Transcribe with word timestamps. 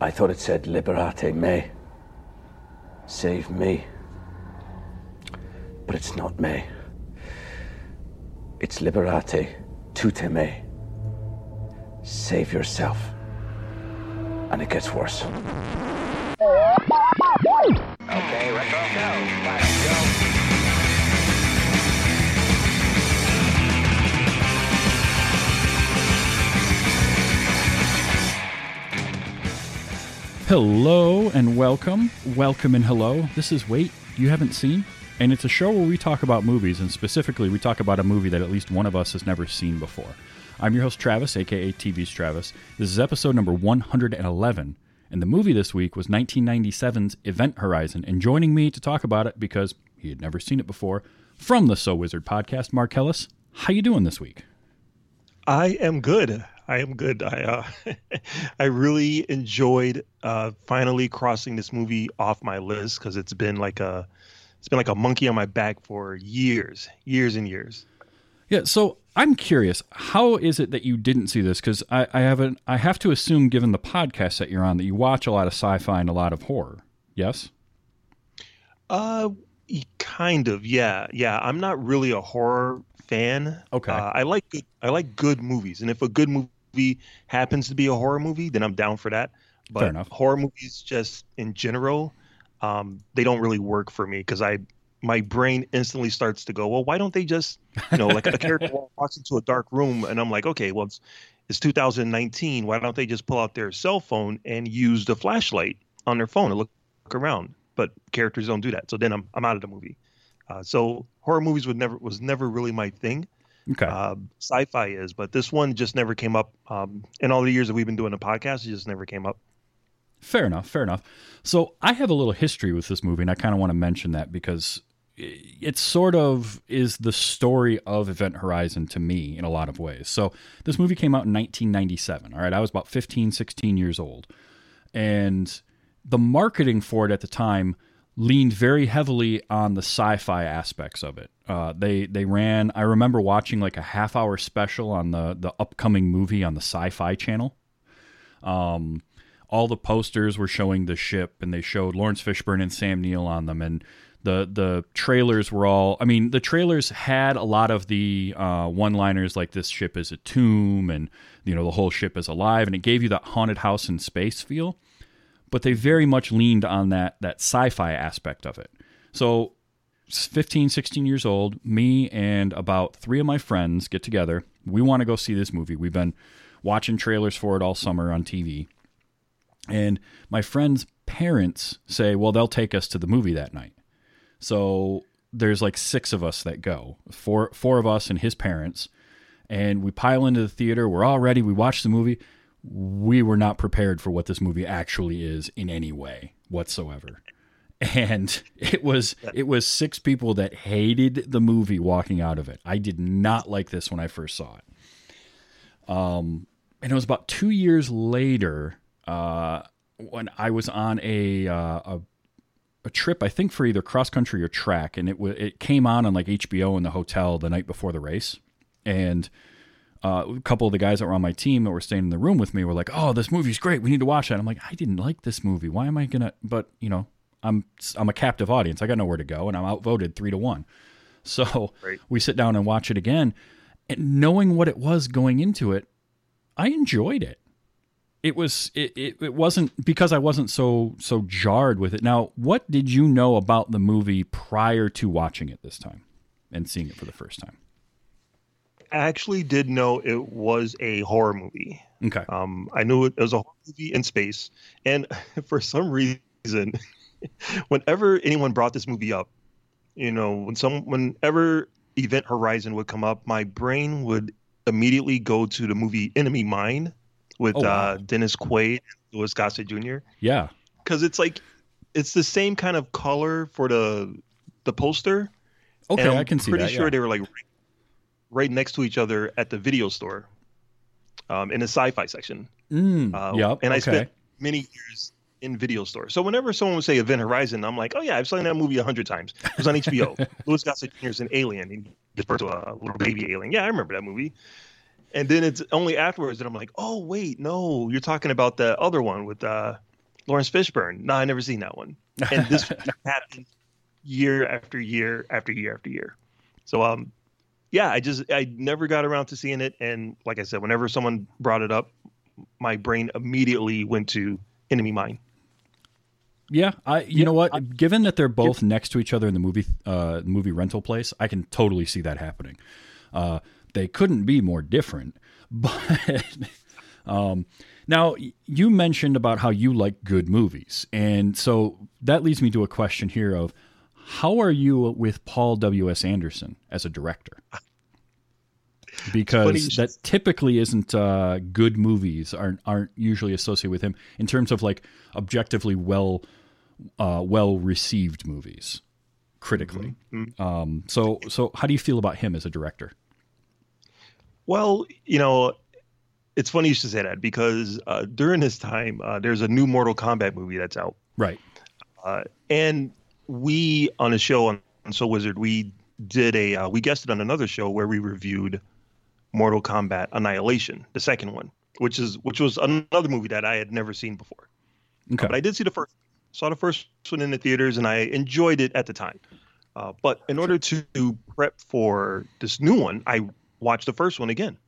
I 0.00 0.12
thought 0.12 0.30
it 0.30 0.38
said 0.38 0.68
Liberate 0.68 1.34
me. 1.34 1.72
Save 3.06 3.50
me. 3.50 3.84
But 5.86 5.96
it's 5.96 6.14
not 6.14 6.38
me. 6.38 6.62
It's 8.60 8.80
Liberate 8.80 9.56
tutemet. 9.94 10.62
Save 12.04 12.52
yourself. 12.52 12.96
And 14.50 14.62
it 14.62 14.70
gets 14.70 14.94
worse. 14.94 15.24
Okay, 15.24 15.34
go. 18.94 19.08
Let's 19.44 20.22
go. 20.22 20.27
Hello 30.48 31.28
and 31.34 31.58
welcome. 31.58 32.10
Welcome 32.34 32.74
and 32.74 32.82
hello. 32.82 33.28
This 33.36 33.52
is 33.52 33.68
Wait 33.68 33.90
You 34.16 34.30
Haven't 34.30 34.54
Seen, 34.54 34.82
and 35.20 35.30
it's 35.30 35.44
a 35.44 35.48
show 35.48 35.70
where 35.70 35.86
we 35.86 35.98
talk 35.98 36.22
about 36.22 36.42
movies, 36.42 36.80
and 36.80 36.90
specifically, 36.90 37.50
we 37.50 37.58
talk 37.58 37.80
about 37.80 38.00
a 38.00 38.02
movie 38.02 38.30
that 38.30 38.40
at 38.40 38.50
least 38.50 38.70
one 38.70 38.86
of 38.86 38.96
us 38.96 39.12
has 39.12 39.26
never 39.26 39.46
seen 39.46 39.78
before. 39.78 40.14
I'm 40.58 40.72
your 40.72 40.84
host, 40.84 40.98
Travis, 40.98 41.36
aka 41.36 41.70
TV's 41.72 42.08
Travis. 42.08 42.54
This 42.78 42.88
is 42.88 42.98
episode 42.98 43.34
number 43.34 43.52
111, 43.52 44.76
and 45.10 45.20
the 45.20 45.26
movie 45.26 45.52
this 45.52 45.74
week 45.74 45.94
was 45.94 46.06
1997's 46.06 47.18
Event 47.24 47.58
Horizon. 47.58 48.06
And 48.08 48.22
joining 48.22 48.54
me 48.54 48.70
to 48.70 48.80
talk 48.80 49.04
about 49.04 49.26
it 49.26 49.38
because 49.38 49.74
he 49.98 50.08
had 50.08 50.22
never 50.22 50.40
seen 50.40 50.60
it 50.60 50.66
before, 50.66 51.02
from 51.36 51.66
the 51.66 51.76
So 51.76 51.94
Wizard 51.94 52.24
podcast, 52.24 52.72
Mark 52.72 52.96
Ellis. 52.96 53.28
How 53.52 53.74
you 53.74 53.82
doing 53.82 54.04
this 54.04 54.18
week? 54.18 54.46
I 55.46 55.76
am 55.78 56.00
good. 56.00 56.46
I 56.68 56.78
am 56.78 56.94
good. 56.94 57.22
I 57.22 57.64
uh, 57.86 57.94
I 58.60 58.64
really 58.64 59.24
enjoyed 59.30 60.04
uh, 60.22 60.52
finally 60.66 61.08
crossing 61.08 61.56
this 61.56 61.72
movie 61.72 62.08
off 62.18 62.42
my 62.42 62.58
list 62.58 62.98
because 62.98 63.16
it's 63.16 63.32
been 63.32 63.56
like 63.56 63.80
a 63.80 64.06
it's 64.58 64.68
been 64.68 64.76
like 64.76 64.88
a 64.88 64.94
monkey 64.94 65.28
on 65.28 65.34
my 65.34 65.46
back 65.46 65.80
for 65.80 66.16
years, 66.16 66.88
years 67.04 67.36
and 67.36 67.48
years. 67.48 67.86
Yeah, 68.48 68.64
so 68.64 68.98
I'm 69.14 69.34
curious, 69.34 69.82
how 69.92 70.36
is 70.36 70.58
it 70.58 70.70
that 70.70 70.84
you 70.84 70.96
didn't 70.96 71.28
see 71.28 71.40
this? 71.40 71.60
Because 71.60 71.82
I, 71.90 72.06
I 72.12 72.20
haven't. 72.20 72.60
I 72.66 72.76
have 72.76 72.98
to 73.00 73.10
assume, 73.10 73.48
given 73.48 73.72
the 73.72 73.78
podcast 73.78 74.38
that 74.38 74.50
you're 74.50 74.64
on, 74.64 74.76
that 74.78 74.84
you 74.84 74.94
watch 74.94 75.26
a 75.26 75.30
lot 75.30 75.46
of 75.46 75.52
sci-fi 75.52 76.00
and 76.00 76.08
a 76.08 76.12
lot 76.12 76.32
of 76.32 76.42
horror. 76.44 76.84
Yes. 77.14 77.50
Uh, 78.88 79.30
kind 79.98 80.48
of. 80.48 80.64
Yeah, 80.64 81.08
yeah. 81.12 81.38
I'm 81.40 81.60
not 81.60 81.82
really 81.82 82.10
a 82.10 82.20
horror 82.20 82.82
fan. 83.06 83.62
Okay. 83.72 83.92
Uh, 83.92 84.12
I 84.14 84.22
like 84.22 84.48
good. 84.50 84.64
I 84.82 84.90
like 84.90 85.14
good 85.14 85.42
movies, 85.42 85.80
and 85.80 85.90
if 85.90 86.00
a 86.00 86.08
good 86.08 86.28
movie 86.28 86.48
happens 87.26 87.68
to 87.68 87.74
be 87.74 87.86
a 87.86 87.94
horror 87.94 88.20
movie, 88.20 88.48
then 88.48 88.62
I'm 88.62 88.74
down 88.74 88.96
for 88.96 89.10
that. 89.10 89.30
But 89.70 89.94
horror 90.10 90.36
movies, 90.36 90.82
just 90.84 91.26
in 91.36 91.52
general, 91.54 92.14
um, 92.62 93.00
they 93.14 93.24
don't 93.24 93.40
really 93.40 93.58
work 93.58 93.90
for 93.90 94.06
me 94.06 94.18
because 94.18 94.40
I 94.40 94.58
my 95.02 95.20
brain 95.20 95.66
instantly 95.72 96.10
starts 96.10 96.44
to 96.46 96.52
go, 96.52 96.66
well, 96.66 96.84
why 96.84 96.98
don't 96.98 97.14
they 97.14 97.24
just, 97.24 97.60
you 97.92 97.98
know, 97.98 98.08
like 98.08 98.26
a 98.26 98.38
character 98.38 98.70
walks 98.96 99.16
into 99.16 99.36
a 99.36 99.40
dark 99.42 99.66
room, 99.70 100.04
and 100.04 100.20
I'm 100.20 100.30
like, 100.30 100.46
okay, 100.46 100.72
well, 100.72 100.86
it's 100.86 101.00
it's 101.48 101.60
2019. 101.60 102.66
Why 102.66 102.78
don't 102.78 102.96
they 102.96 103.06
just 103.06 103.26
pull 103.26 103.38
out 103.38 103.54
their 103.54 103.72
cell 103.72 104.00
phone 104.00 104.40
and 104.44 104.68
use 104.68 105.04
the 105.04 105.16
flashlight 105.16 105.78
on 106.06 106.18
their 106.18 106.26
phone 106.26 106.50
and 106.50 106.58
look, 106.58 106.70
look 107.04 107.14
around? 107.14 107.54
But 107.74 107.92
characters 108.12 108.46
don't 108.48 108.60
do 108.60 108.70
that, 108.72 108.90
so 108.90 108.96
then 108.96 109.12
I'm 109.12 109.28
I'm 109.34 109.44
out 109.44 109.56
of 109.56 109.62
the 109.62 109.68
movie. 109.68 109.96
Uh, 110.48 110.62
so 110.62 111.06
horror 111.20 111.40
movies 111.40 111.66
would 111.66 111.76
never 111.76 111.96
was 111.96 112.20
never 112.20 112.48
really 112.48 112.72
my 112.72 112.90
thing. 112.90 113.26
Okay. 113.72 113.86
Uh, 113.86 114.16
sci-fi 114.38 114.88
is, 114.88 115.12
but 115.12 115.32
this 115.32 115.52
one 115.52 115.74
just 115.74 115.94
never 115.94 116.14
came 116.14 116.36
up. 116.36 116.52
Um, 116.68 117.04
in 117.20 117.30
all 117.30 117.42
the 117.42 117.52
years 117.52 117.68
that 117.68 117.74
we've 117.74 117.86
been 117.86 117.96
doing 117.96 118.12
the 118.12 118.18
podcast, 118.18 118.66
it 118.66 118.70
just 118.70 118.88
never 118.88 119.04
came 119.04 119.26
up. 119.26 119.38
Fair 120.20 120.46
enough. 120.46 120.68
Fair 120.68 120.82
enough. 120.82 121.02
So 121.42 121.74
I 121.82 121.92
have 121.92 122.10
a 122.10 122.14
little 122.14 122.32
history 122.32 122.72
with 122.72 122.88
this 122.88 123.04
movie, 123.04 123.22
and 123.22 123.30
I 123.30 123.34
kind 123.34 123.54
of 123.54 123.60
want 123.60 123.70
to 123.70 123.74
mention 123.74 124.12
that 124.12 124.32
because 124.32 124.82
it 125.18 125.76
sort 125.76 126.14
of 126.14 126.62
is 126.68 126.98
the 126.98 127.12
story 127.12 127.80
of 127.86 128.08
Event 128.08 128.36
Horizon 128.36 128.86
to 128.88 129.00
me 129.00 129.36
in 129.36 129.44
a 129.44 129.50
lot 129.50 129.68
of 129.68 129.78
ways. 129.78 130.08
So 130.08 130.32
this 130.64 130.78
movie 130.78 130.94
came 130.94 131.14
out 131.14 131.26
in 131.26 131.32
1997. 131.32 132.32
All 132.32 132.40
right, 132.40 132.52
I 132.52 132.60
was 132.60 132.70
about 132.70 132.86
15, 132.86 133.32
16 133.32 133.76
years 133.76 133.98
old, 133.98 134.28
and 134.94 135.60
the 136.04 136.18
marketing 136.18 136.80
for 136.80 137.04
it 137.04 137.10
at 137.10 137.20
the 137.20 137.26
time 137.26 137.76
leaned 138.18 138.52
very 138.52 138.86
heavily 138.86 139.40
on 139.48 139.74
the 139.74 139.80
sci-fi 139.80 140.42
aspects 140.42 141.04
of 141.04 141.18
it. 141.18 141.30
Uh, 141.46 141.72
they 141.76 142.04
they 142.06 142.24
ran. 142.24 142.72
I 142.74 142.82
remember 142.82 143.20
watching 143.20 143.60
like 143.60 143.76
a 143.76 143.82
half-hour 143.82 144.36
special 144.36 144.90
on 144.90 145.12
the 145.12 145.36
the 145.38 145.54
upcoming 145.60 146.10
movie 146.10 146.42
on 146.42 146.54
the 146.54 146.60
Sci-Fi 146.60 147.14
Channel. 147.14 147.56
Um, 148.42 149.02
all 149.48 149.68
the 149.68 149.76
posters 149.76 150.36
were 150.36 150.48
showing 150.48 150.86
the 150.86 150.96
ship, 150.96 151.36
and 151.40 151.54
they 151.54 151.62
showed 151.62 151.94
Laurence 151.94 152.20
Fishburne 152.20 152.60
and 152.60 152.72
Sam 152.72 153.00
Neill 153.00 153.24
on 153.24 153.46
them, 153.46 153.62
and 153.62 153.84
the 154.24 154.48
the 154.52 154.84
trailers 154.94 155.52
were 155.52 155.64
all. 155.64 155.96
I 156.00 156.04
mean, 156.04 156.32
the 156.32 156.40
trailers 156.40 156.90
had 156.90 157.36
a 157.36 157.44
lot 157.44 157.70
of 157.70 157.86
the 157.86 158.34
uh, 158.36 158.66
one-liners 158.66 159.36
like 159.36 159.52
"This 159.52 159.68
ship 159.68 159.96
is 159.96 160.10
a 160.10 160.16
tomb," 160.18 160.90
and 160.90 161.08
you 161.44 161.54
know 161.54 161.64
the 161.64 161.70
whole 161.70 161.90
ship 161.90 162.18
is 162.18 162.26
alive, 162.26 162.66
and 162.66 162.74
it 162.74 162.82
gave 162.82 163.00
you 163.00 163.08
that 163.10 163.22
haunted 163.22 163.58
house 163.58 163.88
in 163.88 164.00
space 164.00 164.42
feel 164.42 164.76
but 165.50 165.62
they 165.62 165.72
very 165.72 166.06
much 166.06 166.32
leaned 166.32 166.64
on 166.64 166.88
that 166.90 167.16
that 167.20 167.36
sci-fi 167.36 167.92
aspect 167.92 168.46
of 168.46 168.58
it. 168.58 168.70
So 169.12 169.52
15, 170.10 170.68
16 170.68 171.06
years 171.06 171.26
old, 171.26 171.64
me 171.64 172.08
and 172.10 172.52
about 172.54 172.96
three 172.96 173.20
of 173.20 173.26
my 173.26 173.38
friends 173.38 173.88
get 173.88 174.02
together. 174.02 174.44
We 174.66 174.80
want 174.80 175.00
to 175.00 175.06
go 175.06 175.16
see 175.16 175.34
this 175.34 175.52
movie. 175.52 175.76
We've 175.76 175.92
been 175.92 176.14
watching 176.62 176.96
trailers 176.96 177.36
for 177.36 177.56
it 177.56 177.62
all 177.62 177.74
summer 177.74 178.12
on 178.12 178.24
TV. 178.24 178.68
And 179.68 180.00
my 180.30 180.40
friends' 180.40 180.86
parents 181.04 181.78
say, 181.86 182.14
well, 182.14 182.32
they'll 182.32 182.48
take 182.48 182.74
us 182.74 182.88
to 182.88 182.98
the 182.98 183.06
movie 183.06 183.34
that 183.34 183.52
night. 183.52 183.74
So 184.40 185.02
there's 185.32 185.60
like 185.60 185.76
six 185.76 186.12
of 186.12 186.24
us 186.24 186.42
that 186.42 186.62
go, 186.62 186.96
four, 187.10 187.50
four 187.52 187.78
of 187.78 187.86
us 187.86 188.08
and 188.08 188.18
his 188.18 188.34
parents. 188.34 188.88
And 189.50 189.82
we 189.82 189.90
pile 189.90 190.26
into 190.26 190.40
the 190.40 190.48
theater. 190.48 190.88
We're 190.88 191.04
all 191.04 191.18
ready. 191.18 191.42
We 191.42 191.52
watch 191.52 191.82
the 191.82 191.88
movie 191.88 192.18
we 192.62 193.22
were 193.22 193.36
not 193.36 193.58
prepared 193.58 194.00
for 194.00 194.10
what 194.10 194.26
this 194.26 194.40
movie 194.40 194.66
actually 194.66 195.24
is 195.24 195.50
in 195.56 195.70
any 195.70 195.92
way 195.92 196.34
whatsoever. 196.48 197.22
And 197.80 198.42
it 198.56 198.82
was 198.82 199.14
it 199.34 199.46
was 199.46 199.66
six 199.66 199.98
people 199.98 200.34
that 200.34 200.54
hated 200.54 201.30
the 201.30 201.40
movie 201.40 201.78
walking 201.78 202.20
out 202.20 202.38
of 202.38 202.48
it. 202.48 202.60
I 202.64 202.78
did 202.78 202.98
not 202.98 203.48
like 203.48 203.70
this 203.70 203.90
when 203.90 204.00
I 204.00 204.08
first 204.08 204.36
saw 204.36 204.56
it. 204.56 205.92
Um 205.92 206.46
and 206.82 206.92
it 206.92 206.94
was 206.94 207.04
about 207.04 207.28
2 207.28 207.50
years 207.50 207.90
later 207.90 208.76
uh 209.06 209.62
when 209.96 210.28
I 210.38 210.50
was 210.50 210.68
on 210.68 211.00
a 211.02 211.48
uh, 211.48 211.80
a 211.84 212.00
a 212.84 212.90
trip 212.90 213.22
I 213.22 213.28
think 213.28 213.52
for 213.52 213.66
either 213.66 213.82
cross 213.82 214.10
country 214.10 214.42
or 214.42 214.48
track 214.48 214.96
and 214.96 215.08
it 215.08 215.18
wa 215.18 215.30
it 215.30 215.60
came 215.60 215.86
on 215.86 216.06
on 216.06 216.14
like 216.14 216.26
HBO 216.26 216.76
in 216.76 216.82
the 216.82 216.90
hotel 216.90 217.38
the 217.38 217.50
night 217.50 217.66
before 217.66 217.92
the 217.92 218.00
race. 218.00 218.38
And 218.84 219.28
uh, 220.04 220.24
a 220.36 220.40
couple 220.40 220.66
of 220.66 220.72
the 220.72 220.78
guys 220.78 220.98
that 221.00 221.06
were 221.06 221.12
on 221.12 221.22
my 221.22 221.32
team 221.32 221.64
that 221.64 221.70
were 221.70 221.80
staying 221.80 222.04
in 222.04 222.10
the 222.10 222.18
room 222.18 222.38
with 222.38 222.54
me 222.54 222.64
were 222.64 222.74
like, 222.74 222.90
"Oh, 222.92 223.12
this 223.12 223.30
movie's 223.32 223.58
great. 223.58 223.82
We 223.82 223.90
need 223.90 224.00
to 224.00 224.06
watch 224.06 224.30
it." 224.30 224.34
I'm 224.38 224.46
like, 224.46 224.60
"I 224.70 224.74
didn't 224.74 224.96
like 224.96 225.22
this 225.22 225.42
movie. 225.42 225.68
Why 225.68 225.86
am 225.86 225.98
I 225.98 226.06
gonna?" 226.06 226.32
But 226.42 226.70
you 226.80 226.88
know, 226.88 227.06
I'm 227.42 227.64
I'm 227.96 228.08
a 228.08 228.12
captive 228.12 228.50
audience. 228.50 228.80
I 228.82 228.86
got 228.86 228.98
nowhere 228.98 229.16
to 229.16 229.24
go, 229.24 229.48
and 229.48 229.56
I'm 229.56 229.64
outvoted 229.64 230.14
three 230.16 230.30
to 230.30 230.38
one. 230.38 230.64
So 231.24 231.74
Right. 231.82 231.98
we 232.08 232.20
sit 232.20 232.36
down 232.36 232.56
and 232.56 232.64
watch 232.64 232.90
it 232.90 232.96
again, 232.96 233.34
and 233.90 234.18
knowing 234.20 234.56
what 234.56 234.66
it 234.68 234.78
was 234.78 235.08
going 235.08 235.40
into 235.40 235.72
it, 235.72 235.86
I 236.56 236.68
enjoyed 236.68 237.22
it. 237.22 237.38
It 238.22 238.34
was 238.34 238.70
it, 238.74 238.96
it, 238.96 239.16
it 239.20 239.34
wasn't 239.34 239.84
because 239.84 240.12
I 240.12 240.18
wasn't 240.18 240.48
so 240.48 240.96
so 240.98 241.22
jarred 241.26 241.78
with 241.80 241.92
it. 241.92 242.02
Now, 242.02 242.32
what 242.36 242.70
did 242.70 242.90
you 242.90 243.06
know 243.06 243.36
about 243.36 243.72
the 243.72 243.78
movie 243.78 244.24
prior 244.24 244.88
to 244.90 245.08
watching 245.08 245.48
it 245.50 245.60
this 245.62 245.76
time 245.78 246.02
and 246.50 246.68
seeing 246.70 246.88
it 246.88 246.96
for 246.96 247.04
the 247.04 247.12
first 247.12 247.40
time? 247.40 247.58
I 248.92 248.98
actually 248.98 249.42
did 249.42 249.68
know 249.68 250.00
it 250.00 250.28
was 250.28 250.74
a 250.80 251.00
horror 251.00 251.34
movie. 251.34 251.82
Okay. 252.04 252.24
Um, 252.28 252.68
I 252.72 252.84
knew 252.84 253.04
it 253.06 253.16
was 253.16 253.32
a 253.32 253.38
horror 253.38 253.54
movie 253.66 253.92
in 253.92 254.02
space, 254.02 254.50
and 254.84 255.06
for 255.46 255.60
some 255.60 255.90
reason, 255.90 256.72
whenever 257.68 258.18
anyone 258.22 258.52
brought 258.52 258.72
this 258.72 258.86
movie 258.86 259.12
up, 259.12 259.28
you 259.94 260.12
know, 260.12 260.34
when 260.34 260.56
some 260.56 260.84
whenever 260.86 261.68
Event 261.96 262.26
Horizon 262.26 262.74
would 262.74 262.86
come 262.86 263.04
up, 263.04 263.26
my 263.26 263.44
brain 263.44 264.04
would 264.04 264.32
immediately 264.66 265.18
go 265.18 265.46
to 265.46 265.66
the 265.66 265.74
movie 265.74 266.12
Enemy 266.14 266.44
Mine 266.44 266.92
with 267.38 267.56
Oh, 267.56 267.62
wow. 267.62 267.68
uh, 267.92 267.96
Dennis 267.96 268.36
Quaid 268.36 268.80
and 268.80 269.18
Louis 269.20 269.32
Gossett 269.34 269.66
Jr. 269.68 269.98
Yeah. 270.20 270.48
because 270.84 271.02
it's 271.02 271.18
like 271.18 271.40
it's 271.94 272.12
the 272.12 272.22
same 272.22 272.54
kind 272.54 272.76
of 272.76 272.92
color 272.92 273.46
for 273.46 273.68
the 273.68 274.14
the 274.64 274.72
poster. 274.72 275.30
Okay, 275.90 276.16
I 276.16 276.22
can 276.24 276.38
see 276.38 276.50
pretty 276.50 276.64
that. 276.64 276.70
sure 276.70 276.84
yeah. 276.84 276.90
they 276.90 276.98
were 276.98 277.08
like 277.08 277.22
right, 278.30 278.50
next 278.50 278.72
to 278.72 278.84
each 278.84 278.98
other 278.98 279.32
at 279.36 279.50
the 279.50 279.58
video 279.58 279.88
store, 279.88 280.26
um, 281.30 281.50
in 281.50 281.60
the 281.60 281.64
sci-fi 281.64 282.06
section. 282.06 282.48
Mm, 282.70 283.14
Uh, 283.14 283.36
yep. 283.36 283.58
And 283.62 283.72
I 283.72 283.76
okay. 283.76 283.80
spent 283.80 284.10
many 284.40 284.58
years 284.58 285.12
in 285.40 285.56
video 285.56 285.84
stores. 285.84 286.12
So 286.12 286.22
whenever 286.22 286.52
someone 286.52 286.74
would 286.76 286.84
say 286.84 286.98
Event 286.98 287.20
Horizon, 287.20 287.64
I'm 287.64 287.76
like, 287.76 287.94
oh 287.96 288.02
yeah, 288.02 288.16
I've 288.16 288.28
seen 288.28 288.44
that 288.44 288.54
movie 288.54 288.78
a 288.78 288.84
hundred 288.84 289.06
times. 289.06 289.34
It 289.44 289.56
was 289.56 289.66
on 289.68 289.74
HBO. 289.76 290.28
Louis 290.46 290.62
Gossett 290.64 290.92
Jr. 291.00 291.08
is 291.08 291.20
an 291.20 291.28
alien. 291.30 291.70
He 291.70 291.76
gives 292.16 292.26
birth 292.26 292.40
to 292.40 292.46
a 292.48 292.74
little 292.74 292.98
baby 292.98 293.32
alien. 293.32 293.52
Yeah, 293.52 293.64
I 293.64 293.68
remember 293.68 293.94
that 293.94 294.02
movie. 294.02 294.32
And 295.14 295.28
then 295.28 295.44
it's 295.44 295.62
only 295.72 295.96
afterwards 295.96 296.38
that 296.38 296.46
I'm 296.46 296.54
like, 296.54 296.70
oh 296.76 296.98
wait, 296.98 297.38
no, 297.40 297.88
you're 297.88 298.00
talking 298.00 298.30
about 298.30 298.56
the 298.56 298.78
other 298.78 299.00
one 299.00 299.24
with 299.24 299.42
uh, 299.44 299.76
Laurence 300.26 300.50
Fishburne. 300.50 301.00
No, 301.00 301.14
I 301.14 301.24
never 301.24 301.40
seen 301.40 301.60
that 301.60 301.76
one. 301.76 301.96
And 302.30 302.46
this 302.48 302.70
happened 303.06 303.46
year 304.02 304.44
after 304.46 304.78
year 304.80 305.24
after 305.30 305.52
year 305.52 305.74
after 305.74 305.88
year. 305.90 306.16
So 306.64 306.82
um, 306.82 307.12
yeah, 307.70 307.90
I 307.90 308.00
just 308.00 308.24
I 308.30 308.50
never 308.50 308.86
got 308.86 309.04
around 309.04 309.26
to 309.26 309.36
seeing 309.36 309.60
it, 309.60 309.74
and 309.80 310.16
like 310.24 310.38
I 310.38 310.42
said, 310.44 310.62
whenever 310.62 310.88
someone 310.88 311.26
brought 311.38 311.62
it 311.62 311.70
up, 311.70 311.90
my 312.60 312.76
brain 312.76 313.10
immediately 313.14 313.84
went 313.84 314.08
to 314.10 314.38
Enemy 314.70 314.92
Mine. 314.92 315.18
Yeah, 316.50 316.72
I 316.86 317.02
you 317.02 317.24
know 317.24 317.34
what? 317.34 317.76
Given 317.76 318.02
that 318.02 318.16
they're 318.16 318.28
both 318.28 318.62
next 318.62 318.90
to 318.90 318.98
each 318.98 319.12
other 319.12 319.28
in 319.28 319.34
the 319.34 319.40
movie 319.40 319.66
uh, 319.84 320.22
movie 320.24 320.52
rental 320.52 320.80
place, 320.80 321.12
I 321.20 321.28
can 321.28 321.44
totally 321.44 321.84
see 321.84 322.00
that 322.00 322.18
happening. 322.18 322.56
Uh, 323.12 323.40
they 323.74 323.86
couldn't 323.86 324.24
be 324.24 324.40
more 324.40 324.62
different, 324.62 325.16
but 325.50 326.24
um, 327.06 327.44
now 327.86 328.14
you 328.46 328.70
mentioned 328.70 329.14
about 329.14 329.40
how 329.40 329.50
you 329.50 329.74
like 329.74 330.02
good 330.04 330.30
movies, 330.30 330.86
and 330.90 331.36
so 331.36 331.78
that 332.00 332.22
leads 332.22 332.40
me 332.40 332.50
to 332.50 332.62
a 332.62 332.68
question 332.68 333.10
here 333.10 333.34
of 333.34 333.52
how 334.08 334.40
are 334.40 334.50
you 334.50 334.94
with 334.96 335.22
Paul 335.26 335.56
W 335.56 335.90
S 335.90 336.04
Anderson 336.04 336.56
as 336.70 336.84
a 336.84 336.88
director? 336.88 337.42
Because 339.12 339.68
that 339.76 339.90
typically 340.02 340.58
isn't 340.58 340.94
uh, 340.94 341.38
good 341.52 341.76
movies 341.76 342.34
aren't 342.34 342.60
aren't 342.64 342.90
usually 342.96 343.34
associated 343.34 343.70
with 343.70 343.82
him 343.82 343.94
in 344.18 344.26
terms 344.26 344.50
of 344.50 344.62
like 344.62 344.82
objectively 345.14 345.74
well 345.74 346.22
uh, 346.98 347.22
well 347.24 347.58
received 347.58 348.26
movies 348.26 348.80
critically. 349.40 349.94
Mm-hmm. 350.12 350.42
Um, 350.42 350.84
so 350.88 351.20
so 351.28 351.52
how 351.54 351.66
do 351.66 351.74
you 351.74 351.78
feel 351.78 351.98
about 351.98 352.16
him 352.16 352.34
as 352.34 352.46
a 352.46 352.50
director? 352.50 352.92
Well, 354.46 354.86
you 355.04 355.18
know, 355.18 355.52
it's 356.34 356.50
funny 356.50 356.68
you 356.68 356.74
should 356.74 356.90
say 356.90 357.02
that 357.02 357.20
because 357.20 357.78
uh, 357.86 358.06
during 358.06 358.40
this 358.40 358.58
time, 358.58 359.00
uh, 359.04 359.20
there's 359.20 359.42
a 359.42 359.48
new 359.48 359.66
Mortal 359.66 359.94
Kombat 359.94 360.34
movie 360.34 360.56
that's 360.56 360.76
out. 360.76 360.96
Right. 361.18 361.38
Uh, 362.02 362.24
and 362.48 362.90
we 363.28 363.90
on 363.98 364.12
a 364.12 364.18
show 364.18 364.46
on, 364.46 364.60
on 364.84 364.92
So 364.92 365.06
Wizard, 365.06 365.38
we 365.38 365.72
did 366.06 366.34
a 366.34 366.56
uh, 366.56 366.68
we 366.68 366.80
guested 366.80 367.10
on 367.10 367.20
another 367.20 367.46
show 367.46 367.70
where 367.70 367.86
we 367.86 367.98
reviewed 367.98 368.60
Mortal 369.32 369.62
Kombat 369.62 370.08
Annihilation, 370.12 370.86
the 370.92 371.00
second 371.00 371.32
one, 371.32 371.50
which 371.78 371.98
is 371.98 372.18
which 372.18 372.40
was 372.40 372.58
another 372.58 373.08
movie 373.08 373.28
that 373.28 373.44
I 373.44 373.56
had 373.56 373.70
never 373.70 373.92
seen 373.92 374.16
before. 374.16 374.48
Okay. 375.12 375.26
but 375.26 375.34
I 375.34 375.40
did 375.40 375.56
see 375.56 375.64
the 375.64 375.70
first 375.70 375.94
saw 376.32 376.48
the 376.50 376.56
first 376.56 376.88
one 377.10 377.20
in 377.20 377.30
the 377.30 377.38
theaters 377.38 377.78
and 377.78 377.86
I 377.86 377.98
enjoyed 377.98 378.60
it 378.60 378.72
at 378.74 378.86
the 378.86 378.92
time. 378.92 379.18
Uh, 379.74 379.92
but 380.02 380.20
in 380.28 380.38
order 380.38 380.58
to 380.58 381.18
prep 381.34 381.54
for 381.60 382.26
this 382.40 382.60
new 382.60 382.80
one, 382.80 383.02
I 383.06 383.28
watched 383.60 383.86
the 383.86 383.92
first 383.92 384.18
one 384.18 384.30
again. 384.30 384.58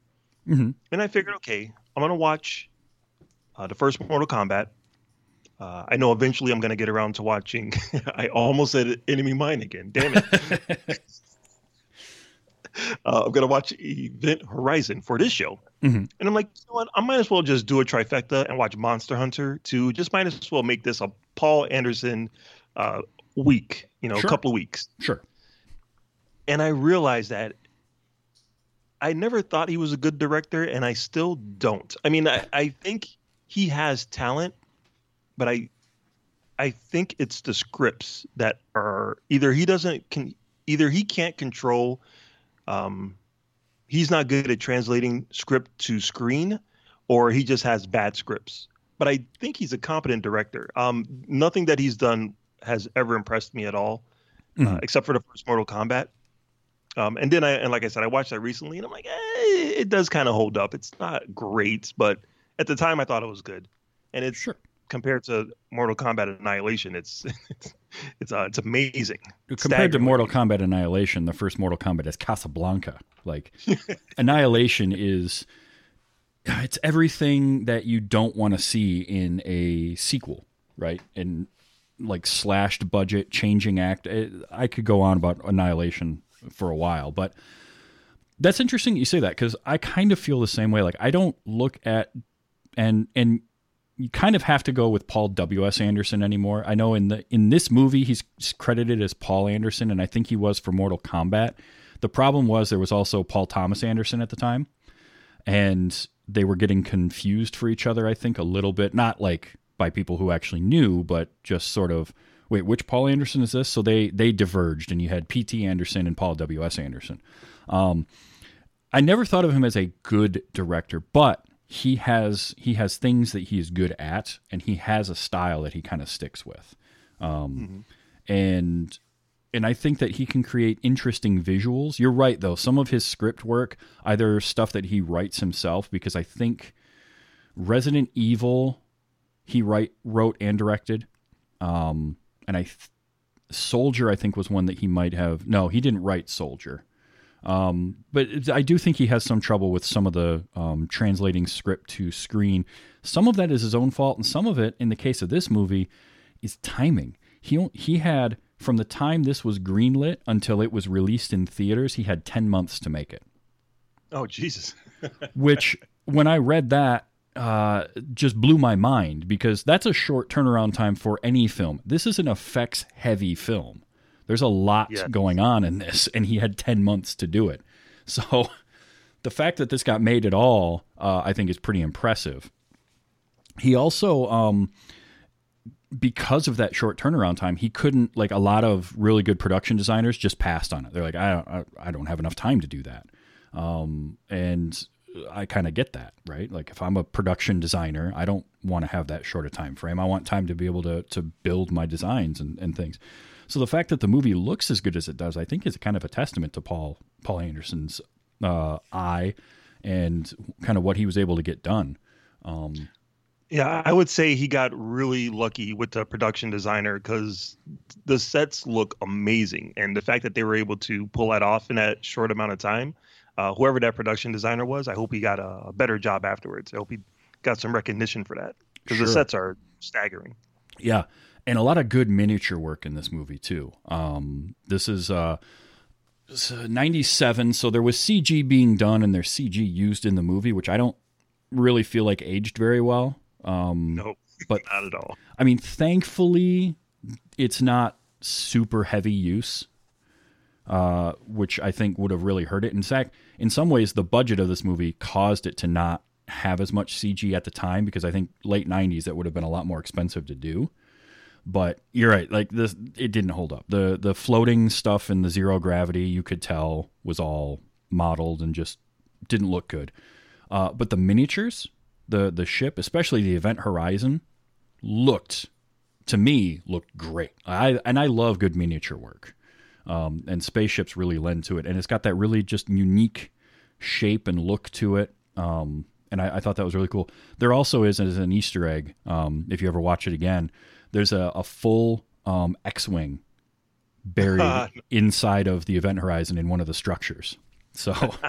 Mm-hmm. 0.48 0.70
And 0.92 1.02
I 1.02 1.08
figured, 1.08 1.34
okay, 1.36 1.72
I'm 1.96 2.00
going 2.00 2.10
to 2.10 2.14
watch 2.14 2.68
uh, 3.56 3.66
the 3.66 3.74
first 3.74 4.00
Mortal 4.00 4.26
Kombat. 4.26 4.68
Uh, 5.60 5.84
I 5.88 5.96
know 5.96 6.10
eventually 6.12 6.52
I'm 6.52 6.60
going 6.60 6.70
to 6.70 6.76
get 6.76 6.88
around 6.88 7.16
to 7.16 7.22
watching. 7.22 7.72
I 8.14 8.28
almost 8.28 8.72
said 8.72 9.00
Enemy 9.06 9.34
Mine 9.34 9.60
again. 9.60 9.90
Damn 9.92 10.14
it. 10.16 10.24
uh, 13.04 13.22
I'm 13.26 13.32
going 13.32 13.42
to 13.42 13.46
watch 13.46 13.72
Event 13.78 14.42
Horizon 14.48 15.02
for 15.02 15.18
this 15.18 15.32
show. 15.32 15.60
Mm-hmm. 15.82 16.04
And 16.18 16.28
I'm 16.28 16.34
like, 16.34 16.48
you 16.56 16.62
know 16.68 16.74
what? 16.74 16.88
I 16.94 17.02
might 17.02 17.20
as 17.20 17.30
well 17.30 17.42
just 17.42 17.66
do 17.66 17.80
a 17.80 17.84
trifecta 17.84 18.48
and 18.48 18.56
watch 18.56 18.76
Monster 18.76 19.16
Hunter 19.16 19.58
to 19.64 19.92
just 19.92 20.12
might 20.14 20.26
as 20.26 20.50
well 20.50 20.62
make 20.62 20.82
this 20.82 21.02
a 21.02 21.12
Paul 21.34 21.66
Anderson 21.70 22.30
uh, 22.76 23.02
week, 23.36 23.88
you 24.00 24.08
know, 24.08 24.16
sure. 24.16 24.28
a 24.28 24.30
couple 24.30 24.50
of 24.50 24.54
weeks. 24.54 24.88
Sure. 25.00 25.20
And 26.48 26.62
I 26.62 26.68
realized 26.68 27.30
that 27.30 27.54
I 29.00 29.12
never 29.12 29.42
thought 29.42 29.68
he 29.68 29.76
was 29.76 29.92
a 29.92 29.96
good 29.96 30.18
director, 30.18 30.64
and 30.64 30.84
I 30.84 30.92
still 30.92 31.36
don't. 31.36 31.94
I 32.04 32.08
mean, 32.08 32.28
I, 32.28 32.44
I 32.52 32.68
think 32.68 33.08
he 33.46 33.68
has 33.68 34.04
talent, 34.06 34.54
but 35.40 35.48
I 35.48 35.70
I 36.58 36.69
think 36.69 37.16
it's 37.19 37.40
the 37.40 37.54
scripts 37.54 38.26
that 38.37 38.60
are 38.75 39.16
either 39.31 39.54
he 39.54 39.64
doesn't 39.64 40.08
can 40.10 40.34
either 40.66 40.90
he 40.90 41.02
can't 41.02 41.34
control 41.38 42.02
um 42.69 43.16
he's 43.87 44.10
not 44.10 44.28
good 44.28 44.50
at 44.50 44.60
translating 44.60 45.26
script 45.32 45.70
to 45.78 45.98
screen 45.98 46.60
or 47.08 47.31
he 47.31 47.42
just 47.42 47.64
has 47.64 47.87
bad 47.87 48.14
scripts. 48.16 48.69
But 48.98 49.08
I 49.08 49.25
think 49.40 49.56
he's 49.56 49.72
a 49.72 49.78
competent 49.78 50.22
director. 50.22 50.69
Um 50.76 51.06
nothing 51.26 51.64
that 51.64 51.78
he's 51.78 51.96
done 51.96 52.34
has 52.62 52.86
ever 52.94 53.14
impressed 53.14 53.54
me 53.54 53.64
at 53.64 53.75
all, 53.75 54.02
uh, 54.58 54.62
mm-hmm. 54.62 54.75
uh, 54.75 54.78
except 54.82 55.06
for 55.06 55.14
the 55.14 55.20
first 55.20 55.46
Mortal 55.46 55.64
Kombat. 55.64 56.08
Um, 56.98 57.16
and 57.16 57.31
then 57.31 57.44
I 57.44 57.52
and 57.52 57.70
like 57.70 57.84
I 57.86 57.88
said, 57.88 58.02
I 58.02 58.08
watched 58.08 58.28
that 58.28 58.40
recently, 58.40 58.76
and 58.76 58.84
I'm 58.84 58.93
like, 58.93 59.06
eh, 59.06 59.81
it 59.81 59.88
does 59.88 60.10
kind 60.10 60.28
of 60.28 60.34
hold 60.34 60.58
up. 60.58 60.75
It's 60.75 60.90
not 61.00 61.34
great, 61.34 61.94
but 61.96 62.19
at 62.58 62.66
the 62.66 62.76
time 62.76 63.00
I 63.00 63.06
thought 63.06 63.22
it 63.22 63.26
was 63.26 63.40
good, 63.40 63.69
and 64.12 64.25
it's 64.25 64.36
sure. 64.36 64.56
Compared 64.90 65.25
to 65.25 65.46
Mortal 65.70 65.96
Kombat 65.96 66.38
Annihilation, 66.38 66.94
it's 66.94 67.25
it's 67.50 67.75
it's, 68.20 68.32
uh, 68.32 68.44
it's 68.46 68.58
amazing. 68.58 69.19
Compared 69.56 69.92
to 69.92 69.98
Mortal 69.98 70.28
Kombat 70.28 70.60
Annihilation, 70.60 71.25
the 71.25 71.32
first 71.32 71.58
Mortal 71.58 71.78
Kombat 71.78 72.06
is 72.06 72.16
Casablanca. 72.16 72.98
Like 73.25 73.52
Annihilation 74.19 74.92
is 74.92 75.46
it's 76.44 76.78
everything 76.82 77.64
that 77.64 77.87
you 77.87 78.00
don't 78.00 78.37
want 78.37 78.54
to 78.54 78.60
see 78.60 79.00
in 79.00 79.40
a 79.46 79.94
sequel, 79.94 80.46
right? 80.76 81.00
And 81.16 81.46
like 81.98 82.26
slashed 82.26 82.90
budget, 82.90 83.31
changing 83.31 83.78
act. 83.78 84.06
I 84.50 84.66
could 84.66 84.84
go 84.84 85.00
on 85.00 85.16
about 85.16 85.40
Annihilation 85.44 86.22
for 86.50 86.70
a 86.70 86.76
while. 86.76 87.10
But 87.12 87.34
that's 88.38 88.58
interesting 88.58 88.96
you 88.96 89.04
say 89.04 89.20
that 89.20 89.31
because 89.31 89.54
I 89.66 89.78
kind 89.78 90.12
of 90.12 90.19
feel 90.19 90.40
the 90.40 90.46
same 90.46 90.70
way. 90.70 90.82
Like 90.82 90.96
I 90.98 91.10
don't 91.10 91.36
look 91.44 91.78
at 91.84 92.10
and 92.76 93.08
and 93.14 93.43
you 94.00 94.08
kind 94.08 94.35
of 94.35 94.44
have 94.44 94.62
to 94.62 94.73
go 94.73 94.88
with 94.88 95.06
Paul 95.06 95.29
W 95.29 95.67
S 95.67 95.81
Anderson 95.81 96.23
anymore. 96.23 96.64
I 96.67 96.75
know 96.75 96.94
in 96.94 97.08
the 97.08 97.25
in 97.29 97.50
this 97.50 97.70
movie 97.70 98.02
he's 98.02 98.25
credited 98.56 99.02
as 99.02 99.12
Paul 99.12 99.47
Anderson, 99.47 99.91
and 99.91 100.00
I 100.00 100.06
think 100.06 100.29
he 100.29 100.37
was 100.37 100.58
for 100.58 100.73
Mortal 100.73 100.99
Kombat. 100.99 101.55
The 102.00 102.08
problem 102.08 102.47
was 102.47 102.70
there 102.70 102.79
was 102.79 102.93
also 102.93 103.23
Paul 103.23 103.47
Thomas 103.47 103.85
Anderson 103.85 104.23
at 104.23 104.31
the 104.31 104.37
time, 104.37 104.69
and 105.47 106.06
they 106.26 106.44
were 106.44 106.56
getting 106.56 106.82
confused 106.82 107.55
for 107.55 107.69
each 107.69 107.87
other. 107.87 108.06
I 108.06 108.14
think 108.14 108.38
a 108.38 108.43
little 108.43 108.73
bit, 108.73 108.94
not 108.94 109.20
like 109.20 109.56
by 109.76 109.91
people 109.91 110.17
who 110.17 110.31
actually 110.31 110.62
knew, 110.62 111.05
but 111.05 111.29
just 111.43 111.70
sort 111.70 111.93
of 111.93 112.14
wait, 112.49 112.62
which 112.62 112.87
Paul 112.87 113.06
Anderson 113.06 113.43
is 113.43 113.53
this? 113.53 113.69
So 113.69 113.82
they 113.82 114.08
they 114.08 114.32
diverged, 114.32 114.91
and 114.91 115.03
you 115.03 115.11
had 115.11 115.29
P.T. 115.29 115.64
Anderson 115.67 116.06
and 116.06 116.17
Paul 116.17 116.37
W.S. 116.37 116.79
Anderson. 116.79 117.20
Um, 117.69 118.06
I 118.93 119.03
never 119.03 119.26
thought 119.26 119.44
of 119.44 119.53
him 119.53 119.64
as 119.64 119.76
a 119.76 119.93
good 120.03 120.43
director, 120.55 121.00
but 121.00 121.44
he 121.72 121.96
has 121.96 122.52
he 122.58 122.75
has 122.75 122.96
things 122.96 123.31
that 123.31 123.44
he 123.44 123.61
is 123.61 123.70
good 123.70 123.94
at, 123.96 124.40
and 124.50 124.61
he 124.61 124.75
has 124.75 125.08
a 125.08 125.14
style 125.14 125.62
that 125.62 125.72
he 125.72 125.81
kind 125.81 126.02
of 126.02 126.08
sticks 126.08 126.44
with, 126.44 126.75
um, 127.20 127.84
mm-hmm. 128.29 128.32
and 128.32 128.98
and 129.55 129.65
I 129.65 129.72
think 129.72 130.00
that 130.00 130.17
he 130.17 130.27
can 130.27 130.43
create 130.43 130.81
interesting 130.82 131.41
visuals. 131.41 132.00
You're 132.00 132.10
right, 132.10 132.41
though. 132.41 132.56
Some 132.56 132.77
of 132.77 132.91
his 132.91 133.05
script 133.05 133.44
work, 133.44 133.77
either 134.05 134.41
stuff 134.41 134.72
that 134.72 134.86
he 134.86 135.00
writes 135.00 135.39
himself, 135.39 135.89
because 135.93 136.17
I 136.17 136.24
think 136.24 136.74
Resident 137.55 138.10
Evil, 138.17 138.82
he 139.44 139.62
write 139.62 139.93
wrote 140.03 140.36
and 140.41 140.58
directed. 140.58 141.06
Um, 141.60 142.17
and 142.48 142.56
I 142.56 142.62
th- 142.62 142.91
Soldier 143.53 144.10
I 144.10 144.17
think 144.17 144.36
was 144.36 144.50
one 144.50 144.67
that 144.67 144.81
he 144.81 144.89
might 144.89 145.15
have. 145.15 145.46
No, 145.46 145.69
he 145.69 145.81
didn't 145.81 146.03
write 146.03 146.29
Soldier. 146.29 146.84
Um, 147.43 147.97
but 148.13 148.51
I 148.51 148.63
do 148.63 148.77
think 148.77 148.97
he 148.97 149.06
has 149.06 149.25
some 149.25 149.41
trouble 149.41 149.70
with 149.70 149.85
some 149.85 150.06
of 150.06 150.13
the 150.13 150.44
um, 150.55 150.87
translating 150.89 151.47
script 151.47 151.91
to 151.91 152.13
screen. 152.13 152.67
Some 153.03 153.29
of 153.29 153.37
that 153.37 153.51
is 153.51 153.63
his 153.63 153.75
own 153.75 153.91
fault, 153.91 154.19
and 154.19 154.27
some 154.27 154.47
of 154.47 154.59
it, 154.59 154.77
in 154.79 154.91
the 154.91 154.97
case 154.97 155.23
of 155.23 155.31
this 155.31 155.51
movie, 155.51 155.89
is 156.43 156.56
timing. 156.59 157.17
He 157.41 157.69
he 157.73 157.99
had 157.99 158.37
from 158.56 158.77
the 158.77 158.85
time 158.85 159.23
this 159.23 159.44
was 159.44 159.59
greenlit 159.59 160.19
until 160.27 160.61
it 160.61 160.73
was 160.73 160.87
released 160.87 161.32
in 161.32 161.47
theaters, 161.47 161.94
he 161.94 162.03
had 162.03 162.25
ten 162.25 162.49
months 162.49 162.79
to 162.81 162.91
make 162.91 163.13
it. 163.13 163.23
Oh 164.13 164.27
Jesus! 164.27 164.75
Which 165.35 165.79
when 166.05 166.27
I 166.27 166.37
read 166.37 166.69
that, 166.70 167.06
uh, 167.37 167.85
just 168.13 168.37
blew 168.37 168.59
my 168.59 168.75
mind 168.75 169.29
because 169.29 169.63
that's 169.63 169.87
a 169.87 169.93
short 169.93 170.29
turnaround 170.29 170.75
time 170.75 170.94
for 170.94 171.19
any 171.23 171.47
film. 171.47 171.81
This 171.87 172.06
is 172.06 172.19
an 172.19 172.29
effects 172.29 172.85
heavy 172.94 173.35
film. 173.35 173.82
There's 174.31 174.43
a 174.43 174.46
lot 174.46 174.93
yes. 174.93 175.08
going 175.10 175.41
on 175.41 175.65
in 175.65 175.81
this, 175.81 176.06
and 176.15 176.25
he 176.25 176.39
had 176.39 176.56
10 176.56 176.84
months 176.84 177.17
to 177.17 177.27
do 177.27 177.49
it. 177.49 177.63
So 178.06 178.49
the 179.22 179.31
fact 179.31 179.58
that 179.58 179.70
this 179.70 179.82
got 179.84 180.01
made 180.01 180.25
at 180.25 180.34
all, 180.34 180.84
uh, 180.99 181.22
I 181.25 181.32
think, 181.32 181.51
is 181.51 181.58
pretty 181.58 181.81
impressive. 181.81 182.51
He 183.60 183.75
also, 183.75 184.29
um, 184.29 184.70
because 185.96 186.49
of 186.49 186.56
that 186.58 186.75
short 186.75 186.96
turnaround 186.96 187.37
time, 187.37 187.55
he 187.55 187.70
couldn't 187.70 188.17
like 188.17 188.31
a 188.32 188.39
lot 188.39 188.65
of 188.65 188.93
really 188.96 189.22
good 189.22 189.39
production 189.39 189.77
designers 189.77 190.17
just 190.17 190.41
passed 190.41 190.72
on 190.72 190.87
it. 190.87 190.93
They're 190.93 191.05
like, 191.05 191.15
I 191.15 191.31
don't, 191.32 191.49
I, 191.49 191.65
I 191.79 191.91
don't 191.91 192.06
have 192.06 192.19
enough 192.19 192.34
time 192.34 192.60
to 192.60 192.67
do 192.67 192.82
that. 192.82 193.06
Um, 193.53 194.19
and 194.29 194.81
I 195.31 195.46
kind 195.46 195.69
of 195.69 195.75
get 195.75 195.93
that, 195.93 196.15
right? 196.27 196.51
Like 196.51 196.70
if 196.70 196.82
I'm 196.82 196.96
a 196.96 197.05
production 197.05 197.60
designer, 197.60 198.13
I 198.17 198.25
don't 198.25 198.46
want 198.65 198.84
to 198.84 198.91
have 198.91 199.06
that 199.08 199.25
short 199.25 199.46
a 199.46 199.51
time 199.51 199.77
frame. 199.77 200.01
I 200.01 200.05
want 200.05 200.27
time 200.27 200.46
to 200.49 200.55
be 200.55 200.67
able 200.67 200.82
to 200.82 201.03
to 201.03 201.22
build 201.22 201.70
my 201.70 201.87
designs 201.87 202.41
and, 202.41 202.58
and 202.58 202.77
things. 202.77 202.99
So 203.50 203.58
the 203.58 203.66
fact 203.66 203.88
that 203.88 203.98
the 204.00 204.06
movie 204.08 204.34
looks 204.34 204.70
as 204.70 204.80
good 204.80 204.94
as 204.96 205.08
it 205.08 205.16
does, 205.16 205.36
I 205.36 205.44
think, 205.44 205.66
is 205.66 205.76
kind 205.76 205.96
of 205.96 206.04
a 206.04 206.08
testament 206.08 206.52
to 206.52 206.60
Paul 206.60 206.98
Paul 207.24 207.40
Anderson's 207.40 208.00
uh, 208.42 208.78
eye 208.92 209.34
and 209.82 210.32
kind 210.62 210.78
of 210.78 210.84
what 210.84 210.96
he 210.96 211.04
was 211.04 211.19
able 211.19 211.34
to 211.36 211.42
get 211.42 211.62
done. 211.62 211.98
Um, 212.44 212.88
Yeah, 213.50 213.82
I 213.84 213.92
would 213.92 214.08
say 214.08 214.36
he 214.36 214.46
got 214.46 214.70
really 214.72 215.30
lucky 215.30 215.72
with 215.72 215.90
the 215.90 216.04
production 216.06 216.50
designer 216.50 216.98
because 217.00 217.56
the 218.06 218.20
sets 218.20 218.66
look 218.69 218.94
amazing, 219.02 219.74
and 219.76 219.96
the 219.96 220.00
fact 220.02 220.22
that 220.22 220.36
they 220.36 220.44
were 220.44 220.54
able 220.54 220.76
to 220.76 221.08
pull 221.08 221.30
that 221.30 221.42
off 221.42 221.70
in 221.70 221.76
that 221.76 222.04
short 222.04 222.30
amount 222.30 222.52
of 222.52 222.58
time. 222.58 222.94
Uh, 223.36 223.54
whoever 223.54 223.80
that 223.80 223.96
production 223.96 224.32
designer 224.32 224.66
was, 224.66 224.86
I 224.86 224.94
hope 224.94 225.12
he 225.12 225.19
got 225.20 225.38
a, 225.40 225.69
a 225.69 225.72
better 225.72 225.98
job 225.98 226.24
afterwards. 226.24 226.72
I 226.74 226.76
hope 226.76 226.90
he 226.90 226.98
got 227.42 227.58
some 227.58 227.74
recognition 227.74 228.22
for 228.22 228.36
that 228.36 228.54
because 228.84 228.98
Sure. 228.98 229.06
the 229.06 229.12
sets 229.12 229.34
are 229.34 229.56
staggering. 229.80 230.36
Yeah, 230.78 231.04
and 231.50 231.58
a 231.58 231.62
lot 231.62 231.78
of 231.78 231.88
good 231.88 232.08
miniature 232.08 232.56
work 232.60 232.86
in 232.86 232.94
this 232.94 233.10
movie 233.10 233.36
too. 233.38 233.72
Um, 233.86 234.54
this 234.69 234.88
is 234.88 235.10
uh, 235.10 235.36
uh, 236.30 236.66
97, 236.69 237.54
so 237.54 237.70
there 237.70 237.82
was 237.82 237.96
CG 237.96 238.46
being 238.46 238.76
done 238.76 239.02
and 239.02 239.12
there's 239.12 239.28
CG 239.28 239.56
used 239.56 240.06
in 240.06 240.14
the 240.14 240.22
movie, 240.22 240.52
which 240.52 240.69
I 240.69 240.76
don't 240.76 240.94
really 241.50 241.82
feel 241.82 242.04
like 242.04 242.22
aged 242.22 242.56
very 242.56 242.80
well. 242.80 243.19
Um, 243.44 243.96
No, 243.96 244.14
But- 244.48 244.62
not 244.72 244.84
at 244.84 244.94
all. 244.94 245.19
I 245.38 245.42
mean, 245.42 245.58
thankfully, 245.58 246.76
it's 247.36 247.60
not 247.60 247.98
super 248.20 248.84
heavy 248.84 249.10
use, 249.12 249.66
uh, 250.69 251.14
which 251.26 251.58
I 251.58 251.72
think 251.72 251.98
would 251.98 252.12
have 252.12 252.22
really 252.22 252.44
hurt 252.44 252.64
it. 252.64 252.72
In 252.72 252.82
fact, 252.84 253.12
in 253.40 253.50
some 253.50 253.70
ways, 253.70 253.94
the 253.94 254.04
budget 254.04 254.38
of 254.38 254.46
this 254.46 254.62
movie 254.62 254.92
caused 254.92 255.48
it 255.48 255.56
to 255.56 255.66
not 255.66 256.04
have 256.28 256.60
as 256.60 256.72
much 256.72 256.94
CG 256.94 257.32
at 257.32 257.42
the 257.42 257.50
time 257.50 257.84
because 257.84 258.04
I 258.04 258.12
think 258.12 258.30
late 258.44 258.69
'90s 258.69 259.02
that 259.04 259.16
would 259.16 259.26
have 259.26 259.34
been 259.34 259.42
a 259.42 259.48
lot 259.48 259.66
more 259.66 259.80
expensive 259.80 260.26
to 260.26 260.34
do. 260.36 260.70
But 261.47 261.81
you're 261.93 262.11
right; 262.11 262.31
like 262.31 262.51
this, 262.51 262.75
it 262.97 263.13
didn't 263.13 263.31
hold 263.31 263.53
up. 263.53 263.65
the 263.69 263.99
The 264.01 264.15
floating 264.15 264.70
stuff 264.70 265.11
in 265.11 265.23
the 265.23 265.31
zero 265.31 265.59
gravity, 265.59 266.03
you 266.03 266.23
could 266.23 266.43
tell, 266.43 266.91
was 267.03 267.19
all 267.19 267.61
modeled 267.91 268.41
and 268.41 268.55
just 268.55 268.79
didn't 269.29 269.51
look 269.51 269.69
good. 269.69 269.93
Uh, 270.51 270.73
but 270.73 270.91
the 270.91 270.97
miniatures, 270.97 271.67
the 272.09 272.31
the 272.31 272.47
ship, 272.47 272.79
especially 272.79 273.23
the 273.23 273.37
Event 273.37 273.61
Horizon, 273.61 274.20
looked 274.82 275.47
to 276.06 276.17
me 276.17 276.61
looked 276.67 276.97
great. 276.97 277.32
I 277.47 277.79
and 277.85 277.99
I 277.99 278.06
love 278.06 278.39
good 278.39 278.56
miniature 278.56 278.99
work, 278.99 279.35
um, 279.87 280.25
and 280.27 280.43
spaceships 280.43 280.97
really 280.97 281.19
lend 281.19 281.44
to 281.44 281.59
it. 281.59 281.67
And 281.67 281.79
it's 281.79 281.87
got 281.87 282.03
that 282.03 282.15
really 282.15 282.43
just 282.43 282.69
unique 282.69 283.32
shape 283.79 284.29
and 284.29 284.39
look 284.39 284.70
to 284.70 284.97
it. 284.97 285.15
Um, 285.37 285.87
and 286.11 286.20
I, 286.20 286.37
I 286.37 286.41
thought 286.41 286.56
that 286.56 286.65
was 286.65 286.75
really 286.75 286.89
cool. 286.89 287.09
There 287.39 287.53
also 287.53 287.85
is 287.85 288.01
as 288.01 288.19
an 288.19 288.32
Easter 288.32 288.67
egg. 288.67 288.94
Um, 289.06 289.47
if 289.51 289.63
you 289.63 289.69
ever 289.69 289.81
watch 289.81 290.06
it 290.06 290.13
again, 290.13 290.51
there's 290.93 291.13
a, 291.13 291.32
a 291.35 291.44
full 291.44 292.05
um, 292.27 292.56
X-wing 292.65 293.20
buried 294.05 294.70
inside 294.91 295.47
of 295.47 295.67
the 295.67 295.77
Event 295.77 295.99
Horizon 295.99 296.39
in 296.39 296.49
one 296.49 296.61
of 296.61 296.67
the 296.67 296.75
structures. 296.75 297.39
So. 297.73 297.94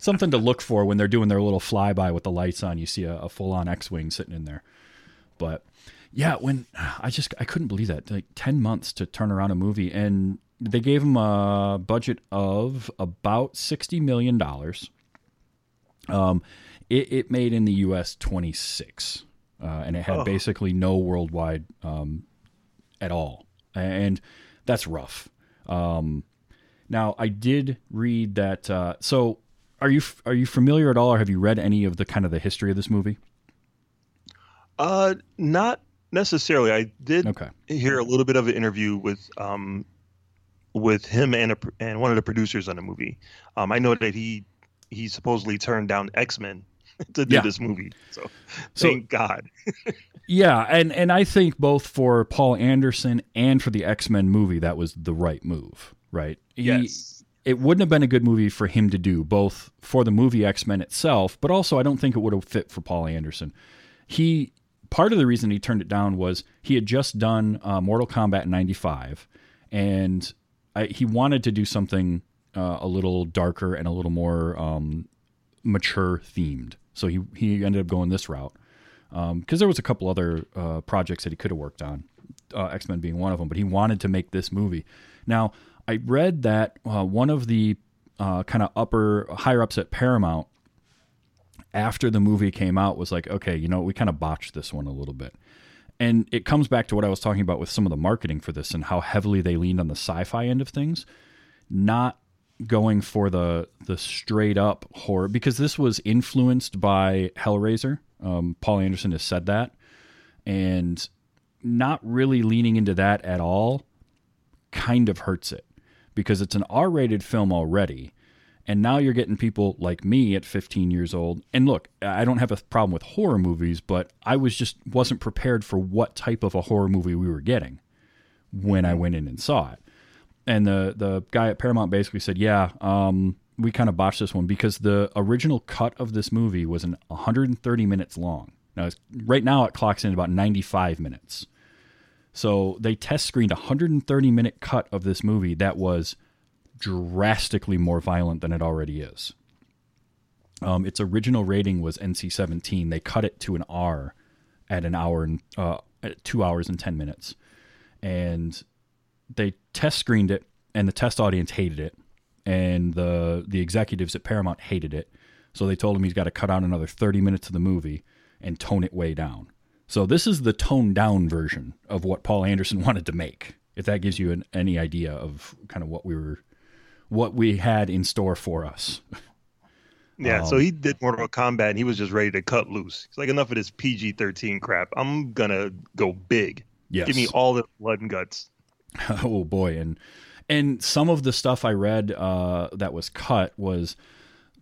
Something 0.00 0.30
to 0.30 0.38
look 0.38 0.60
for 0.60 0.84
when 0.84 0.96
they're 0.96 1.08
doing 1.08 1.28
their 1.28 1.42
little 1.42 1.58
flyby 1.58 2.14
with 2.14 2.22
the 2.22 2.30
lights 2.30 2.62
on. 2.62 2.78
You 2.78 2.86
see 2.86 3.02
a, 3.02 3.16
a 3.16 3.28
full-on 3.28 3.66
X-wing 3.66 4.12
sitting 4.12 4.32
in 4.32 4.44
there. 4.44 4.62
But 5.38 5.64
yeah, 6.12 6.34
when 6.36 6.66
I 7.00 7.10
just 7.10 7.34
I 7.38 7.44
couldn't 7.44 7.68
believe 7.68 7.88
that 7.88 8.10
like 8.10 8.24
ten 8.34 8.60
months 8.60 8.92
to 8.94 9.06
turn 9.06 9.30
around 9.30 9.50
a 9.50 9.54
movie, 9.54 9.90
and 9.92 10.38
they 10.60 10.80
gave 10.80 11.02
him 11.02 11.16
a 11.16 11.78
budget 11.84 12.18
of 12.30 12.90
about 12.98 13.56
sixty 13.56 14.00
million 14.00 14.38
dollars. 14.38 14.90
Um, 16.08 16.42
it, 16.88 17.12
it 17.12 17.30
made 17.30 17.52
in 17.52 17.64
the 17.64 17.72
U.S. 17.74 18.14
twenty 18.14 18.52
six, 18.52 19.24
uh, 19.62 19.82
and 19.86 19.96
it 19.96 20.02
had 20.02 20.18
Oh. 20.18 20.24
basically 20.24 20.72
no 20.72 20.96
worldwide 20.96 21.64
um, 21.82 22.24
at 23.00 23.10
all, 23.12 23.46
and 23.74 24.20
that's 24.66 24.86
rough. 24.86 25.28
Um, 25.66 26.24
now 26.88 27.14
I 27.18 27.28
did 27.28 27.76
read 27.90 28.34
that. 28.36 28.70
Uh, 28.70 28.94
so 29.00 29.38
are 29.80 29.90
you 29.90 30.00
are 30.26 30.34
you 30.34 30.46
familiar 30.46 30.90
at 30.90 30.96
all, 30.96 31.08
or 31.12 31.18
have 31.18 31.28
you 31.30 31.38
read 31.40 31.58
any 31.58 31.84
of 31.84 31.96
the 31.96 32.04
kind 32.04 32.24
of 32.24 32.30
the 32.30 32.38
history 32.38 32.70
of 32.70 32.76
this 32.76 32.88
movie? 32.90 33.18
Uh, 34.78 35.14
not 35.36 35.80
necessarily. 36.12 36.72
I 36.72 36.90
did 37.02 37.26
Okay. 37.26 37.48
hear 37.66 37.98
a 37.98 38.04
little 38.04 38.24
bit 38.24 38.36
of 38.36 38.48
an 38.48 38.54
interview 38.54 38.96
with 38.96 39.28
um 39.38 39.84
with 40.74 41.04
him 41.04 41.34
and 41.34 41.52
a, 41.52 41.56
and 41.80 42.00
one 42.00 42.10
of 42.10 42.16
the 42.16 42.22
producers 42.22 42.68
on 42.68 42.76
the 42.76 42.82
movie. 42.82 43.18
Um, 43.56 43.72
I 43.72 43.78
know 43.78 43.94
that 43.94 44.14
he 44.14 44.44
he 44.90 45.08
supposedly 45.08 45.58
turned 45.58 45.88
down 45.88 46.10
X 46.14 46.38
Men 46.38 46.62
to 47.14 47.24
do 47.26 47.36
Yeah. 47.36 47.40
this 47.42 47.60
movie. 47.60 47.92
So, 48.10 48.22
So- 48.74 48.88
thank 48.88 49.08
God. 49.08 49.48
Yeah, 50.30 50.66
and 50.68 50.92
and 50.92 51.10
I 51.10 51.24
think 51.24 51.56
both 51.56 51.86
for 51.86 52.22
Paul 52.26 52.54
Anderson 52.56 53.22
and 53.34 53.62
for 53.62 53.70
the 53.70 53.82
X 53.82 54.10
Men 54.10 54.28
movie, 54.28 54.58
that 54.58 54.76
was 54.76 54.92
the 54.92 55.14
right 55.14 55.42
move. 55.42 55.94
Right? 56.12 56.38
He- 56.54 56.90
it 57.46 57.58
wouldn't 57.58 57.80
have 57.80 57.88
been 57.88 58.02
a 58.02 58.06
good 58.06 58.24
movie 58.24 58.50
for 58.50 58.66
him 58.66 58.90
to 58.90 58.98
do, 58.98 59.24
both 59.24 59.70
for 59.80 60.04
the 60.04 60.10
movie 60.10 60.44
X 60.44 60.66
Men 60.66 60.82
itself, 60.82 61.38
but 61.40 61.50
also 61.50 61.78
I 61.78 61.82
don't 61.82 61.96
think 61.96 62.14
it 62.14 62.18
would 62.18 62.34
have 62.34 62.44
fit 62.44 62.70
for 62.70 62.82
Paul 62.82 63.06
Anderson. 63.06 63.54
He 64.06 64.52
part 64.90 65.12
of 65.14 65.18
the 65.18 65.24
reason 65.26 65.50
he 65.50 65.58
turned 65.58 65.80
it 65.80 65.88
down 65.88 66.18
was 66.18 66.44
he 66.60 66.74
had 66.74 66.84
just 66.84 67.18
done 67.18 67.58
uh, 67.62 67.80
Mortal 67.80 68.06
Kombat 68.06 68.44
'95, 68.44 69.26
and 69.72 70.30
I, 70.76 70.86
he 70.86 71.06
wanted 71.06 71.42
to 71.44 71.52
do 71.52 71.64
something 71.64 72.20
uh, 72.54 72.76
a 72.82 72.86
little 72.86 73.24
darker 73.24 73.74
and 73.74 73.88
a 73.88 73.90
little 73.90 74.10
more 74.10 74.58
um, 74.60 75.08
mature 75.62 76.18
themed. 76.18 76.74
So 76.98 77.06
he 77.06 77.20
he 77.34 77.64
ended 77.64 77.80
up 77.80 77.86
going 77.86 78.08
this 78.08 78.28
route 78.28 78.52
because 79.10 79.58
there 79.58 79.68
was 79.68 79.78
a 79.78 79.82
couple 79.82 80.08
other 80.08 80.44
uh, 80.54 80.80
projects 80.82 81.24
that 81.24 81.30
he 81.30 81.36
could 81.36 81.50
have 81.50 81.58
worked 81.58 81.82
on, 81.82 82.04
uh, 82.54 82.66
X 82.66 82.88
Men 82.88 83.00
being 83.00 83.18
one 83.18 83.32
of 83.32 83.38
them. 83.38 83.48
But 83.48 83.56
he 83.56 83.64
wanted 83.64 84.00
to 84.00 84.08
make 84.08 84.30
this 84.30 84.52
movie. 84.52 84.84
Now 85.26 85.52
I 85.86 86.00
read 86.04 86.42
that 86.42 86.78
uh, 86.84 87.04
one 87.04 87.30
of 87.30 87.46
the 87.46 87.76
uh, 88.18 88.42
kind 88.42 88.62
of 88.62 88.70
upper 88.76 89.26
higher 89.30 89.62
ups 89.62 89.78
at 89.78 89.90
Paramount 89.90 90.46
after 91.72 92.10
the 92.10 92.20
movie 92.20 92.50
came 92.50 92.76
out 92.76 92.96
was 92.96 93.12
like, 93.12 93.28
okay, 93.28 93.56
you 93.56 93.68
know, 93.68 93.80
we 93.80 93.92
kind 93.92 94.08
of 94.08 94.18
botched 94.18 94.54
this 94.54 94.72
one 94.72 94.86
a 94.86 94.92
little 94.92 95.14
bit. 95.14 95.34
And 96.00 96.28
it 96.32 96.44
comes 96.44 96.68
back 96.68 96.86
to 96.88 96.94
what 96.94 97.04
I 97.04 97.08
was 97.08 97.20
talking 97.20 97.42
about 97.42 97.58
with 97.58 97.68
some 97.68 97.84
of 97.84 97.90
the 97.90 97.96
marketing 97.96 98.40
for 98.40 98.52
this 98.52 98.70
and 98.72 98.84
how 98.84 99.00
heavily 99.00 99.40
they 99.40 99.56
leaned 99.56 99.80
on 99.80 99.88
the 99.88 99.96
sci-fi 99.96 100.46
end 100.46 100.60
of 100.60 100.68
things, 100.68 101.06
not 101.68 102.18
going 102.66 103.00
for 103.00 103.30
the 103.30 103.68
the 103.86 103.96
straight 103.96 104.58
up 104.58 104.84
horror 104.94 105.28
because 105.28 105.58
this 105.58 105.78
was 105.78 106.00
influenced 106.04 106.80
by 106.80 107.30
Hellraiser. 107.36 108.00
Um, 108.22 108.56
Paul 108.60 108.80
Anderson 108.80 109.12
has 109.12 109.22
said 109.22 109.46
that, 109.46 109.74
and 110.44 111.08
not 111.62 112.00
really 112.02 112.42
leaning 112.42 112.76
into 112.76 112.94
that 112.94 113.24
at 113.24 113.40
all 113.40 113.82
kind 114.70 115.08
of 115.08 115.18
hurts 115.18 115.52
it 115.52 115.64
because 116.14 116.40
it's 116.40 116.54
an 116.54 116.64
R-rated 116.68 117.22
film 117.22 117.52
already. 117.52 118.12
And 118.66 118.82
now 118.82 118.98
you're 118.98 119.14
getting 119.14 119.38
people 119.38 119.76
like 119.78 120.04
me 120.04 120.36
at 120.36 120.44
15 120.44 120.90
years 120.90 121.14
old. 121.14 121.42
And 121.54 121.66
look, 121.66 121.88
I 122.02 122.24
don't 122.26 122.38
have 122.38 122.52
a 122.52 122.56
problem 122.56 122.92
with 122.92 123.02
horror 123.02 123.38
movies, 123.38 123.80
but 123.80 124.12
I 124.24 124.36
was 124.36 124.54
just 124.54 124.76
wasn't 124.86 125.20
prepared 125.20 125.64
for 125.64 125.78
what 125.78 126.14
type 126.14 126.44
of 126.44 126.54
a 126.54 126.62
horror 126.62 126.88
movie 126.88 127.14
we 127.14 127.28
were 127.28 127.40
getting 127.40 127.80
when 128.52 128.84
I 128.84 128.92
went 128.94 129.14
in 129.14 129.26
and 129.26 129.40
saw 129.40 129.72
it. 129.72 129.78
And 130.48 130.66
the 130.66 130.94
the 130.96 131.22
guy 131.30 131.50
at 131.50 131.58
Paramount 131.58 131.90
basically 131.90 132.20
said, 132.20 132.38
"Yeah, 132.38 132.70
um, 132.80 133.36
we 133.58 133.70
kind 133.70 133.90
of 133.90 133.96
botched 133.98 134.20
this 134.20 134.34
one 134.34 134.46
because 134.46 134.78
the 134.78 135.10
original 135.14 135.60
cut 135.60 135.92
of 135.98 136.14
this 136.14 136.32
movie 136.32 136.64
was 136.64 136.84
an 136.84 136.96
130 137.08 137.86
minutes 137.86 138.16
long. 138.16 138.52
Now, 138.74 138.88
right 139.26 139.44
now 139.44 139.64
it 139.64 139.74
clocks 139.74 140.04
in 140.04 140.14
about 140.14 140.30
95 140.30 141.00
minutes. 141.00 141.46
So 142.32 142.78
they 142.80 142.94
test 142.94 143.26
screened 143.26 143.52
a 143.52 143.56
130 143.56 144.30
minute 144.30 144.60
cut 144.60 144.88
of 144.90 145.02
this 145.02 145.22
movie 145.22 145.54
that 145.54 145.76
was 145.76 146.16
drastically 146.78 147.76
more 147.76 148.00
violent 148.00 148.40
than 148.40 148.52
it 148.52 148.62
already 148.62 149.02
is. 149.02 149.34
Um, 150.62 150.86
its 150.86 150.98
original 150.98 151.44
rating 151.44 151.82
was 151.82 151.98
NC-17. 151.98 152.88
They 152.88 153.00
cut 153.00 153.24
it 153.24 153.38
to 153.40 153.54
an 153.54 153.64
R 153.68 154.14
at 154.70 154.86
an 154.86 154.94
hour 154.94 155.24
and 155.24 155.40
uh, 155.58 155.78
two 156.24 156.42
hours 156.42 156.70
and 156.70 156.78
10 156.78 156.96
minutes, 156.96 157.34
and 158.02 158.62
they 159.34 159.54
test 159.72 159.98
screened 159.98 160.30
it, 160.30 160.44
and 160.74 160.86
the 160.88 160.92
test 160.92 161.20
audience 161.20 161.52
hated 161.52 161.80
it, 161.80 161.96
and 162.46 162.94
the 162.94 163.44
the 163.46 163.60
executives 163.60 164.14
at 164.14 164.24
Paramount 164.24 164.60
hated 164.60 164.94
it. 164.94 165.12
So 165.54 165.66
they 165.66 165.76
told 165.76 165.96
him 165.96 166.04
he's 166.04 166.12
got 166.12 166.24
to 166.24 166.30
cut 166.30 166.50
out 166.50 166.62
another 166.62 166.86
30 166.86 167.20
minutes 167.20 167.48
of 167.48 167.52
the 167.52 167.58
movie 167.58 168.04
and 168.40 168.60
tone 168.60 168.84
it 168.84 168.92
way 168.92 169.14
down. 169.14 169.50
So 169.88 170.06
this 170.06 170.26
is 170.26 170.42
the 170.42 170.52
toned 170.52 170.94
down 170.94 171.28
version 171.28 171.74
of 171.88 172.04
what 172.04 172.22
Paul 172.22 172.44
Anderson 172.44 172.80
wanted 172.84 173.06
to 173.06 173.12
make. 173.12 173.56
If 173.74 173.86
that 173.86 174.00
gives 174.00 174.18
you 174.18 174.30
an, 174.30 174.44
any 174.52 174.78
idea 174.78 175.12
of 175.12 175.56
kind 175.68 175.82
of 175.82 175.88
what 175.88 176.04
we 176.04 176.14
were, 176.14 176.44
what 177.08 177.34
we 177.34 177.56
had 177.56 177.90
in 177.90 178.04
store 178.04 178.36
for 178.36 178.64
us. 178.64 179.00
Yeah, 180.20 180.42
so 180.42 180.56
Um, 180.56 180.62
he 180.62 180.70
did 180.72 181.00
Mortal 181.00 181.28
Kombat 181.28 181.70
and 181.70 181.78
he 181.78 181.84
was 181.84 181.96
just 181.96 182.10
ready 182.10 182.32
to 182.32 182.42
cut 182.42 182.68
loose. 182.68 183.06
He's 183.08 183.18
like, 183.18 183.28
enough 183.28 183.50
of 183.50 183.54
this 183.54 183.70
PG 183.70 184.12
13 184.12 184.58
crap. 184.58 184.88
I'm 184.96 185.32
going 185.32 185.50
to 185.50 185.72
go 185.94 186.12
big. 186.12 186.64
Yes. 186.90 187.06
Give 187.06 187.14
me 187.14 187.28
all 187.28 187.54
the 187.54 187.62
blood 187.78 188.00
and 188.00 188.10
guts. 188.10 188.50
oh 189.24 189.44
boy, 189.44 189.78
and 189.78 189.98
and 190.48 190.82
some 190.82 191.08
of 191.08 191.22
the 191.22 191.32
stuff 191.32 191.64
I 191.64 191.72
read 191.72 192.12
uh, 192.12 192.68
that 192.72 192.92
was 192.92 193.08
cut 193.08 193.52
was 193.56 193.96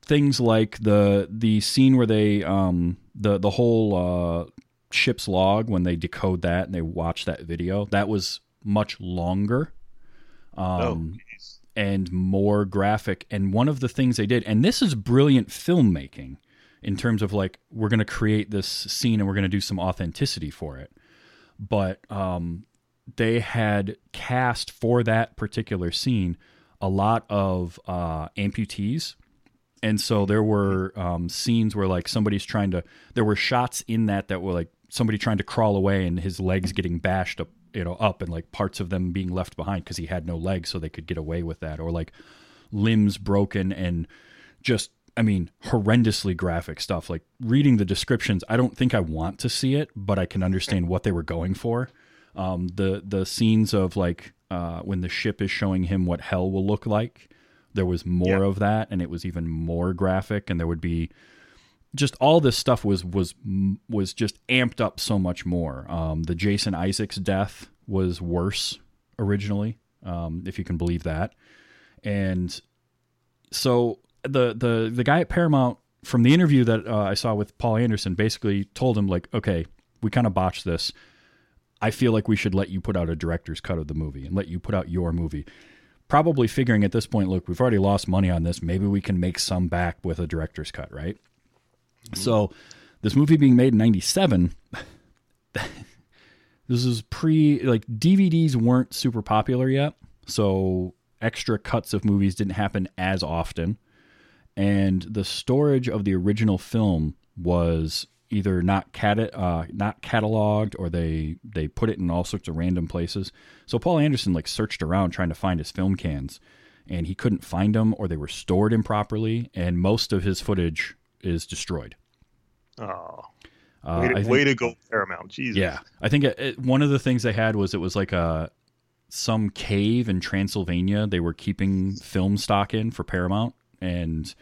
things 0.02 0.40
like 0.40 0.78
the 0.78 1.28
the 1.30 1.61
scene 1.61 1.97
where 1.97 2.06
they 2.06 2.45
um 2.45 2.97
the 3.14 3.38
the 3.38 3.50
whole 3.50 3.95
uh, 3.95 4.50
ship's 4.90 5.28
log 5.28 5.68
when 5.68 5.83
they 5.83 5.97
decode 5.97 6.42
that 6.42 6.66
and 6.66 6.75
they 6.75 6.83
watch 6.83 7.25
that 7.25 7.42
video 7.42 7.87
that 7.87 8.09
was 8.09 8.40
much 8.64 9.00
longer 9.00 9.73
um, 10.56 11.18
oh, 11.18 11.37
and 11.76 12.11
more 12.11 12.64
graphic. 12.64 13.26
And 13.30 13.52
one 13.52 13.68
of 13.68 13.80
the 13.80 13.88
things 13.88 14.16
they 14.16 14.26
did, 14.26 14.42
and 14.45 14.64
this 14.64 14.83
is 14.83 14.95
brilliant 14.95 15.49
filmmaking 15.49 16.37
in 16.83 16.97
terms 16.97 17.23
of 17.23 17.33
like 17.33 17.59
we're 17.71 17.88
going 17.88 17.99
to 17.99 18.04
create 18.04 18.50
this 18.50 18.66
scene 18.66 19.21
and 19.21 19.26
we're 19.26 19.35
going 19.35 19.42
to 19.42 19.49
do 19.49 19.61
some 19.61 19.78
authenticity 19.78 20.50
for 20.50 20.78
it. 20.78 20.90
But 21.59 22.00
um, 22.11 22.64
they 23.14 23.40
had 23.40 23.96
cast 24.12 24.70
for 24.70 25.02
that 25.04 25.36
particular 25.36 25.92
scene 25.92 26.36
a 26.80 26.88
lot 26.88 27.25
of 27.30 27.78
uh, 27.86 28.28
amputees. 28.30 29.14
And 29.82 30.00
so 30.00 30.26
there 30.26 30.42
were 30.42 30.92
um, 30.96 31.28
scenes 31.28 31.76
where 31.76 31.86
like 31.86 32.08
somebody's 32.08 32.44
trying 32.44 32.70
to. 32.72 32.82
There 33.14 33.25
were 33.25 33.36
shots 33.36 33.84
in 33.86 34.06
that 34.06 34.28
that 34.28 34.42
were 34.42 34.52
like 34.52 34.72
somebody 34.88 35.18
trying 35.18 35.38
to 35.38 35.44
crawl 35.44 35.76
away 35.76 36.06
and 36.06 36.18
his 36.18 36.40
legs 36.40 36.72
getting 36.72 36.98
bashed 36.98 37.40
up, 37.40 37.48
you 37.72 37.84
know, 37.84 37.94
up 37.94 38.22
and 38.22 38.30
like 38.30 38.50
parts 38.52 38.80
of 38.80 38.90
them 38.90 39.12
being 39.12 39.28
left 39.28 39.56
behind 39.56 39.84
because 39.84 39.96
he 39.96 40.06
had 40.06 40.26
no 40.26 40.36
legs, 40.36 40.70
so 40.70 40.78
they 40.78 40.88
could 40.88 41.06
get 41.06 41.18
away 41.18 41.42
with 41.42 41.60
that, 41.60 41.78
or 41.78 41.90
like 41.90 42.12
limbs 42.72 43.18
broken 43.18 43.72
and 43.72 44.08
just 44.62 44.90
I 45.16 45.22
mean, 45.22 45.50
horrendously 45.64 46.36
graphic 46.36 46.80
stuff. 46.80 47.08
Like 47.08 47.22
reading 47.40 47.78
the 47.78 47.84
descriptions, 47.84 48.44
I 48.48 48.56
don't 48.56 48.76
think 48.76 48.94
I 48.94 49.00
want 49.00 49.38
to 49.40 49.48
see 49.48 49.75
it, 49.75 49.90
but 49.96 50.18
I 50.18 50.26
can 50.26 50.42
understand 50.42 50.88
what 50.88 51.04
they 51.04 51.12
were 51.12 51.22
going 51.22 51.54
for. 51.54 51.88
Um, 52.36 52.68
the 52.68 53.02
the 53.04 53.24
scenes 53.26 53.72
of 53.74 53.96
like 53.96 54.32
uh, 54.50 54.80
when 54.80 55.00
the 55.00 55.08
ship 55.08 55.40
is 55.42 55.50
showing 55.50 55.84
him 55.84 56.06
what 56.06 56.20
hell 56.20 56.50
will 56.50 56.66
look 56.66 56.86
like, 56.86 57.30
there 57.74 57.86
was 57.86 58.04
more 58.06 58.42
Yeah. 58.42 58.44
of 58.48 58.58
that, 58.60 58.88
and 58.90 59.00
it 59.02 59.10
was 59.10 59.24
even 59.24 59.48
more 59.48 59.92
graphic, 59.94 60.50
and 60.50 60.60
there 60.60 60.66
would 60.66 60.80
be 60.80 61.10
just 61.94 62.14
all 62.20 62.40
this 62.40 62.56
stuff 62.58 62.84
was 62.84 63.04
was 63.04 63.34
was 63.88 64.12
just 64.14 64.46
amped 64.48 64.80
up 64.80 65.00
so 65.00 65.18
much 65.18 65.46
more. 65.46 65.86
Um, 65.90 66.24
the 66.24 66.34
Jason 66.34 66.74
Isaacs 66.74 67.16
death 67.16 67.68
was 67.86 68.20
worse 68.20 68.78
originally, 69.18 69.78
um, 70.04 70.42
if 70.46 70.58
you 70.58 70.64
can 70.64 70.76
believe 70.76 71.04
that, 71.04 71.34
and 72.04 72.60
so 73.50 73.98
the 74.22 74.54
the 74.54 74.90
the 74.94 75.04
guy 75.04 75.20
at 75.20 75.28
Paramount 75.28 75.78
from 76.04 76.22
the 76.22 76.34
interview 76.34 76.64
that 76.64 76.86
uh, 76.86 76.98
I 76.98 77.14
saw 77.14 77.34
with 77.34 77.56
Paul 77.58 77.76
Anderson 77.78 78.14
basically 78.14 78.64
told 78.64 78.96
him 78.98 79.06
like, 79.08 79.28
okay, 79.34 79.66
we 80.02 80.10
kind 80.10 80.26
of 80.26 80.34
botched 80.34 80.64
this. 80.64 80.92
I 81.80 81.90
feel 81.90 82.12
like 82.12 82.28
we 82.28 82.37
should 82.37 82.54
let 82.54 82.71
you 82.71 82.80
put 82.80 82.97
out 82.97 83.11
a 83.11 83.16
director's 83.16 83.61
cut 83.61 83.78
of 83.78 83.88
the 83.88 83.95
movie 83.95 84.26
and 84.26 84.35
let 84.35 84.49
you 84.49 84.59
put 84.59 84.75
out 84.75 84.88
your 84.88 85.12
movie. 85.12 85.45
Probably 86.09 86.47
figuring 86.47 86.85
at 86.85 86.92
this 86.92 87.06
point, 87.06 87.28
look, 87.28 87.49
we've 87.49 87.61
already 87.61 87.78
lost 87.78 88.09
money 88.09 88.30
on 88.30 88.45
this. 88.45 88.62
Maybe 88.62 88.87
we 88.87 89.00
can 89.00 89.21
make 89.21 89.38
some 89.38 89.66
back 89.68 89.99
with 90.02 90.18
a 90.18 90.26
director's 90.26 90.71
cut, 90.71 90.92
right? 90.92 91.16
Mm-hmm. 92.06 92.21
So, 92.21 92.52
this 93.02 93.16
movie 93.16 93.37
being 93.37 93.56
made 93.56 93.73
in 93.73 93.78
'97, 93.78 94.54
this 95.52 96.85
is 96.85 97.02
pre 97.02 97.61
like 97.61 97.87
DVDs 97.87 98.54
weren't 98.54 98.95
super 98.95 99.21
popular 99.21 99.68
yet, 99.68 99.95
so 100.26 100.95
extra 101.21 101.59
cuts 101.59 101.92
of 101.92 102.04
movies 102.04 102.35
didn't 102.35 102.54
happen 102.54 102.88
as 102.97 103.23
often, 103.23 103.78
and 104.56 105.02
the 105.02 105.25
storage 105.25 105.88
of 105.88 106.04
the 106.04 106.14
original 106.14 106.56
film 106.56 107.16
was 107.37 108.06
either 108.30 108.61
not 108.62 108.92
cat 108.92 109.18
uh, 109.35 109.64
not 109.73 110.02
cataloged 110.02 110.75
or 110.78 110.88
they 110.90 111.37
they 111.45 111.68
put 111.68 111.90
it 111.90 111.99
in 111.99 112.11
all 112.11 112.25
sorts 112.25 112.49
of 112.49 112.56
random 112.56 112.88
places. 112.88 113.33
So 113.66 113.78
Paul 113.78 113.99
Anderson 113.99 114.33
like 114.33 114.49
searched 114.49 114.83
around 114.83 115.11
trying 115.11 115.28
to 115.28 115.35
find 115.35 115.61
his 115.61 115.71
film 115.71 115.95
cans, 115.97 116.40
and 116.88 117.06
he 117.06 117.14
couldn't 117.14 117.45
find 117.45 117.75
them 117.75 117.95
or 117.99 118.09
they 118.09 118.16
were 118.16 118.28
stored 118.28 118.73
improperly, 118.73 119.50
and 119.54 119.78
most 119.80 120.12
of 120.12 120.23
his 120.23 120.40
footage 120.40 120.97
is 121.23 121.47
destroyed. 121.47 121.97
Oh, 122.78 123.23
Uh, 123.83 124.00
way, 124.02 124.09
to, 124.09 124.14
think- 124.14 124.28
way 124.28 124.45
to 124.45 124.54
go, 124.54 124.75
Paramount. 124.90 125.28
Jesus. 125.30 125.56
yeah, 125.56 125.78
I 126.00 126.09
think 126.09 126.25
it, 126.25 126.38
it, 126.38 126.59
one 126.59 126.83
of 126.83 126.90
the 126.90 126.99
things 126.99 127.23
they 127.23 127.33
had 127.33 127.56
was 127.56 127.73
it 127.75 127.78
was 127.78 127.97
like 127.97 128.12
a 128.12 128.50
some 129.09 129.50
cave 129.50 130.09
in 130.09 130.18
Transylvania. 130.21 131.06
They 131.06 131.21
were 131.21 131.33
keeping 131.33 131.95
film 131.95 132.37
stock 132.37 132.75
in 132.75 132.90
for 132.90 133.04
Paramount 133.04 133.54
and 133.80 134.35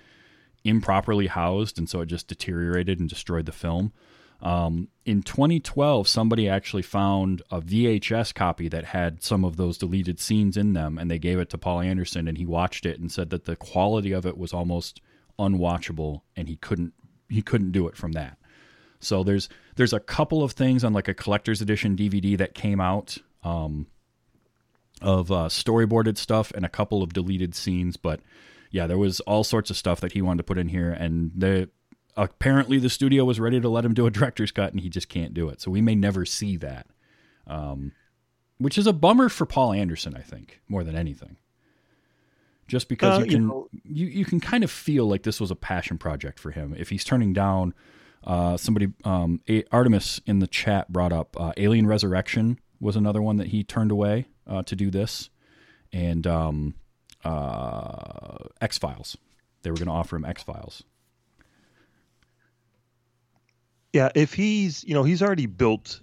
improperly 0.65 1.27
housed, 1.27 1.79
and 1.79 1.89
so 1.89 2.01
it 2.01 2.07
just 2.07 2.29
deteriorated 2.29 2.99
and 2.99 3.09
destroyed 3.09 3.47
the 3.47 3.53
film. 3.53 3.93
Um, 4.41 4.89
in 5.07 5.23
2012, 5.23 6.07
somebody 6.09 6.49
actually 6.49 6.83
found 6.83 7.43
a 7.51 7.61
VHS 7.61 8.35
copy 8.35 8.69
that 8.69 8.85
had 8.87 9.23
some 9.23 9.45
of 9.45 9.57
those 9.57 9.79
deleted 9.79 10.21
scenes 10.21 10.57
in 10.57 10.73
them, 10.73 10.99
and 10.99 11.11
they 11.11 11.19
gave 11.19 11.39
it 11.39 11.49
to 11.51 11.59
Paul 11.59 11.81
Anderson, 11.81 12.29
and 12.29 12.37
he 12.37 12.45
watched 12.45 12.85
it 12.85 12.99
and 12.99 13.11
said 13.11 13.31
that 13.31 13.45
the 13.45 13.57
quality 13.57 14.13
of 14.13 14.27
it 14.27 14.37
was 14.37 14.53
almost 14.53 15.01
unwatchable, 15.39 16.23
and 16.37 16.49
he 16.49 16.57
couldn't 16.57 16.93
he 17.29 17.41
couldn't 17.43 17.73
do 17.73 17.89
it 17.89 17.97
from 17.97 18.13
that. 18.13 18.39
So 19.01 19.23
there's 19.23 19.49
there's 19.77 19.93
a 19.93 20.01
couple 20.01 20.43
of 20.43 20.53
things 20.53 20.85
on 20.85 20.93
like 20.93 21.09
a 21.09 21.15
collector's 21.15 21.63
edition 21.63 21.97
DVD 21.97 22.37
that 22.39 22.55
came 22.55 22.81
out 22.81 23.17
um, 23.43 23.87
of 25.01 25.31
uh, 25.31 25.49
storyboarded 25.49 26.19
stuff 26.19 26.53
and 26.53 26.65
a 26.65 26.71
couple 26.71 27.03
of 27.03 27.13
deleted 27.13 27.55
scenes, 27.55 27.97
but 27.97 28.21
yeah, 28.75 28.89
there 28.89 28.99
was 28.99 29.21
all 29.21 29.45
sorts 29.45 29.71
of 29.71 29.77
stuff 29.77 30.01
that 30.01 30.13
he 30.13 30.21
wanted 30.21 30.39
to 30.39 30.43
put 30.45 30.59
in 30.59 30.69
here, 30.69 30.91
and 30.91 31.31
the 31.37 31.71
apparently 32.17 32.79
the 32.79 32.91
studio 32.91 33.25
was 33.25 33.39
ready 33.39 33.61
to 33.61 33.69
let 33.69 33.85
him 33.85 33.95
do 33.95 34.05
a 34.07 34.11
director's 34.11 34.51
cut, 34.51 34.73
and 34.73 34.81
he 34.81 34.89
just 34.89 35.09
can't 35.09 35.33
do 35.33 35.49
it. 35.49 35.61
So 35.61 35.71
we 35.71 35.81
may 35.81 35.95
never 35.95 36.25
see 36.25 36.57
that, 36.57 36.89
um, 37.47 37.93
which 38.59 38.77
is 38.77 38.89
a 38.89 38.93
bummer 38.93 39.29
for 39.29 39.47
Paul 39.47 39.73
Anderson, 39.73 40.17
I 40.17 40.23
think, 40.23 40.61
more 40.69 40.83
than 40.83 40.97
anything. 40.97 41.37
Just 42.67 42.89
because 42.89 43.19
Uh, 43.19 43.21
you 43.21 43.25
you 43.27 43.31
can 43.37 43.47
know- 43.47 43.69
you, 43.85 44.07
you 44.07 44.25
can 44.25 44.41
kind 44.41 44.65
of 44.65 44.71
feel 44.73 45.07
like 45.07 45.23
this 45.23 45.41
was 45.41 45.51
a 45.53 45.57
passion 45.57 45.97
project 45.99 46.41
for 46.41 46.51
him. 46.51 46.75
If 46.77 46.89
he's 46.91 47.05
turning 47.05 47.33
down 47.33 47.75
uh, 48.25 48.57
somebody, 48.57 48.89
um, 49.05 49.41
A- 49.49 49.65
Artemis 49.71 50.21
in 50.27 50.39
the 50.41 50.47
chat 50.47 50.91
brought 50.93 51.13
up 51.13 51.39
uh, 51.39 51.53
Alien 51.59 51.87
Resurrection 51.87 52.59
was 52.81 52.97
another 52.97 53.21
one 53.23 53.37
that 53.37 53.49
he 53.49 53.63
turned 53.63 53.91
away 53.93 54.27
uh, 54.49 54.63
to 54.65 54.75
do 54.75 54.91
this, 54.91 55.31
and 55.93 56.27
um, 56.27 56.75
uh, 57.25 58.37
X 58.61 58.79
Files. 58.79 59.17
They 59.63 59.71
were 59.71 59.77
going 59.77 59.87
to 59.87 59.93
offer 59.93 60.17
him 60.17 60.25
X 60.25 60.43
Files. 60.43 60.83
Yeah, 63.93 64.11
if 64.15 64.35
he's, 64.35 64.83
you 64.85 64.95
know, 64.95 65.05
he's 65.05 65.23
already 65.23 65.47
built 65.47 66.01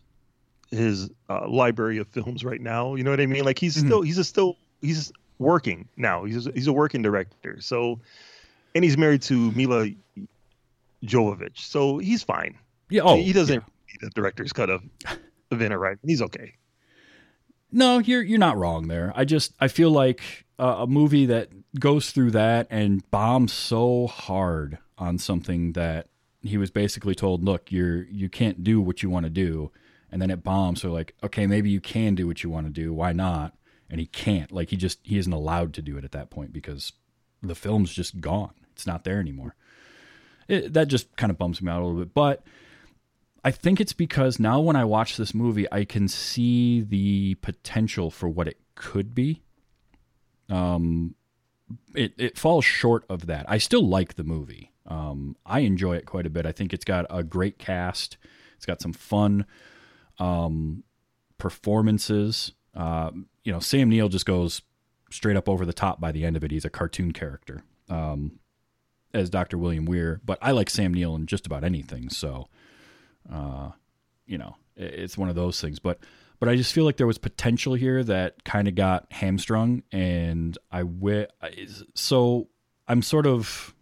his 0.69 1.09
uh, 1.29 1.47
library 1.49 1.97
of 1.97 2.07
films 2.07 2.43
right 2.45 2.61
now. 2.61 2.95
You 2.95 3.03
know 3.03 3.11
what 3.11 3.19
I 3.19 3.25
mean? 3.25 3.43
Like 3.43 3.59
he's 3.59 3.75
Mhm. 3.75 3.85
still, 3.85 4.01
he's 4.01 4.17
a 4.17 4.23
still, 4.23 4.57
he's 4.81 5.11
working 5.39 5.87
now. 5.97 6.23
He's 6.23 6.47
a, 6.47 6.51
he's 6.53 6.67
a 6.67 6.73
working 6.73 7.01
director. 7.01 7.59
So, 7.59 7.99
and 8.73 8.83
he's 8.83 8.97
married 8.97 9.21
to 9.23 9.51
Milla 9.51 9.89
Jovovich, 11.03 11.57
so 11.59 11.97
he's 11.97 12.23
fine. 12.23 12.57
Yeah. 12.89 13.01
Oh, 13.03 13.15
he 13.17 13.33
doesn't 13.33 13.55
yeah. 13.55 13.99
need 14.01 14.07
a 14.09 14.13
director's 14.13 14.53
cut 14.53 14.69
of 14.69 14.81
Event 15.51 15.77
right. 15.77 15.97
He's 16.05 16.21
okay. 16.21 16.53
No, 17.73 17.99
you're 17.99 18.21
you're 18.21 18.39
not 18.39 18.57
wrong 18.57 18.87
there. 18.87 19.11
I 19.15 19.25
just 19.25 19.53
I 19.59 19.67
feel 19.67 19.91
like 19.91 20.21
a 20.61 20.85
movie 20.85 21.25
that 21.25 21.49
goes 21.79 22.11
through 22.11 22.31
that 22.31 22.67
and 22.69 23.09
bombs 23.09 23.51
so 23.51 24.05
hard 24.05 24.77
on 24.95 25.17
something 25.17 25.73
that 25.73 26.07
he 26.41 26.57
was 26.57 26.69
basically 26.69 27.15
told, 27.15 27.43
"Look, 27.43 27.71
you're 27.71 28.03
you 28.03 28.29
can't 28.29 28.63
do 28.63 28.79
what 28.79 29.01
you 29.01 29.09
want 29.09 29.25
to 29.25 29.31
do," 29.31 29.71
and 30.11 30.21
then 30.21 30.29
it 30.29 30.43
bombs. 30.43 30.81
So 30.81 30.91
like, 30.91 31.15
okay, 31.23 31.47
maybe 31.47 31.71
you 31.71 31.81
can 31.81 32.13
do 32.13 32.27
what 32.27 32.43
you 32.43 32.49
want 32.49 32.67
to 32.67 32.71
do. 32.71 32.93
Why 32.93 33.11
not? 33.11 33.55
And 33.89 33.99
he 33.99 34.05
can't. 34.05 34.51
Like 34.51 34.69
he 34.69 34.77
just 34.77 34.99
he 35.01 35.17
isn't 35.17 35.33
allowed 35.33 35.73
to 35.73 35.81
do 35.81 35.97
it 35.97 36.05
at 36.05 36.11
that 36.11 36.29
point 36.29 36.53
because 36.53 36.93
the 37.41 37.55
film's 37.55 37.91
just 37.91 38.21
gone. 38.21 38.53
It's 38.73 38.85
not 38.85 39.03
there 39.03 39.19
anymore. 39.19 39.55
It, 40.47 40.73
that 40.73 40.87
just 40.89 41.15
kind 41.17 41.31
of 41.31 41.39
bums 41.39 41.61
me 41.61 41.71
out 41.71 41.81
a 41.81 41.85
little 41.85 41.99
bit, 41.99 42.13
but. 42.13 42.43
I 43.43 43.49
think 43.49 43.81
it's 43.81 43.93
because 43.93 44.39
now 44.39 44.59
when 44.59 44.75
I 44.75 44.85
watch 44.85 45.17
this 45.17 45.33
movie, 45.33 45.65
I 45.71 45.83
can 45.83 46.07
see 46.07 46.81
the 46.81 47.33
potential 47.41 48.11
for 48.11 48.29
what 48.29 48.47
it 48.47 48.59
could 48.75 49.15
be. 49.15 49.41
Um, 50.51 51.15
it 51.95 52.13
it 52.17 52.37
falls 52.37 52.65
short 52.65 53.05
of 53.09 53.27
that. 53.27 53.45
I 53.47 53.57
still 53.57 53.87
like 53.87 54.15
the 54.15 54.23
movie. 54.23 54.71
Um, 54.85 55.37
I 55.45 55.61
enjoy 55.61 55.95
it 55.95 56.05
quite 56.05 56.25
a 56.25 56.29
bit. 56.29 56.45
I 56.45 56.51
think 56.51 56.73
it's 56.73 56.85
got 56.85 57.05
a 57.09 57.23
great 57.23 57.57
cast. 57.57 58.17
It's 58.57 58.65
got 58.65 58.81
some 58.81 58.93
fun 58.93 59.45
um, 60.19 60.83
performances. 61.37 62.51
Uh, 62.75 63.11
you 63.43 63.51
know, 63.51 63.59
Sam 63.59 63.89
Neill 63.89 64.09
just 64.09 64.25
goes 64.25 64.61
straight 65.09 65.37
up 65.37 65.47
over 65.47 65.65
the 65.65 65.73
top 65.73 65.99
by 65.99 66.11
the 66.11 66.25
end 66.25 66.35
of 66.35 66.43
it. 66.43 66.51
He's 66.51 66.65
a 66.65 66.69
cartoon 66.69 67.11
character 67.11 67.63
um, 67.89 68.39
as 69.13 69.29
Dr. 69.29 69.57
William 69.57 69.85
Weir, 69.85 70.21
but 70.25 70.37
I 70.41 70.51
like 70.51 70.69
Sam 70.69 70.93
Neill 70.93 71.15
in 71.15 71.25
just 71.25 71.45
about 71.45 71.63
anything. 71.63 72.09
So 72.09 72.49
uh, 73.31 73.71
you 74.25 74.37
know, 74.37 74.55
it's 74.75 75.17
one 75.17 75.29
of 75.29 75.35
those 75.35 75.59
things. 75.59 75.79
But 75.79 75.99
but 76.41 76.49
I 76.49 76.55
just 76.55 76.73
feel 76.73 76.85
like 76.85 76.97
there 76.97 77.05
was 77.05 77.19
potential 77.19 77.75
here 77.75 78.03
that 78.03 78.43
kind 78.43 78.67
of 78.67 78.73
got 78.73 79.05
hamstrung, 79.13 79.83
and 79.91 80.57
I 80.71 80.83
so 81.93 82.49
I'm 82.87 83.03
sort 83.03 83.27
of 83.27 83.75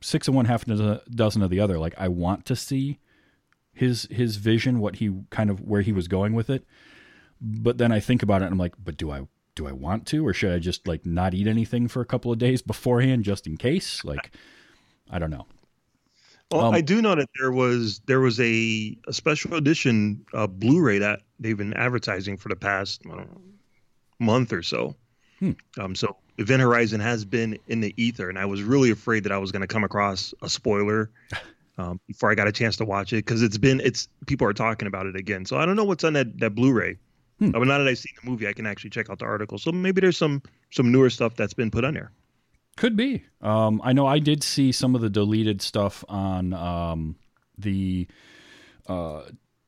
six 0.00 0.28
and 0.28 0.36
one, 0.36 0.44
half 0.44 0.66
a 0.68 1.02
dozen 1.10 1.42
of 1.42 1.50
the 1.50 1.58
other. 1.58 1.76
Like 1.76 1.94
I 1.98 2.06
want 2.06 2.46
to 2.46 2.54
see 2.54 3.00
his 3.74 4.06
his 4.12 4.36
vision, 4.36 4.78
what 4.78 4.96
he 4.96 5.12
kind 5.30 5.50
of 5.50 5.60
where 5.60 5.80
he 5.80 5.90
was 5.90 6.06
going 6.06 6.34
with 6.34 6.48
it, 6.48 6.64
but 7.40 7.78
then 7.78 7.90
I 7.90 7.98
think 7.98 8.22
about 8.22 8.42
it, 8.42 8.44
and 8.44 8.52
I'm 8.52 8.58
like, 8.58 8.74
but 8.78 8.96
do 8.96 9.10
I 9.10 9.26
do 9.56 9.66
I 9.66 9.72
want 9.72 10.06
to, 10.06 10.24
or 10.24 10.32
should 10.32 10.52
I 10.52 10.60
just 10.60 10.86
like 10.86 11.04
not 11.04 11.34
eat 11.34 11.48
anything 11.48 11.88
for 11.88 12.00
a 12.00 12.06
couple 12.06 12.30
of 12.30 12.38
days 12.38 12.62
beforehand, 12.62 13.24
just 13.24 13.44
in 13.44 13.56
case? 13.56 14.04
Like, 14.04 14.30
I 15.10 15.18
don't 15.18 15.30
know. 15.30 15.46
Well, 16.50 16.66
Um, 16.66 16.74
I 16.74 16.80
do 16.80 17.02
know 17.02 17.14
that 17.14 17.28
there 17.38 17.52
was 17.52 18.00
there 18.06 18.20
was 18.20 18.40
a, 18.40 18.96
a 19.06 19.12
special 19.12 19.54
edition 19.54 20.24
uh, 20.32 20.46
Blu-ray 20.46 20.98
that 20.98 21.20
they've 21.38 21.56
been 21.56 21.74
advertising 21.74 22.36
for 22.36 22.48
the 22.48 22.56
past 22.56 23.02
I 23.04 23.10
don't 23.10 23.30
know, 23.30 23.40
month 24.18 24.52
or 24.52 24.62
so. 24.62 24.96
Hmm. 25.40 25.52
Um, 25.78 25.94
so 25.94 26.16
Event 26.38 26.62
Horizon 26.62 27.00
has 27.00 27.24
been 27.24 27.58
in 27.68 27.80
the 27.80 27.94
ether, 28.02 28.28
and 28.28 28.38
I 28.38 28.46
was 28.46 28.62
really 28.62 28.90
afraid 28.90 29.24
that 29.24 29.32
I 29.32 29.38
was 29.38 29.52
going 29.52 29.60
to 29.60 29.68
come 29.68 29.84
across 29.84 30.32
a 30.42 30.48
spoiler 30.48 31.10
um, 31.78 32.00
before 32.06 32.30
I 32.30 32.34
got 32.34 32.48
a 32.48 32.52
chance 32.52 32.76
to 32.78 32.84
watch 32.84 33.12
it 33.12 33.24
because 33.24 33.42
it's 33.42 33.58
been 33.58 33.80
it's 33.80 34.08
people 34.26 34.46
are 34.46 34.54
talking 34.54 34.88
about 34.88 35.06
it 35.06 35.16
again. 35.16 35.44
So 35.44 35.58
I 35.58 35.66
don't 35.66 35.76
know 35.76 35.84
what's 35.84 36.04
on 36.04 36.14
that 36.14 36.38
that 36.38 36.54
Blu-ray. 36.54 36.96
Hmm. 37.40 37.50
But 37.50 37.64
now 37.64 37.78
that 37.78 37.86
I've 37.86 37.98
seen 37.98 38.14
the 38.22 38.28
movie, 38.28 38.48
I 38.48 38.52
can 38.52 38.66
actually 38.66 38.90
check 38.90 39.10
out 39.10 39.18
the 39.18 39.26
article. 39.26 39.58
So 39.58 39.70
maybe 39.70 40.00
there's 40.00 40.16
some 40.16 40.42
some 40.70 40.90
newer 40.90 41.10
stuff 41.10 41.36
that's 41.36 41.54
been 41.54 41.70
put 41.70 41.84
on 41.84 41.94
there. 41.94 42.10
Could 42.78 42.96
be. 42.96 43.24
Um, 43.40 43.80
I 43.82 43.92
know 43.92 44.06
I 44.06 44.20
did 44.20 44.44
see 44.44 44.70
some 44.70 44.94
of 44.94 45.00
the 45.00 45.10
deleted 45.10 45.60
stuff 45.60 46.04
on 46.08 46.52
um, 46.52 47.16
the 47.58 48.06
uh, 48.86 49.22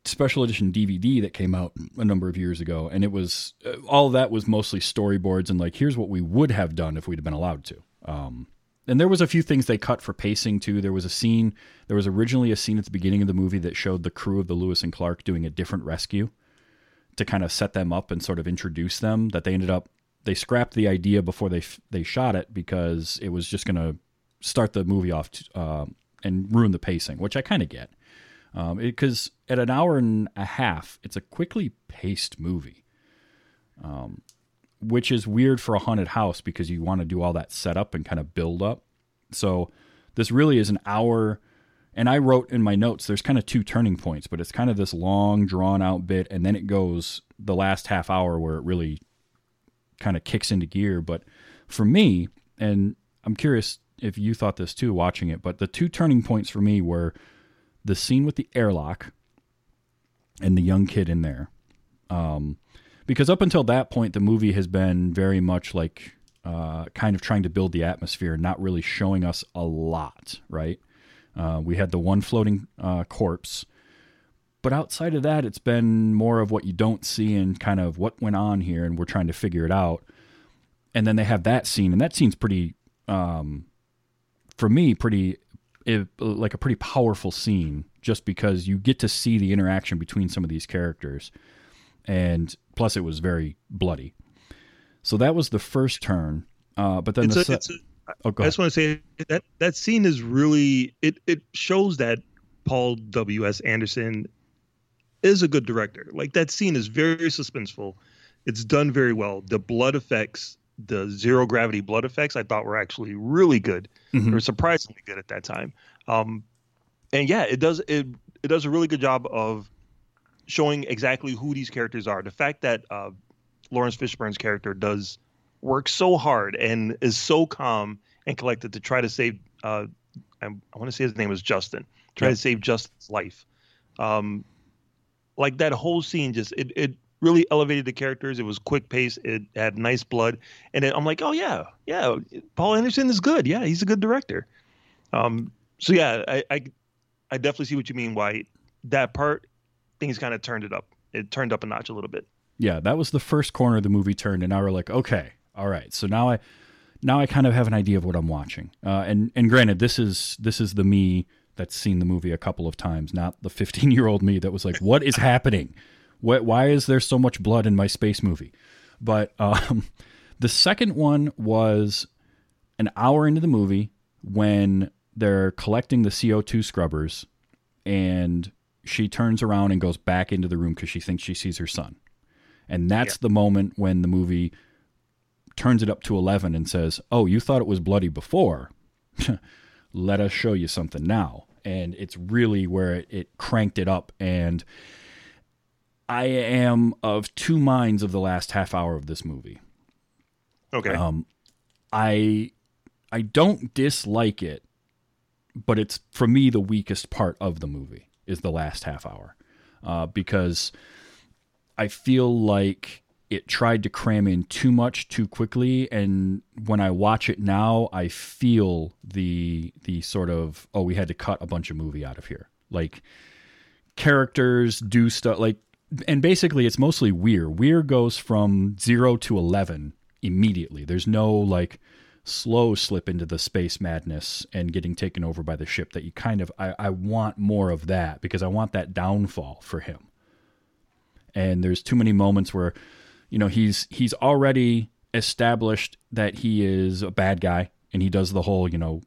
special 0.04 0.44
edition 0.44 0.70
DVD 0.70 1.20
that 1.22 1.34
came 1.34 1.52
out 1.52 1.72
a 1.98 2.04
number 2.04 2.28
of 2.28 2.36
years 2.36 2.60
ago, 2.60 2.88
and 2.88 3.02
it 3.02 3.10
was 3.10 3.54
uh, 3.66 3.72
all 3.88 4.10
that 4.10 4.30
was 4.30 4.46
mostly 4.46 4.78
storyboards 4.78 5.50
and 5.50 5.58
like 5.58 5.74
here's 5.74 5.96
what 5.96 6.08
we 6.08 6.20
would 6.20 6.52
have 6.52 6.76
done 6.76 6.96
if 6.96 7.08
we'd 7.08 7.24
been 7.24 7.32
allowed 7.32 7.64
to. 7.64 7.82
Um, 8.04 8.46
and 8.86 9.00
there 9.00 9.08
was 9.08 9.20
a 9.20 9.26
few 9.26 9.42
things 9.42 9.66
they 9.66 9.76
cut 9.76 10.00
for 10.00 10.12
pacing 10.12 10.60
too. 10.60 10.80
There 10.80 10.92
was 10.92 11.04
a 11.04 11.10
scene. 11.10 11.52
There 11.88 11.96
was 11.96 12.06
originally 12.06 12.52
a 12.52 12.56
scene 12.56 12.78
at 12.78 12.84
the 12.84 12.92
beginning 12.92 13.22
of 13.22 13.26
the 13.26 13.34
movie 13.34 13.58
that 13.58 13.76
showed 13.76 14.04
the 14.04 14.10
crew 14.10 14.38
of 14.38 14.46
the 14.46 14.54
Lewis 14.54 14.84
and 14.84 14.92
Clark 14.92 15.24
doing 15.24 15.44
a 15.44 15.50
different 15.50 15.82
rescue 15.82 16.30
to 17.16 17.24
kind 17.24 17.42
of 17.42 17.50
set 17.50 17.72
them 17.72 17.92
up 17.92 18.12
and 18.12 18.22
sort 18.22 18.38
of 18.38 18.46
introduce 18.46 19.00
them. 19.00 19.30
That 19.30 19.42
they 19.42 19.52
ended 19.52 19.68
up 19.68 19.88
they 20.24 20.34
scrapped 20.34 20.74
the 20.74 20.88
idea 20.88 21.22
before 21.22 21.48
they 21.48 21.62
they 21.90 22.02
shot 22.02 22.34
it 22.36 22.52
because 22.52 23.18
it 23.22 23.30
was 23.30 23.48
just 23.48 23.66
going 23.66 23.76
to 23.76 23.98
start 24.40 24.72
the 24.72 24.84
movie 24.84 25.10
off 25.10 25.30
uh, 25.54 25.86
and 26.22 26.54
ruin 26.54 26.72
the 26.72 26.78
pacing, 26.78 27.18
which 27.18 27.36
I 27.36 27.42
kind 27.42 27.62
of 27.62 27.68
get. 27.68 27.90
Because 28.76 29.30
um, 29.30 29.52
at 29.52 29.58
an 29.58 29.70
hour 29.70 29.96
and 29.96 30.28
a 30.36 30.44
half, 30.44 30.98
it's 31.02 31.16
a 31.16 31.20
quickly 31.20 31.72
paced 31.88 32.40
movie, 32.40 32.84
um, 33.82 34.22
which 34.80 35.12
is 35.12 35.26
weird 35.26 35.60
for 35.60 35.74
a 35.74 35.78
haunted 35.78 36.08
house 36.08 36.40
because 36.40 36.68
you 36.68 36.82
want 36.82 37.00
to 37.00 37.04
do 37.04 37.22
all 37.22 37.32
that 37.32 37.52
setup 37.52 37.94
and 37.94 38.04
kind 38.04 38.18
of 38.18 38.34
build 38.34 38.62
up. 38.62 38.82
So 39.30 39.70
this 40.16 40.32
really 40.32 40.58
is 40.58 40.68
an 40.68 40.80
hour. 40.84 41.40
And 41.94 42.08
I 42.08 42.18
wrote 42.18 42.50
in 42.50 42.62
my 42.62 42.74
notes, 42.74 43.06
there's 43.06 43.22
kind 43.22 43.38
of 43.38 43.46
two 43.46 43.62
turning 43.62 43.96
points, 43.96 44.26
but 44.26 44.40
it's 44.40 44.52
kind 44.52 44.70
of 44.70 44.76
this 44.76 44.94
long, 44.94 45.46
drawn 45.46 45.82
out 45.82 46.06
bit, 46.06 46.26
and 46.30 46.44
then 46.44 46.56
it 46.56 46.66
goes 46.66 47.22
the 47.38 47.54
last 47.54 47.86
half 47.88 48.10
hour 48.10 48.38
where 48.38 48.56
it 48.56 48.64
really 48.64 49.00
kind 50.00 50.16
of 50.16 50.24
kicks 50.24 50.50
into 50.50 50.66
gear. 50.66 51.00
But 51.00 51.22
for 51.68 51.84
me, 51.84 52.28
and 52.58 52.96
I'm 53.24 53.36
curious 53.36 53.78
if 54.00 54.18
you 54.18 54.34
thought 54.34 54.56
this 54.56 54.74
too 54.74 54.92
watching 54.92 55.28
it, 55.28 55.42
but 55.42 55.58
the 55.58 55.66
two 55.66 55.88
turning 55.88 56.22
points 56.22 56.50
for 56.50 56.60
me 56.60 56.80
were 56.80 57.14
the 57.84 57.94
scene 57.94 58.24
with 58.24 58.36
the 58.36 58.48
airlock 58.54 59.12
and 60.42 60.56
the 60.56 60.62
young 60.62 60.86
kid 60.86 61.08
in 61.08 61.22
there. 61.22 61.50
Um, 62.08 62.58
because 63.06 63.30
up 63.30 63.42
until 63.42 63.64
that 63.64 63.90
point, 63.90 64.14
the 64.14 64.20
movie 64.20 64.52
has 64.52 64.66
been 64.66 65.12
very 65.12 65.40
much 65.40 65.74
like 65.74 66.14
uh, 66.44 66.86
kind 66.94 67.14
of 67.14 67.20
trying 67.22 67.42
to 67.42 67.50
build 67.50 67.72
the 67.72 67.84
atmosphere, 67.84 68.36
not 68.36 68.60
really 68.60 68.80
showing 68.80 69.24
us 69.24 69.44
a 69.54 69.62
lot, 69.62 70.40
right? 70.48 70.80
Uh, 71.36 71.60
we 71.62 71.76
had 71.76 71.90
the 71.90 71.98
one 71.98 72.20
floating 72.20 72.66
uh, 72.78 73.04
corpse. 73.04 73.64
But 74.62 74.72
outside 74.72 75.14
of 75.14 75.22
that, 75.22 75.44
it's 75.44 75.58
been 75.58 76.14
more 76.14 76.40
of 76.40 76.50
what 76.50 76.64
you 76.64 76.72
don't 76.72 77.04
see 77.04 77.34
and 77.34 77.58
kind 77.58 77.80
of 77.80 77.96
what 77.96 78.20
went 78.20 78.36
on 78.36 78.60
here, 78.60 78.84
and 78.84 78.98
we're 78.98 79.06
trying 79.06 79.26
to 79.26 79.32
figure 79.32 79.64
it 79.64 79.72
out. 79.72 80.04
And 80.94 81.06
then 81.06 81.16
they 81.16 81.24
have 81.24 81.44
that 81.44 81.66
scene, 81.66 81.92
and 81.92 82.00
that 82.00 82.14
scene's 82.14 82.34
pretty, 82.34 82.74
um, 83.08 83.66
for 84.56 84.68
me, 84.68 84.94
pretty 84.94 85.38
it, 85.86 86.08
like 86.18 86.52
a 86.52 86.58
pretty 86.58 86.74
powerful 86.74 87.30
scene, 87.30 87.86
just 88.02 88.24
because 88.24 88.68
you 88.68 88.76
get 88.76 88.98
to 88.98 89.08
see 89.08 89.38
the 89.38 89.52
interaction 89.52 89.98
between 89.98 90.28
some 90.28 90.44
of 90.44 90.50
these 90.50 90.66
characters, 90.66 91.32
and 92.04 92.54
plus 92.76 92.96
it 92.96 93.00
was 93.00 93.20
very 93.20 93.56
bloody. 93.70 94.12
So 95.02 95.16
that 95.16 95.34
was 95.34 95.48
the 95.48 95.58
first 95.58 96.02
turn. 96.02 96.44
Uh, 96.76 97.00
but 97.00 97.14
then 97.14 97.26
It's 97.26 97.34
the 97.34 97.40
a, 97.40 97.44
se- 97.44 97.54
it's 97.54 97.70
a, 97.70 97.74
oh, 98.24 98.34
I 98.38 98.44
just 98.44 98.58
want 98.58 98.72
to 98.72 98.80
say 98.80 99.00
that 99.28 99.42
that 99.58 99.74
scene 99.74 100.04
is 100.04 100.22
really 100.22 100.94
it. 101.00 101.18
It 101.26 101.42
shows 101.54 101.96
that 101.96 102.18
Paul 102.64 102.96
W 102.96 103.46
S 103.46 103.60
Anderson 103.60 104.26
is 105.22 105.42
a 105.42 105.48
good 105.48 105.66
director. 105.66 106.08
Like 106.12 106.32
that 106.34 106.50
scene 106.50 106.76
is 106.76 106.86
very 106.86 107.16
suspenseful. 107.28 107.94
It's 108.46 108.64
done 108.64 108.90
very 108.92 109.12
well. 109.12 109.42
The 109.42 109.58
blood 109.58 109.94
effects, 109.94 110.56
the 110.86 111.10
zero 111.10 111.46
gravity 111.46 111.80
blood 111.80 112.04
effects, 112.04 112.36
I 112.36 112.42
thought 112.42 112.64
were 112.64 112.76
actually 112.78 113.14
really 113.14 113.60
good. 113.60 113.88
Mhm. 114.12 114.24
They 114.24 114.30
were 114.30 114.40
surprisingly 114.40 115.02
good 115.04 115.18
at 115.18 115.28
that 115.28 115.44
time. 115.44 115.72
Um, 116.08 116.42
and 117.12 117.28
yeah, 117.28 117.42
it 117.42 117.60
does 117.60 117.80
it 117.86 118.06
it 118.42 118.48
does 118.48 118.64
a 118.64 118.70
really 118.70 118.88
good 118.88 119.00
job 119.00 119.26
of 119.30 119.68
showing 120.46 120.84
exactly 120.84 121.32
who 121.32 121.54
these 121.54 121.70
characters 121.70 122.06
are. 122.06 122.22
The 122.22 122.30
fact 122.30 122.62
that 122.62 122.84
uh, 122.90 123.10
Laurence 123.70 123.96
Fishburne's 123.96 124.38
character 124.38 124.74
does 124.74 125.18
work 125.60 125.88
so 125.88 126.16
hard 126.16 126.56
and 126.56 126.96
is 127.02 127.16
so 127.16 127.46
calm 127.46 127.98
and 128.26 128.36
collected 128.36 128.72
to 128.72 128.80
try 128.80 129.00
to 129.00 129.08
save. 129.08 129.38
Uh, 129.62 129.86
I, 130.40 130.46
I 130.46 130.78
want 130.78 130.86
to 130.90 130.92
say 130.92 131.04
his 131.04 131.14
name 131.16 131.28
was 131.28 131.42
Justin. 131.42 131.84
Try 132.16 132.28
Yeah. 132.28 132.34
to 132.34 132.36
save 132.36 132.60
Justin's 132.62 133.10
life. 133.10 133.44
Um, 133.98 134.44
like 135.40 135.58
that 135.58 135.72
whole 135.72 136.02
scene, 136.02 136.32
just 136.32 136.52
it 136.56 136.70
it 136.76 136.94
really 137.20 137.44
elevated 137.50 137.84
the 137.84 137.92
characters. 137.92 138.38
It 138.38 138.44
was 138.44 138.58
quick 138.58 138.88
pace. 138.88 139.18
It 139.24 139.42
had 139.56 139.76
nice 139.78 140.04
blood, 140.04 140.38
and 140.72 140.84
it, 140.84 140.94
I'm 140.94 141.04
like, 141.04 141.22
oh 141.22 141.32
yeah, 141.32 141.64
yeah. 141.86 142.16
Paul 142.54 142.76
Anderson 142.76 143.08
is 143.10 143.20
good. 143.20 143.46
Yeah, 143.46 143.64
he's 143.64 143.82
a 143.82 143.86
good 143.86 144.00
director. 144.00 144.46
Um, 145.12 145.50
so 145.78 145.92
yeah, 145.92 146.24
I, 146.28 146.44
I 146.50 146.62
I 147.30 147.38
definitely 147.38 147.64
see 147.66 147.76
what 147.76 147.88
you 147.88 147.94
mean. 147.94 148.14
Why 148.14 148.44
that 148.84 149.14
part 149.14 149.46
things 149.98 150.18
kind 150.18 150.34
of 150.34 150.42
turned 150.42 150.64
it 150.64 150.72
up. 150.72 150.86
It 151.12 151.30
turned 151.30 151.52
up 151.52 151.64
a 151.64 151.66
notch 151.66 151.88
a 151.88 151.92
little 151.92 152.10
bit. 152.10 152.26
yeah, 152.58 152.78
that 152.80 152.96
was 152.96 153.10
the 153.10 153.20
first 153.20 153.52
corner 153.52 153.80
the 153.80 153.88
movie 153.88 154.14
turned, 154.14 154.42
and 154.42 154.50
now 154.50 154.60
we're 154.62 154.70
like, 154.70 154.90
okay, 154.90 155.32
all 155.54 155.68
right. 155.68 155.92
So 155.92 156.06
now 156.06 156.30
I, 156.30 156.38
now 157.02 157.18
I 157.18 157.26
kind 157.26 157.46
of 157.46 157.54
have 157.54 157.66
an 157.66 157.74
idea 157.74 157.96
of 157.98 158.04
what 158.04 158.14
I'm 158.14 158.28
watching. 158.28 158.70
Uh, 158.84 159.04
and 159.06 159.32
and 159.34 159.48
granted, 159.48 159.78
this 159.78 159.98
is 159.98 160.36
this 160.38 160.60
is 160.60 160.74
the 160.74 160.84
me 160.84 161.26
that's 161.60 161.76
seen 161.76 161.98
the 161.98 162.06
movie 162.06 162.32
a 162.32 162.38
couple 162.38 162.66
of 162.66 162.74
times, 162.74 163.12
not 163.12 163.42
the 163.42 163.50
15 163.50 163.90
year 163.90 164.06
old 164.06 164.22
me 164.22 164.38
that 164.38 164.50
was 164.50 164.64
like, 164.64 164.78
what 164.78 165.02
is 165.02 165.16
happening? 165.16 165.74
What? 166.20 166.44
Why 166.44 166.68
is 166.68 166.86
there 166.86 167.00
so 167.00 167.18
much 167.18 167.42
blood 167.42 167.66
in 167.66 167.76
my 167.76 167.86
space 167.86 168.22
movie? 168.22 168.52
But 169.00 169.32
um, 169.38 169.84
the 170.40 170.48
second 170.48 170.94
one 170.94 171.32
was 171.36 172.06
an 172.78 172.90
hour 172.96 173.28
into 173.28 173.42
the 173.42 173.46
movie 173.46 173.90
when 174.22 174.90
they're 175.14 175.50
collecting 175.50 176.02
the 176.02 176.10
CO2 176.10 176.64
scrubbers, 176.64 177.26
and 177.84 178.50
she 178.84 179.08
turns 179.08 179.42
around 179.42 179.72
and 179.72 179.80
goes 179.80 179.98
back 179.98 180.32
into 180.32 180.48
the 180.48 180.56
room 180.56 180.74
because 180.74 180.88
she 180.88 181.00
thinks 181.00 181.22
she 181.22 181.34
sees 181.34 181.58
her 181.58 181.66
son. 181.66 181.96
And 182.68 182.90
that's 182.90 183.18
the 183.18 183.28
moment 183.28 183.74
when 183.76 184.00
the 184.00 184.08
movie 184.08 184.52
turns 185.56 185.82
it 185.82 185.90
up 185.90 186.02
to 186.04 186.16
11 186.16 186.54
and 186.54 186.68
says, 186.68 187.00
Oh, 187.10 187.26
you 187.26 187.40
thought 187.40 187.60
it 187.60 187.66
was 187.66 187.80
bloody 187.80 188.08
before. 188.08 188.70
Let 189.92 190.20
us 190.20 190.32
show 190.32 190.52
you 190.52 190.68
something 190.68 191.04
now. 191.04 191.46
And 191.64 191.94
it's 191.96 192.16
really 192.16 192.66
where 192.66 192.94
it, 192.94 193.06
it 193.10 193.38
cranked 193.38 193.78
it 193.78 193.88
up. 193.88 194.12
And 194.18 194.64
I 196.08 196.24
am 196.24 196.94
of 197.02 197.34
two 197.34 197.58
minds 197.58 198.02
of 198.02 198.12
the 198.12 198.20
last 198.20 198.52
half 198.52 198.74
hour 198.74 198.96
of 198.96 199.06
this 199.06 199.24
movie. 199.24 199.60
Okay. 200.72 200.94
Um, 200.94 201.26
I 201.92 202.52
I 203.12 203.22
don't 203.22 203.72
dislike 203.74 204.42
it, 204.42 204.64
but 205.54 205.78
it's 205.78 206.00
for 206.10 206.26
me 206.26 206.50
the 206.50 206.60
weakest 206.60 207.10
part 207.10 207.36
of 207.40 207.60
the 207.60 207.66
movie 207.66 208.08
is 208.26 208.40
the 208.40 208.50
last 208.50 208.84
half 208.84 209.04
hour, 209.04 209.36
uh, 209.82 210.06
because 210.06 210.70
I 211.76 211.88
feel 211.88 212.40
like 212.40 212.99
it 213.30 213.46
tried 213.46 213.82
to 213.84 213.88
cram 213.88 214.26
in 214.26 214.42
too 214.44 214.72
much 214.72 215.08
too 215.08 215.26
quickly, 215.28 215.90
and 215.92 216.42
when 216.64 216.80
I 216.80 216.90
watch 216.90 217.30
it 217.30 217.38
now, 217.38 217.88
I 217.92 218.08
feel 218.08 218.92
the 219.02 219.72
the 219.84 220.00
sort 220.02 220.28
of 220.28 220.66
oh 220.74 220.82
we 220.82 220.96
had 220.96 221.08
to 221.08 221.14
cut 221.14 221.38
a 221.40 221.46
bunch 221.46 221.70
of 221.70 221.76
movie 221.76 222.04
out 222.04 222.18
of 222.18 222.26
here, 222.26 222.48
like 222.70 223.02
characters 223.96 224.80
do 224.80 225.10
stuff 225.10 225.38
like 225.38 225.56
and 226.06 226.22
basically 226.22 226.66
it's 226.66 226.78
mostly 226.78 227.12
Weir. 227.12 227.48
Weir 227.48 227.82
goes 227.82 228.16
from 228.16 228.76
zero 228.78 229.16
to 229.18 229.38
eleven 229.38 229.94
immediately. 230.22 230.84
There's 230.84 231.06
no 231.06 231.32
like 231.32 231.80
slow 232.24 232.74
slip 232.74 233.08
into 233.08 233.26
the 233.26 233.38
space 233.38 233.80
madness 233.80 234.46
and 234.52 234.72
getting 234.72 234.94
taken 234.94 235.24
over 235.24 235.42
by 235.42 235.56
the 235.56 235.66
ship 235.66 235.92
that 235.92 236.04
you 236.04 236.12
kind 236.12 236.40
of 236.40 236.52
I, 236.58 236.74
I 236.78 236.90
want 236.90 237.38
more 237.38 237.70
of 237.70 237.86
that 237.86 238.20
because 238.20 238.42
I 238.42 238.46
want 238.46 238.72
that 238.72 238.92
downfall 238.92 239.60
for 239.62 239.80
him. 239.80 240.08
And 241.34 241.62
there's 241.62 241.82
too 241.82 241.96
many 241.96 242.12
moments 242.12 242.52
where, 242.52 242.74
you 243.30 243.38
know, 243.38 243.46
he's 243.48 243.86
he's 243.90 244.12
already 244.14 244.90
established 245.14 245.96
that 246.12 246.36
he 246.36 246.64
is 246.64 247.02
a 247.02 247.10
bad 247.10 247.40
guy 247.40 247.70
and 247.92 248.02
he 248.02 248.08
does 248.10 248.32
the 248.32 248.42
whole, 248.42 248.68
you 248.68 248.78
know, 248.78 249.00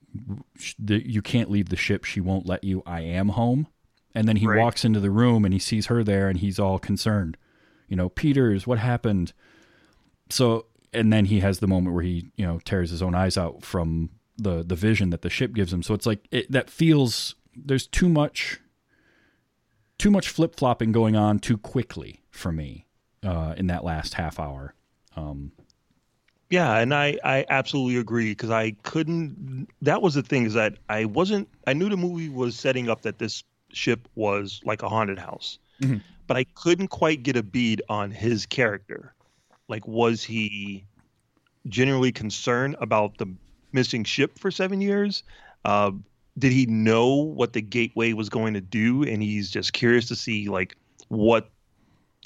the, 0.77 1.07
you 1.07 1.21
can't 1.21 1.49
leave 1.49 1.69
the 1.69 1.75
ship, 1.77 2.03
she 2.03 2.19
won't 2.19 2.45
let 2.45 2.63
you. 2.63 2.83
I 2.85 3.01
am 3.01 3.29
home. 3.29 3.67
And 4.15 4.27
then 4.27 4.35
he 4.37 4.47
Right. 4.47 4.59
walks 4.59 4.83
into 4.85 4.99
the 4.99 5.09
room 5.11 5.45
and 5.45 5.53
he 5.53 5.59
sees 5.59 5.85
her 5.87 6.03
there 6.03 6.27
and 6.29 6.39
he's 6.39 6.59
all 6.59 6.79
concerned. 6.79 7.37
You 7.87 7.95
know, 7.95 8.09
Peters, 8.09 8.67
what 8.67 8.79
happened? 8.79 9.33
So, 10.29 10.65
and 10.91 11.11
then 11.11 11.25
he 11.25 11.39
has 11.39 11.59
the 11.59 11.67
moment 11.67 11.95
where 11.95 12.03
he, 12.03 12.31
you 12.35 12.45
know, 12.45 12.59
tears 12.65 12.89
his 12.91 13.01
own 13.01 13.15
eyes 13.15 13.37
out 13.37 13.63
from 13.63 14.09
the 14.37 14.63
the 14.63 14.75
vision 14.75 15.09
that 15.11 15.21
the 15.21 15.29
ship 15.29 15.53
gives 15.53 15.71
him. 15.71 15.83
So 15.83 15.93
it's 15.93 16.05
like 16.05 16.27
it, 16.31 16.51
that 16.51 16.69
feels 16.69 17.35
there's 17.55 17.87
too 17.87 18.09
much 18.09 18.59
too 19.97 20.09
much 20.11 20.27
flip 20.29 20.55
flopping 20.55 20.91
going 20.91 21.15
on 21.15 21.39
too 21.39 21.57
quickly 21.57 22.23
for 22.31 22.51
me 22.51 22.87
uh, 23.23 23.53
in 23.57 23.67
that 23.67 23.83
last 23.83 24.13
half 24.13 24.39
hour. 24.39 24.73
Um, 25.15 25.51
Yeah, 26.49 26.77
and 26.77 26.93
I 26.93 27.17
I 27.23 27.45
absolutely 27.49 27.97
agree 27.97 28.31
because 28.31 28.51
I 28.51 28.71
couldn't. 28.83 29.67
That 29.81 30.01
was 30.01 30.13
the 30.13 30.21
thing 30.23 30.45
is 30.45 30.53
that 30.53 30.77
I 30.89 31.05
wasn't. 31.05 31.47
I 31.65 31.73
knew 31.73 31.89
the 31.89 31.97
movie 31.97 32.29
was 32.29 32.55
setting 32.55 32.89
up 32.89 33.01
that 33.03 33.17
this 33.19 33.43
ship 33.71 34.07
was 34.15 34.61
like 34.63 34.83
a 34.83 34.89
haunted 34.89 35.17
house, 35.17 35.57
Mhm. 35.81 36.01
but 36.27 36.37
I 36.37 36.43
couldn't 36.43 36.89
quite 36.89 37.23
get 37.23 37.35
a 37.35 37.41
bead 37.43 37.81
on 37.89 38.11
his 38.11 38.45
character. 38.45 39.15
Like, 39.67 39.87
was 39.87 40.23
he 40.23 40.85
genuinely 41.67 42.11
concerned 42.11 42.75
about 42.79 43.17
the 43.17 43.25
missing 43.71 44.03
ship 44.03 44.37
for 44.37 44.51
seven 44.51 44.79
years? 44.81 45.23
Uh, 45.65 45.91
did 46.37 46.51
he 46.51 46.65
know 46.67 47.15
what 47.15 47.53
the 47.53 47.61
gateway 47.61 48.13
was 48.13 48.29
going 48.29 48.53
to 48.53 48.61
do, 48.61 49.03
and 49.03 49.23
he's 49.23 49.49
just 49.49 49.73
curious 49.73 50.07
to 50.09 50.15
see 50.15 50.49
like 50.49 50.75
what 51.07 51.49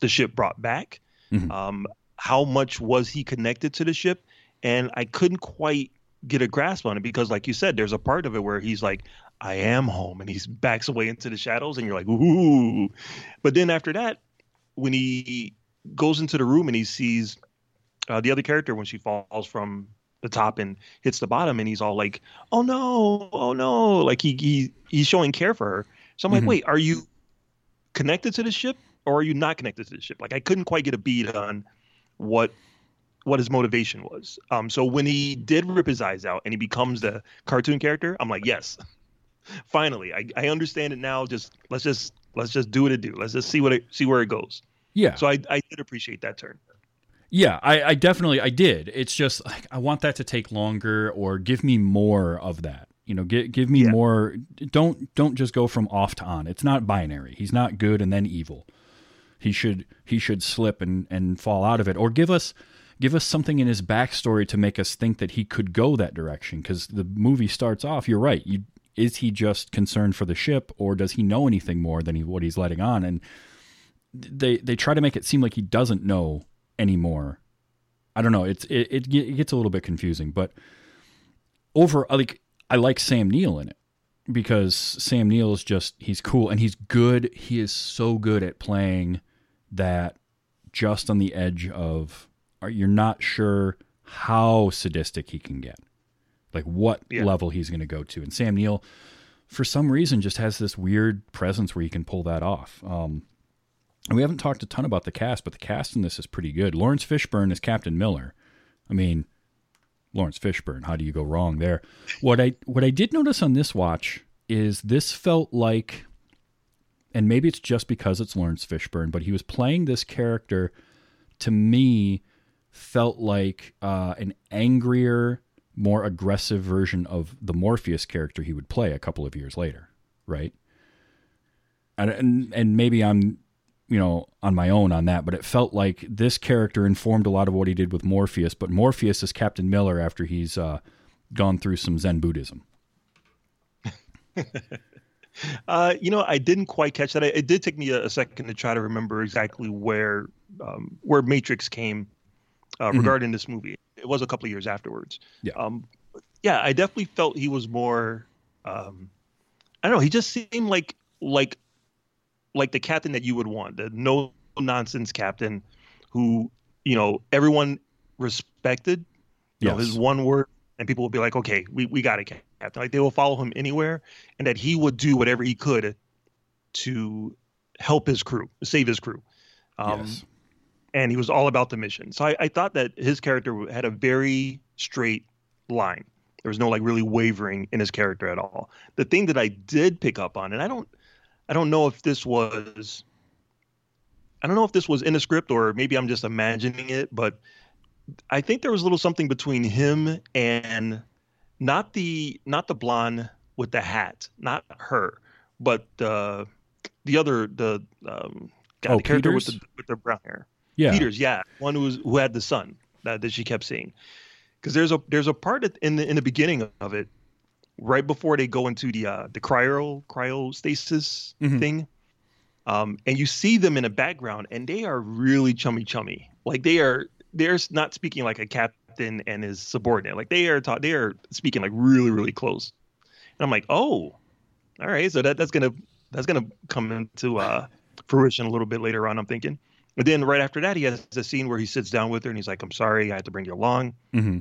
the 0.01 0.07
ship 0.07 0.35
brought 0.35 0.61
back? 0.61 0.99
Mhm. 1.31 1.51
Um, 1.51 1.87
how 2.17 2.43
much 2.43 2.79
was 2.79 3.09
he 3.09 3.23
connected 3.23 3.73
to 3.75 3.85
the 3.85 3.93
ship? 3.93 4.25
And 4.63 4.89
I 4.95 5.05
couldn't 5.05 5.37
quite 5.37 5.91
get 6.27 6.41
a 6.41 6.47
grasp 6.47 6.85
on 6.85 6.97
it 6.97 7.03
because, 7.03 7.29
like 7.29 7.47
you 7.47 7.53
said, 7.53 7.77
there's 7.77 7.93
a 7.93 7.99
part 7.99 8.25
of 8.25 8.35
it 8.35 8.43
where 8.43 8.59
he's 8.59 8.81
like, 8.81 9.03
"I 9.39 9.55
am 9.55 9.87
home," 9.87 10.19
and 10.19 10.29
he's 10.29 10.47
backs 10.65 10.87
away 10.87 11.07
into 11.09 11.29
the 11.29 11.37
shadows, 11.37 11.77
and 11.77 11.85
you're 11.85 11.95
like, 11.95 12.07
"Ooh!" 12.07 12.89
But 13.43 13.53
then 13.53 13.69
after 13.69 13.93
that, 13.93 14.21
when 14.75 14.93
he 14.93 15.53
goes 15.95 16.19
into 16.19 16.37
the 16.37 16.45
room 16.45 16.67
and 16.67 16.75
he 16.75 16.83
sees 16.83 17.37
uh, 18.09 18.19
the 18.21 18.31
other 18.31 18.41
character 18.41 18.73
when 18.73 18.85
she 18.85 18.97
falls 18.97 19.45
from 19.45 19.87
the 20.21 20.29
top 20.29 20.57
and 20.57 20.77
hits 21.01 21.19
the 21.19 21.27
bottom, 21.27 21.59
and 21.59 21.67
he's 21.67 21.81
all 21.81 21.95
like, 21.95 22.21
"Oh 22.51 22.63
no! 22.63 23.29
Oh 23.31 23.53
no!" 23.53 23.97
Like 23.99 24.21
he 24.21 24.35
he 24.39 24.71
he's 24.89 25.07
showing 25.07 25.31
care 25.31 25.53
for 25.53 25.67
her. 25.67 25.85
So 26.17 26.27
I'm 26.27 26.31
like, 26.31 26.43
Mhm. 26.43 26.47
"Wait, 26.47 26.63
are 26.65 26.79
you 26.79 27.05
connected 27.93 28.33
to 28.35 28.43
the 28.43 28.51
ship 28.51 28.77
or 29.07 29.15
are 29.19 29.23
you 29.23 29.33
not 29.33 29.57
connected 29.57 29.87
to 29.87 29.95
the 29.95 30.01
ship?" 30.01 30.17
Like 30.21 30.33
I 30.33 30.39
couldn't 30.39 30.65
quite 30.65 30.83
get 30.83 30.93
a 30.93 30.97
bead 30.99 31.35
on 31.35 31.63
what 32.17 32.51
what 33.23 33.39
his 33.39 33.49
motivation 33.49 34.03
was. 34.03 34.39
Um, 34.51 34.69
so 34.69 34.85
when 34.85 35.05
he 35.05 35.35
did 35.35 35.65
rip 35.65 35.85
his 35.87 36.01
eyes 36.01 36.23
out 36.25 36.41
and 36.45 36.53
he 36.53 36.57
becomes 36.57 37.01
the 37.01 37.21
cartoon 37.45 37.77
character, 37.79 38.15
I'm 38.21 38.29
like, 38.29 38.45
yes, 38.45 38.77
finally, 39.65 40.13
I, 40.13 40.25
I 40.37 40.47
understand 40.47 40.93
it 40.93 40.99
now. 40.99 41.25
Just 41.25 41.57
let's 41.69 41.83
just 41.83 42.13
let's 42.35 42.51
just 42.51 42.71
do 42.71 42.83
what 42.83 42.91
it 42.91 43.01
do. 43.01 43.13
Let's 43.15 43.33
just 43.33 43.49
see 43.49 43.61
what 43.61 43.73
it 43.73 43.85
see 43.91 44.05
where 44.05 44.21
it 44.21 44.27
goes. 44.27 44.61
Yeah. 44.93 45.15
So 45.15 45.27
I 45.27 45.39
I 45.49 45.61
did 45.69 45.79
appreciate 45.79 46.21
that 46.21 46.37
turn. 46.37 46.57
Yeah, 47.29 47.59
I, 47.61 47.83
I 47.83 47.93
definitely 47.95 48.39
I 48.39 48.49
did. 48.49 48.89
It's 48.93 49.13
just 49.13 49.45
like 49.45 49.67
I 49.69 49.79
want 49.79 49.99
that 50.01 50.15
to 50.15 50.23
take 50.23 50.51
longer 50.51 51.11
or 51.11 51.37
give 51.37 51.63
me 51.63 51.77
more 51.77 52.39
of 52.39 52.61
that. 52.61 52.87
You 53.05 53.15
know, 53.15 53.25
give 53.25 53.51
give 53.51 53.69
me 53.69 53.83
Yeah. 53.83 53.89
more. 53.89 54.35
Don't 54.71 55.13
don't 55.15 55.35
just 55.35 55.53
go 55.53 55.67
from 55.67 55.87
off 55.91 56.15
to 56.15 56.23
on. 56.23 56.47
It's 56.47 56.63
not 56.63 56.87
binary. 56.87 57.35
He's 57.37 57.51
not 57.51 57.77
good 57.77 58.01
and 58.01 58.11
then 58.13 58.25
evil. 58.25 58.65
He 59.39 59.51
should 59.51 59.85
he 60.05 60.19
should 60.19 60.43
slip 60.43 60.81
and 60.81 61.07
and 61.09 61.39
fall 61.39 61.63
out 61.63 61.79
of 61.79 61.87
it, 61.87 61.97
or 61.97 62.09
give 62.09 62.29
us 62.29 62.53
give 62.99 63.13
us 63.13 63.23
something 63.23 63.59
in 63.59 63.67
his 63.67 63.81
backstory 63.81 64.47
to 64.47 64.57
make 64.57 64.79
us 64.79 64.95
think 64.95 65.17
that 65.19 65.31
he 65.31 65.45
could 65.45 65.73
go 65.73 65.95
that 65.95 66.13
direction. 66.13 66.61
Because 66.61 66.87
the 66.87 67.03
movie 67.03 67.47
starts 67.47 67.85
off. 67.85 68.07
You're 68.07 68.19
right. 68.19 68.45
You 68.45 68.63
is 68.95 69.17
he 69.17 69.29
just 69.29 69.71
concerned 69.71 70.15
for 70.15 70.25
the 70.25 70.35
ship, 70.35 70.71
or 70.77 70.95
does 70.95 71.13
he 71.13 71.23
know 71.23 71.47
anything 71.47 71.79
more 71.79 72.01
than 72.01 72.15
he, 72.15 72.23
what 72.23 72.41
he's 72.41 72.57
letting 72.57 72.81
on? 72.81 73.03
And 73.03 73.21
they 74.13 74.57
they 74.57 74.75
try 74.75 74.93
to 74.93 75.01
make 75.01 75.15
it 75.15 75.25
seem 75.25 75.41
like 75.41 75.53
he 75.53 75.61
doesn't 75.61 76.03
know 76.03 76.43
anymore. 76.79 77.39
I 78.15 78.21
don't 78.23 78.31
know. 78.31 78.43
It's 78.43 78.65
it, 78.65 78.87
it 78.89 79.09
gets 79.09 79.51
a 79.51 79.55
little 79.55 79.69
bit 79.69 79.83
confusing, 79.83 80.31
but 80.31 80.51
over 81.75 82.05
like 82.09 82.41
I 82.69 82.75
like 82.75 82.99
Sam 82.99 83.29
Neill 83.29 83.59
in 83.59 83.69
it 83.69 83.77
because 84.31 84.75
Sam 84.75 85.29
Neill 85.29 85.53
is 85.53 85.63
just 85.63 85.95
he's 85.99 86.21
cool 86.21 86.49
and 86.49 86.59
he's 86.59 86.75
good. 86.75 87.29
He 87.33 87.59
is 87.59 87.71
so 87.71 88.17
good 88.17 88.41
at 88.41 88.59
playing 88.59 89.21
that 89.71 90.17
just 90.71 91.09
on 91.09 91.17
the 91.17 91.33
edge 91.33 91.69
of 91.69 92.27
you're 92.69 92.87
not 92.87 93.21
sure 93.23 93.77
how 94.03 94.69
sadistic 94.69 95.29
he 95.29 95.39
can 95.39 95.61
get. 95.61 95.77
Like 96.53 96.63
what 96.65 97.01
Yeah. 97.09 97.23
level 97.23 97.49
he's 97.49 97.69
going 97.69 97.79
to 97.81 97.85
go 97.85 98.03
to. 98.03 98.21
And 98.21 98.33
Sam 98.33 98.55
Neill 98.55 98.83
for 99.47 99.63
some 99.63 99.91
reason 99.91 100.21
just 100.21 100.37
has 100.37 100.57
this 100.57 100.77
weird 100.77 101.25
presence 101.31 101.73
where 101.75 101.83
he 101.83 101.89
can 101.89 102.03
pull 102.05 102.23
that 102.23 102.43
off. 102.43 102.83
Um 102.85 103.23
we 104.09 104.21
haven't 104.21 104.37
talked 104.37 104.63
a 104.63 104.65
ton 104.65 104.85
about 104.85 105.03
the 105.03 105.11
cast, 105.11 105.43
but 105.43 105.51
the 105.51 105.59
cast 105.59 105.95
in 105.95 106.01
this 106.01 106.17
is 106.17 106.27
pretty 106.27 106.53
good. 106.53 106.73
Laurence 106.73 107.05
Fishburne 107.05 107.51
is 107.51 107.59
Captain 107.59 107.97
Miller. 107.97 108.33
I 108.89 108.93
mean, 108.93 109.25
Laurence 110.13 110.39
Fishburne, 110.39 110.85
how 110.85 110.95
do 110.95 111.03
you 111.03 111.11
go 111.11 111.23
wrong 111.23 111.57
there? 111.57 111.81
What 112.21 112.39
I 112.39 112.53
what 112.65 112.83
I 112.85 112.89
did 112.89 113.11
notice 113.11 113.41
on 113.41 113.51
this 113.53 113.75
watch 113.75 114.23
is 114.47 114.81
this 114.81 115.11
felt 115.11 115.53
like 115.53 116.05
and 117.17 117.27
maybe 117.27 117.47
it's 117.47 117.59
just 117.59 117.87
because 117.87 118.21
it's 118.21 118.35
Laurence 118.35 118.63
Fishburne, 118.63 119.09
but 119.09 119.23
he 119.23 119.31
was 119.31 119.41
playing 119.41 119.85
this 119.85 120.03
character 120.03 120.71
to 121.39 121.49
me 121.49 122.21
felt 122.69 123.17
like 123.17 123.73
uh, 123.81 124.13
an 124.19 124.35
angrier, 124.51 125.41
more 125.75 126.03
aggressive 126.03 126.61
version 126.61 127.07
of 127.07 127.35
the 127.41 127.55
Morpheus 127.55 128.05
character 128.05 128.43
he 128.43 128.53
would 128.53 128.69
play 128.69 128.91
a 128.91 128.99
couple 128.99 129.25
of 129.25 129.35
years 129.35 129.57
later, 129.57 129.89
right? 130.27 130.53
And 131.97 132.11
and, 132.11 132.53
and 132.53 132.77
maybe 132.77 133.03
I'm 133.03 133.39
you 133.87 133.97
know, 133.97 134.27
on 134.43 134.53
my 134.53 134.69
own 134.69 134.91
on 134.91 135.05
that, 135.05 135.25
but 135.25 135.33
it 135.33 135.43
felt 135.43 135.73
like 135.73 136.05
this 136.07 136.37
character 136.37 136.85
informed 136.85 137.25
a 137.25 137.31
lot 137.31 137.47
of 137.47 137.55
what 137.55 137.67
he 137.67 137.73
did 137.73 137.91
with 137.91 138.03
Morpheus, 138.03 138.53
but 138.53 138.69
Morpheus 138.69 139.23
is 139.23 139.33
Captain 139.33 139.71
Miller 139.71 139.99
after 139.99 140.25
he's 140.25 140.55
uh, 140.55 140.81
gone 141.33 141.57
through 141.57 141.77
some 141.77 141.97
Zen 141.97 142.19
Buddhism. 142.19 142.61
Uh, 145.67 145.95
you 146.01 146.11
know, 146.11 146.23
I 146.27 146.37
didn't 146.37 146.65
quite 146.67 146.93
catch 146.93 147.13
that. 147.13 147.23
It, 147.23 147.47
did 147.47 147.63
take 147.63 147.77
me 147.77 147.89
a, 147.89 148.05
a 148.05 148.09
second 148.09 148.47
to 148.47 148.53
try 148.53 148.73
to 148.73 148.81
remember 148.81 149.21
exactly 149.21 149.69
where 149.69 150.27
um, 150.61 150.97
where 151.01 151.21
Matrix 151.21 151.69
came 151.69 152.07
uh, 152.79 152.91
Mhm. 152.91 152.97
regarding 152.97 153.31
this 153.31 153.47
movie. 153.47 153.75
It 153.95 154.07
was 154.07 154.21
a 154.21 154.27
couple 154.27 154.45
of 154.45 154.51
years 154.51 154.67
afterwards. 154.67 155.19
Yeah. 155.41 155.53
Um, 155.53 155.87
yeah, 156.43 156.61
I 156.61 156.73
definitely 156.73 157.05
felt 157.05 157.37
he 157.37 157.47
was 157.47 157.67
more. 157.67 158.25
Um, 158.65 159.09
I 159.83 159.89
don't 159.89 159.97
know. 159.97 160.01
He 160.01 160.09
just 160.09 160.29
seemed 160.29 160.69
like 160.69 160.95
like 161.21 161.57
like 162.53 162.71
the 162.71 162.79
captain 162.79 163.11
that 163.11 163.23
you 163.23 163.35
would 163.35 163.47
want, 163.47 163.77
the 163.77 163.89
no 163.91 164.31
nonsense 164.59 165.11
captain, 165.11 165.61
who 166.09 166.51
you 166.85 166.95
know 166.95 167.21
everyone 167.31 167.79
respected. 168.17 169.05
You 169.59 169.69
know, 169.69 169.77
his 169.77 169.97
one 169.97 170.23
word, 170.23 170.45
and 170.79 170.87
people 170.87 171.03
would 171.03 171.11
be 171.11 171.19
like, 171.19 171.35
"Okay, 171.35 171.65
we, 171.71 171.85
we 171.85 172.01
got 172.01 172.19
a 172.19 172.23
captain." 172.23 172.81
Like 172.81 172.91
they 172.91 172.99
will 172.99 173.11
follow 173.11 173.35
him 173.35 173.53
anywhere, 173.55 174.01
and 174.39 174.47
that 174.47 174.57
he 174.57 174.75
would 174.75 174.97
do 174.97 175.17
whatever 175.17 175.43
he 175.43 175.55
could 175.55 175.95
to 176.73 177.35
help 177.79 178.07
his 178.07 178.23
crew, 178.23 178.49
save 178.63 178.87
his 178.87 178.99
crew. 178.99 179.21
Um, 179.79 179.99
yes. 180.01 180.25
and 180.93 181.11
he 181.11 181.17
was 181.17 181.29
all 181.29 181.47
about 181.47 181.69
the 181.69 181.77
mission. 181.77 182.11
So 182.11 182.25
I, 182.25 182.35
I 182.39 182.47
thought 182.47 182.73
that 182.73 182.91
his 182.97 183.19
character 183.19 183.71
had 183.71 183.85
a 183.85 183.91
very 183.91 184.59
straight 184.75 185.25
line. 185.69 186.03
There 186.43 186.49
was 186.49 186.59
no 186.59 186.69
like 186.69 186.81
really 186.81 187.01
wavering 187.01 187.67
in 187.71 187.79
his 187.79 187.91
character 187.91 188.27
at 188.27 188.39
all. 188.39 188.69
The 188.95 189.05
thing 189.05 189.25
that 189.27 189.37
I 189.37 189.49
did 189.49 189.99
pick 189.99 190.17
up 190.17 190.37
on, 190.37 190.53
and 190.53 190.61
I 190.61 190.67
don't, 190.67 190.87
I 191.49 191.53
don't 191.53 191.69
know 191.69 191.87
if 191.87 192.01
this 192.01 192.25
was, 192.25 193.03
I 194.41 194.47
don't 194.47 194.55
know 194.55 194.63
if 194.63 194.71
this 194.71 194.87
was 194.87 195.01
in 195.01 195.13
the 195.13 195.19
script 195.19 195.51
or 195.51 195.73
maybe 195.73 195.95
I'm 195.95 196.07
just 196.07 196.23
imagining 196.23 196.89
it, 196.89 197.13
but 197.13 197.39
I 198.29 198.41
think 198.41 198.61
there 198.61 198.71
was 198.71 198.81
a 198.81 198.85
little 198.85 198.97
something 198.97 199.27
between 199.27 199.63
him 199.63 200.19
and 200.33 201.01
not 201.59 201.93
the 201.93 202.39
not 202.45 202.67
the 202.67 202.75
blonde 202.75 203.29
with 203.57 203.71
the 203.71 203.81
hat, 203.81 204.29
not 204.37 204.63
her, 204.77 205.19
but 205.59 205.87
the 205.97 206.47
the 207.05 207.17
other 207.17 207.47
the 207.47 207.83
um, 208.07 208.51
guy, 208.81 208.93
Oh, 208.93 208.97
the 208.97 209.03
character 209.03 209.31
with 209.31 209.45
the 209.45 209.59
with 209.75 209.87
the 209.87 209.95
brown 209.95 210.19
hair. 210.23 210.47
Yeah. 210.75 210.91
Peters, 210.91 211.19
yeah, 211.19 211.41
one 211.59 211.73
who 211.73 211.81
was 211.81 211.95
who 212.03 212.17
had 212.17 212.33
the 212.33 212.41
son 212.41 212.75
that, 213.03 213.21
that 213.21 213.31
she 213.33 213.43
kept 213.43 213.63
seeing. 213.63 213.93
Because 214.61 214.73
there's 214.73 214.91
a 214.91 215.01
there's 215.09 215.27
a 215.27 215.33
part 215.33 215.63
in 215.81 215.95
the 215.95 216.07
in 216.07 216.15
the 216.15 216.21
beginning 216.21 216.69
of 216.79 216.93
it, 216.93 217.07
right 217.79 218.05
before 218.05 218.37
they 218.37 218.47
go 218.47 218.67
into 218.67 218.91
the 218.91 219.07
uh, 219.07 219.27
the 219.33 219.39
cryo 219.39 220.03
cryostasis 220.05 221.33
Mhm. 221.41 221.59
thing, 221.59 221.87
um, 222.67 222.97
and 223.05 223.17
you 223.17 223.25
see 223.25 223.57
them 223.57 223.75
in 223.77 223.83
the 223.83 223.89
background, 223.89 224.47
and 224.51 224.67
they 224.67 224.83
are 224.83 224.99
really 224.99 225.53
chummy 225.53 225.83
chummy. 225.83 226.29
Like 226.45 226.63
they 226.63 226.79
are 226.79 227.07
they're 227.37 227.57
not 227.71 227.93
speaking 227.93 228.23
like 228.23 228.39
a 228.39 228.45
captain 228.45 229.21
and 229.27 229.43
his 229.43 229.59
subordinate. 229.59 230.17
Like 230.17 230.29
they 230.29 230.47
are 230.47 230.61
ta- 230.61 230.79
they 230.79 230.93
are 230.93 231.15
speaking 231.31 231.61
like 231.61 231.71
really 231.73 232.11
really 232.11 232.31
close. 232.31 232.71
And 233.39 233.45
I'm 233.45 233.51
like, 233.51 233.65
oh, 233.69 234.15
all 234.79 234.87
right, 234.87 235.11
so 235.11 235.21
that 235.21 235.37
that's 235.37 235.51
gonna 235.51 235.73
that's 236.11 236.25
gonna 236.25 236.45
come 236.67 236.91
into 236.91 237.37
uh, 237.37 237.67
fruition 238.07 238.45
a 238.45 238.49
little 238.49 238.67
bit 238.67 238.81
later 238.81 239.07
on. 239.07 239.17
I'm 239.17 239.25
thinking. 239.25 239.57
But 239.95 240.05
then 240.05 240.23
right 240.23 240.41
after 240.41 240.61
that, 240.61 240.77
he 240.77 240.83
has 240.83 241.05
a 241.15 241.23
scene 241.23 241.49
where 241.49 241.57
he 241.57 241.65
sits 241.65 241.89
down 241.89 242.11
with 242.11 242.23
her 242.23 242.29
and 242.29 242.37
he's 242.37 242.47
like, 242.47 242.61
"I'm 242.61 242.71
sorry, 242.71 243.11
I 243.11 243.15
had 243.15 243.25
to 243.25 243.31
bring 243.31 243.45
you 243.45 243.53
along. 243.53 243.93
hmm 244.13 244.39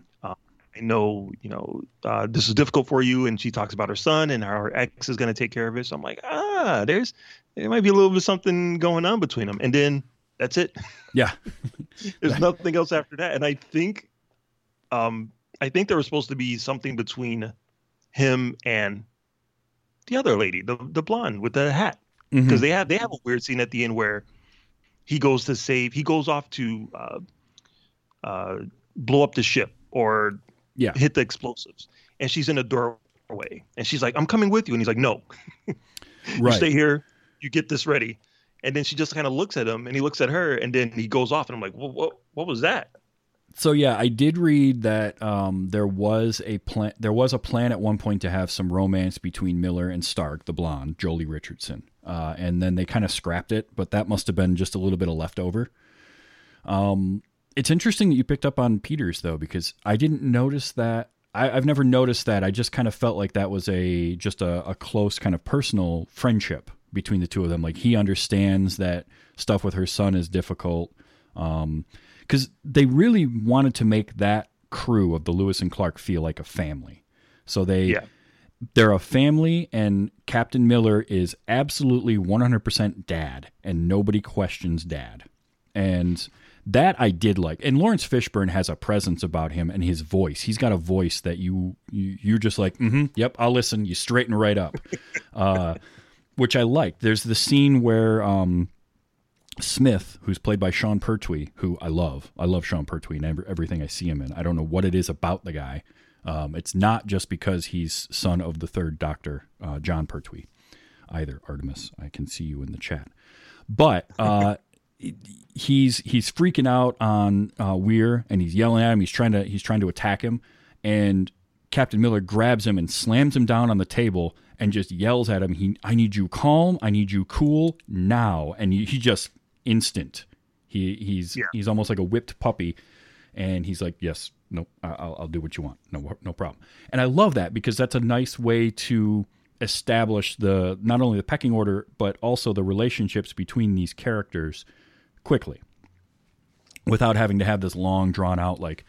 I 0.79 0.81
know, 0.81 1.31
you 1.41 1.49
know, 1.49 1.81
uh, 2.05 2.27
this 2.29 2.49
is 2.49 2.55
difficult 2.55 2.87
for 2.87 3.01
you." 3.01 3.27
And 3.27 3.41
she 3.41 3.51
talks 3.51 3.73
about 3.73 3.89
her 3.89 3.97
son 3.97 4.31
and 4.31 4.45
how 4.45 4.51
her 4.59 4.77
ex 4.77 5.09
is 5.09 5.17
going 5.17 5.33
to 5.33 5.39
take 5.39 5.51
care 5.51 5.67
of 5.69 5.77
it. 5.79 5.87
So 5.87 5.97
I'm 5.97 6.03
like, 6.03 6.21
ah, 6.25 6.85
there's 6.87 7.15
there 7.55 7.71
might 7.71 7.83
be 7.83 7.89
a 7.89 7.95
little 7.95 8.11
bit 8.11 8.19
of 8.19 8.23
something 8.25 8.79
going 8.79 9.07
on 9.07 9.19
between 9.21 9.47
them. 9.47 9.59
And 9.63 9.75
then 9.75 10.03
that's 10.39 10.57
it. 10.57 10.77
Yeah. 11.15 11.33
There's 12.21 12.39
nothing 12.39 12.77
else 12.77 12.93
after 12.93 13.17
that. 13.17 13.35
And 13.35 13.45
I 13.45 13.55
think, 13.55 14.09
um, 14.93 15.33
I 15.61 15.69
think 15.71 15.89
there 15.89 15.97
was 15.97 16.07
supposed 16.07 16.29
to 16.29 16.37
be 16.37 16.59
something 16.59 16.97
between 16.97 17.53
him 18.11 18.57
and 18.65 19.05
the 20.07 20.17
other 20.17 20.37
lady, 20.37 20.63
the 20.63 20.77
the 20.81 21.03
blonde 21.03 21.41
with 21.41 21.53
the 21.55 21.73
hat 21.73 21.99
because 22.31 22.61
they 22.61 22.71
have 22.71 22.89
they 22.89 22.97
have 22.99 23.11
a 23.13 23.17
weird 23.25 23.43
scene 23.43 23.61
at 23.61 23.71
the 23.71 23.83
end 23.85 23.95
where 23.95 24.25
he 25.05 25.19
goes 25.19 25.45
to 25.47 25.57
save 25.57 25.93
he 25.93 26.03
goes 26.03 26.29
off 26.29 26.49
to 26.51 26.89
uh, 26.95 27.19
uh, 28.25 28.57
blow 28.97 29.23
up 29.23 29.35
the 29.35 29.43
ship 29.43 29.73
or 29.91 30.39
Yeah. 30.77 30.93
hit 30.95 31.15
the 31.15 31.21
explosives. 31.23 31.89
And 32.21 32.31
she's 32.31 32.49
in 32.49 32.59
a 32.59 32.63
doorway, 32.63 33.63
and 33.77 33.87
she's 33.87 34.03
like, 34.03 34.15
"I'm 34.17 34.27
coming 34.27 34.51
with 34.51 34.69
you," 34.69 34.75
and 34.75 34.81
he's 34.81 34.89
like, 34.89 34.97
"No, 34.97 35.23
you 35.67 36.53
stay 36.53 36.71
here. 36.71 37.05
You 37.41 37.51
get 37.51 37.69
this 37.69 37.87
ready." 37.87 38.19
And 38.63 38.75
then 38.75 38.85
she 38.85 38.97
just 38.97 39.15
kind 39.15 39.27
of 39.27 39.33
looks 39.33 39.57
at 39.57 39.69
him, 39.69 39.87
and 39.87 39.95
he 39.95 40.01
looks 40.01 40.21
at 40.21 40.31
her, 40.31 40.57
and 40.57 40.75
then 40.75 40.91
he 40.91 41.07
goes 41.07 41.31
off, 41.31 41.49
and 41.49 41.55
I'm 41.55 41.61
like, 41.61 41.75
"What? 41.75 41.95
What, 41.95 42.19
what 42.35 42.47
was 42.47 42.63
that?" 42.63 42.91
So 43.59 43.73
yeah, 43.73 43.97
I 43.97 44.09
did 44.09 44.37
read 44.37 44.83
that 44.83 45.21
um, 45.23 45.69
there 45.71 45.87
was 45.87 46.43
a 46.45 46.59
plan. 46.59 46.93
There 47.01 47.13
was 47.13 47.33
a 47.33 47.39
plan 47.39 47.73
at 47.73 47.81
one 47.81 47.97
point 47.97 48.21
to 48.23 48.31
have 48.31 48.51
some 48.51 48.71
romance 48.71 49.17
between 49.17 49.63
Miller 49.63 49.89
and 49.89 50.05
Stark, 50.05 50.45
the 50.45 50.53
blonde, 50.53 50.99
Joely 50.99 51.25
Richardson, 51.27 51.85
uh, 52.05 52.35
and 52.37 52.63
then 52.63 52.75
they 52.75 52.85
kind 52.85 53.03
of 53.05 53.11
scrapped 53.11 53.53
it. 53.53 53.75
But 53.75 53.93
that 53.93 54.09
must 54.09 54.27
have 54.27 54.37
been 54.37 54.57
just 54.57 54.75
a 54.75 54.79
little 54.79 54.99
bit 54.99 55.09
of 55.09 55.15
leftover. 55.15 55.71
Um, 56.67 57.23
it's 57.57 57.71
interesting 57.71 58.11
that 58.11 58.17
you 58.17 58.25
picked 58.25 58.45
up 58.45 58.59
on 58.59 58.79
Peters 58.79 59.23
though, 59.23 59.39
because 59.39 59.73
I 59.87 59.97
didn't 59.97 60.21
notice 60.21 60.73
that. 60.73 61.11
I, 61.35 61.51
I've 61.51 61.65
never 61.65 61.83
noticed 61.83 62.27
that. 62.27 62.45
I 62.45 62.51
just 62.51 62.73
kind 62.73 62.87
of 62.87 62.95
felt 62.95 63.17
like 63.17 63.33
that 63.33 63.51
was 63.51 63.71
a 63.71 64.17
just 64.17 64.43
a, 64.43 64.69
a 64.69 64.75
close 64.75 65.19
kind 65.19 65.35
of 65.35 65.43
personal 65.45 66.09
friendship 66.11 66.71
between 66.97 67.21
the 67.21 67.29
two 67.29 67.45
of 67.45 67.51
them. 67.51 67.63
Like 67.63 67.77
he 67.77 67.95
understands 67.95 68.77
that 68.79 69.07
stuff 69.37 69.63
with 69.63 69.75
her 69.75 69.87
son 69.87 70.17
is 70.17 70.29
difficult. 70.29 70.93
Um, 71.37 71.85
because 72.21 72.51
they 72.65 72.87
really 72.87 73.25
wanted 73.25 73.75
to 73.77 73.85
make 73.85 74.17
that 74.17 74.49
crew 74.71 75.15
of 75.15 75.25
the 75.25 75.31
Lewis 75.31 75.61
and 75.61 75.71
Clark 75.71 75.97
feel 75.99 76.23
like 76.23 76.41
a 76.41 76.45
family. 76.45 77.05
So 77.45 77.65
they 77.65 77.85
Yeah. 77.85 78.07
they're 78.75 78.91
a 78.91 78.99
family, 78.99 79.69
and 79.73 80.11
Captain 80.27 80.67
Miller 80.67 81.03
is 81.03 81.37
absolutely 81.47 82.17
100% 82.19 83.07
dad, 83.07 83.53
and 83.63 83.87
nobody 83.87 84.21
questions 84.21 84.83
dad. 84.83 85.25
And 85.75 86.27
that 86.69 86.97
I 86.99 87.11
did 87.11 87.39
like. 87.39 87.61
And 87.65 87.79
Laurence 87.79 88.05
Fishburne 88.09 88.49
has 88.51 88.69
a 88.69 88.75
presence 88.75 89.23
about 89.23 89.53
him 89.53 89.71
and 89.71 89.85
his 89.85 90.01
voice. 90.01 90.41
He's 90.41 90.59
got 90.59 90.73
a 90.73 90.77
voice 90.77 91.21
that 91.21 91.39
you, 91.39 91.77
you 91.93 92.17
you're 92.21 92.39
just 92.39 92.59
like, 92.59 92.77
mm-hmm, 92.79 93.05
yep, 93.15 93.37
I'll 93.39 93.53
listen. 93.53 93.85
You 93.85 93.95
straighten 93.95 94.35
right 94.35 94.59
up, 94.59 94.77
uh, 95.35 95.75
which 96.37 96.55
I 96.55 96.63
like. 96.63 97.01
There's 97.01 97.25
the 97.25 97.35
scene 97.35 97.83
where 97.83 98.23
um, 98.23 98.69
Smith, 99.61 100.19
who's 100.23 100.39
played 100.39 100.61
by 100.61 100.71
Sean 100.71 101.01
Pertwee, 101.01 101.49
who 101.57 101.79
I 101.81 101.89
love. 101.89 102.33
I 102.39 102.45
love 102.45 102.65
Sean 102.65 102.85
Pertwee 102.85 103.17
and 103.17 103.45
everything 103.47 103.83
I 103.83 103.87
see 103.87 104.09
him 104.09 104.21
in. 104.23 104.33
I 104.33 104.43
don't 104.43 104.57
know 104.57 104.63
what 104.63 104.85
it 104.85 104.95
is 104.95 105.09
about 105.09 105.45
the 105.45 105.53
guy. 105.53 105.83
Um, 106.25 106.55
it's 106.55 106.75
not 106.75 107.07
just 107.07 107.29
because 107.29 107.67
he's 107.67 108.09
son 108.11 108.41
of 108.41 108.59
the 108.59 108.67
third 108.67 108.99
Doctor, 108.99 109.47
uh, 109.63 109.79
Jon 109.79 110.07
Pertwee, 110.07 110.47
either. 111.09 111.41
Artemis, 111.49 111.93
I 111.99 112.09
can 112.09 112.27
see 112.27 112.45
you 112.45 112.63
in 112.63 112.73
the 112.73 112.79
chat, 112.79 113.09
but 113.69 114.11
uh, 114.19 114.57
he's 115.55 115.99
he's 115.99 116.31
freaking 116.31 116.69
out 116.69 116.97
on 117.01 117.53
uh, 117.61 117.77
Weir 117.77 118.25
and 118.29 118.43
he's 118.43 118.55
yelling 118.55 118.83
at 118.83 118.93
him. 118.93 119.01
He's 119.01 119.11
trying 119.11 119.33
to 119.33 119.45
he's 119.45 119.63
trying 119.63 119.81
to 119.81 119.89
attack 119.89 120.23
him, 120.23 120.43
and 120.83 121.31
Captain 121.77 122.01
Miller 122.01 122.21
grabs 122.23 122.67
him 122.67 122.79
and 122.79 122.91
slams 122.91 123.37
him 123.37 123.45
down 123.45 123.69
on 123.69 123.77
the 123.77 123.85
table 123.85 124.35
and 124.59 124.73
just 124.73 124.91
yells 124.91 125.29
at 125.29 125.43
him. 125.43 125.53
He, 125.53 125.77
I 125.85 125.95
need 125.95 126.17
you 126.17 126.27
calm. 126.27 126.79
I 126.81 126.89
need 126.89 127.13
you 127.13 127.27
cool 127.27 127.77
now. 127.87 128.55
And 128.57 128.73
he, 128.73 128.87
he 128.87 128.99
just 128.99 129.29
instant. 129.67 130.25
He 130.67 130.95
he's 130.95 131.37
Yeah. 131.37 131.45
he's 131.53 131.69
almost 131.69 131.91
like 131.91 131.99
a 131.99 132.03
whipped 132.03 132.39
puppy, 132.39 132.77
and 133.35 133.67
he's 133.67 133.83
like, 133.83 133.97
yes, 134.01 134.31
no, 134.51 134.67
I'll, 134.83 135.17
I'll 135.19 135.29
do 135.29 135.39
what 135.39 135.59
you 135.59 135.65
want. 135.65 135.79
No, 135.93 136.17
no 136.23 136.33
problem. 136.33 136.63
And 136.89 136.99
I 136.99 137.05
love 137.05 137.35
that 137.35 137.53
because 137.53 137.77
that's 137.77 137.95
a 137.95 138.01
nice 138.01 138.39
way 138.39 138.71
to 138.71 139.27
establish 139.61 140.35
the 140.37 140.79
not 140.83 141.03
only 141.03 141.19
the 141.19 141.23
pecking 141.25 141.53
order 141.53 141.87
but 141.99 142.17
also 142.23 142.55
the 142.55 142.65
relationships 142.65 143.35
between 143.35 143.75
these 143.75 143.93
characters 143.93 144.65
quickly 145.25 145.61
without 146.87 147.17
having 147.17 147.39
to 147.39 147.45
have 147.45 147.61
this 147.61 147.77
long 147.77 148.13
drawn 148.13 148.39
out 148.39 148.61
like 148.61 148.85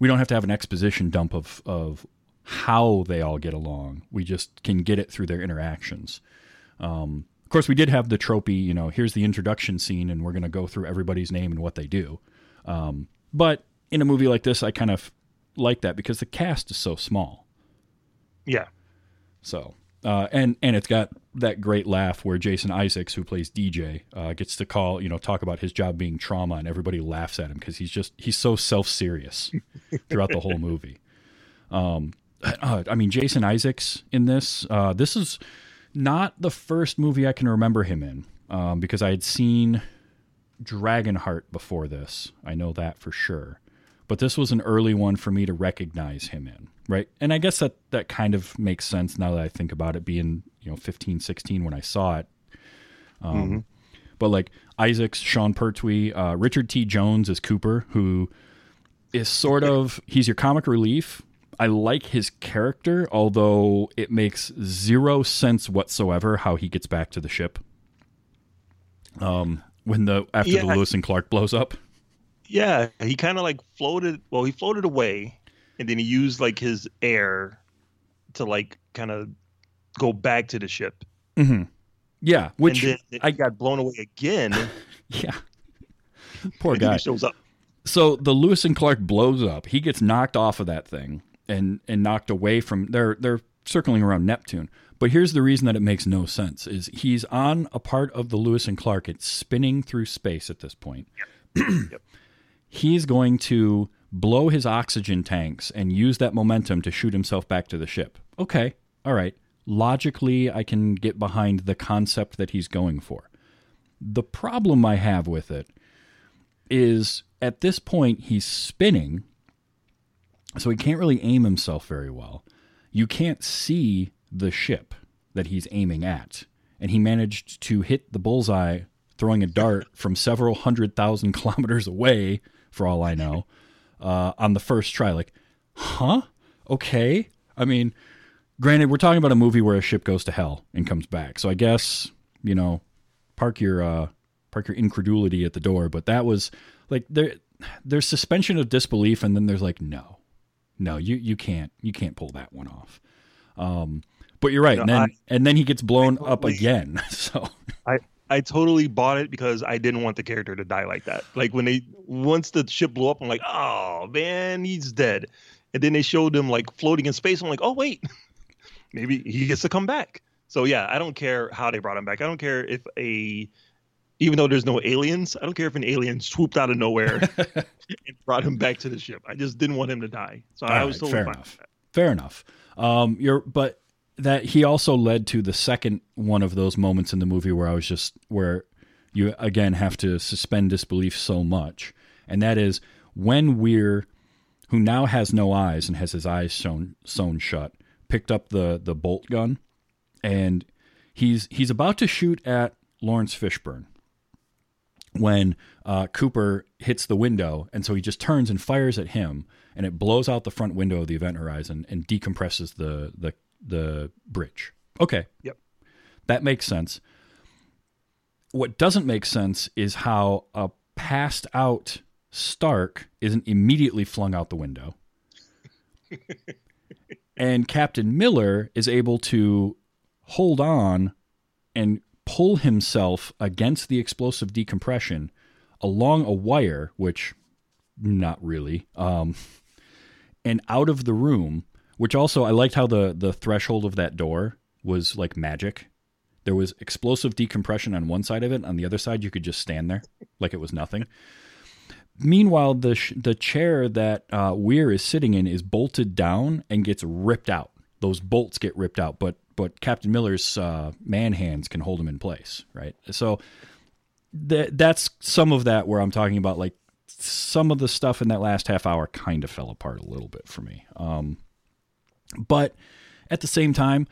we 0.00 0.08
don't 0.08 0.18
have 0.18 0.26
to 0.28 0.34
have 0.34 0.42
an 0.44 0.50
exposition 0.50 1.08
dump 1.08 1.34
of 1.34 1.62
of 1.66 2.04
how 2.44 3.04
they 3.08 3.20
all 3.20 3.38
get 3.38 3.54
along 3.54 4.02
we 4.10 4.24
just 4.24 4.62
can 4.62 4.78
get 4.78 4.98
it 4.98 5.10
through 5.10 5.26
their 5.26 5.40
interactions 5.40 6.20
um, 6.80 7.24
of 7.44 7.48
course 7.50 7.68
we 7.68 7.74
did 7.74 7.88
have 7.88 8.08
the 8.08 8.18
tropey 8.18 8.62
you 8.64 8.74
know 8.74 8.88
here's 8.88 9.12
the 9.14 9.24
introduction 9.24 9.78
scene 9.78 10.10
and 10.10 10.24
we're 10.24 10.32
going 10.32 10.42
to 10.42 10.48
go 10.48 10.66
through 10.66 10.86
everybody's 10.86 11.30
name 11.32 11.52
and 11.52 11.60
what 11.60 11.74
they 11.76 11.86
do 11.86 12.18
um, 12.64 13.06
but 13.32 13.64
in 13.90 14.00
a 14.02 14.04
movie 14.04 14.26
like 14.28 14.42
this 14.42 14.62
i 14.62 14.70
kind 14.70 14.90
of 14.90 15.12
like 15.56 15.80
that 15.82 15.94
because 15.96 16.18
the 16.18 16.26
cast 16.26 16.70
is 16.70 16.76
so 16.76 16.96
small 16.96 17.46
Yeah. 18.46 18.66
so, 19.42 19.74
uh, 20.04 20.26
and 20.32 20.56
and 20.62 20.74
it's 20.74 20.86
got 20.86 21.10
that 21.34 21.60
great 21.60 21.86
laugh 21.86 22.24
where 22.24 22.36
Jason 22.38 22.70
Isaacs, 22.72 23.14
who 23.14 23.22
plays 23.22 23.50
DJ, 23.50 24.02
uh, 24.14 24.32
gets 24.32 24.56
to 24.56 24.66
call 24.66 25.00
you 25.00 25.08
know 25.08 25.18
talk 25.18 25.42
about 25.42 25.60
his 25.60 25.72
job 25.72 25.96
being 25.96 26.18
trauma, 26.18 26.56
and 26.56 26.66
everybody 26.66 27.00
laughs 27.00 27.38
at 27.38 27.50
him 27.50 27.58
because 27.58 27.76
he's 27.76 27.90
just 27.90 28.12
he's 28.16 28.36
so 28.36 28.56
self 28.56 28.88
serious 28.88 29.52
throughout 30.10 30.30
the 30.30 30.40
whole 30.40 30.58
movie. 30.58 30.98
Um, 31.70 32.12
uh, 32.42 32.84
I 32.88 32.94
mean, 32.94 33.10
Jason 33.10 33.44
Isaacs 33.44 34.02
in 34.12 34.24
this. 34.26 34.66
Uh, 34.70 34.92
this 34.92 35.16
is 35.16 35.38
not 35.94 36.34
the 36.40 36.50
first 36.50 36.98
movie 36.98 37.26
I 37.26 37.32
can 37.32 37.48
remember 37.48 37.82
him 37.82 38.02
in 38.02 38.24
um, 38.50 38.80
because 38.80 39.02
I 39.02 39.10
had 39.10 39.22
seen 39.22 39.82
Dragonheart 40.62 41.42
before 41.52 41.86
this. 41.88 42.32
I 42.44 42.54
know 42.54 42.72
that 42.72 42.98
for 42.98 43.12
sure. 43.12 43.60
But 44.08 44.18
this 44.18 44.36
was 44.36 44.52
an 44.52 44.60
early 44.62 44.94
one 44.94 45.16
for 45.16 45.30
me 45.30 45.46
to 45.46 45.52
recognize 45.52 46.28
him 46.28 46.46
in, 46.46 46.68
right? 46.88 47.08
And 47.20 47.32
I 47.32 47.38
guess 47.38 47.60
that 47.60 47.76
that 47.90 48.08
kind 48.08 48.34
of 48.34 48.58
makes 48.58 48.84
sense 48.84 49.16
now 49.18 49.30
that 49.34 49.40
I 49.40 49.48
think 49.48 49.72
about 49.72 49.96
it 49.96 50.04
being, 50.04 50.42
you 50.60 50.70
know, 50.70 50.76
15, 50.76 51.20
16 51.20 51.64
when 51.64 51.72
I 51.72 51.80
saw 51.80 52.18
it. 52.18 52.26
Um, 53.22 53.64
But 54.18 54.28
like 54.28 54.50
Isaacs, 54.78 55.18
Sean 55.18 55.54
Pertwee, 55.54 56.12
uh, 56.12 56.34
Richard 56.34 56.68
T. 56.68 56.84
Jones 56.84 57.28
is 57.28 57.40
Cooper, 57.40 57.86
who 57.90 58.28
is 59.12 59.28
sort 59.28 59.64
of 59.64 60.00
he's 60.06 60.28
your 60.28 60.34
comic 60.34 60.66
relief. 60.66 61.22
I 61.58 61.66
like 61.66 62.06
his 62.06 62.30
character, 62.30 63.06
although 63.12 63.90
it 63.96 64.10
makes 64.10 64.52
zero 64.62 65.22
sense 65.22 65.68
whatsoever 65.68 66.38
how 66.38 66.56
he 66.56 66.68
gets 66.68 66.86
back 66.86 67.10
to 67.10 67.20
the 67.20 67.28
ship. 67.28 67.58
Um, 69.20 69.62
when 69.84 70.06
the 70.06 70.26
after 70.32 70.52
the 70.52 70.66
Lewis 70.66 70.94
and 70.94 71.02
Clark 71.02 71.28
blows 71.30 71.52
up. 71.52 71.74
Yeah, 72.48 72.88
he 73.00 73.14
kind 73.14 73.38
of 73.38 73.44
like 73.44 73.60
floated. 73.76 74.20
Well, 74.30 74.44
he 74.44 74.52
floated 74.52 74.84
away, 74.84 75.38
and 75.78 75.88
then 75.88 75.98
he 75.98 76.04
used 76.04 76.40
like 76.40 76.58
his 76.58 76.88
air 77.00 77.58
to 78.34 78.44
like 78.44 78.78
kind 78.94 79.10
of 79.10 79.28
go 79.98 80.12
back 80.12 80.48
to 80.48 80.58
the 80.58 80.68
ship. 80.68 81.04
Mm-hmm. 81.36 81.64
Yeah, 82.20 82.50
which 82.56 82.82
and 82.84 82.98
then 83.10 83.20
I 83.22 83.30
got 83.30 83.58
blown 83.58 83.78
away 83.78 83.94
again. 83.98 84.54
yeah. 85.08 85.34
Poor 86.60 86.76
guy. 86.76 86.96
shows 86.96 87.22
up. 87.22 87.34
So 87.84 88.16
the 88.16 88.32
Lewis 88.32 88.64
and 88.64 88.74
Clark 88.74 89.00
blows 89.00 89.42
up. 89.42 89.66
He 89.66 89.80
gets 89.80 90.00
knocked 90.00 90.36
off 90.36 90.60
of 90.60 90.66
that 90.66 90.86
thing 90.86 91.22
and 91.52 91.80
and 91.86 92.02
knocked 92.02 92.30
away 92.30 92.60
from 92.60 92.86
they're 92.86 93.16
they're 93.18 93.40
circling 93.64 94.02
around 94.02 94.26
Neptune. 94.26 94.68
But 94.98 95.10
here's 95.10 95.32
the 95.32 95.42
reason 95.42 95.66
that 95.66 95.76
it 95.76 95.82
makes 95.82 96.06
no 96.06 96.26
sense 96.26 96.66
is 96.66 96.88
he's 96.92 97.24
on 97.26 97.68
a 97.72 97.80
part 97.80 98.12
of 98.12 98.28
the 98.28 98.36
Lewis 98.36 98.68
and 98.68 98.78
Clark. 98.78 99.08
It's 99.08 99.26
spinning 99.26 99.82
through 99.82 100.06
space 100.06 100.50
at 100.50 100.60
this 100.60 100.74
point. 100.74 101.08
Yep. 101.54 102.00
He's 102.74 103.04
going 103.04 103.36
to 103.36 103.90
blow 104.10 104.48
his 104.48 104.64
oxygen 104.64 105.22
tanks 105.22 105.70
and 105.72 105.92
use 105.92 106.16
that 106.16 106.32
momentum 106.32 106.80
to 106.80 106.90
shoot 106.90 107.12
himself 107.12 107.46
back 107.46 107.68
to 107.68 107.76
the 107.76 107.86
ship. 107.86 108.16
Okay. 108.38 108.72
All 109.04 109.12
right. 109.12 109.36
Logically, 109.66 110.50
I 110.50 110.62
can 110.62 110.94
get 110.94 111.18
behind 111.18 111.60
the 111.60 111.74
concept 111.74 112.38
that 112.38 112.50
he's 112.50 112.68
going 112.68 113.00
for. 113.00 113.28
The 114.00 114.22
problem 114.22 114.86
I 114.86 114.94
have 114.94 115.26
with 115.26 115.50
it 115.50 115.68
is 116.70 117.24
at 117.42 117.60
this 117.60 117.78
point 117.78 118.20
he's 118.20 118.46
spinning 118.46 119.24
so 120.58 120.70
he 120.70 120.76
can't 120.76 120.98
really 120.98 121.22
aim 121.22 121.44
himself 121.44 121.86
very 121.86 122.10
well. 122.10 122.44
You 122.90 123.06
can't 123.06 123.42
see 123.42 124.10
the 124.30 124.50
ship 124.50 124.94
that 125.34 125.48
he's 125.48 125.68
aiming 125.70 126.04
at. 126.04 126.44
And 126.80 126.90
he 126.90 126.98
managed 126.98 127.60
to 127.62 127.82
hit 127.82 128.12
the 128.12 128.18
bullseye 128.18 128.80
throwing 129.16 129.42
a 129.42 129.46
dart 129.46 129.86
from 129.94 130.16
several 130.16 130.54
hundred 130.54 130.96
thousand 130.96 131.32
kilometers 131.32 131.86
away 131.86 132.40
for 132.70 132.86
all 132.86 133.02
i 133.02 133.14
know 133.14 133.46
uh, 134.00 134.32
on 134.38 134.52
the 134.52 134.60
first 134.60 134.92
try. 134.94 135.12
Like 135.12 135.32
huh? 135.74 136.22
Okay. 136.68 137.28
I 137.56 137.64
mean 137.64 137.94
granted 138.60 138.90
we're 138.90 138.96
talking 138.96 139.18
about 139.18 139.32
a 139.32 139.36
movie 139.36 139.60
where 139.60 139.76
a 139.76 139.80
ship 139.80 140.04
goes 140.04 140.24
to 140.24 140.32
hell 140.32 140.64
and 140.74 140.86
comes 140.86 141.06
back. 141.06 141.38
So 141.38 141.48
i 141.48 141.54
guess 141.54 142.10
you 142.42 142.54
know 142.54 142.80
park 143.36 143.60
your 143.60 143.82
uh 143.82 144.08
park 144.50 144.68
your 144.68 144.76
incredulity 144.76 145.44
at 145.44 145.52
the 145.52 145.60
door. 145.60 145.88
But 145.88 146.06
that 146.06 146.24
was 146.24 146.50
like 146.90 147.04
there 147.08 147.34
there's 147.84 148.06
suspension 148.06 148.58
of 148.58 148.68
disbelief 148.68 149.22
and 149.22 149.36
then 149.36 149.46
there's 149.46 149.62
like 149.62 149.80
no 149.80 150.18
no 150.78 150.96
you 150.96 151.16
you 151.16 151.36
can't 151.36 151.72
you 151.80 151.92
can't 151.92 152.16
pull 152.16 152.28
that 152.30 152.52
one 152.52 152.68
off 152.68 153.00
um 153.56 154.02
but 154.40 154.52
you're 154.52 154.62
right 154.62 154.76
No, 154.76 154.82
and 154.82 154.88
then 154.88 155.00
I- 155.02 155.16
and 155.28 155.46
then 155.46 155.56
he 155.56 155.64
gets 155.64 155.82
blown 155.82 156.18
I 156.24 156.30
up 156.30 156.44
again 156.44 157.00
so 157.10 157.48
I 157.86 157.98
I 158.30 158.40
totally 158.40 158.88
bought 158.88 159.18
it 159.18 159.30
because 159.30 159.62
I 159.62 159.76
didn't 159.76 160.02
want 160.02 160.16
the 160.16 160.22
character 160.22 160.56
to 160.56 160.64
die 160.64 160.86
like 160.86 161.04
that. 161.04 161.22
Like 161.34 161.52
when 161.52 161.66
they 161.66 161.82
once 162.06 162.52
the 162.52 162.66
ship 162.66 162.94
blew 162.94 163.10
up, 163.10 163.20
I'm 163.20 163.28
like, 163.28 163.42
oh 163.46 164.06
man, 164.06 164.64
he's 164.64 164.90
dead. 164.90 165.26
And 165.74 165.82
then 165.82 165.92
they 165.92 166.00
showed 166.00 166.34
him 166.34 166.48
like 166.48 166.72
floating 166.72 167.04
in 167.04 167.12
space. 167.12 167.42
I'm 167.42 167.50
like, 167.50 167.60
oh 167.60 167.74
wait, 167.74 168.02
maybe 168.94 169.18
he 169.18 169.46
gets 169.46 169.60
to 169.62 169.68
come 169.68 169.84
back. 169.84 170.22
So 170.48 170.64
yeah, 170.64 170.86
I 170.88 170.98
don't 170.98 171.14
care 171.14 171.50
how 171.52 171.70
they 171.70 171.78
brought 171.78 171.98
him 171.98 172.06
back. 172.06 172.22
I 172.22 172.26
don't 172.26 172.38
care 172.38 172.64
if 172.64 172.86
a 172.96 173.50
even 174.22 174.36
though 174.36 174.46
there's 174.46 174.64
no 174.64 174.80
aliens, 174.84 175.36
I 175.36 175.44
don't 175.44 175.54
care 175.54 175.66
if 175.66 175.74
an 175.74 175.82
alien 175.84 176.20
swooped 176.20 176.56
out 176.56 176.70
of 176.70 176.76
nowhere 176.76 177.28
and 177.56 178.16
brought 178.24 178.44
him 178.44 178.56
back 178.56 178.78
to 178.78 178.88
the 178.88 178.98
ship. 178.98 179.20
I 179.26 179.34
just 179.34 179.58
didn't 179.58 179.74
want 179.76 179.90
him 179.90 180.00
to 180.00 180.08
die, 180.08 180.44
so 180.54 180.66
All 180.66 180.72
I 180.72 180.84
was 180.84 181.02
right, 181.02 181.10
totally 181.10 181.12
fair 181.12 181.24
fine. 181.24 181.34
enough. 181.34 181.58
Fair 181.92 182.12
enough. 182.12 182.44
Um, 182.78 183.16
you're, 183.18 183.40
but 183.40 183.80
that 184.18 184.44
he 184.44 184.62
also 184.62 184.94
led 184.94 185.26
to 185.28 185.42
the 185.42 185.52
second 185.52 186.02
one 186.14 186.42
of 186.42 186.54
those 186.54 186.76
moments 186.78 187.12
in 187.12 187.18
the 187.18 187.26
movie 187.26 187.50
where 187.50 187.66
I 187.66 187.74
was 187.74 187.86
just 187.86 188.14
where 188.28 188.64
you 189.12 189.34
again 189.40 189.72
have 189.72 189.96
to 189.98 190.20
suspend 190.20 190.70
disbelief 190.70 191.18
so 191.18 191.42
much, 191.42 191.92
and 192.28 192.40
that 192.42 192.58
is 192.58 192.80
when 193.14 193.58
Weir, 193.58 194.06
who 194.68 194.78
now 194.78 195.06
has 195.06 195.34
no 195.34 195.52
eyes 195.52 195.88
and 195.88 195.96
has 195.96 196.12
his 196.12 196.24
eyes 196.24 196.52
sewn 196.52 196.94
sewn 197.04 197.40
shut, 197.40 197.72
picked 198.08 198.30
up 198.30 198.50
the 198.50 198.80
the 198.82 198.94
bolt 198.94 199.26
gun, 199.26 199.58
and 200.22 200.64
he's 201.12 201.48
he's 201.50 201.70
about 201.70 201.98
to 201.98 202.06
shoot 202.06 202.40
at 202.46 202.74
Laurence 203.02 203.34
Fishburne 203.34 203.86
when 205.12 205.56
uh, 205.84 206.06
Cooper 206.08 206.66
hits 206.78 207.06
the 207.06 207.16
window, 207.16 207.68
and 207.72 207.84
so 207.84 207.94
he 207.94 208.00
just 208.00 208.20
turns 208.20 208.50
and 208.50 208.60
fires 208.60 208.98
at 208.98 209.08
him, 209.08 209.46
and 209.76 209.86
it 209.86 209.98
blows 209.98 210.28
out 210.28 210.44
the 210.44 210.50
front 210.50 210.74
window 210.74 211.02
of 211.02 211.06
the 211.06 211.14
event 211.14 211.36
horizon 211.36 211.86
and 211.88 212.06
decompresses 212.06 212.74
the 212.74 213.12
the 213.16 213.34
the 213.64 214.10
bridge. 214.26 214.72
Okay. 215.00 215.26
Yep. 215.42 215.56
That 216.26 216.42
makes 216.42 216.66
sense. 216.66 217.00
What 218.52 218.78
doesn't 218.78 219.06
make 219.06 219.24
sense 219.24 219.68
is 219.76 219.96
how 219.96 220.44
a 220.54 220.70
passed 220.94 221.46
out 221.54 222.02
Stark 222.30 223.08
isn't 223.20 223.46
immediately 223.46 224.04
flung 224.04 224.34
out 224.34 224.48
the 224.48 224.56
window. 224.56 224.94
and 227.36 227.68
Captain 227.68 228.16
Miller 228.16 228.70
is 228.74 228.88
able 228.88 229.18
to 229.18 229.76
hold 230.22 230.60
on 230.60 231.12
and 231.74 232.00
pull 232.32 232.56
himself 232.56 233.30
against 233.38 233.90
the 233.90 233.98
explosive 233.98 234.54
decompression 234.54 235.30
along 235.82 236.24
a 236.24 236.32
wire, 236.32 236.90
which 236.96 237.34
not 238.00 238.42
really, 238.42 238.86
um, 238.96 239.34
and 240.42 240.62
out 240.66 240.88
of 240.88 241.04
the 241.04 241.12
room. 241.12 241.64
Which 241.98 242.14
also 242.14 242.42
I 242.42 242.50
liked 242.50 242.74
how 242.74 242.86
the 242.86 243.14
the 243.16 243.34
threshold 243.34 243.84
of 243.84 243.96
that 243.96 244.16
door 244.16 244.56
was 244.82 245.14
like 245.14 245.36
magic. 245.36 245.88
There 246.44 246.54
was 246.54 246.74
explosive 246.80 247.36
decompression 247.36 247.94
on 247.94 248.08
one 248.08 248.22
side 248.22 248.42
of 248.42 248.50
it. 248.50 248.64
On 248.64 248.76
the 248.76 248.86
other 248.86 248.98
side, 248.98 249.22
you 249.22 249.30
could 249.30 249.44
just 249.44 249.60
stand 249.60 249.90
there 249.90 250.02
like 250.40 250.54
it 250.54 250.60
was 250.60 250.72
nothing. 250.72 251.04
Meanwhile, 252.18 252.74
the 252.74 252.94
sh- 252.94 253.12
the 253.14 253.34
chair 253.34 253.90
that 253.90 254.24
uh, 254.32 254.54
Weir 254.56 254.90
is 254.90 255.02
sitting 255.02 255.34
in 255.34 255.46
is 255.46 255.62
bolted 255.62 256.14
down 256.14 256.64
and 256.70 256.82
gets 256.82 257.04
ripped 257.04 257.50
out. 257.50 257.72
Those 258.00 258.20
bolts 258.20 258.56
get 258.56 258.76
ripped 258.76 258.98
out, 258.98 259.18
but 259.18 259.36
but 259.62 259.80
Captain 259.80 260.10
Miller's 260.10 260.58
uh, 260.58 260.90
man 261.04 261.34
hands 261.34 261.68
can 261.68 261.80
hold 261.80 262.00
him 262.00 262.08
in 262.08 262.18
place, 262.18 262.64
right? 262.74 262.96
So 263.12 263.38
that 264.32 264.76
that's 264.76 265.10
some 265.20 265.52
of 265.52 265.62
that 265.64 265.86
where 265.86 266.00
I'm 266.00 266.10
talking 266.10 266.36
about 266.36 266.58
like 266.58 266.74
some 267.06 267.70
of 267.70 267.78
the 267.78 267.86
stuff 267.86 268.20
in 268.20 268.26
that 268.26 268.40
last 268.40 268.66
half 268.66 268.86
hour 268.86 269.06
kind 269.06 269.44
of 269.44 269.50
fell 269.50 269.70
apart 269.70 270.00
a 270.00 270.06
little 270.08 270.26
bit 270.26 270.48
for 270.48 270.62
me. 270.62 270.84
Um, 270.96 271.36
but 272.36 272.74
at 273.30 273.40
the 273.40 273.46
same 273.46 273.72
time, 273.72 274.08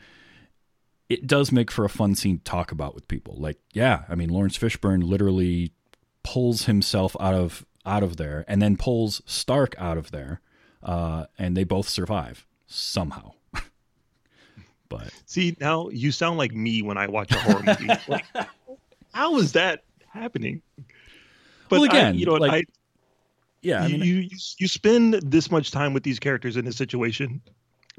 it 1.09 1.27
does 1.27 1.51
make 1.51 1.69
for 1.69 1.83
a 1.83 1.89
fun 1.89 2.15
scene 2.15 2.37
to 2.37 2.43
talk 2.45 2.71
about 2.71 2.95
with 2.95 3.09
people. 3.09 3.35
Like, 3.37 3.57
yeah, 3.73 4.03
I 4.07 4.15
mean, 4.15 4.29
Laurence 4.29 4.57
Fishburne 4.57 5.03
literally 5.03 5.73
pulls 6.23 6.63
himself 6.63 7.17
out 7.19 7.33
of 7.33 7.65
out 7.85 8.03
of 8.03 8.15
there 8.15 8.45
and 8.47 8.61
then 8.61 8.77
pulls 8.77 9.21
Stark 9.25 9.75
out 9.77 9.97
of 9.97 10.11
there, 10.11 10.39
uh, 10.81 11.25
and 11.37 11.57
they 11.57 11.65
both 11.65 11.89
survive 11.89 12.47
somehow. 12.67 13.33
But 14.91 15.11
See, 15.25 15.55
now 15.59 15.89
you 15.89 16.11
sound 16.11 16.37
like 16.37 16.53
me 16.53 16.81
when 16.81 16.97
I 16.97 17.07
watch 17.07 17.31
a 17.31 17.39
horror 17.39 17.63
movie. 17.63 17.87
like, 18.07 18.25
how 19.13 19.37
is 19.37 19.53
that 19.53 19.83
happening? 20.07 20.61
But 21.69 21.79
Well, 21.79 21.83
again, 21.85 22.15
I, 22.15 22.17
you 22.17 22.25
know, 22.25 22.33
what, 22.33 22.41
like, 22.41 22.51
I, 22.51 22.63
yeah, 23.61 23.83
I 23.83 23.87
you, 23.87 23.97
mean, 23.97 24.05
you 24.05 24.15
you 24.15 24.37
you 24.59 24.67
spend 24.67 25.13
this 25.15 25.49
much 25.49 25.71
time 25.71 25.93
with 25.93 26.03
these 26.03 26.19
characters 26.19 26.57
in 26.57 26.65
this 26.65 26.75
situation. 26.75 27.41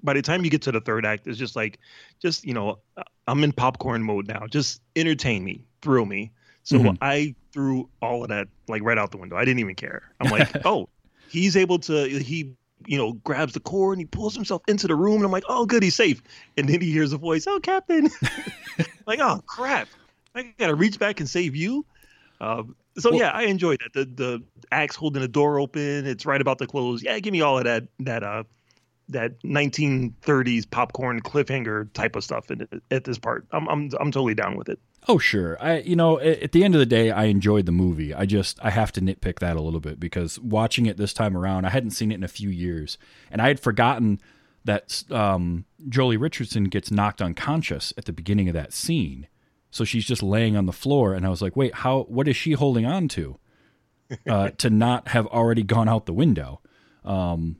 By 0.02 0.14
the 0.14 0.22
time 0.22 0.44
you 0.44 0.50
get 0.50 0.62
to 0.62 0.72
the 0.72 0.80
third 0.80 1.06
act, 1.06 1.26
it's 1.26 1.38
just 1.38 1.56
like, 1.56 1.78
just 2.20 2.44
you 2.44 2.54
know, 2.54 2.78
I'm 3.26 3.42
in 3.44 3.52
popcorn 3.52 4.02
mode 4.02 4.28
now. 4.28 4.46
Just 4.46 4.82
entertain 4.96 5.44
me, 5.44 5.64
thrill 5.80 6.06
me. 6.06 6.32
So 6.64 6.78
Mhm. 6.78 6.98
I 7.00 7.34
threw 7.52 7.88
all 8.00 8.22
of 8.22 8.28
that 8.28 8.48
like 8.68 8.82
right 8.82 8.98
out 8.98 9.10
the 9.10 9.16
window. 9.16 9.36
I 9.36 9.44
didn't 9.44 9.60
even 9.60 9.74
care. 9.74 10.02
I'm 10.20 10.30
like, 10.30 10.50
oh, 10.66 10.88
he's 11.28 11.56
able 11.56 11.78
to. 11.80 12.04
He 12.18 12.54
you 12.86 12.98
know 12.98 13.12
grabs 13.12 13.54
the 13.54 13.60
cord 13.60 13.98
and 13.98 14.00
he 14.00 14.06
pulls 14.06 14.34
himself 14.34 14.62
into 14.68 14.86
the 14.86 14.94
room, 14.94 15.16
and 15.16 15.24
I'm 15.24 15.30
like, 15.30 15.44
oh, 15.48 15.66
good, 15.66 15.82
he's 15.82 15.96
safe. 15.96 16.22
And 16.56 16.68
then 16.68 16.80
he 16.80 16.90
hears 16.92 17.12
a 17.12 17.18
voice, 17.18 17.46
oh, 17.46 17.60
Captain. 17.60 18.10
like, 19.06 19.20
oh 19.20 19.42
crap, 19.46 19.88
I 20.34 20.52
gotta 20.58 20.74
reach 20.74 20.98
back 20.98 21.20
and 21.20 21.28
save 21.28 21.56
you. 21.56 21.84
Um, 22.40 22.76
so 22.98 23.10
Well- 23.10 23.20
yeah, 23.20 23.30
I 23.30 23.44
enjoyed 23.44 23.80
that. 23.82 23.92
The 23.92 24.04
the 24.04 24.42
axe 24.70 24.96
holding 24.96 25.22
the 25.22 25.28
door 25.28 25.58
open. 25.60 26.06
It's 26.06 26.26
right 26.26 26.40
about 26.40 26.58
to 26.58 26.66
close. 26.66 27.02
Yeah, 27.02 27.18
give 27.20 27.32
me 27.32 27.40
all 27.40 27.58
of 27.58 27.64
that 27.64 27.84
that 28.00 28.22
uh 28.22 28.44
that 29.08 29.42
1930s 29.42 30.70
popcorn 30.70 31.20
cliffhanger 31.20 31.92
type 31.92 32.16
of 32.16 32.24
stuff 32.24 32.50
in, 32.50 32.66
at 32.90 33.04
this 33.04 33.18
part. 33.18 33.46
I'm 33.52 33.68
I'm 33.68 33.90
I'm 34.00 34.10
totally 34.10 34.34
down 34.34 34.56
with 34.56 34.68
it. 34.68 34.78
Oh 35.08 35.18
sure. 35.18 35.56
I 35.60 35.78
you 35.80 35.96
know 35.96 36.18
at, 36.20 36.52
the 36.52 36.64
end 36.64 36.74
of 36.74 36.78
the 36.78 36.86
day 36.86 37.10
I 37.10 37.24
enjoyed 37.24 37.66
the 37.66 37.72
movie. 37.72 38.14
I 38.14 38.26
just 38.26 38.58
I 38.62 38.70
have 38.70 38.92
to 38.92 39.00
nitpick 39.00 39.40
that 39.40 39.56
a 39.56 39.60
little 39.60 39.80
bit 39.80 39.98
because 39.98 40.38
watching 40.38 40.86
it 40.86 40.96
this 40.96 41.12
time 41.12 41.36
around 41.36 41.64
I 41.64 41.70
hadn't 41.70 41.90
seen 41.90 42.12
it 42.12 42.16
in 42.16 42.24
a 42.24 42.28
few 42.28 42.50
years 42.50 42.98
and 43.30 43.42
I 43.42 43.48
had 43.48 43.60
forgotten 43.60 44.20
that 44.64 45.02
um, 45.10 45.64
Joely 45.88 46.20
Richardson 46.20 46.64
gets 46.64 46.90
knocked 46.92 47.20
unconscious 47.20 47.92
at 47.98 48.04
the 48.04 48.12
beginning 48.12 48.48
of 48.48 48.54
that 48.54 48.72
scene. 48.72 49.26
So 49.72 49.84
she's 49.84 50.04
just 50.04 50.22
laying 50.22 50.56
on 50.56 50.66
the 50.66 50.72
floor 50.72 51.14
and 51.14 51.26
I 51.26 51.30
was 51.30 51.42
like, 51.42 51.56
"Wait, 51.56 51.74
how 51.76 52.02
what 52.02 52.28
is 52.28 52.36
she 52.36 52.52
holding 52.52 52.86
on 52.86 53.08
to?" 53.08 53.38
Uh, 54.28 54.50
to 54.58 54.70
not 54.70 55.08
have 55.08 55.26
already 55.28 55.62
gone 55.62 55.88
out 55.88 56.06
the 56.06 56.12
window. 56.12 56.60
Um, 57.04 57.56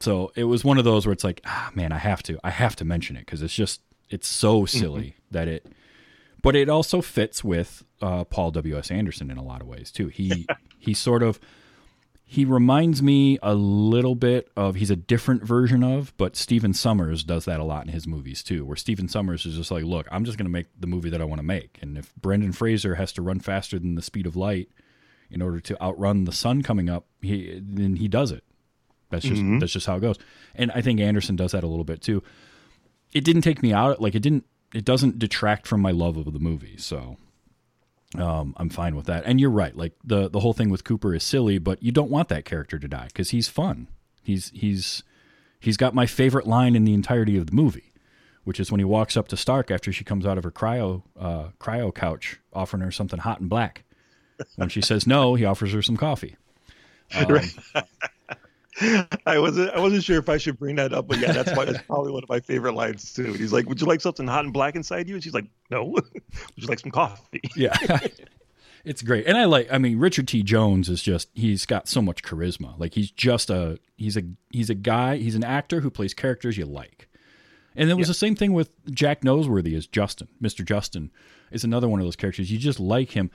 so 0.00 0.32
it 0.34 0.44
was 0.44 0.64
one 0.64 0.78
of 0.78 0.84
those 0.84 1.06
where 1.06 1.12
it's 1.12 1.24
like, 1.24 1.40
ah, 1.44 1.70
man, 1.74 1.92
I 1.92 1.98
have 1.98 2.22
to, 2.24 2.38
I 2.44 2.50
have 2.50 2.76
to 2.76 2.84
mention 2.84 3.16
it 3.16 3.20
because 3.20 3.42
it's 3.42 3.54
just, 3.54 3.80
it's 4.08 4.28
so 4.28 4.66
silly 4.66 5.16
that 5.30 5.48
it, 5.48 5.66
but 6.46 6.54
it 6.54 6.68
also 6.68 7.02
fits 7.02 7.42
with 7.42 7.82
uh, 8.00 8.22
Paul 8.22 8.52
W 8.52 8.78
S 8.78 8.92
Anderson 8.92 9.32
in 9.32 9.36
a 9.36 9.42
lot 9.42 9.60
of 9.60 9.66
ways 9.66 9.90
too. 9.90 10.06
He 10.06 10.46
he 10.78 10.94
sort 10.94 11.24
of 11.24 11.40
he 12.24 12.44
reminds 12.44 13.02
me 13.02 13.36
a 13.42 13.52
little 13.52 14.14
bit 14.14 14.48
of 14.56 14.76
he's 14.76 14.90
a 14.90 14.96
different 14.96 15.42
version 15.42 15.82
of, 15.82 16.16
but 16.16 16.36
Stephen 16.36 16.72
Sommers 16.72 17.24
does 17.24 17.46
that 17.46 17.58
a 17.58 17.64
lot 17.64 17.84
in 17.84 17.92
his 17.92 18.06
movies 18.06 18.44
too. 18.44 18.64
Where 18.64 18.76
Stephen 18.76 19.08
Sommers 19.08 19.44
is 19.44 19.56
just 19.56 19.72
like, 19.72 19.82
look, 19.82 20.06
I'm 20.12 20.24
just 20.24 20.38
going 20.38 20.46
to 20.46 20.52
make 20.52 20.66
the 20.78 20.86
movie 20.86 21.10
that 21.10 21.20
I 21.20 21.24
want 21.24 21.40
to 21.40 21.46
make, 21.46 21.80
and 21.82 21.98
if 21.98 22.14
Brendan 22.14 22.52
Fraser 22.52 22.94
has 22.94 23.12
to 23.14 23.22
run 23.22 23.40
faster 23.40 23.76
than 23.80 23.96
the 23.96 24.02
speed 24.02 24.26
of 24.26 24.36
light 24.36 24.68
in 25.28 25.42
order 25.42 25.58
to 25.58 25.82
outrun 25.82 26.26
the 26.26 26.32
sun 26.32 26.62
coming 26.62 26.88
up, 26.88 27.06
he 27.22 27.60
then 27.60 27.96
he 27.96 28.06
does 28.06 28.30
it. 28.30 28.44
That's 29.10 29.24
just 29.24 29.42
that's 29.58 29.72
just 29.72 29.86
how 29.88 29.96
it 29.96 30.00
goes. 30.00 30.16
And 30.54 30.70
I 30.70 30.80
think 30.80 31.00
Anderson 31.00 31.34
does 31.34 31.50
that 31.52 31.64
a 31.64 31.68
little 31.68 31.84
bit 31.84 32.02
too. 32.02 32.22
It 33.12 33.24
didn't 33.24 33.42
take 33.42 33.64
me 33.64 33.72
out 33.72 34.00
like 34.00 34.14
it 34.14 34.20
didn't 34.20 34.44
it 34.74 34.84
doesn't 34.84 35.18
detract 35.18 35.66
from 35.66 35.80
my 35.80 35.90
love 35.90 36.16
of 36.16 36.32
the 36.32 36.38
movie. 36.38 36.76
So 36.76 37.16
um, 38.16 38.54
I'm 38.56 38.68
fine 38.70 38.96
with 38.96 39.06
that. 39.06 39.24
And 39.26 39.40
you're 39.40 39.50
right. 39.50 39.76
Like 39.76 39.92
the 40.04 40.28
the 40.28 40.40
whole 40.40 40.52
thing 40.52 40.70
with 40.70 40.84
Cooper 40.84 41.14
is 41.14 41.24
silly, 41.24 41.58
but 41.58 41.82
you 41.82 41.92
don't 41.92 42.10
want 42.10 42.28
that 42.28 42.44
character 42.44 42.78
to 42.78 42.88
die 42.88 43.06
because 43.06 43.30
he's 43.30 43.48
fun. 43.48 43.88
He's 44.22 44.50
he's 44.54 45.02
he's 45.60 45.76
got 45.76 45.94
my 45.94 46.06
favorite 46.06 46.46
line 46.46 46.76
in 46.76 46.84
the 46.84 46.94
entirety 46.94 47.36
of 47.36 47.46
the 47.46 47.54
movie, 47.54 47.92
which 48.44 48.60
is 48.60 48.70
when 48.70 48.80
he 48.80 48.84
walks 48.84 49.16
up 49.16 49.28
to 49.28 49.36
Stark 49.36 49.70
after 49.70 49.92
she 49.92 50.04
comes 50.04 50.26
out 50.26 50.38
of 50.38 50.44
her 50.44 50.50
cryo 50.50 51.02
uh, 51.18 51.48
cryo 51.58 51.94
couch, 51.94 52.40
offering 52.52 52.82
her 52.82 52.90
something 52.90 53.20
hot 53.20 53.40
and 53.40 53.50
black. 53.50 53.84
When 54.56 54.68
she 54.68 54.82
says 54.82 55.06
no, 55.06 55.34
he 55.34 55.44
offers 55.44 55.72
her 55.72 55.82
some 55.82 55.96
coffee. 55.96 56.36
Um, 57.14 57.38
I 59.26 59.38
wasn't 59.38 59.70
I 59.70 59.80
wasn't 59.80 60.04
sure 60.04 60.18
if 60.18 60.28
I 60.28 60.36
should 60.36 60.58
bring 60.58 60.76
that 60.76 60.92
up, 60.92 61.08
but 61.08 61.18
yeah, 61.18 61.32
that's 61.32 61.56
why 61.56 61.64
that's 61.64 61.82
probably 61.86 62.12
one 62.12 62.22
of 62.22 62.28
my 62.28 62.40
favorite 62.40 62.74
lines 62.74 63.14
too. 63.14 63.32
He's 63.32 63.52
like, 63.52 63.68
"Would 63.68 63.80
you 63.80 63.86
like 63.86 64.00
something 64.00 64.26
hot 64.26 64.44
and 64.44 64.52
black 64.52 64.76
inside 64.76 65.08
you?" 65.08 65.14
And 65.14 65.24
she's 65.24 65.34
like, 65.34 65.46
"No." 65.70 65.84
Would 65.92 66.04
you 66.56 66.66
like 66.66 66.80
some 66.80 66.90
coffee? 66.90 67.40
Yeah. 67.56 67.74
it's 68.84 69.02
great. 69.02 69.26
And 69.26 69.36
I 69.36 69.44
like 69.46 69.68
I 69.72 69.78
mean 69.78 69.98
Richard 69.98 70.28
T. 70.28 70.42
Jones 70.42 70.88
is 70.88 71.02
just 71.02 71.28
he's 71.34 71.64
got 71.64 71.88
so 71.88 72.02
much 72.02 72.22
charisma. 72.22 72.78
Like 72.78 72.94
he's 72.94 73.10
just 73.10 73.48
a 73.50 73.78
he's 73.96 74.16
a 74.16 74.22
he's 74.50 74.68
a 74.68 74.74
guy, 74.74 75.16
he's 75.16 75.34
an 75.34 75.44
actor 75.44 75.80
who 75.80 75.90
plays 75.90 76.12
characters 76.12 76.58
you 76.58 76.66
like. 76.66 77.08
And 77.76 77.90
it 77.90 77.94
was 77.94 78.08
the 78.08 78.14
same 78.14 78.34
thing 78.34 78.54
with 78.54 78.70
Jack 78.90 79.20
Noseworthy 79.20 79.76
as 79.76 79.86
Justin. 79.86 80.28
Mr. 80.42 80.64
Justin 80.64 81.10
is 81.50 81.62
another 81.62 81.88
one 81.88 82.00
of 82.00 82.06
those 82.06 82.16
characters. 82.16 82.50
You 82.50 82.58
just 82.58 82.80
like 82.80 83.10
him. 83.10 83.30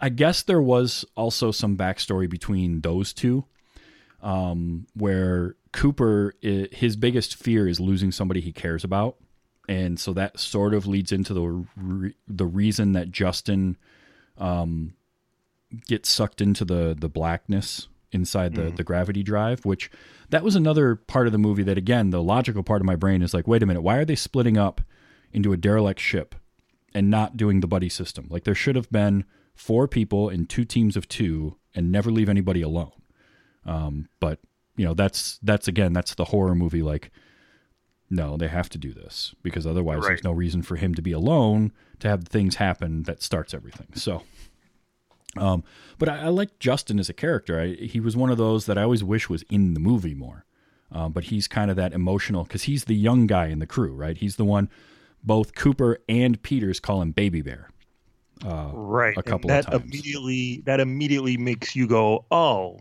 I 0.00 0.08
guess 0.08 0.42
there 0.42 0.62
was 0.62 1.04
also 1.16 1.50
some 1.50 1.76
backstory 1.76 2.28
between 2.28 2.80
those 2.80 3.12
two, 3.12 3.44
um, 4.24 4.86
where 4.94 5.54
Cooper, 5.72 6.32
his 6.40 6.96
biggest 6.96 7.36
fear 7.36 7.68
is 7.68 7.78
losing 7.78 8.10
somebody 8.10 8.40
he 8.40 8.52
cares 8.52 8.82
about, 8.82 9.16
and 9.68 10.00
so 10.00 10.12
that 10.14 10.40
sort 10.40 10.74
of 10.74 10.86
leads 10.86 11.12
into 11.12 11.34
the 11.34 11.66
re- 11.76 12.16
the 12.26 12.46
reason 12.46 12.92
that 12.92 13.10
Justin 13.10 13.76
um, 14.38 14.94
gets 15.86 16.08
sucked 16.08 16.40
into 16.40 16.64
the 16.64 16.96
the 16.98 17.08
blackness 17.08 17.88
inside 18.12 18.54
the 18.54 18.70
the 18.70 18.84
gravity 18.84 19.22
drive, 19.22 19.64
which 19.64 19.90
that 20.30 20.42
was 20.42 20.56
another 20.56 20.96
part 20.96 21.26
of 21.26 21.32
the 21.32 21.38
movie 21.38 21.62
that 21.62 21.76
again 21.76 22.10
the 22.10 22.22
logical 22.22 22.62
part 22.62 22.80
of 22.80 22.86
my 22.86 22.96
brain 22.96 23.20
is 23.20 23.34
like, 23.34 23.46
wait 23.46 23.62
a 23.62 23.66
minute, 23.66 23.82
why 23.82 23.96
are 23.96 24.04
they 24.04 24.16
splitting 24.16 24.56
up 24.56 24.80
into 25.32 25.52
a 25.52 25.56
derelict 25.56 26.00
ship 26.00 26.34
and 26.94 27.10
not 27.10 27.36
doing 27.36 27.60
the 27.60 27.66
buddy 27.66 27.88
system? 27.90 28.26
Like 28.30 28.44
there 28.44 28.54
should 28.54 28.76
have 28.76 28.90
been 28.90 29.24
four 29.54 29.86
people 29.86 30.30
in 30.30 30.46
two 30.46 30.64
teams 30.64 30.96
of 30.96 31.08
two 31.08 31.56
and 31.74 31.92
never 31.92 32.10
leave 32.10 32.28
anybody 32.28 32.62
alone. 32.62 32.92
Um, 33.66 34.08
but 34.20 34.40
you 34.76 34.84
know, 34.84 34.94
that's 34.94 35.38
that's 35.42 35.68
again, 35.68 35.92
that's 35.92 36.14
the 36.14 36.26
horror 36.26 36.54
movie. 36.54 36.82
Like, 36.82 37.10
no, 38.10 38.36
they 38.36 38.48
have 38.48 38.68
to 38.70 38.78
do 38.78 38.92
this 38.92 39.34
because 39.42 39.66
otherwise, 39.66 39.98
Right. 40.00 40.08
there's 40.08 40.24
no 40.24 40.32
reason 40.32 40.62
for 40.62 40.76
him 40.76 40.94
to 40.94 41.02
be 41.02 41.12
alone 41.12 41.72
to 42.00 42.08
have 42.08 42.24
things 42.24 42.56
happen 42.56 43.04
that 43.04 43.22
starts 43.22 43.54
everything. 43.54 43.88
So. 43.94 44.22
Um, 45.36 45.64
but 45.98 46.08
I, 46.08 46.26
I 46.26 46.28
like 46.28 46.60
Justin 46.60 47.00
as 47.00 47.08
a 47.08 47.12
character. 47.12 47.58
I, 47.60 47.74
he 47.74 47.98
was 47.98 48.16
one 48.16 48.30
of 48.30 48.38
those 48.38 48.66
that 48.66 48.78
I 48.78 48.82
always 48.84 49.02
wish 49.02 49.28
was 49.28 49.42
in 49.50 49.74
the 49.74 49.80
movie 49.80 50.14
more. 50.14 50.44
Um, 50.92 51.10
but 51.10 51.24
he's 51.24 51.48
kind 51.48 51.72
of 51.72 51.76
that 51.76 51.92
emotional 51.92 52.44
because 52.44 52.64
he's 52.64 52.84
the 52.84 52.94
young 52.94 53.26
guy 53.26 53.46
in 53.46 53.58
the 53.58 53.66
crew, 53.66 53.92
right? 53.94 54.16
He's 54.16 54.36
the 54.36 54.44
one 54.44 54.68
both 55.24 55.56
Cooper 55.56 55.98
and 56.08 56.40
Peters 56.42 56.78
call 56.78 57.02
him 57.02 57.10
Baby 57.10 57.42
Bear. 57.42 57.68
right 58.44 59.14
a 59.16 59.18
and 59.18 59.24
couple 59.24 59.50
of 59.50 59.56
that 59.64 59.70
times. 59.72 59.82
immediately 59.84 60.62
that 60.66 60.78
immediately 60.78 61.36
makes 61.36 61.74
you 61.74 61.88
go 61.88 62.24
oh 62.30 62.78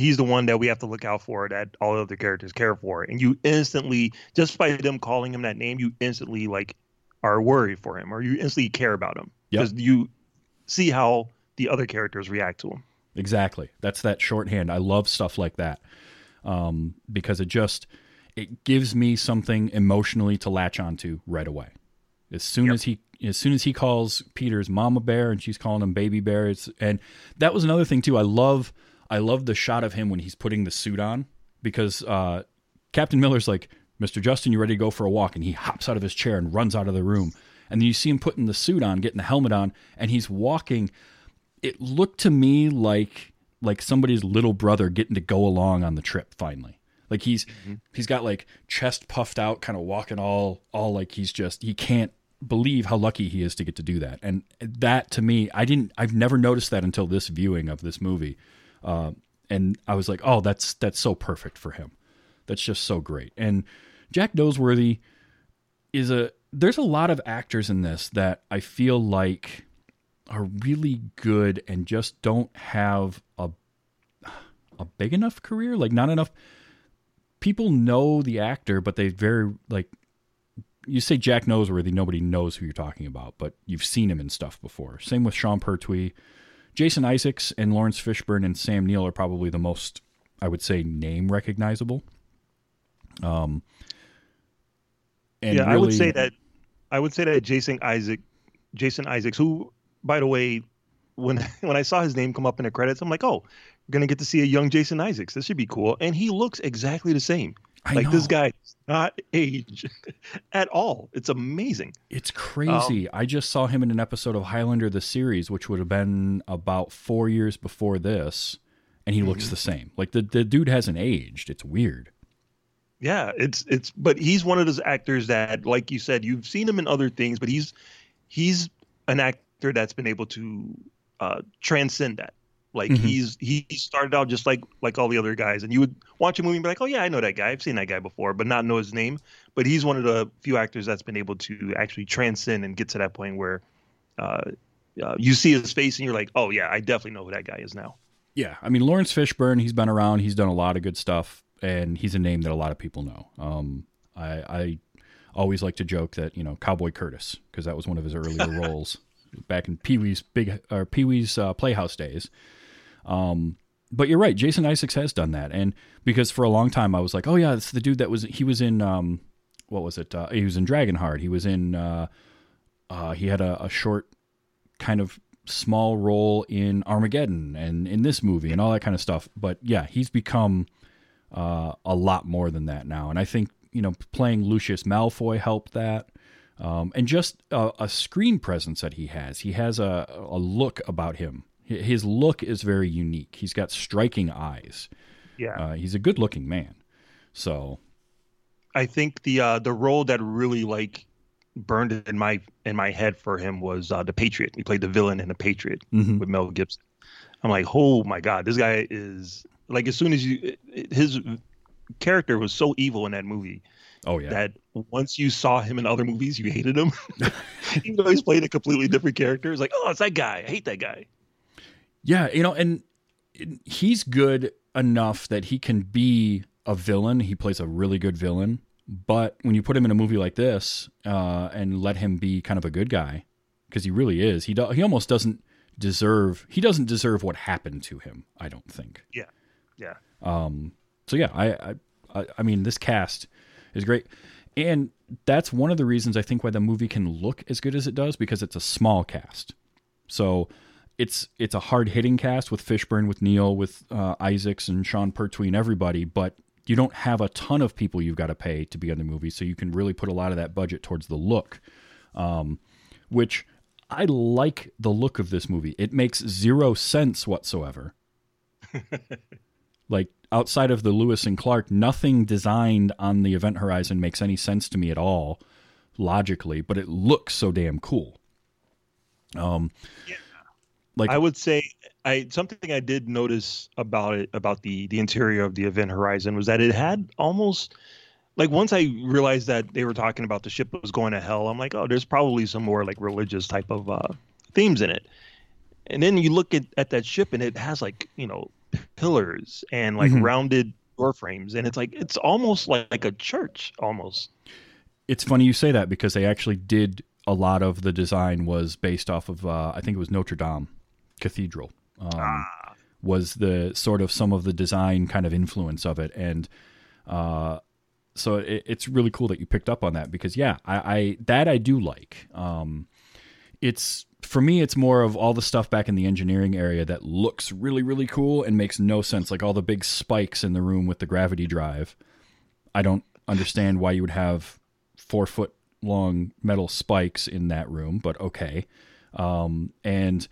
he's 0.00 0.16
the 0.16 0.24
one 0.24 0.46
that 0.46 0.58
we 0.58 0.66
have 0.66 0.78
to 0.78 0.86
look 0.86 1.04
out 1.04 1.20
for 1.22 1.48
that 1.48 1.68
all 1.80 1.94
the 1.94 2.00
other 2.00 2.16
characters 2.16 2.52
care 2.52 2.74
for 2.74 3.02
and 3.04 3.20
you 3.20 3.36
instantly 3.44 4.12
just 4.34 4.56
by 4.58 4.72
them 4.72 4.98
calling 4.98 5.32
him 5.34 5.42
that 5.42 5.56
name 5.56 5.78
you 5.78 5.92
instantly 6.00 6.46
like 6.46 6.74
are 7.22 7.40
worried 7.42 7.78
for 7.78 7.98
him 7.98 8.12
or 8.12 8.22
you 8.22 8.32
instantly 8.40 8.68
care 8.68 8.92
about 8.92 9.16
him 9.16 9.30
Yep. 9.50 9.60
because 9.60 9.72
you 9.80 10.08
see 10.66 10.90
how 10.90 11.28
the 11.56 11.68
other 11.68 11.86
characters 11.86 12.30
react 12.30 12.60
to 12.60 12.68
him 12.70 12.82
Exactly. 13.16 13.68
That's 13.80 14.02
that 14.02 14.20
shorthand. 14.20 14.70
I 14.70 14.76
love 14.76 15.08
stuff 15.08 15.36
like 15.36 15.56
that 15.56 15.80
um, 16.44 16.94
because 17.12 17.40
it 17.40 17.48
just 17.48 17.86
it 18.36 18.62
gives 18.64 18.94
me 18.94 19.16
something 19.16 19.68
emotionally 19.70 20.38
to 20.38 20.48
latch 20.50 20.78
onto 20.78 21.18
right 21.26 21.46
away. 21.48 21.68
As 22.32 22.42
soon 22.44 22.66
Yep. 22.66 22.74
as 22.74 22.82
he 22.84 23.00
as 23.22 23.36
soon 23.36 23.52
as 23.52 23.64
he 23.64 23.72
calls 23.72 24.22
Peter's 24.34 24.70
Mama 24.70 25.00
Bear 25.00 25.32
and 25.32 25.42
she's 25.42 25.58
calling 25.58 25.82
him 25.82 25.92
Baby 25.92 26.20
Bear, 26.20 26.46
it's, 26.48 26.70
and 26.80 27.00
that 27.36 27.52
was 27.52 27.64
another 27.64 27.84
thing 27.84 28.00
too. 28.00 28.16
I 28.16 28.22
love 28.22 28.72
I 29.10 29.18
love 29.18 29.46
the 29.46 29.54
shot 29.54 29.84
of 29.84 29.94
him 29.94 30.08
when 30.08 30.20
he's 30.20 30.34
putting 30.34 30.64
the 30.64 30.70
suit 30.70 31.00
on 31.00 31.26
because 31.62 32.02
uh, 32.04 32.44
Captain 32.92 33.20
Miller's 33.20 33.48
like, 33.48 33.68
Mr. 34.00 34.22
Justin, 34.22 34.52
you 34.52 34.58
ready 34.58 34.74
to 34.74 34.78
go 34.78 34.90
for 34.90 35.04
a 35.04 35.10
walk? 35.10 35.34
And 35.34 35.44
he 35.44 35.52
hops 35.52 35.88
out 35.88 35.96
of 35.96 36.02
his 36.02 36.14
chair 36.14 36.38
and 36.38 36.54
runs 36.54 36.74
out 36.74 36.88
of 36.88 36.94
the 36.94 37.02
room. 37.02 37.32
And 37.68 37.80
then 37.80 37.86
you 37.86 37.92
see 37.92 38.08
him 38.08 38.18
putting 38.18 38.46
the 38.46 38.54
suit 38.54 38.82
on, 38.82 39.00
getting 39.00 39.18
the 39.18 39.24
helmet 39.24 39.52
on, 39.52 39.72
and 39.98 40.10
he's 40.10 40.30
walking 40.30 40.90
it 41.62 41.80
looked 41.80 42.20
to 42.20 42.30
me 42.30 42.68
like 42.68 43.32
like 43.62 43.82
somebody's 43.82 44.24
little 44.24 44.52
brother 44.52 44.88
getting 44.88 45.14
to 45.14 45.20
go 45.20 45.44
along 45.44 45.84
on 45.84 45.94
the 45.94 46.02
trip 46.02 46.34
finally 46.36 46.78
like 47.10 47.22
he's 47.22 47.46
he's 47.92 48.06
got 48.06 48.24
like 48.24 48.46
chest 48.66 49.08
puffed 49.08 49.38
out 49.38 49.60
kind 49.60 49.76
of 49.76 49.84
walking 49.84 50.18
all 50.18 50.62
all 50.72 50.92
like 50.92 51.12
he's 51.12 51.32
just 51.32 51.62
he 51.62 51.74
can't 51.74 52.12
believe 52.46 52.86
how 52.86 52.96
lucky 52.96 53.28
he 53.28 53.42
is 53.42 53.54
to 53.54 53.64
get 53.64 53.76
to 53.76 53.82
do 53.82 53.98
that 53.98 54.18
and 54.22 54.42
that 54.58 55.10
to 55.10 55.20
me 55.20 55.50
i 55.52 55.64
didn't 55.64 55.92
i've 55.98 56.14
never 56.14 56.38
noticed 56.38 56.70
that 56.70 56.84
until 56.84 57.06
this 57.06 57.28
viewing 57.28 57.68
of 57.68 57.82
this 57.82 58.00
movie 58.00 58.38
uh, 58.82 59.12
and 59.48 59.78
i 59.86 59.94
was 59.94 60.08
like 60.08 60.20
oh 60.24 60.40
that's 60.40 60.74
that's 60.74 61.00
so 61.00 61.14
perfect 61.14 61.58
for 61.58 61.72
him. 61.72 61.92
That's 62.46 62.62
just 62.62 62.82
so 62.84 63.00
great. 63.00 63.32
And 63.36 63.64
jack 64.12 64.32
noseworthy 64.32 64.98
is 65.92 66.10
a 66.10 66.32
there's 66.52 66.78
a 66.78 66.82
lot 66.82 67.10
of 67.10 67.20
actors 67.24 67.70
in 67.70 67.82
this 67.82 68.08
that 68.10 68.42
i 68.50 68.60
feel 68.60 69.02
like 69.02 69.64
are 70.28 70.44
really 70.44 71.02
good 71.16 71.62
and 71.68 71.86
just 71.86 72.20
don't 72.22 72.54
have 72.56 73.22
a 73.38 73.50
a 74.78 74.84
big 74.84 75.12
enough 75.12 75.42
career 75.42 75.76
like 75.76 75.92
not 75.92 76.08
enough 76.08 76.30
people 77.40 77.70
know 77.70 78.22
the 78.22 78.38
actor 78.38 78.80
but 78.80 78.96
they 78.96 79.08
very 79.08 79.52
like 79.68 79.88
you 80.86 81.00
say 81.00 81.16
Jack 81.16 81.44
Noseworthy 81.44 81.92
nobody 81.92 82.20
knows 82.20 82.56
who 82.56 82.64
you're 82.64 82.72
talking 82.72 83.06
about 83.06 83.34
but 83.38 83.54
you've 83.66 83.84
seen 83.84 84.10
him 84.10 84.20
in 84.20 84.30
stuff 84.30 84.60
before. 84.60 84.98
Same 84.98 85.24
with 85.24 85.34
Sean 85.34 85.60
Pertwee 85.60 86.12
Jason 86.74 87.04
Isaacs 87.04 87.52
and 87.58 87.74
Laurence 87.74 88.00
Fishburne 88.00 88.44
and 88.44 88.56
Sam 88.56 88.86
Neill 88.86 89.06
are 89.06 89.12
probably 89.12 89.50
the 89.50 89.58
most 89.58 90.02
I 90.42 90.48
would 90.48 90.62
say 90.62 90.82
name 90.82 91.30
recognizable. 91.30 92.02
Um 93.22 93.62
and 95.42 95.56
yeah 95.56 95.64
i 95.64 95.76
would 95.76 95.92
say 95.92 96.10
that 96.10 96.32
i 96.90 96.98
would 96.98 97.14
say 97.14 97.24
that 97.24 97.40
jason 97.40 97.78
isaac 97.82 98.20
jason 98.74 99.06
isaacs 99.06 99.38
who 99.38 99.72
by 100.04 100.20
the 100.20 100.26
way 100.26 100.62
when 101.14 101.38
when 101.60 101.76
i 101.76 101.82
saw 101.82 102.02
his 102.02 102.16
name 102.16 102.32
come 102.32 102.46
up 102.46 102.60
in 102.60 102.64
the 102.64 102.70
credits 102.70 103.00
i'm 103.00 103.08
like 103.08 103.24
oh 103.24 103.42
we're 103.90 103.92
gonna 103.92 104.06
get 104.06 104.18
to 104.18 104.24
see 104.24 104.40
a 104.40 104.44
young 104.44 104.70
jason 104.70 105.00
isaacs. 105.00 105.34
This 105.34 105.46
should 105.46 105.56
be 105.56 105.66
cool. 105.66 105.96
And 106.00 106.14
he 106.14 106.30
looks 106.30 106.60
exactly 106.60 107.12
the 107.12 107.18
same 107.18 107.56
I 107.84 107.94
like 107.94 108.10
this 108.10 108.24
know. 108.24 108.28
guy 108.28 108.52
does 108.62 108.76
not 108.86 109.20
age 109.32 109.86
at 110.52 110.68
all 110.68 111.08
it's 111.12 111.28
amazing 111.28 111.92
It's 112.10 112.30
crazy. 112.30 113.10
I 113.12 113.24
just 113.24 113.50
saw 113.50 113.66
him 113.66 113.82
in 113.82 113.90
an 113.90 114.00
episode 114.00 114.36
of 114.36 114.44
Highlander 114.44 114.90
the 114.90 115.00
series, 115.00 115.50
which 115.50 115.68
would 115.68 115.78
have 115.78 115.88
been 115.88 116.42
about 116.46 116.92
four 116.92 117.28
years 117.28 117.56
before 117.56 117.98
this, 117.98 118.58
and 119.06 119.14
he 119.14 119.22
looks 119.22 119.48
the 119.48 119.56
same. 119.56 119.90
Like 119.96 120.12
the 120.12 120.22
the 120.22 120.44
dude 120.44 120.68
hasn't 120.68 120.98
aged. 120.98 121.50
It's 121.50 121.64
weird. 121.64 122.10
Yeah, 123.00 123.32
it's 123.36 123.64
it's 123.68 123.90
but 123.92 124.18
he's 124.18 124.44
one 124.44 124.58
of 124.58 124.66
those 124.66 124.80
actors 124.84 125.28
that 125.28 125.64
like 125.64 125.90
you 125.90 125.98
said 125.98 126.24
you've 126.24 126.46
seen 126.46 126.68
him 126.68 126.78
in 126.78 126.86
other 126.86 127.08
things 127.08 127.38
but 127.38 127.48
he's 127.48 127.72
he's 128.28 128.68
an 129.08 129.20
actor 129.20 129.72
that's 129.72 129.94
been 129.94 130.06
able 130.06 130.26
to 130.26 130.74
uh 131.20 131.40
transcend 131.60 132.18
that. 132.18 132.34
Like 132.72 132.92
Mhm. 132.92 132.98
he's 132.98 133.36
he 133.40 133.66
started 133.72 134.14
out 134.14 134.28
just 134.28 134.46
like 134.46 134.62
like 134.80 134.96
all 134.96 135.08
the 135.08 135.18
other 135.18 135.34
guys 135.34 135.64
and 135.64 135.72
you 135.72 135.80
would 135.80 135.94
watch 136.18 136.38
a 136.38 136.42
movie 136.42 136.56
and 136.56 136.62
be 136.62 136.68
like, 136.68 136.80
"Oh 136.80 136.86
yeah, 136.86 137.02
I 137.02 137.08
know 137.08 137.20
that 137.20 137.34
guy. 137.34 137.48
I've 137.48 137.62
seen 137.62 137.74
that 137.76 137.86
guy 137.86 137.98
before," 137.98 138.32
but 138.32 138.46
not 138.46 138.64
know 138.64 138.76
his 138.76 138.94
name. 138.94 139.18
But 139.56 139.66
he's 139.66 139.84
one 139.84 139.96
of 139.96 140.04
the 140.04 140.30
few 140.42 140.56
actors 140.56 140.86
that's 140.86 141.02
been 141.02 141.16
able 141.16 141.34
to 141.36 141.74
actually 141.76 142.04
transcend 142.04 142.64
and 142.64 142.76
get 142.76 142.90
to 142.90 142.98
that 142.98 143.12
point 143.12 143.36
where 143.36 143.60
uh, 144.18 144.42
uh 145.02 145.16
you 145.18 145.34
see 145.34 145.52
his 145.52 145.72
face 145.72 145.98
and 145.98 146.04
you're 146.04 146.14
like, 146.14 146.30
"Oh 146.36 146.50
yeah, 146.50 146.68
I 146.70 146.78
definitely 146.78 147.12
know 147.12 147.24
who 147.24 147.32
that 147.32 147.44
guy 147.44 147.56
is 147.56 147.74
now." 147.74 147.96
Yeah, 148.36 148.56
I 148.62 148.68
mean 148.68 148.82
Laurence 148.82 149.12
Fishburne. 149.12 149.60
He's 149.60 149.72
been 149.72 149.88
around. 149.88 150.20
He's 150.20 150.36
done 150.36 150.48
a 150.48 150.54
lot 150.54 150.76
of 150.76 150.82
good 150.84 150.96
stuff, 150.96 151.42
and 151.60 151.98
he's 151.98 152.14
a 152.14 152.20
name 152.20 152.42
that 152.42 152.52
a 152.52 152.54
lot 152.54 152.70
of 152.70 152.78
people 152.78 153.02
know. 153.02 153.26
Um, 153.36 153.86
I, 154.14 154.28
I 154.48 154.78
always 155.34 155.62
like 155.62 155.76
to 155.76 155.84
joke 155.84 156.14
that 156.14 156.36
you 156.36 156.44
know 156.44 156.56
Cowboy 156.60 156.92
Curtis 156.92 157.36
because 157.50 157.64
that 157.64 157.76
was 157.76 157.88
one 157.88 157.98
of 157.98 158.04
his 158.04 158.14
earlier 158.14 158.48
roles 158.60 158.98
back 159.48 159.66
in 159.66 159.76
Pee 159.76 159.98
Wee's 159.98 160.22
big 160.22 160.60
or 160.70 160.84
Pee 160.84 161.04
Wee's 161.04 161.36
uh, 161.36 161.52
Playhouse 161.54 161.96
days. 161.96 162.30
Um, 163.04 163.56
but 163.92 164.08
you're 164.08 164.18
right, 164.18 164.36
Jason 164.36 164.66
Isaacs 164.66 164.94
has 164.94 165.12
done 165.12 165.32
that, 165.32 165.50
and 165.52 165.74
because 166.04 166.30
for 166.30 166.44
a 166.44 166.48
long 166.48 166.70
time 166.70 166.94
I 166.94 167.00
was 167.00 167.12
like, 167.12 167.26
oh 167.26 167.36
yeah, 167.36 167.54
it's 167.54 167.72
the 167.72 167.80
dude 167.80 167.98
that 167.98 168.10
was 168.10 168.22
he 168.22 168.44
was 168.44 168.60
in 168.60 168.80
um, 168.80 169.20
what 169.68 169.82
was 169.82 169.98
it? 169.98 170.14
Uh, 170.14 170.28
he 170.28 170.44
was 170.44 170.56
in 170.56 170.66
Dragonheart. 170.66 171.20
He 171.20 171.28
was 171.28 171.46
in 171.46 171.74
uh, 171.74 172.06
uh, 172.90 173.12
he 173.12 173.28
had 173.28 173.40
a, 173.40 173.62
a 173.64 173.68
short 173.68 174.08
kind 174.78 175.00
of 175.00 175.18
small 175.46 175.96
role 175.96 176.44
in 176.48 176.82
Armageddon 176.86 177.56
and 177.56 177.88
in 177.88 178.02
this 178.02 178.22
movie 178.22 178.52
and 178.52 178.60
all 178.60 178.72
that 178.72 178.80
kind 178.80 178.94
of 178.94 179.00
stuff. 179.00 179.28
But 179.36 179.58
yeah, 179.62 179.86
he's 179.86 180.10
become 180.10 180.66
uh, 181.32 181.72
a 181.84 181.94
lot 181.94 182.26
more 182.26 182.50
than 182.50 182.66
that 182.66 182.86
now, 182.86 183.10
and 183.10 183.18
I 183.18 183.24
think 183.24 183.50
you 183.72 183.82
know 183.82 183.94
playing 184.12 184.44
Lucius 184.44 184.82
Malfoy 184.82 185.38
helped 185.38 185.72
that. 185.72 186.10
Um, 186.58 186.92
and 186.94 187.08
just 187.08 187.42
a, 187.50 187.70
a 187.78 187.88
screen 187.88 188.38
presence 188.38 188.82
that 188.82 188.94
he 188.94 189.06
has. 189.06 189.38
He 189.40 189.52
has 189.52 189.78
a, 189.78 190.06
a 190.14 190.36
look 190.36 190.82
about 190.86 191.16
him. 191.16 191.44
Hi- 191.70 191.76
His 191.76 192.04
look 192.04 192.42
is 192.42 192.62
very 192.62 192.88
unique. 192.88 193.36
He's 193.38 193.52
got 193.52 193.70
striking 193.70 194.30
eyes. 194.30 194.88
Yeah. 195.38 195.56
Uh, 195.56 195.74
he's 195.74 195.94
a 195.94 195.98
good 195.98 196.18
looking 196.18 196.48
man. 196.48 196.74
So 197.32 197.78
I 198.74 198.86
think 198.86 199.22
the 199.22 199.40
uh, 199.40 199.58
the 199.58 199.72
role 199.72 200.04
that 200.04 200.20
really 200.20 200.64
like 200.64 201.06
burned 201.56 201.92
in 201.92 202.18
my 202.18 202.40
in 202.64 202.76
my 202.76 202.90
head 202.90 203.16
for 203.16 203.38
him 203.38 203.60
was 203.60 203.90
uh, 203.90 204.02
the 204.02 204.12
Patriot. 204.12 204.54
He 204.56 204.62
played 204.62 204.80
the 204.80 204.88
villain 204.88 205.20
in 205.20 205.28
the 205.28 205.34
Patriot 205.34 205.82
mhm. 205.92 206.18
with 206.18 206.28
Mel 206.28 206.50
Gibson. 206.50 206.82
I'm 207.42 207.50
like, 207.50 207.66
oh 207.74 208.04
my 208.04 208.20
god, 208.20 208.44
this 208.44 208.56
guy 208.56 208.86
is 208.90 209.46
like 209.68 209.88
as 209.88 209.96
soon 209.96 210.12
as 210.12 210.24
you 210.24 210.56
his 210.90 211.20
character 212.00 212.38
was 212.38 212.52
so 212.52 212.74
evil 212.76 213.06
in 213.06 213.12
that 213.12 213.24
movie 213.24 213.62
oh 214.06 214.18
yeah, 214.18 214.30
that 214.30 214.52
once 214.90 215.18
you 215.18 215.30
saw 215.30 215.60
him 215.60 215.78
in 215.78 215.86
other 215.86 216.04
movies, 216.04 216.38
you 216.38 216.50
hated 216.50 216.76
him. 216.76 216.92
Even 217.84 217.96
though 217.96 218.10
he's 218.10 218.22
played 218.22 218.44
a 218.44 218.48
completely 218.48 218.88
different 218.88 219.16
character, 219.16 219.52
it's 219.52 219.60
like, 219.60 219.72
oh, 219.74 219.90
it's 219.90 219.98
that 219.98 220.14
guy. 220.14 220.44
I 220.46 220.50
hate 220.50 220.64
that 220.66 220.78
guy. 220.78 221.06
Yeah, 222.02 222.28
you 222.32 222.42
know, 222.42 222.52
and 222.54 222.82
he's 223.64 224.04
good 224.04 224.52
enough 224.74 225.28
that 225.28 225.46
he 225.46 225.58
can 225.58 225.82
be 225.82 226.44
a 226.66 226.74
villain. 226.74 227.20
He 227.20 227.34
plays 227.34 227.60
a 227.60 227.66
really 227.66 227.98
good 227.98 228.16
villain. 228.16 228.60
But 228.88 229.36
when 229.42 229.54
you 229.54 229.62
put 229.62 229.76
him 229.76 229.84
in 229.84 229.90
a 229.90 229.94
movie 229.94 230.16
like 230.16 230.34
this 230.34 230.88
uh, 231.06 231.48
and 231.52 231.80
let 231.80 231.96
him 231.98 232.16
be 232.16 232.40
kind 232.42 232.58
of 232.58 232.64
a 232.64 232.70
good 232.70 232.90
guy, 232.90 233.24
because 233.68 233.84
he 233.84 233.90
really 233.90 234.20
is, 234.20 234.44
he 234.46 234.54
do, 234.54 234.66
he 234.70 234.82
almost 234.82 235.08
doesn't 235.08 235.44
deserve 235.78 236.46
he 236.50 236.60
doesn't 236.60 236.86
deserve 236.86 237.22
what 237.22 237.36
happened 237.36 237.82
to 237.84 237.98
him. 238.00 238.24
I 238.38 238.48
don't 238.48 238.70
think. 238.70 239.02
Yeah, 239.14 239.24
yeah. 239.78 239.94
Um, 240.22 240.72
so 241.06 241.16
yeah, 241.16 241.30
I, 241.32 241.46
I- 241.52 241.74
I 242.12 242.26
I 242.38 242.42
mean 242.42 242.64
this 242.64 242.76
cast 242.76 243.28
is 243.72 243.84
great, 243.84 244.06
and 244.56 244.90
that's 245.26 245.52
one 245.52 245.70
of 245.70 245.76
the 245.76 245.84
reasons 245.84 246.16
I 246.16 246.22
think 246.22 246.42
why 246.42 246.50
the 246.50 246.58
movie 246.58 246.88
can 246.88 247.08
look 247.08 247.44
as 247.48 247.60
good 247.60 247.76
as 247.76 247.86
it 247.86 247.94
does 247.94 248.16
because 248.16 248.42
it's 248.42 248.56
a 248.56 248.60
small 248.60 249.04
cast. 249.04 249.54
So 250.08 250.48
it's 251.00 251.28
it's 251.38 251.54
a 251.54 251.60
hard 251.60 251.88
hitting 251.88 252.18
cast 252.18 252.50
with 252.50 252.62
Fishburne, 252.62 253.08
with 253.08 253.22
Neill, 253.22 253.56
with 253.56 253.84
uh, 253.90 254.16
Isaacs 254.20 254.68
and 254.68 254.86
Sean 254.86 255.12
Pertwee 255.12 255.46
and 255.46 255.56
everybody, 255.56 256.04
but 256.04 256.36
you 256.66 256.76
don't 256.76 256.92
have 256.92 257.22
a 257.22 257.30
ton 257.30 257.62
of 257.62 257.74
people 257.74 258.02
you've 258.02 258.16
got 258.16 258.26
to 258.26 258.34
pay 258.34 258.66
to 258.66 258.76
be 258.76 258.90
on 258.90 258.98
the 258.98 259.04
movie, 259.04 259.30
so 259.30 259.46
you 259.46 259.56
can 259.56 259.72
really 259.72 259.94
put 259.94 260.10
a 260.10 260.12
lot 260.12 260.30
of 260.30 260.36
that 260.36 260.54
budget 260.54 260.82
towards 260.82 261.06
the 261.06 261.16
look, 261.16 261.58
um, 262.14 262.58
which 263.08 263.46
I 263.88 264.04
like 264.04 264.74
the 264.78 264.90
look 264.90 265.18
of 265.18 265.30
this 265.30 265.48
movie. 265.48 265.74
It 265.78 265.94
makes 265.94 266.18
zero 266.18 266.74
sense 266.74 267.26
whatsoever. 267.26 267.94
like 269.88 270.08
outside 270.30 270.70
of 270.70 270.82
the 270.82 270.90
Lewis 270.90 271.24
and 271.24 271.38
Clark, 271.38 271.70
nothing 271.70 272.26
designed 272.26 272.92
on 272.98 273.22
the 273.22 273.32
Event 273.32 273.56
Horizon 273.56 274.00
makes 274.00 274.20
any 274.20 274.36
sense 274.36 274.68
to 274.68 274.76
me 274.76 274.90
at 274.90 274.98
all 274.98 275.40
logically, 275.96 276.60
but 276.60 276.76
it 276.76 276.88
looks 276.88 277.34
so 277.34 277.52
damn 277.52 277.78
cool. 277.78 278.20
Um, 279.34 279.70
like 280.96 281.10
I 281.10 281.18
would 281.18 281.36
say 281.36 281.70
I 282.04 282.26
something 282.30 282.70
I 282.72 282.80
did 282.80 283.08
notice 283.08 283.68
about 283.76 284.14
it 284.14 284.30
about 284.32 284.62
the 284.62 284.86
the 284.88 284.98
interior 284.98 285.44
of 285.44 285.54
the 285.54 285.64
Event 285.64 285.90
Horizon 285.90 286.36
was 286.36 286.46
that 286.46 286.60
it 286.60 286.74
had 286.74 287.08
almost 287.18 287.74
like 288.36 288.50
once 288.50 288.72
I 288.72 288.82
realized 289.04 289.46
that 289.48 289.74
they 289.74 289.84
were 289.84 289.94
talking 289.94 290.24
about 290.24 290.42
the 290.44 290.50
ship 290.50 290.68
was 290.82 290.90
going 290.92 291.12
to 291.12 291.20
hell, 291.20 291.48
I'm 291.48 291.58
like, 291.58 291.74
oh, 291.74 291.86
there's 291.86 292.04
probably 292.04 292.46
some 292.46 292.62
more 292.62 292.84
like 292.84 292.96
religious 293.00 293.46
type 293.46 293.70
of 293.70 293.90
uh, 293.90 294.08
themes 294.54 294.80
in 294.82 294.90
it. 294.90 295.06
And 295.88 296.02
then 296.02 296.16
you 296.18 296.30
look 296.32 296.54
at, 296.54 296.64
at 296.76 296.90
that 296.90 297.04
ship 297.06 297.32
and 297.32 297.42
it 297.42 297.56
has 297.56 297.82
like, 297.82 298.08
you 298.16 298.26
know, 298.26 298.50
pillars 298.96 299.64
and 299.72 299.96
like 299.96 300.12
Mhm. 300.12 300.22
rounded 300.22 300.72
door 300.98 301.12
frames. 301.12 301.54
And 301.54 301.66
it's 301.66 301.76
like, 301.76 301.92
it's 301.92 302.16
almost 302.18 302.68
like, 302.68 302.88
like 302.90 303.04
a 303.04 303.12
church 303.12 303.72
almost. 303.80 304.30
it's 305.08 305.24
funny 305.24 305.44
you 305.44 305.52
say 305.52 305.72
that 305.72 305.88
because 305.88 306.14
they 306.14 306.24
actually 306.24 306.56
did 306.56 307.02
a 307.26 307.34
lot 307.34 307.62
of 307.62 307.82
the 307.82 307.92
design 307.92 308.46
was 308.46 308.76
based 308.76 309.10
off 309.10 309.28
of 309.28 309.44
uh, 309.46 309.72
I 309.74 309.80
think 309.80 309.96
it 309.96 309.98
was 309.98 310.10
Notre 310.10 310.36
Dame 310.36 310.68
Cathedral. 311.20 311.70
Um, 312.00 312.46
Was 313.02 313.34
the 313.34 313.72
sort 313.74 314.02
of 314.02 314.10
some 314.12 314.32
of 314.32 314.44
the 314.44 314.52
design 314.52 315.06
kind 315.06 315.24
of 315.24 315.32
influence 315.32 315.86
of 315.86 315.98
it, 315.98 316.12
and 316.14 316.48
uh, 317.06 317.60
so 318.14 318.36
it, 318.36 318.62
it's 318.66 318.88
really 318.88 319.10
cool 319.10 319.28
that 319.28 319.40
you 319.40 319.46
picked 319.46 319.68
up 319.68 319.82
on 319.82 319.94
that 319.94 320.10
because 320.10 320.36
yeah, 320.36 320.56
I, 320.64 320.76
I 320.76 321.16
that 321.26 321.48
I 321.48 321.58
do 321.58 321.80
like. 321.80 322.28
Um, 322.34 322.88
it's 323.60 324.06
for 324.22 324.42
me, 324.42 324.60
it's 324.60 324.76
more 324.76 325.02
of 325.02 325.16
all 325.16 325.32
the 325.32 325.42
stuff 325.42 325.70
back 325.70 325.88
in 325.88 325.94
the 325.94 326.06
engineering 326.06 326.56
area 326.56 326.84
that 326.84 327.02
looks 327.02 327.52
really 327.52 327.82
really 327.82 328.06
cool 328.06 328.42
and 328.42 328.56
makes 328.56 328.78
no 328.78 329.02
sense, 329.02 329.30
like 329.30 329.42
all 329.42 329.54
the 329.54 329.62
big 329.62 329.84
spikes 329.84 330.44
in 330.44 330.52
the 330.52 330.62
room 330.62 330.86
with 330.86 330.98
the 330.98 331.06
gravity 331.06 331.46
drive. 331.46 331.96
I 332.74 332.82
don't 332.82 333.04
understand 333.26 333.80
why 333.80 333.92
you 333.92 334.02
would 334.02 334.10
have 334.10 334.58
four 334.96 335.26
foot 335.26 335.54
long 335.82 336.32
metal 336.42 336.68
spikes 336.68 337.26
in 337.26 337.48
that 337.48 337.68
room, 337.70 337.98
but 337.98 338.20
okay. 338.20 338.66
Um, 339.14 339.72
and 339.82 340.28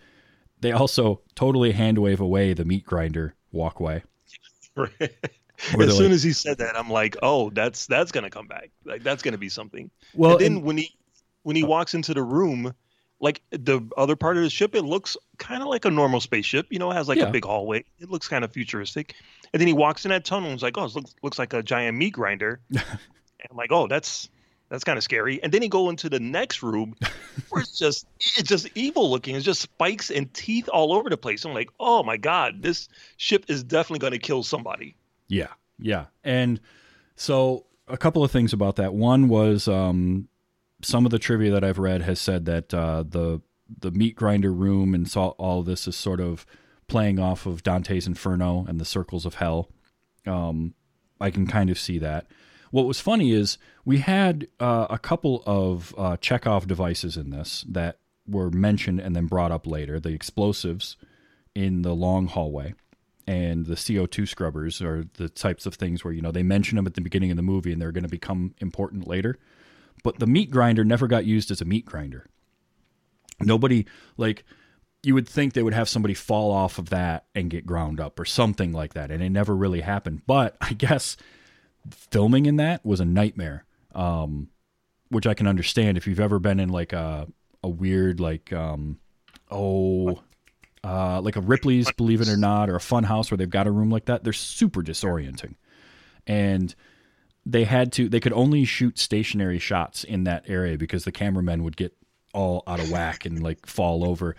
they 0.61 0.71
also 0.71 1.21
totally 1.35 1.71
hand 1.71 1.97
wave 1.97 2.19
away 2.19 2.53
the 2.53 2.65
meat 2.65 2.85
grinder 2.85 3.35
walkway. 3.51 4.03
Right. 4.75 5.11
As 5.81 5.97
soon 5.97 6.05
like- 6.05 6.13
as 6.13 6.23
he 6.23 6.31
said 6.31 6.59
that, 6.59 6.77
I'm 6.77 6.89
like, 6.89 7.17
oh, 7.21 7.49
that's 7.49 7.85
that's 7.87 8.13
gonna 8.13 8.29
come 8.29 8.47
back. 8.47 8.71
Like 8.85 9.03
that's 9.03 9.21
gonna 9.21 9.37
be 9.37 9.49
something. 9.49 9.91
Well, 10.13 10.31
and 10.33 10.39
then 10.39 10.51
and- 10.53 10.63
when 10.63 10.77
he 10.77 10.95
when 11.43 11.57
he 11.57 11.63
oh. 11.63 11.67
walks 11.67 11.93
into 11.93 12.13
the 12.13 12.23
room, 12.23 12.73
like 13.19 13.41
the 13.51 13.81
other 13.97 14.15
part 14.15 14.37
of 14.37 14.43
the 14.43 14.49
ship, 14.49 14.75
it 14.75 14.83
looks 14.83 15.17
kind 15.37 15.61
of 15.61 15.67
like 15.67 15.83
a 15.83 15.91
normal 15.91 16.21
spaceship. 16.21 16.67
You 16.69 16.79
know, 16.79 16.91
it 16.91 16.93
has 16.93 17.09
like 17.09 17.17
Yeah. 17.17 17.27
a 17.27 17.31
big 17.31 17.43
hallway. 17.43 17.83
It 17.99 18.09
looks 18.09 18.29
kind 18.29 18.45
of 18.45 18.53
futuristic. 18.53 19.15
And 19.51 19.59
then 19.59 19.67
he 19.67 19.73
walks 19.73 20.05
in 20.05 20.09
that 20.09 20.23
tunnel 20.23 20.49
and 20.49 20.53
it's 20.53 20.63
like, 20.63 20.77
oh, 20.77 20.85
it 20.85 20.95
looks 20.95 21.15
looks 21.23 21.39
like 21.39 21.53
a 21.53 21.61
giant 21.61 21.97
meat 21.97 22.13
grinder. 22.13 22.61
and 22.69 22.81
I'm 23.51 23.57
like, 23.57 23.71
oh, 23.71 23.87
that's 23.87 24.29
that's 24.69 24.83
kind 24.83 24.97
of 24.97 25.03
scary. 25.03 25.41
And 25.43 25.51
then 25.51 25.61
he 25.61 25.67
go 25.67 25.89
into 25.89 26.09
the 26.09 26.19
next 26.19 26.63
room 26.63 26.95
where 27.49 27.61
it's 27.61 27.77
just 27.77 28.07
it's 28.19 28.47
just 28.49 28.69
evil 28.75 29.09
looking. 29.09 29.35
It's 29.35 29.45
just 29.45 29.61
spikes 29.61 30.09
and 30.11 30.31
teeth 30.33 30.69
all 30.69 30.93
over 30.93 31.09
the 31.09 31.17
place. 31.17 31.43
I'm 31.45 31.53
like, 31.53 31.69
oh 31.79 32.03
my 32.03 32.17
god, 32.17 32.61
this 32.61 32.87
ship 33.17 33.45
is 33.47 33.63
definitely 33.63 33.99
going 33.99 34.13
to 34.13 34.19
kill 34.19 34.43
somebody. 34.43 34.95
Yeah, 35.27 35.49
yeah. 35.79 36.05
And 36.23 36.59
so 37.15 37.65
a 37.87 37.97
couple 37.97 38.23
of 38.23 38.31
things 38.31 38.53
about 38.53 38.75
that. 38.77 38.93
One 38.93 39.27
was 39.27 39.67
um, 39.67 40.29
some 40.81 41.05
of 41.05 41.11
the 41.11 41.19
trivia 41.19 41.51
that 41.51 41.63
I've 41.63 41.79
read 41.79 42.03
has 42.03 42.19
said 42.19 42.45
that 42.45 42.73
uh, 42.73 43.03
the 43.07 43.41
the 43.79 43.91
meat 43.91 44.15
grinder 44.15 44.51
room 44.51 44.95
and 44.95 45.07
so, 45.07 45.29
all 45.37 45.59
of 45.59 45.65
this 45.65 45.87
is 45.87 45.95
sort 45.95 46.19
of 46.19 46.45
playing 46.87 47.19
off 47.19 47.45
of 47.45 47.61
Dante's 47.63 48.07
Inferno 48.07 48.65
and 48.67 48.79
the 48.79 48.85
Circles 48.85 49.25
of 49.25 49.35
Hell. 49.35 49.69
Um, 50.25 50.73
I 51.21 51.29
can 51.29 51.45
kind 51.45 51.69
of 51.69 51.77
see 51.77 51.99
that. 51.99 52.25
What 52.71 52.85
was 52.85 52.99
funny 52.99 53.31
is 53.31 53.57
we 53.85 53.99
had 53.99 54.47
uh, 54.59 54.87
a 54.89 54.99
couple 54.99 55.43
of 55.45 55.93
uh, 55.97 56.17
Chekhov 56.17 56.67
devices 56.67 57.17
in 57.17 57.31
this 57.31 57.65
that 57.67 57.99
were 58.27 58.51
mentioned 58.51 58.99
and 58.99 59.15
then 59.15 59.25
brought 59.25 59.51
up 59.51 59.65
later. 59.65 59.99
The 59.99 60.09
explosives 60.09 60.97
in 61.55 61.81
the 61.81 61.95
long 61.95 62.27
hallway 62.27 62.75
and 63.27 63.65
the 63.65 63.75
CO2 63.75 64.27
scrubbers 64.27 64.81
are 64.81 65.05
the 65.17 65.29
types 65.29 65.65
of 65.65 65.75
things 65.75 66.03
where 66.03 66.13
you 66.13 66.21
know 66.21 66.31
they 66.31 66.43
mention 66.43 66.75
them 66.75 66.87
at 66.87 66.95
the 66.95 67.01
beginning 67.01 67.31
of 67.31 67.37
the 67.37 67.43
movie 67.43 67.71
and 67.71 67.81
they're 67.81 67.91
going 67.91 68.03
to 68.03 68.09
become 68.09 68.53
important 68.59 69.07
later. 69.07 69.37
But 70.03 70.19
the 70.19 70.27
meat 70.27 70.49
grinder 70.49 70.85
never 70.85 71.07
got 71.07 71.25
used 71.25 71.51
as 71.51 71.61
a 71.61 71.65
meat 71.65 71.85
grinder. 71.85 72.27
Nobody 73.39 73.85
like 74.17 74.45
you 75.03 75.13
would 75.13 75.27
think 75.27 75.53
they 75.53 75.63
would 75.63 75.73
have 75.73 75.87
somebody 75.87 76.13
fall 76.13 76.51
off 76.51 76.77
of 76.77 76.89
that 76.89 77.25
and 77.33 77.49
get 77.49 77.65
ground 77.65 77.99
up 77.99 78.19
or 78.19 78.25
something 78.25 78.73
like 78.73 78.93
that, 78.93 79.11
and 79.11 79.23
it 79.23 79.29
never 79.29 79.55
really 79.55 79.81
happened. 79.81 80.23
But 80.25 80.57
I 80.61 80.73
guess 80.73 81.15
filming 81.91 82.45
in 82.45 82.57
that 82.57 82.85
was 82.85 82.99
a 82.99 83.05
nightmare, 83.05 83.65
um, 83.93 84.49
which 85.09 85.27
I 85.27 85.33
can 85.33 85.47
understand. 85.47 85.97
If 85.97 86.07
you've 86.07 86.19
ever 86.19 86.39
been 86.39 86.59
in 86.59 86.69
like 86.69 86.93
a 86.93 87.27
a 87.63 87.69
weird 87.69 88.19
like 88.19 88.53
um, 88.53 88.99
oh 89.51 90.19
uh, 90.83 91.21
like 91.21 91.35
a 91.35 91.41
Ripley's 91.41 91.91
Believe 91.91 92.21
It 92.21 92.29
or 92.29 92.37
Not 92.37 92.69
or 92.69 92.75
a 92.75 92.81
Fun 92.81 93.03
House 93.03 93.29
where 93.29 93.37
they've 93.37 93.49
got 93.49 93.67
a 93.67 93.71
room 93.71 93.89
like 93.89 94.05
that. 94.05 94.23
They're 94.23 94.33
super 94.33 94.81
disorienting, 94.81 95.55
and 96.25 96.73
they 97.45 97.63
had 97.65 97.91
to 97.93 98.09
they 98.09 98.19
could 98.19 98.33
only 98.33 98.65
shoot 98.65 98.97
stationary 98.97 99.59
shots 99.59 100.03
in 100.03 100.23
that 100.25 100.45
area 100.47 100.77
because 100.77 101.03
the 101.03 101.11
cameramen 101.11 101.63
would 101.63 101.77
get 101.77 101.95
all 102.33 102.63
out 102.67 102.79
of 102.79 102.91
whack 102.91 103.25
and 103.25 103.41
like 103.41 103.65
fall 103.65 104.05
over. 104.05 104.35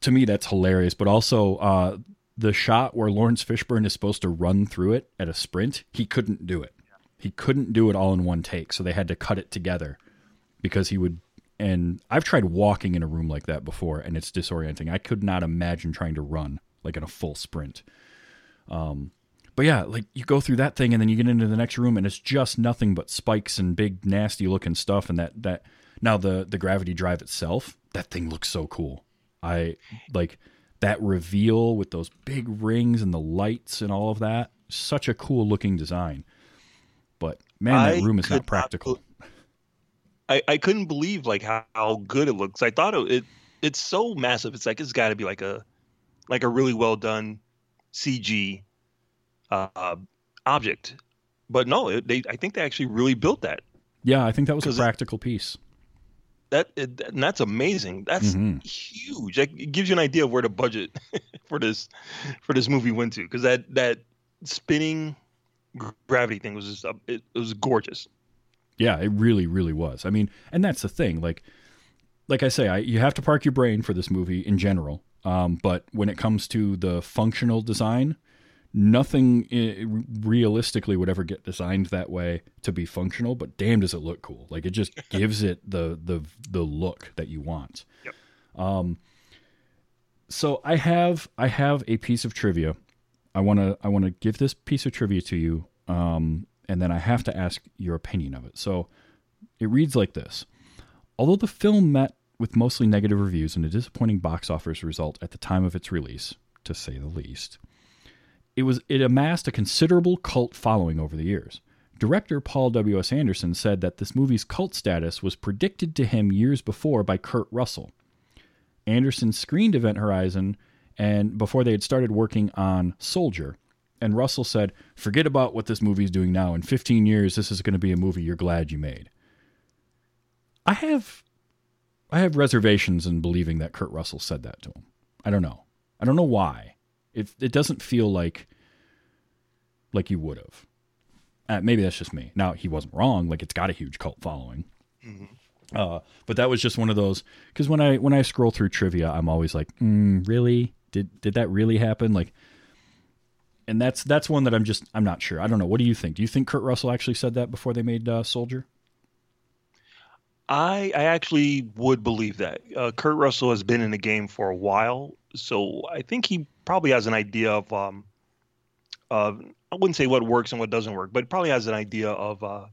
To 0.00 0.10
me 0.10 0.24
that's 0.24 0.46
hilarious. 0.46 0.94
But 0.94 1.08
also 1.08 1.56
uh 1.56 1.98
the 2.40 2.52
shot 2.52 2.96
where 2.96 3.10
Laurence 3.10 3.44
Fishburne 3.44 3.84
is 3.84 3.92
supposed 3.92 4.22
to 4.22 4.28
run 4.28 4.66
through 4.66 4.94
it 4.94 5.10
at 5.18 5.28
a 5.28 5.34
sprint 5.34 5.84
he 5.92 6.06
couldn't 6.06 6.46
do 6.46 6.62
it. 6.62 6.74
He 7.18 7.30
couldn't 7.30 7.74
do 7.74 7.90
it 7.90 7.96
all 7.96 8.14
in 8.14 8.24
one 8.24 8.42
take 8.42 8.72
so 8.72 8.82
they 8.82 8.92
had 8.92 9.08
to 9.08 9.16
cut 9.16 9.38
it 9.38 9.50
together 9.50 9.98
because 10.62 10.88
he 10.88 10.98
would 10.98 11.20
and 11.58 12.00
I've 12.10 12.24
tried 12.24 12.46
walking 12.46 12.94
in 12.94 13.02
a 13.02 13.06
room 13.06 13.28
like 13.28 13.44
that 13.44 13.64
before 13.64 14.00
and 14.00 14.16
it's 14.16 14.30
disorienting. 14.30 14.90
I 14.90 14.96
could 14.96 15.22
not 15.22 15.42
imagine 15.42 15.92
trying 15.92 16.14
to 16.14 16.22
run 16.22 16.60
like 16.82 16.96
in 16.96 17.02
a 17.02 17.08
full 17.08 17.34
sprint. 17.34 17.82
Um 18.68 19.12
but 19.54 19.66
yeah, 19.66 19.82
like 19.82 20.06
you 20.14 20.24
go 20.24 20.40
through 20.40 20.56
that 20.56 20.76
thing 20.76 20.94
and 20.94 21.00
then 21.00 21.10
you 21.10 21.16
get 21.16 21.28
into 21.28 21.46
the 21.46 21.56
next 21.56 21.76
room 21.76 21.98
and 21.98 22.06
it's 22.06 22.18
just 22.18 22.56
nothing 22.56 22.94
but 22.94 23.10
spikes 23.10 23.58
and 23.58 23.76
big 23.76 24.06
nasty 24.06 24.46
looking 24.46 24.74
stuff 24.74 25.10
and 25.10 25.18
that 25.18 25.42
that 25.42 25.62
now 26.00 26.16
the 26.16 26.46
the 26.48 26.58
gravity 26.58 26.94
drive 26.94 27.20
itself, 27.20 27.76
that 27.92 28.06
thing 28.06 28.30
looks 28.30 28.48
so 28.48 28.66
cool. 28.66 29.04
I 29.42 29.76
like 30.14 30.38
that 30.80 31.00
reveal 31.02 31.76
with 31.76 31.90
those 31.90 32.10
big 32.24 32.46
rings 32.48 33.02
and 33.02 33.12
the 33.12 33.20
lights 33.20 33.80
and 33.82 33.92
all 33.92 34.10
of 34.10 34.18
that. 34.20 34.50
Such 34.68 35.08
a 35.08 35.14
cool 35.14 35.46
looking 35.48 35.76
design. 35.76 36.24
But 37.18 37.40
man, 37.60 37.74
that 37.74 38.02
I 38.02 38.04
room 38.04 38.18
is 38.18 38.30
not 38.30 38.46
practical. 38.46 38.98
I, 40.28 40.42
I 40.46 40.58
couldn't 40.58 40.86
believe 40.86 41.26
like 41.26 41.42
how, 41.42 41.64
how 41.74 41.96
good 42.06 42.28
it 42.28 42.34
looks. 42.34 42.62
I 42.62 42.70
thought 42.70 42.94
it, 42.94 43.10
it 43.10 43.24
it's 43.62 43.80
so 43.80 44.14
massive. 44.14 44.54
It's 44.54 44.64
like 44.64 44.80
it's 44.80 44.92
got 44.92 45.08
to 45.10 45.16
be 45.16 45.24
like 45.24 45.42
a 45.42 45.64
like 46.28 46.44
a 46.44 46.48
really 46.48 46.72
well 46.72 46.96
done 46.96 47.40
CG 47.92 48.62
uh, 49.50 49.96
object. 50.46 50.96
But 51.50 51.66
no, 51.66 51.88
it, 51.88 52.06
they 52.06 52.22
I 52.28 52.36
think 52.36 52.54
they 52.54 52.62
actually 52.62 52.86
really 52.86 53.14
built 53.14 53.42
that. 53.42 53.60
yeah, 54.04 54.24
I 54.24 54.30
think 54.32 54.46
that 54.46 54.54
was 54.54 54.64
a 54.64 54.68
'Cause 54.68 54.78
it- 54.78 54.82
practical 54.82 55.18
piece. 55.18 55.58
That 56.50 56.70
it, 56.76 57.00
and 57.00 57.22
that's 57.22 57.40
amazing. 57.40 58.04
That's 58.04 58.34
Mhm. 58.34 58.64
huge. 58.64 59.36
That 59.36 59.50
it 59.56 59.72
gives 59.72 59.88
you 59.88 59.94
an 59.94 59.98
idea 60.00 60.24
of 60.24 60.30
where 60.30 60.42
the 60.42 60.48
budget 60.48 60.98
for 61.46 61.58
this 61.58 61.88
for 62.42 62.52
this 62.54 62.68
movie 62.68 62.90
went 62.90 63.12
to 63.14 63.22
because 63.22 63.42
that 63.42 63.72
that 63.74 63.98
spinning 64.44 65.14
gravity 66.08 66.38
thing 66.38 66.54
was 66.54 66.66
just 66.66 66.84
uh, 66.84 66.92
it, 67.06 67.22
it 67.34 67.38
was 67.38 67.54
gorgeous. 67.54 68.08
Yeah, 68.78 68.98
it 68.98 69.08
really, 69.08 69.46
really 69.46 69.72
was. 69.74 70.04
I 70.04 70.10
mean, 70.10 70.30
and 70.50 70.64
that's 70.64 70.82
the 70.82 70.88
thing. 70.88 71.20
Like, 71.20 71.42
like 72.28 72.42
I 72.42 72.48
say, 72.48 72.66
I, 72.66 72.78
you 72.78 72.98
have 72.98 73.12
to 73.14 73.22
park 73.22 73.44
your 73.44 73.52
brain 73.52 73.82
for 73.82 73.92
this 73.92 74.10
movie 74.10 74.40
in 74.40 74.56
general. 74.56 75.02
Um, 75.22 75.58
but 75.62 75.84
when 75.92 76.08
it 76.08 76.16
comes 76.16 76.48
to 76.48 76.76
the 76.76 77.02
functional 77.02 77.60
design, 77.60 78.16
nothing 78.72 80.06
realistically 80.20 80.96
would 80.96 81.08
ever 81.08 81.24
get 81.24 81.44
designed 81.44 81.86
that 81.86 82.10
way 82.10 82.42
to 82.62 82.72
be 82.72 82.86
functional. 82.86 83.34
But 83.34 83.56
damn, 83.56 83.80
does 83.80 83.94
it 83.94 83.98
look 83.98 84.22
cool! 84.22 84.46
Like 84.50 84.66
it 84.66 84.70
just 84.70 84.92
gives 85.10 85.42
it 85.42 85.68
the 85.68 85.98
the 86.02 86.22
the 86.48 86.62
look 86.62 87.12
that 87.16 87.28
you 87.28 87.40
want. 87.40 87.84
Yep. 88.04 88.14
Um. 88.56 88.98
So 90.28 90.60
I 90.64 90.76
have 90.76 91.28
I 91.36 91.48
have 91.48 91.82
a 91.88 91.96
piece 91.96 92.24
of 92.24 92.34
trivia. 92.34 92.76
I 93.34 93.40
want 93.40 93.58
to 93.60 93.78
I 93.82 93.88
want 93.88 94.04
to 94.04 94.10
give 94.10 94.38
this 94.38 94.54
piece 94.54 94.86
of 94.86 94.92
trivia 94.92 95.20
to 95.22 95.36
you. 95.36 95.66
Um, 95.88 96.46
and 96.68 96.80
then 96.80 96.92
I 96.92 96.98
have 96.98 97.24
to 97.24 97.36
ask 97.36 97.62
your 97.78 97.96
opinion 97.96 98.32
of 98.34 98.46
it. 98.46 98.56
So 98.56 98.86
it 99.58 99.68
reads 99.68 99.96
like 99.96 100.14
this 100.14 100.46
Although 101.18 101.36
the 101.36 101.46
film 101.46 101.92
met 101.92 102.14
with 102.38 102.56
mostly 102.56 102.86
negative 102.86 103.20
reviews 103.20 103.56
and 103.56 103.64
a 103.64 103.68
disappointing 103.68 104.18
box 104.18 104.48
office 104.48 104.82
result 104.82 105.18
at 105.20 105.32
the 105.32 105.38
time 105.38 105.64
of 105.64 105.74
its 105.74 105.92
release, 105.92 106.34
to 106.64 106.74
say 106.74 106.96
the 106.96 107.06
least, 107.06 107.58
it 108.60 108.64
was 108.64 108.78
it 108.90 109.00
amassed 109.00 109.48
a 109.48 109.52
considerable 109.52 110.18
cult 110.18 110.54
following 110.54 111.00
over 111.00 111.16
the 111.16 111.24
years. 111.24 111.62
Director 111.98 112.42
Paul 112.42 112.68
W.S. 112.68 113.10
Anderson 113.10 113.54
said 113.54 113.80
that 113.80 113.96
this 113.96 114.14
movie's 114.14 114.44
cult 114.44 114.74
status 114.74 115.22
was 115.22 115.34
predicted 115.34 115.96
to 115.96 116.04
him 116.04 116.30
years 116.30 116.60
before 116.60 117.02
by 117.02 117.16
Kurt 117.16 117.46
Russell. 117.50 117.90
Anderson 118.86 119.32
screened 119.32 119.74
Event 119.74 119.96
Horizon 119.96 120.58
and 120.98 121.38
before 121.38 121.64
they 121.64 121.70
had 121.70 121.82
started 121.82 122.12
working 122.12 122.50
on 122.52 122.94
Soldier, 122.98 123.56
and 123.98 124.14
Russell 124.14 124.44
said, 124.44 124.74
"Forget 124.94 125.26
about 125.26 125.54
what 125.54 125.64
this 125.64 125.80
movie 125.80 126.04
is 126.04 126.10
doing 126.10 126.32
now. 126.32 126.54
In 126.54 126.60
15 126.60 127.06
years, 127.06 127.36
this 127.36 127.50
is 127.50 127.62
going 127.62 127.72
to 127.72 127.78
be 127.78 127.92
a 127.92 127.96
movie 127.96 128.22
you're 128.22 128.36
glad 128.36 128.70
you 128.70 128.76
made." 128.78 129.08
I 130.66 130.74
have, 130.74 131.22
I 132.10 132.18
have 132.18 132.36
reservations 132.36 133.06
in 133.06 133.22
believing 133.22 133.58
that 133.58 133.72
Kurt 133.72 133.90
Russell 133.90 134.20
said 134.20 134.42
that 134.42 134.60
to 134.62 134.68
him. 134.68 134.84
I 135.24 135.30
don't 135.30 135.40
know. 135.40 135.64
I 135.98 136.04
don't 136.04 136.16
know 136.16 136.22
why. 136.22 136.74
It 137.14 137.30
it 137.40 137.52
doesn't 137.52 137.82
feel 137.82 138.10
like 138.10 138.46
like 139.92 140.08
he 140.08 140.16
would 140.16 140.38
have. 140.38 140.66
Uh, 141.48 141.60
maybe 141.60 141.82
that's 141.82 141.98
just 141.98 142.12
me. 142.12 142.30
Now 142.34 142.52
he 142.52 142.68
wasn't 142.68 142.94
wrong. 142.94 143.28
Like 143.28 143.42
it's 143.42 143.52
got 143.52 143.70
a 143.70 143.72
huge 143.72 143.98
cult 143.98 144.18
following. 144.20 144.64
Uh, 145.74 146.00
but 146.26 146.36
that 146.36 146.50
was 146.50 146.60
just 146.60 146.78
one 146.78 146.90
of 146.90 146.96
those 146.96 147.22
because 147.48 147.68
when 147.68 147.80
I 147.80 147.96
when 147.96 148.12
I 148.12 148.22
scroll 148.22 148.50
through 148.50 148.70
trivia, 148.70 149.10
I'm 149.10 149.28
always 149.28 149.54
like, 149.54 149.74
mm, 149.78 150.26
really? 150.26 150.74
Did 150.90 151.20
did 151.20 151.34
that 151.34 151.48
really 151.48 151.78
happen? 151.78 152.12
Like, 152.12 152.32
and 153.68 153.80
that's 153.80 154.02
that's 154.04 154.28
one 154.28 154.44
that 154.44 154.54
I'm 154.54 154.64
just 154.64 154.84
I'm 154.94 155.04
not 155.04 155.22
sure. 155.22 155.40
I 155.40 155.46
don't 155.46 155.58
know. 155.58 155.66
What 155.66 155.78
do 155.78 155.84
you 155.84 155.94
think? 155.94 156.16
Do 156.16 156.22
you 156.22 156.28
think 156.28 156.48
Kurt 156.48 156.62
Russell 156.62 156.90
actually 156.90 157.14
said 157.14 157.34
that 157.34 157.50
before 157.50 157.72
they 157.72 157.82
made 157.82 158.08
uh, 158.08 158.22
Soldier? 158.24 158.66
I 160.48 160.92
I 160.94 161.04
actually 161.04 161.68
would 161.76 162.02
believe 162.02 162.38
that. 162.38 162.62
Uh, 162.76 162.90
Kurt 162.90 163.16
Russell 163.16 163.50
has 163.50 163.62
been 163.62 163.80
in 163.80 163.92
the 163.92 163.98
game 163.98 164.26
for 164.26 164.50
a 164.50 164.56
while, 164.56 165.14
so 165.34 165.82
I 165.90 166.02
think 166.02 166.26
he 166.26 166.46
probably 166.64 166.90
has 166.90 167.06
an 167.06 167.14
idea 167.14 167.52
of 167.52 167.72
um 167.72 168.04
of 169.10 169.42
I 169.72 169.76
wouldn't 169.76 169.96
say 169.96 170.06
what 170.06 170.22
works 170.22 170.52
and 170.52 170.60
what 170.60 170.70
doesn't 170.70 170.92
work, 170.92 171.10
but 171.12 171.28
probably 171.28 171.50
has 171.50 171.66
an 171.66 171.74
idea 171.74 172.10
of 172.10 172.42
uh 172.42 172.66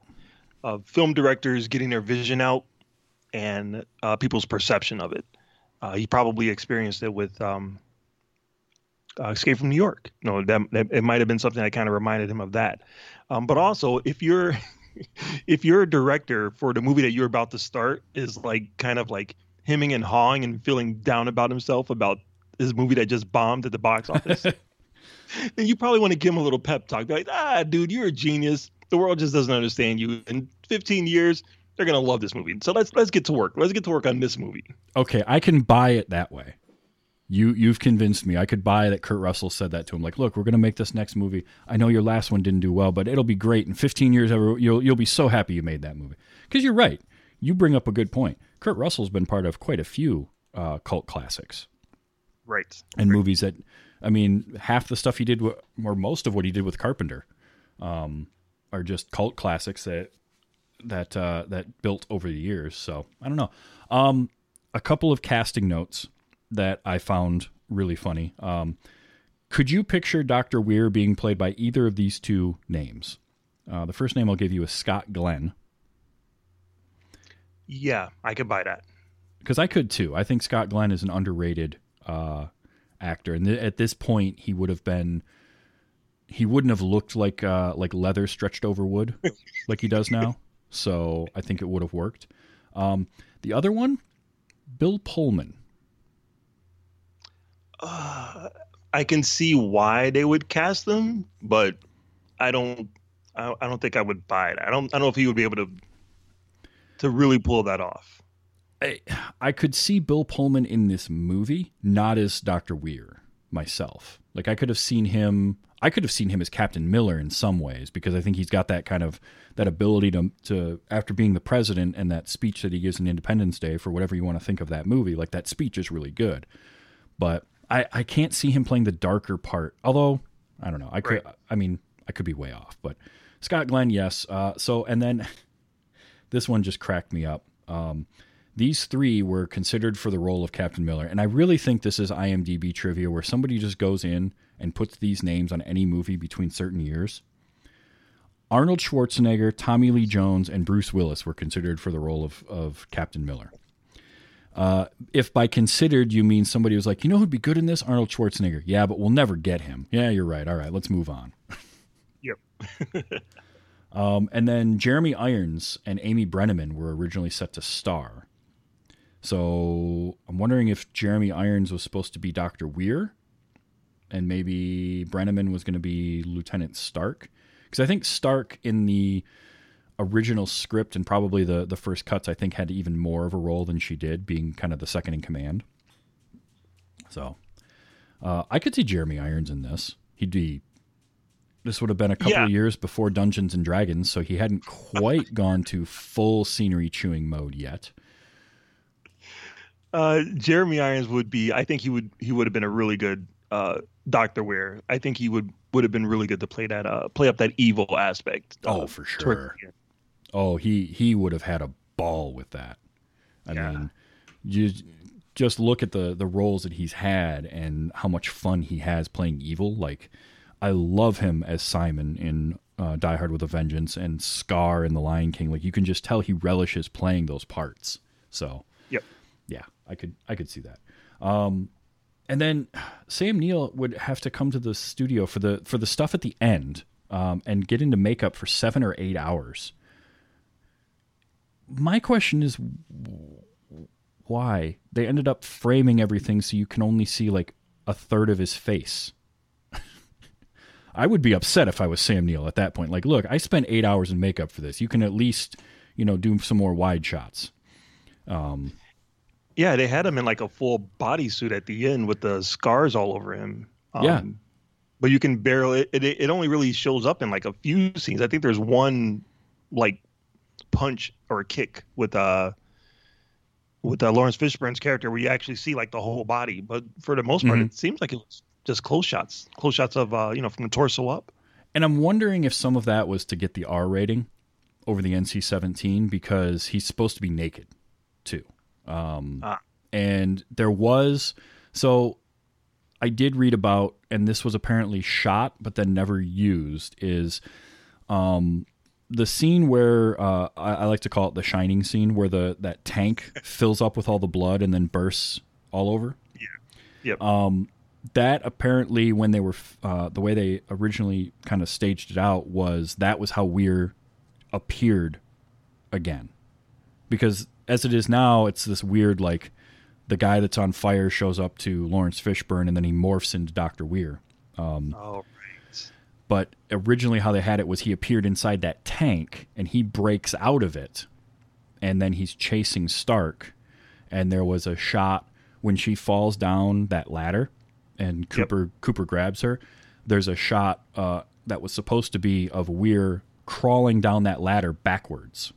of 0.64 0.86
film 0.86 1.14
directors 1.14 1.68
getting 1.68 1.90
their 1.90 2.02
vision 2.02 2.42
out 2.42 2.66
and 3.34 3.86
uh, 4.04 4.16
people's 4.16 4.46
perception 4.46 5.00
of 5.00 5.14
it. 5.14 5.26
Uh, 5.82 5.96
he 5.96 6.08
probably 6.08 6.50
experienced 6.50 7.04
it 7.04 7.14
with 7.14 7.40
um, 7.42 7.78
uh, 9.20 9.30
Escape 9.30 9.58
from 9.58 9.70
New 9.70 9.76
York. 9.76 10.12
Know, 10.24 10.44
that, 10.44 10.62
that 10.72 10.88
it 10.92 11.04
might 11.04 11.22
have 11.22 11.28
been 11.28 11.40
something 11.40 11.62
that 11.62 11.72
kind 11.72 11.88
of 11.88 11.94
reminded 11.94 12.30
him 12.30 12.42
of 12.42 12.54
that. 12.54 12.82
Um, 13.30 13.46
but 13.46 13.58
also, 13.58 14.00
if 14.06 14.22
you're 14.22 14.58
if 15.48 15.64
you're 15.64 15.84
a 15.84 15.90
director 15.90 16.52
for 16.52 16.74
the 16.74 16.82
movie 16.82 17.04
that 17.04 17.12
you're 17.12 17.26
about 17.26 17.52
to 17.52 17.60
start 17.60 18.04
is 18.16 18.38
like 18.38 18.76
kind 18.78 18.98
of 18.98 19.12
like 19.12 19.36
hemming 19.64 19.94
and 19.94 20.04
hawing 20.04 20.44
and 20.44 20.64
feeling 20.64 20.96
down 20.96 21.28
about 21.28 21.52
himself 21.52 21.90
about 21.90 22.20
his 22.58 22.74
movie 22.74 22.96
that 22.96 23.08
just 23.08 23.32
bombed 23.32 23.66
at 23.66 23.72
the 23.72 23.80
box 23.80 24.10
office, 24.10 24.44
then 24.44 25.68
you 25.68 25.76
probably 25.76 26.00
want 26.00 26.14
to 26.14 26.20
give 26.20 26.34
him 26.34 26.38
a 26.38 26.44
little 26.44 26.60
pep 26.60 26.88
talk. 26.88 27.08
Be 27.08 27.14
like, 27.14 27.30
ah, 27.32 27.64
dude, 27.64 27.92
you're 27.92 28.08
a 28.08 28.12
genius. 28.12 28.72
The 28.90 28.98
world 28.98 29.20
just 29.20 29.34
doesn't 29.34 29.54
understand 29.54 30.00
you. 30.00 30.22
In 30.28 30.50
15 30.70 31.08
years, 31.08 31.44
they're 31.76 31.86
gonna 31.86 32.00
love 32.00 32.22
this 32.22 32.36
movie. 32.36 32.56
So 32.62 32.72
let's 32.72 32.94
let's 32.94 33.12
get 33.12 33.26
to 33.26 33.34
work. 33.34 33.54
Let's 33.56 33.74
get 33.74 33.84
to 33.86 33.90
work 33.90 34.06
on 34.06 34.20
this 34.20 34.38
movie. 34.38 34.64
Okay, 34.96 35.24
I 35.28 35.40
can 35.40 35.62
buy 35.62 35.92
it 35.92 36.10
that 36.10 36.32
way. 36.32 36.56
You 37.30 37.54
you've 37.54 37.80
convinced 37.80 38.26
me. 38.26 38.38
I 38.38 38.46
could 38.46 38.64
buy 38.64 38.90
that 38.90 39.02
Kurt 39.02 39.20
Russell 39.20 39.50
said 39.50 39.72
that 39.72 39.86
to 39.88 39.96
him. 39.96 40.02
Like, 40.02 40.18
look, 40.18 40.36
we're 40.36 40.44
going 40.44 40.54
to 40.54 40.58
make 40.58 40.78
this 40.78 40.94
next 40.94 41.16
movie. 41.16 41.44
I 41.68 41.78
know 41.78 41.90
your 41.90 42.02
last 42.02 42.32
one 42.32 42.42
didn't 42.42 42.62
do 42.62 42.72
well, 42.72 42.92
but 42.92 43.08
it'll 43.08 43.24
be 43.24 43.36
great 43.36 43.68
in 43.68 43.74
15 43.74 44.14
years. 44.14 44.32
You'll 44.32 44.82
you'll 44.82 44.96
be 44.96 45.06
so 45.06 45.28
happy 45.28 45.54
you 45.54 45.62
made 45.62 45.82
that 45.82 45.98
movie. 45.98 46.16
Because 46.44 46.64
you're 46.64 46.74
right. 46.74 47.02
You 47.40 47.54
bring 47.54 47.76
up 47.76 47.88
a 47.88 47.92
good 47.92 48.12
point. 48.12 48.40
Kurt 48.60 48.78
Russell's 48.78 49.10
been 49.10 49.26
part 49.26 49.46
of 49.46 49.60
quite 49.60 49.80
a 49.80 49.84
few 49.84 50.30
uh, 50.54 50.80
cult 50.80 51.06
classics 51.06 51.68
Right. 52.48 52.82
and 52.98 53.12
movies 53.12 53.42
that, 53.42 53.54
I 54.02 54.10
mean, 54.10 54.58
half 54.60 54.88
the 54.88 54.96
stuff 54.96 55.18
he 55.20 55.26
did, 55.26 55.42
or 55.42 55.96
most 55.96 56.26
of 56.26 56.34
what 56.34 56.46
he 56.46 56.52
did 56.52 56.64
with 56.64 56.80
Carpenter, 56.80 57.26
um, 57.80 58.28
are 58.74 58.82
just 58.84 59.12
cult 59.12 59.36
classics 59.36 59.84
that 59.84 60.12
that 60.86 61.16
uh, 61.18 61.44
that 61.50 61.82
built 61.82 62.06
over 62.10 62.28
the 62.28 62.40
years. 62.40 62.76
So 62.76 63.06
I 63.22 63.28
don't 63.28 63.38
know. 63.38 63.50
Um, 63.92 64.30
a 64.74 64.80
couple 64.80 65.12
of 65.12 65.22
casting 65.22 65.68
notes 65.68 66.08
that 66.52 66.82
I 66.86 66.98
found 66.98 67.48
really 67.70 67.96
funny. 67.96 68.34
Um, 68.40 68.78
could 69.50 69.70
you 69.72 69.84
picture 69.84 70.24
Doctor 70.24 70.60
Weir 70.62 70.90
being 70.90 71.16
played 71.16 71.38
by 71.38 71.52
either 71.52 71.88
of 71.88 71.96
these 71.96 72.20
two 72.20 72.58
names? 72.70 73.18
Uh, 73.70 73.86
the 73.86 73.94
first 73.94 74.16
name 74.16 74.30
I'll 74.30 74.36
give 74.36 74.52
you 74.54 74.64
is 74.64 74.72
Scott 74.72 75.12
Glenn. 75.12 75.54
Yeah, 77.66 78.10
I 78.24 78.34
could 78.34 78.48
buy 78.48 78.64
that. 78.64 78.84
because 79.40 79.60
I 79.60 79.68
could 79.68 79.90
too. 79.90 80.16
I 80.16 80.24
think 80.24 80.42
Scott 80.42 80.70
Glenn 80.70 80.92
is 80.92 81.04
an 81.04 81.10
underrated 81.10 81.78
uh, 82.08 82.48
actor, 83.02 83.34
and 83.34 83.46
th- 83.46 83.60
at 83.60 83.78
this 83.78 83.94
point, 83.94 84.40
he 84.40 84.54
would 84.54 84.70
have 84.70 84.84
been. 84.84 85.24
He 86.30 86.46
wouldn't 86.46 86.72
have 86.72 86.82
looked 86.82 87.16
like 87.16 87.44
uh, 87.44 87.74
like 87.76 87.94
leather 87.94 88.28
stretched 88.28 88.66
over 88.66 88.86
wood, 88.86 89.14
like 89.68 89.82
he 89.82 89.88
does 89.88 90.12
now. 90.12 90.38
So 90.70 91.28
I 91.36 91.42
think 91.42 91.62
it 91.62 91.66
would 91.66 91.82
have 91.82 91.94
worked. 91.94 92.28
Um, 92.76 93.08
the 93.42 93.54
other 93.54 93.72
one, 93.72 94.00
Bill 94.78 95.00
Pullman. 95.00 95.54
Uh, 97.80 98.50
I 98.94 99.04
can 99.04 99.24
see 99.24 99.56
why 99.56 100.10
they 100.10 100.26
would 100.26 100.50
cast 100.50 100.86
them, 100.86 101.26
but 101.42 101.78
I 102.40 102.52
don't. 102.52 102.90
I, 103.36 103.54
I 103.62 103.68
don't 103.68 103.80
think 103.80 103.96
I 103.96 104.02
would 104.02 104.28
buy 104.28 104.50
it. 104.50 104.60
I 104.60 104.70
don't. 104.70 104.94
I 104.94 104.98
don't 104.98 105.06
know 105.06 105.10
if 105.10 105.16
he 105.16 105.28
would 105.28 105.36
be 105.36 105.44
able 105.44 105.58
to 105.58 105.70
to 107.00 107.10
really 107.10 107.40
pull 107.40 107.64
that 107.64 107.80
off. 107.80 108.17
I, 108.82 109.00
I 109.42 109.52
could 109.52 109.74
see 109.74 110.00
Bill 110.00 110.26
Pullman 110.26 110.66
in 110.66 110.88
this 110.88 111.10
movie, 111.10 111.74
not 111.82 112.18
as 112.18 112.42
Doctor 112.42 112.76
Weir 112.76 113.22
myself. 113.52 114.20
Like 114.34 114.48
I 114.48 114.56
could 114.56 114.70
have 114.70 114.78
seen 114.78 115.06
him. 115.06 115.58
I 115.82 115.90
could 115.90 116.04
have 116.04 116.12
seen 116.12 116.30
him 116.30 116.42
as 116.42 116.50
Captain 116.50 116.90
Miller 116.90 117.20
in 117.20 117.30
some 117.30 117.60
ways 117.60 117.90
because 117.90 118.16
I 118.16 118.22
think 118.22 118.36
he's 118.36 118.50
got 118.50 118.68
that 118.68 118.86
kind 118.86 119.04
of 119.04 119.20
that 119.56 119.68
ability 119.68 120.12
to 120.12 120.32
to 120.44 120.80
after 120.92 121.14
being 121.14 121.34
the 121.34 121.40
president 121.40 121.96
and 121.98 122.12
that 122.12 122.28
speech 122.28 122.62
that 122.62 122.74
he 122.74 122.80
gives 122.80 123.00
in 123.00 123.08
Independence 123.08 123.60
Day 123.60 123.78
for 123.78 123.92
whatever 123.92 124.16
you 124.16 124.24
want 124.24 124.40
to 124.40 124.44
think 124.44 124.62
of 124.62 124.70
that 124.70 124.86
movie. 124.86 125.16
Like 125.16 125.32
that 125.32 125.48
speech 125.48 125.78
is 125.78 125.92
really 125.92 126.12
good, 126.12 126.46
but 127.18 127.46
I 127.70 127.86
I 127.92 128.04
can't 128.04 128.34
see 128.34 128.52
him 128.52 128.64
playing 128.64 128.84
the 128.84 128.92
darker 128.92 129.38
part. 129.38 129.76
Although 129.84 130.22
I 130.62 130.72
don't 130.72 130.80
know. 130.80 130.90
I 130.92 131.02
could. 131.02 131.24
Right. 131.26 131.36
I 131.50 131.56
mean, 131.56 131.80
I 132.08 132.12
could 132.12 132.26
be 132.26 132.34
way 132.34 132.52
off, 132.52 132.78
but 132.82 132.98
Scott 133.42 133.68
Glenn, 133.68 133.90
yes. 133.90 134.26
Uh, 134.30 134.54
so 134.58 134.86
and 134.86 135.02
then 135.02 135.28
this 136.30 136.48
one 136.50 136.64
just 136.64 136.80
cracked 136.80 137.14
me 137.14 137.26
up. 137.26 137.44
Um, 137.68 138.08
these 138.58 138.86
three 138.86 139.22
were 139.22 139.48
considered 139.48 139.98
for 139.98 140.12
the 140.12 140.20
role 140.20 140.44
of 140.44 140.52
Captain 140.52 140.84
Miller, 140.84 141.06
and 141.06 141.22
I 141.22 141.26
really 141.26 141.58
think 141.58 141.82
this 141.82 142.00
is 142.00 142.12
IMDb 142.12 142.74
trivia 142.74 143.10
where 143.10 143.22
somebody 143.22 143.60
just 143.60 143.78
goes 143.78 144.04
in 144.04 144.34
and 144.60 144.76
puts 144.76 144.98
these 144.98 145.24
names 145.24 145.52
on 145.52 145.62
any 145.62 145.86
movie 145.86 146.18
between 146.18 146.50
certain 146.50 146.80
years. 146.80 147.22
Arnold 148.50 148.80
Schwarzenegger, 148.80 149.54
Tommy 149.56 149.92
Lee 149.92 150.06
Jones, 150.06 150.50
and 150.50 150.66
Bruce 150.66 150.94
Willis 150.94 151.26
were 151.26 151.34
considered 151.34 151.80
for 151.80 151.92
the 151.92 152.00
role 152.00 152.24
of, 152.24 152.44
of 152.50 152.88
Captain 152.92 153.26
Miller. 153.26 153.52
Uh, 154.56 154.86
if 155.14 155.32
by 155.32 155.46
considered 155.46 156.12
you 156.12 156.24
mean 156.24 156.44
somebody 156.44 156.76
was 156.76 156.88
like, 156.88 157.04
you 157.04 157.10
know 157.10 157.18
who'd 157.20 157.30
be 157.30 157.38
good 157.38 157.58
in 157.58 157.68
this? 157.68 157.84
Arnold 157.84 158.10
Schwarzenegger. 158.10 158.64
Yeah, 158.66 158.88
but 158.88 158.98
we'll 158.98 159.10
never 159.10 159.36
get 159.36 159.62
him. 159.62 159.86
Yeah, 159.92 160.10
you're 160.10 160.26
right. 160.26 160.48
All 160.48 160.56
right, 160.56 160.74
let's 160.74 160.90
move 160.90 161.10
on. 161.10 161.34
Yep. 162.24 162.40
Um, 163.92 164.30
and 164.32 164.48
then 164.48 164.78
Jeremy 164.78 165.16
Irons 165.16 165.80
and 165.86 166.00
Amy 166.04 166.26
Brenneman 166.26 166.74
were 166.74 166.96
originally 166.96 167.30
set 167.30 167.54
to 167.54 167.62
star. 167.62 168.27
So 169.22 170.18
I'm 170.28 170.38
wondering 170.38 170.68
if 170.68 170.92
Jeremy 170.94 171.32
Irons 171.32 171.72
was 171.72 171.84
supposed 171.84 172.14
to 172.14 172.20
be 172.20 172.32
Dr. 172.32 172.68
Weir 172.68 173.14
and 174.12 174.28
maybe 174.28 175.06
Brenneman 175.06 175.52
was 175.52 175.64
going 175.64 175.74
to 175.74 175.80
be 175.80 176.24
Lieutenant 176.24 176.78
Stark. 176.78 177.30
Because 177.66 177.82
I 177.84 177.86
think 177.88 178.06
Stark 178.06 178.58
in 178.64 178.86
the 178.86 179.24
original 180.00 180.46
script 180.46 180.96
and 180.96 181.06
probably 181.06 181.44
the, 181.44 181.66
the 181.66 181.76
first 181.76 182.06
cuts, 182.06 182.30
I 182.30 182.34
think, 182.34 182.54
had 182.54 182.72
even 182.72 182.98
more 182.98 183.26
of 183.26 183.34
a 183.34 183.38
role 183.38 183.66
than 183.66 183.80
she 183.80 183.96
did, 183.96 184.26
being 184.26 184.54
kind 184.54 184.72
of 184.72 184.80
the 184.80 184.88
second 184.88 185.16
in 185.16 185.22
command. 185.22 185.64
So 187.10 187.36
uh, 188.22 188.44
I 188.50 188.60
could 188.60 188.76
see 188.76 188.84
Jeremy 188.84 189.20
Irons 189.20 189.50
in 189.50 189.62
this. 189.64 189.96
He'd 190.16 190.32
be 190.32 190.62
this 191.64 191.82
would 191.82 191.90
have 191.90 191.98
been 191.98 192.12
a 192.12 192.16
couple 192.16 192.32
Yeah. 192.32 192.46
of 192.46 192.50
years 192.50 192.78
before 192.78 193.10
Dungeons 193.10 193.54
and 193.54 193.66
Dragons, 193.66 194.10
so 194.10 194.22
he 194.22 194.38
hadn't 194.38 194.66
quite 194.66 195.34
gone 195.34 195.64
to 195.66 195.86
full 195.86 196.46
scenery 196.46 196.90
chewing 196.90 197.28
mode 197.28 197.56
yet. 197.56 197.92
Uh, 199.98 200.24
Jeremy 200.36 200.80
Irons 200.80 201.08
would 201.08 201.30
be. 201.30 201.52
I 201.52 201.64
think 201.64 201.82
he 201.82 201.90
would. 201.90 202.10
He 202.20 202.32
would 202.32 202.46
have 202.48 202.54
been 202.54 202.64
a 202.64 202.70
really 202.70 202.98
good 202.98 203.26
uh, 203.52 203.80
Doctor 204.10 204.44
Weir. 204.44 204.82
I 204.90 204.98
think 205.00 205.18
he 205.18 205.28
would 205.30 205.52
would 205.74 205.84
have 205.84 205.92
been 205.92 206.06
really 206.06 206.28
good 206.28 206.40
to 206.42 206.48
play 206.48 206.68
that. 206.68 206.86
Uh, 206.86 207.08
play 207.10 207.28
up 207.28 207.38
that 207.38 207.54
evil 207.58 207.98
aspect. 207.98 208.58
uh, 208.66 208.82
Oh, 208.82 208.88
for 208.88 209.04
sure. 209.06 209.56
Oh, 210.34 210.58
he 210.58 210.86
he 210.86 211.16
would 211.16 211.32
have 211.34 211.44
had 211.44 211.62
a 211.62 211.72
ball 211.96 212.34
with 212.34 212.50
that. 212.52 212.78
I 213.48 213.54
Yeah. 213.54 213.72
mean, 213.72 213.90
you 214.44 214.72
just 215.36 215.60
look 215.60 215.82
at 215.82 215.92
the 215.94 216.14
the 216.14 216.26
roles 216.26 216.64
that 216.64 216.74
he's 216.74 216.94
had 216.94 217.46
and 217.46 217.92
how 217.96 218.10
much 218.10 218.30
fun 218.30 218.62
he 218.62 218.80
has 218.80 219.08
playing 219.08 219.42
evil. 219.42 219.76
Like, 219.76 220.10
I 220.62 220.70
love 220.72 221.20
him 221.20 221.44
as 221.44 221.62
Simon 221.62 222.16
in 222.18 222.60
uh, 222.78 222.96
Die 222.98 223.16
Hard 223.16 223.32
with 223.32 223.42
a 223.42 223.48
Vengeance 223.48 223.98
and 223.98 224.22
Scar 224.22 224.86
in 224.86 224.94
The 224.94 225.02
Lion 225.02 225.32
King. 225.32 225.50
Like, 225.50 225.64
you 225.64 225.72
can 225.72 225.86
just 225.86 226.04
tell 226.04 226.20
he 226.22 226.34
relishes 226.34 226.88
playing 226.88 227.26
those 227.26 227.46
parts. 227.46 228.00
So, 228.30 228.66
I 229.88 229.96
could 229.96 230.16
I 230.28 230.36
could 230.36 230.50
see 230.50 230.62
that. 230.62 230.80
Um, 231.22 231.70
and 232.30 232.42
then 232.42 232.68
Sam 233.08 233.40
Neill 233.40 233.72
would 233.74 233.94
have 233.98 234.20
to 234.22 234.30
come 234.30 234.52
to 234.52 234.60
the 234.60 234.76
studio 234.76 235.26
for 235.26 235.40
the 235.40 235.62
for 235.66 235.78
the 235.78 235.86
stuff 235.86 236.14
at 236.14 236.22
the 236.22 236.36
end 236.42 236.84
um, 237.10 237.42
and 237.46 237.68
get 237.68 237.82
into 237.82 237.98
makeup 237.98 238.36
for 238.36 238.46
seven 238.46 238.84
or 238.84 238.96
eight 238.98 239.16
hours. 239.16 239.74
My 241.68 242.00
question 242.00 242.44
is 242.44 242.58
why 244.26 244.78
they 244.92 245.08
ended 245.08 245.28
up 245.28 245.44
framing 245.44 246.02
everything 246.02 246.42
so 246.42 246.58
you 246.58 246.66
can 246.66 246.84
only 246.84 247.06
see 247.06 247.30
like 247.30 247.54
a 247.86 247.94
third 247.94 248.30
of 248.30 248.38
his 248.38 248.56
face. 248.56 249.14
I 250.96 251.08
would 251.08 251.22
be 251.22 251.34
upset 251.34 251.68
if 251.68 251.80
I 251.80 251.88
was 251.88 252.02
Sam 252.02 252.26
Neill 252.26 252.48
at 252.48 252.56
that 252.56 252.74
point. 252.74 252.92
Like, 252.92 253.06
look, 253.06 253.26
I 253.30 253.38
spent 253.38 253.66
eight 253.70 253.86
hours 253.86 254.12
in 254.12 254.20
makeup 254.20 254.52
for 254.52 254.62
this. 254.62 254.82
You 254.82 254.88
can 254.88 255.02
at 255.02 255.14
least, 255.14 255.58
you 255.96 256.04
know, 256.06 256.18
do 256.18 256.40
some 256.40 256.58
more 256.58 256.74
wide 256.74 257.06
shots. 257.06 257.52
Um, 258.28 258.74
Yeah, 259.58 259.76
they 259.76 259.88
had 259.88 260.06
him 260.06 260.18
in 260.18 260.24
like 260.24 260.40
a 260.40 260.48
full 260.48 260.88
bodysuit 261.00 261.52
at 261.52 261.66
the 261.66 261.88
end 261.88 262.08
with 262.08 262.22
the 262.22 262.42
scars 262.44 262.96
all 262.96 263.14
over 263.14 263.34
him. 263.34 263.68
Um, 263.94 264.04
Yeah. 264.06 264.22
But 265.02 265.12
you 265.12 265.20
can 265.20 265.38
barely. 265.38 265.82
It, 265.82 265.90
it 266.04 266.22
it 266.22 266.30
only 266.30 266.48
really 266.48 266.72
shows 266.72 267.06
up 267.06 267.22
in 267.22 267.30
like 267.30 267.46
a 267.46 267.54
few 267.54 267.92
scenes. 267.98 268.22
I 268.22 268.28
think 268.28 268.42
there's 268.42 268.58
one 268.60 269.24
like 269.72 270.02
punch 270.72 271.14
or 271.30 271.40
a 271.42 271.46
kick 271.46 271.84
with 271.96 272.16
uh 272.16 272.52
with 273.84 274.02
uh, 274.04 274.12
Laurence 274.12 274.36
Fishburne's 274.38 274.80
character 274.80 275.10
where 275.12 275.20
you 275.20 275.28
actually 275.28 275.56
see 275.56 275.76
like 275.76 275.92
the 275.92 276.02
whole 276.02 276.24
body. 276.26 276.62
But 276.62 276.84
for 277.02 277.16
the 277.16 277.24
most 277.24 277.46
part, 277.46 277.60
Mhm. 277.60 277.66
it 277.68 277.74
seems 277.74 278.02
like 278.02 278.12
it 278.12 278.18
was 278.18 278.42
just 278.66 278.84
close 278.84 279.06
shots, 279.06 279.48
close 279.58 279.76
shots 279.76 279.96
of 279.96 280.14
uh 280.14 280.32
you 280.34 280.42
know 280.42 280.50
from 280.50 280.64
the 280.64 280.70
torso 280.70 281.10
up. 281.10 281.32
and 281.76 281.84
I'm 281.84 281.98
wondering 281.98 282.44
if 282.44 282.54
some 282.54 282.76
of 282.76 282.86
that 282.86 283.08
was 283.08 283.24
to 283.26 283.36
get 283.36 283.54
the 283.54 283.66
R 283.66 283.88
rating 283.88 284.26
over 284.88 285.02
the 285.04 285.14
NC 285.14 285.44
17 285.44 286.08
because 286.08 286.68
he's 286.68 286.86
supposed 286.86 287.16
to 287.18 287.22
be 287.22 287.30
naked 287.30 287.68
too. 288.24 288.44
Um, 288.88 289.40
Ah. 289.44 289.60
And 289.94 290.44
there 290.54 290.72
was, 290.72 291.34
so 291.72 292.18
I 293.02 293.10
did 293.10 293.36
read 293.36 293.54
about, 293.54 293.96
and 294.12 294.28
this 294.28 294.44
was 294.44 294.54
apparently 294.54 295.02
shot 295.02 295.56
but 295.62 295.76
then 295.76 295.94
never 295.94 296.20
used, 296.20 296.96
is 297.00 297.42
um, 298.10 298.66
the 299.10 299.26
scene 299.26 299.68
where 299.70 300.20
uh, 300.20 300.50
I, 300.58 300.74
I 300.74 300.86
like 300.86 301.00
to 301.02 301.10
call 301.10 301.30
it 301.30 301.36
the 301.36 301.44
shining 301.44 301.84
scene 301.84 302.16
where 302.16 302.28
the 302.28 302.58
that 302.60 302.84
tank 302.84 303.32
fills 303.44 303.82
up 303.82 303.96
with 303.96 304.10
all 304.10 304.20
the 304.20 304.28
blood 304.28 304.62
and 304.62 304.74
then 304.74 304.86
bursts 304.88 305.40
all 305.72 305.90
over. 305.90 306.16
Yeah. 306.36 306.48
Yep. 307.04 307.22
Um, 307.22 307.70
that 308.14 308.42
apparently, 308.44 309.12
when 309.14 309.32
they 309.32 309.40
were 309.40 309.56
uh, 309.84 310.10
the 310.10 310.22
way 310.22 310.34
they 310.34 310.62
originally 310.70 311.32
kind 311.46 311.62
of 311.62 311.70
staged 311.70 312.12
it 312.12 312.18
out, 312.18 312.48
was 312.48 312.96
that 312.96 313.20
was 313.20 313.32
how 313.32 313.46
Weir 313.46 313.94
appeared 314.54 315.20
again, 315.92 316.30
because 317.10 317.48
as 317.68 317.86
it 317.86 317.94
is 317.94 318.08
now, 318.10 318.46
it's 318.46 318.66
this 318.66 318.84
weird 318.84 319.20
like 319.22 319.52
the 320.08 320.18
guy 320.18 320.40
that's 320.40 320.58
on 320.58 320.72
fire 320.72 321.10
shows 321.10 321.40
up 321.40 321.58
to 321.60 321.86
Laurence 321.88 322.22
Fishburne 322.22 322.68
and 322.68 322.78
then 322.78 322.84
he 322.86 322.92
morphs 322.94 323.36
into 323.36 323.52
Doctor 323.54 323.86
Weir. 323.86 324.22
Um, 324.58 324.96
Oh 324.98 325.18
right. 325.18 325.92
but 326.28 326.56
originally, 326.72 327.20
how 327.20 327.32
they 327.32 327.42
had 327.42 327.60
it 327.60 327.68
was 327.68 327.82
he 327.82 327.92
appeared 327.92 328.26
inside 328.26 328.62
that 328.62 328.84
tank 328.86 329.48
and 329.56 329.68
he 329.68 329.84
breaks 329.84 330.34
out 330.40 330.64
of 330.64 330.76
it, 330.76 331.06
and 331.82 332.02
then 332.02 332.14
he's 332.14 332.34
chasing 332.34 332.88
Stark, 332.88 333.54
and 334.10 334.32
there 334.32 334.46
was 334.46 334.66
a 334.66 334.76
shot 334.76 335.28
when 335.62 335.76
she 335.76 335.94
falls 335.96 336.38
down 336.38 336.88
that 336.88 337.12
ladder, 337.12 337.50
and 338.00 338.30
Cooper 338.30 338.72
Cooper 338.82 339.06
grabs 339.06 339.42
her. 339.42 339.60
There's 340.06 340.28
a 340.30 340.36
shot 340.36 340.82
uh, 340.96 341.24
that 341.46 341.62
was 341.62 341.72
supposed 341.74 342.14
to 342.14 342.20
be 342.20 342.50
of 342.50 342.70
Weir 342.70 343.24
crawling 343.46 344.00
down 344.02 344.24
that 344.24 344.42
ladder 344.42 344.72
backwards 344.74 345.54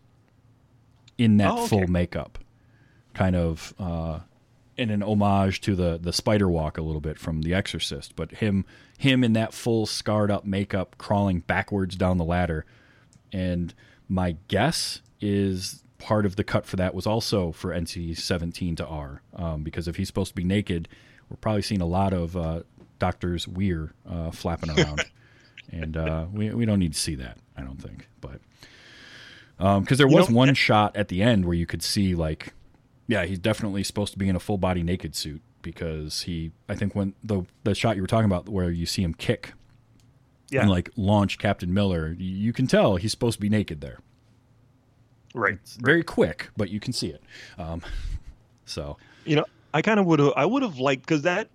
in 1.21 1.37
that 1.37 1.51
Oh, 1.51 1.59
okay. 1.59 1.69
full 1.69 1.87
makeup, 1.87 2.39
kind 3.13 3.37
of 3.37 3.75
uh, 3.79 4.21
in 4.79 4.89
an 4.91 5.03
homage 5.03 5.61
to 5.61 5.75
the 5.77 5.99
the 6.01 6.13
spider 6.13 6.49
walk 6.49 6.79
a 6.79 6.83
little 6.83 7.01
bit 7.03 7.19
from 7.19 7.43
The 7.43 7.53
Exorcist, 7.53 8.17
but 8.17 8.31
him 8.33 8.65
him 8.97 9.23
in 9.23 9.35
that 9.35 9.53
full 9.53 9.85
scarred 9.85 10.31
up 10.31 10.45
makeup 10.47 10.97
crawling 10.97 11.41
backwards 11.41 11.95
down 11.97 12.17
the 12.17 12.25
ladder. 12.25 12.65
And 13.33 13.75
my 14.09 14.37
guess 14.49 15.03
is 15.21 15.85
part 15.99 16.25
of 16.25 16.37
the 16.37 16.45
cut 16.45 16.65
for 16.65 16.77
that 16.77 16.95
was 16.95 17.07
also 17.07 17.53
for 17.53 17.71
NC 17.71 18.17
17 18.17 18.77
to 18.77 18.87
R, 18.87 19.21
um, 19.37 19.63
because 19.63 19.87
if 19.87 19.97
he's 19.97 20.07
supposed 20.09 20.31
to 20.31 20.35
be 20.35 20.45
naked, 20.45 20.89
we're 21.29 21.37
probably 21.37 21.63
seeing 21.63 21.83
a 21.83 21.87
lot 21.87 22.15
of 22.15 22.35
uh, 22.37 22.63
Doctor's 22.99 23.47
Weir 23.47 23.93
uh, 24.09 24.31
flapping 24.31 24.71
around. 24.71 25.05
and 25.71 25.97
uh, 25.99 26.25
we, 26.33 26.51
we 26.55 26.65
don't 26.65 26.79
need 26.79 26.95
to 26.95 26.99
see 26.99 27.15
that, 27.17 27.37
I 27.57 27.61
don't 27.63 27.81
think. 27.81 28.09
But 28.23 28.41
because 29.81 29.99
there 29.99 30.09
You 30.09 30.17
was 30.17 30.29
know, 30.31 30.37
one 30.37 30.49
that- 30.49 30.57
shot 30.57 30.97
at 30.97 31.09
the 31.09 31.23
end 31.23 31.45
where 31.45 31.55
you 31.55 31.67
could 31.67 31.83
see 31.83 32.15
like 32.15 32.55
yeah 33.07 33.25
he's 33.27 33.39
definitely 33.39 33.85
supposed 33.85 34.13
to 34.15 34.19
be 34.19 34.29
in 34.29 34.35
a 34.37 34.41
full 34.41 34.57
body 34.59 34.83
naked 34.83 35.15
suit 35.15 35.43
because 35.63 36.23
he 36.23 36.51
i 36.69 36.75
think 36.75 36.95
when 36.95 37.13
the 37.23 37.43
the 37.65 37.75
shot 37.75 37.95
you 37.97 38.03
were 38.03 38.09
talking 38.09 38.25
about 38.25 38.49
where 38.49 38.71
you 38.71 38.87
see 38.87 39.03
him 39.03 39.13
kick 39.15 39.53
Yeah. 40.51 40.63
and 40.63 40.71
like 40.71 40.89
launch 40.97 41.37
captain 41.39 41.75
miller 41.75 42.17
you, 42.19 42.53
can 42.53 42.67
tell 42.67 42.97
he's 42.97 43.11
supposed 43.11 43.37
to 43.37 43.41
be 43.41 43.49
naked 43.51 43.81
there 43.81 43.99
Right. 45.35 45.55
it's 45.63 45.77
very 45.77 46.03
quick 46.03 46.49
but 46.57 46.71
you 46.71 46.81
can 46.81 46.93
see 46.93 47.09
it 47.09 47.23
um, 47.59 47.83
so 48.65 48.97
You 49.25 49.37
know, 49.37 49.45
I 49.75 49.83
kind 49.83 50.01
of 50.01 50.07
would 50.07 50.19
have. 50.19 50.33
I 50.37 50.45
would 50.47 50.63
have 50.63 50.79
liked 50.79 51.03
because 51.03 51.23
that 51.23 51.49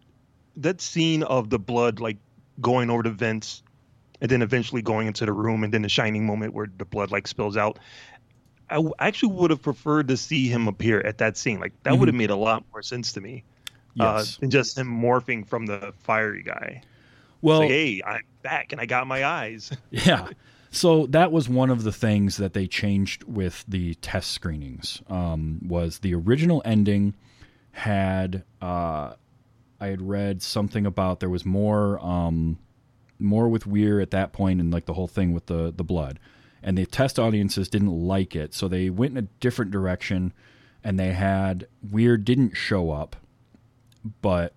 that 0.58 0.80
scene 0.80 1.24
of 1.24 1.50
the 1.50 1.60
blood 1.60 2.00
like 2.00 2.18
going 2.62 2.90
over 2.90 3.04
to 3.04 3.10
vents, 3.10 3.62
and 4.22 4.30
then 4.30 4.42
eventually 4.42 4.82
going 4.82 5.08
into 5.08 5.26
the 5.26 5.34
room, 5.34 5.64
and 5.64 5.74
then 5.74 5.82
the 5.82 5.90
shining 5.90 6.26
moment 6.26 6.54
where 6.54 6.68
the 6.78 6.86
blood 6.86 7.12
like 7.12 7.28
spills 7.28 7.58
out. 7.58 7.80
I 8.70 8.76
w- 8.76 8.96
actually 8.98 9.34
would 9.34 9.52
have 9.52 9.62
preferred 9.62 10.08
to 10.08 10.18
see 10.18 10.48
him 10.48 10.68
appear 10.68 11.00
at 11.00 11.20
that 11.20 11.38
scene. 11.38 11.60
Like 11.60 11.74
that 11.84 12.00
would 12.00 12.08
have 12.08 12.16
made 12.16 12.32
a 12.32 12.36
lot 12.36 12.64
more 12.74 12.82
sense 12.82 13.14
to 13.14 13.22
me 13.22 13.44
yes 13.96 14.38
uh, 14.38 14.40
than 14.42 14.50
just 14.50 14.78
him 14.78 14.88
morphing 14.88 15.48
from 15.48 15.66
the 15.66 15.94
fiery 16.00 16.44
guy. 16.44 16.82
well 17.42 17.60
Like, 17.60 17.70
hey, 17.70 18.02
I'm 18.06 18.24
back 18.42 18.72
and 18.72 18.82
I 18.82 18.86
got 18.86 19.08
my 19.08 19.26
eyes. 19.26 19.72
Yeah. 19.92 20.30
So 20.72 21.06
that 21.08 21.32
was 21.32 21.48
one 21.48 21.70
of 21.70 21.84
the 21.84 21.92
things 21.94 22.36
that 22.36 22.52
they 22.52 22.68
changed 22.68 23.24
with 23.24 23.64
the 23.66 23.96
test 23.96 24.32
screenings. 24.32 25.02
Um, 25.10 25.62
was 25.66 26.00
the 26.00 26.14
original 26.14 26.62
ending 26.66 27.14
had 27.72 28.44
uh, 28.62 29.14
I 29.80 29.88
had 29.88 30.02
read 30.02 30.42
something 30.42 30.86
about 30.86 31.22
there 31.22 31.30
was 31.30 31.46
more 31.46 31.98
um, 32.06 32.58
more 33.20 33.48
with 33.48 33.66
Weir 33.66 34.00
at 34.02 34.12
that 34.12 34.34
point 34.34 34.60
and 34.60 34.72
like 34.72 34.86
the 34.86 34.94
whole 34.94 35.08
thing 35.08 35.34
with 35.34 35.46
the 35.48 35.74
the 35.76 35.84
blood, 35.84 36.20
and 36.62 36.78
the 36.78 36.86
test 36.86 37.20
audiences 37.20 37.70
didn't 37.70 37.92
like 37.92 38.36
it, 38.36 38.54
so 38.54 38.68
they 38.68 38.90
went 38.90 39.12
in 39.12 39.24
a 39.24 39.28
different 39.40 39.72
direction, 39.72 40.34
and 40.84 41.00
they 41.00 41.14
had 41.14 41.68
Weir 41.90 42.18
didn't 42.18 42.56
show 42.56 42.92
up, 42.92 43.16
but 44.22 44.54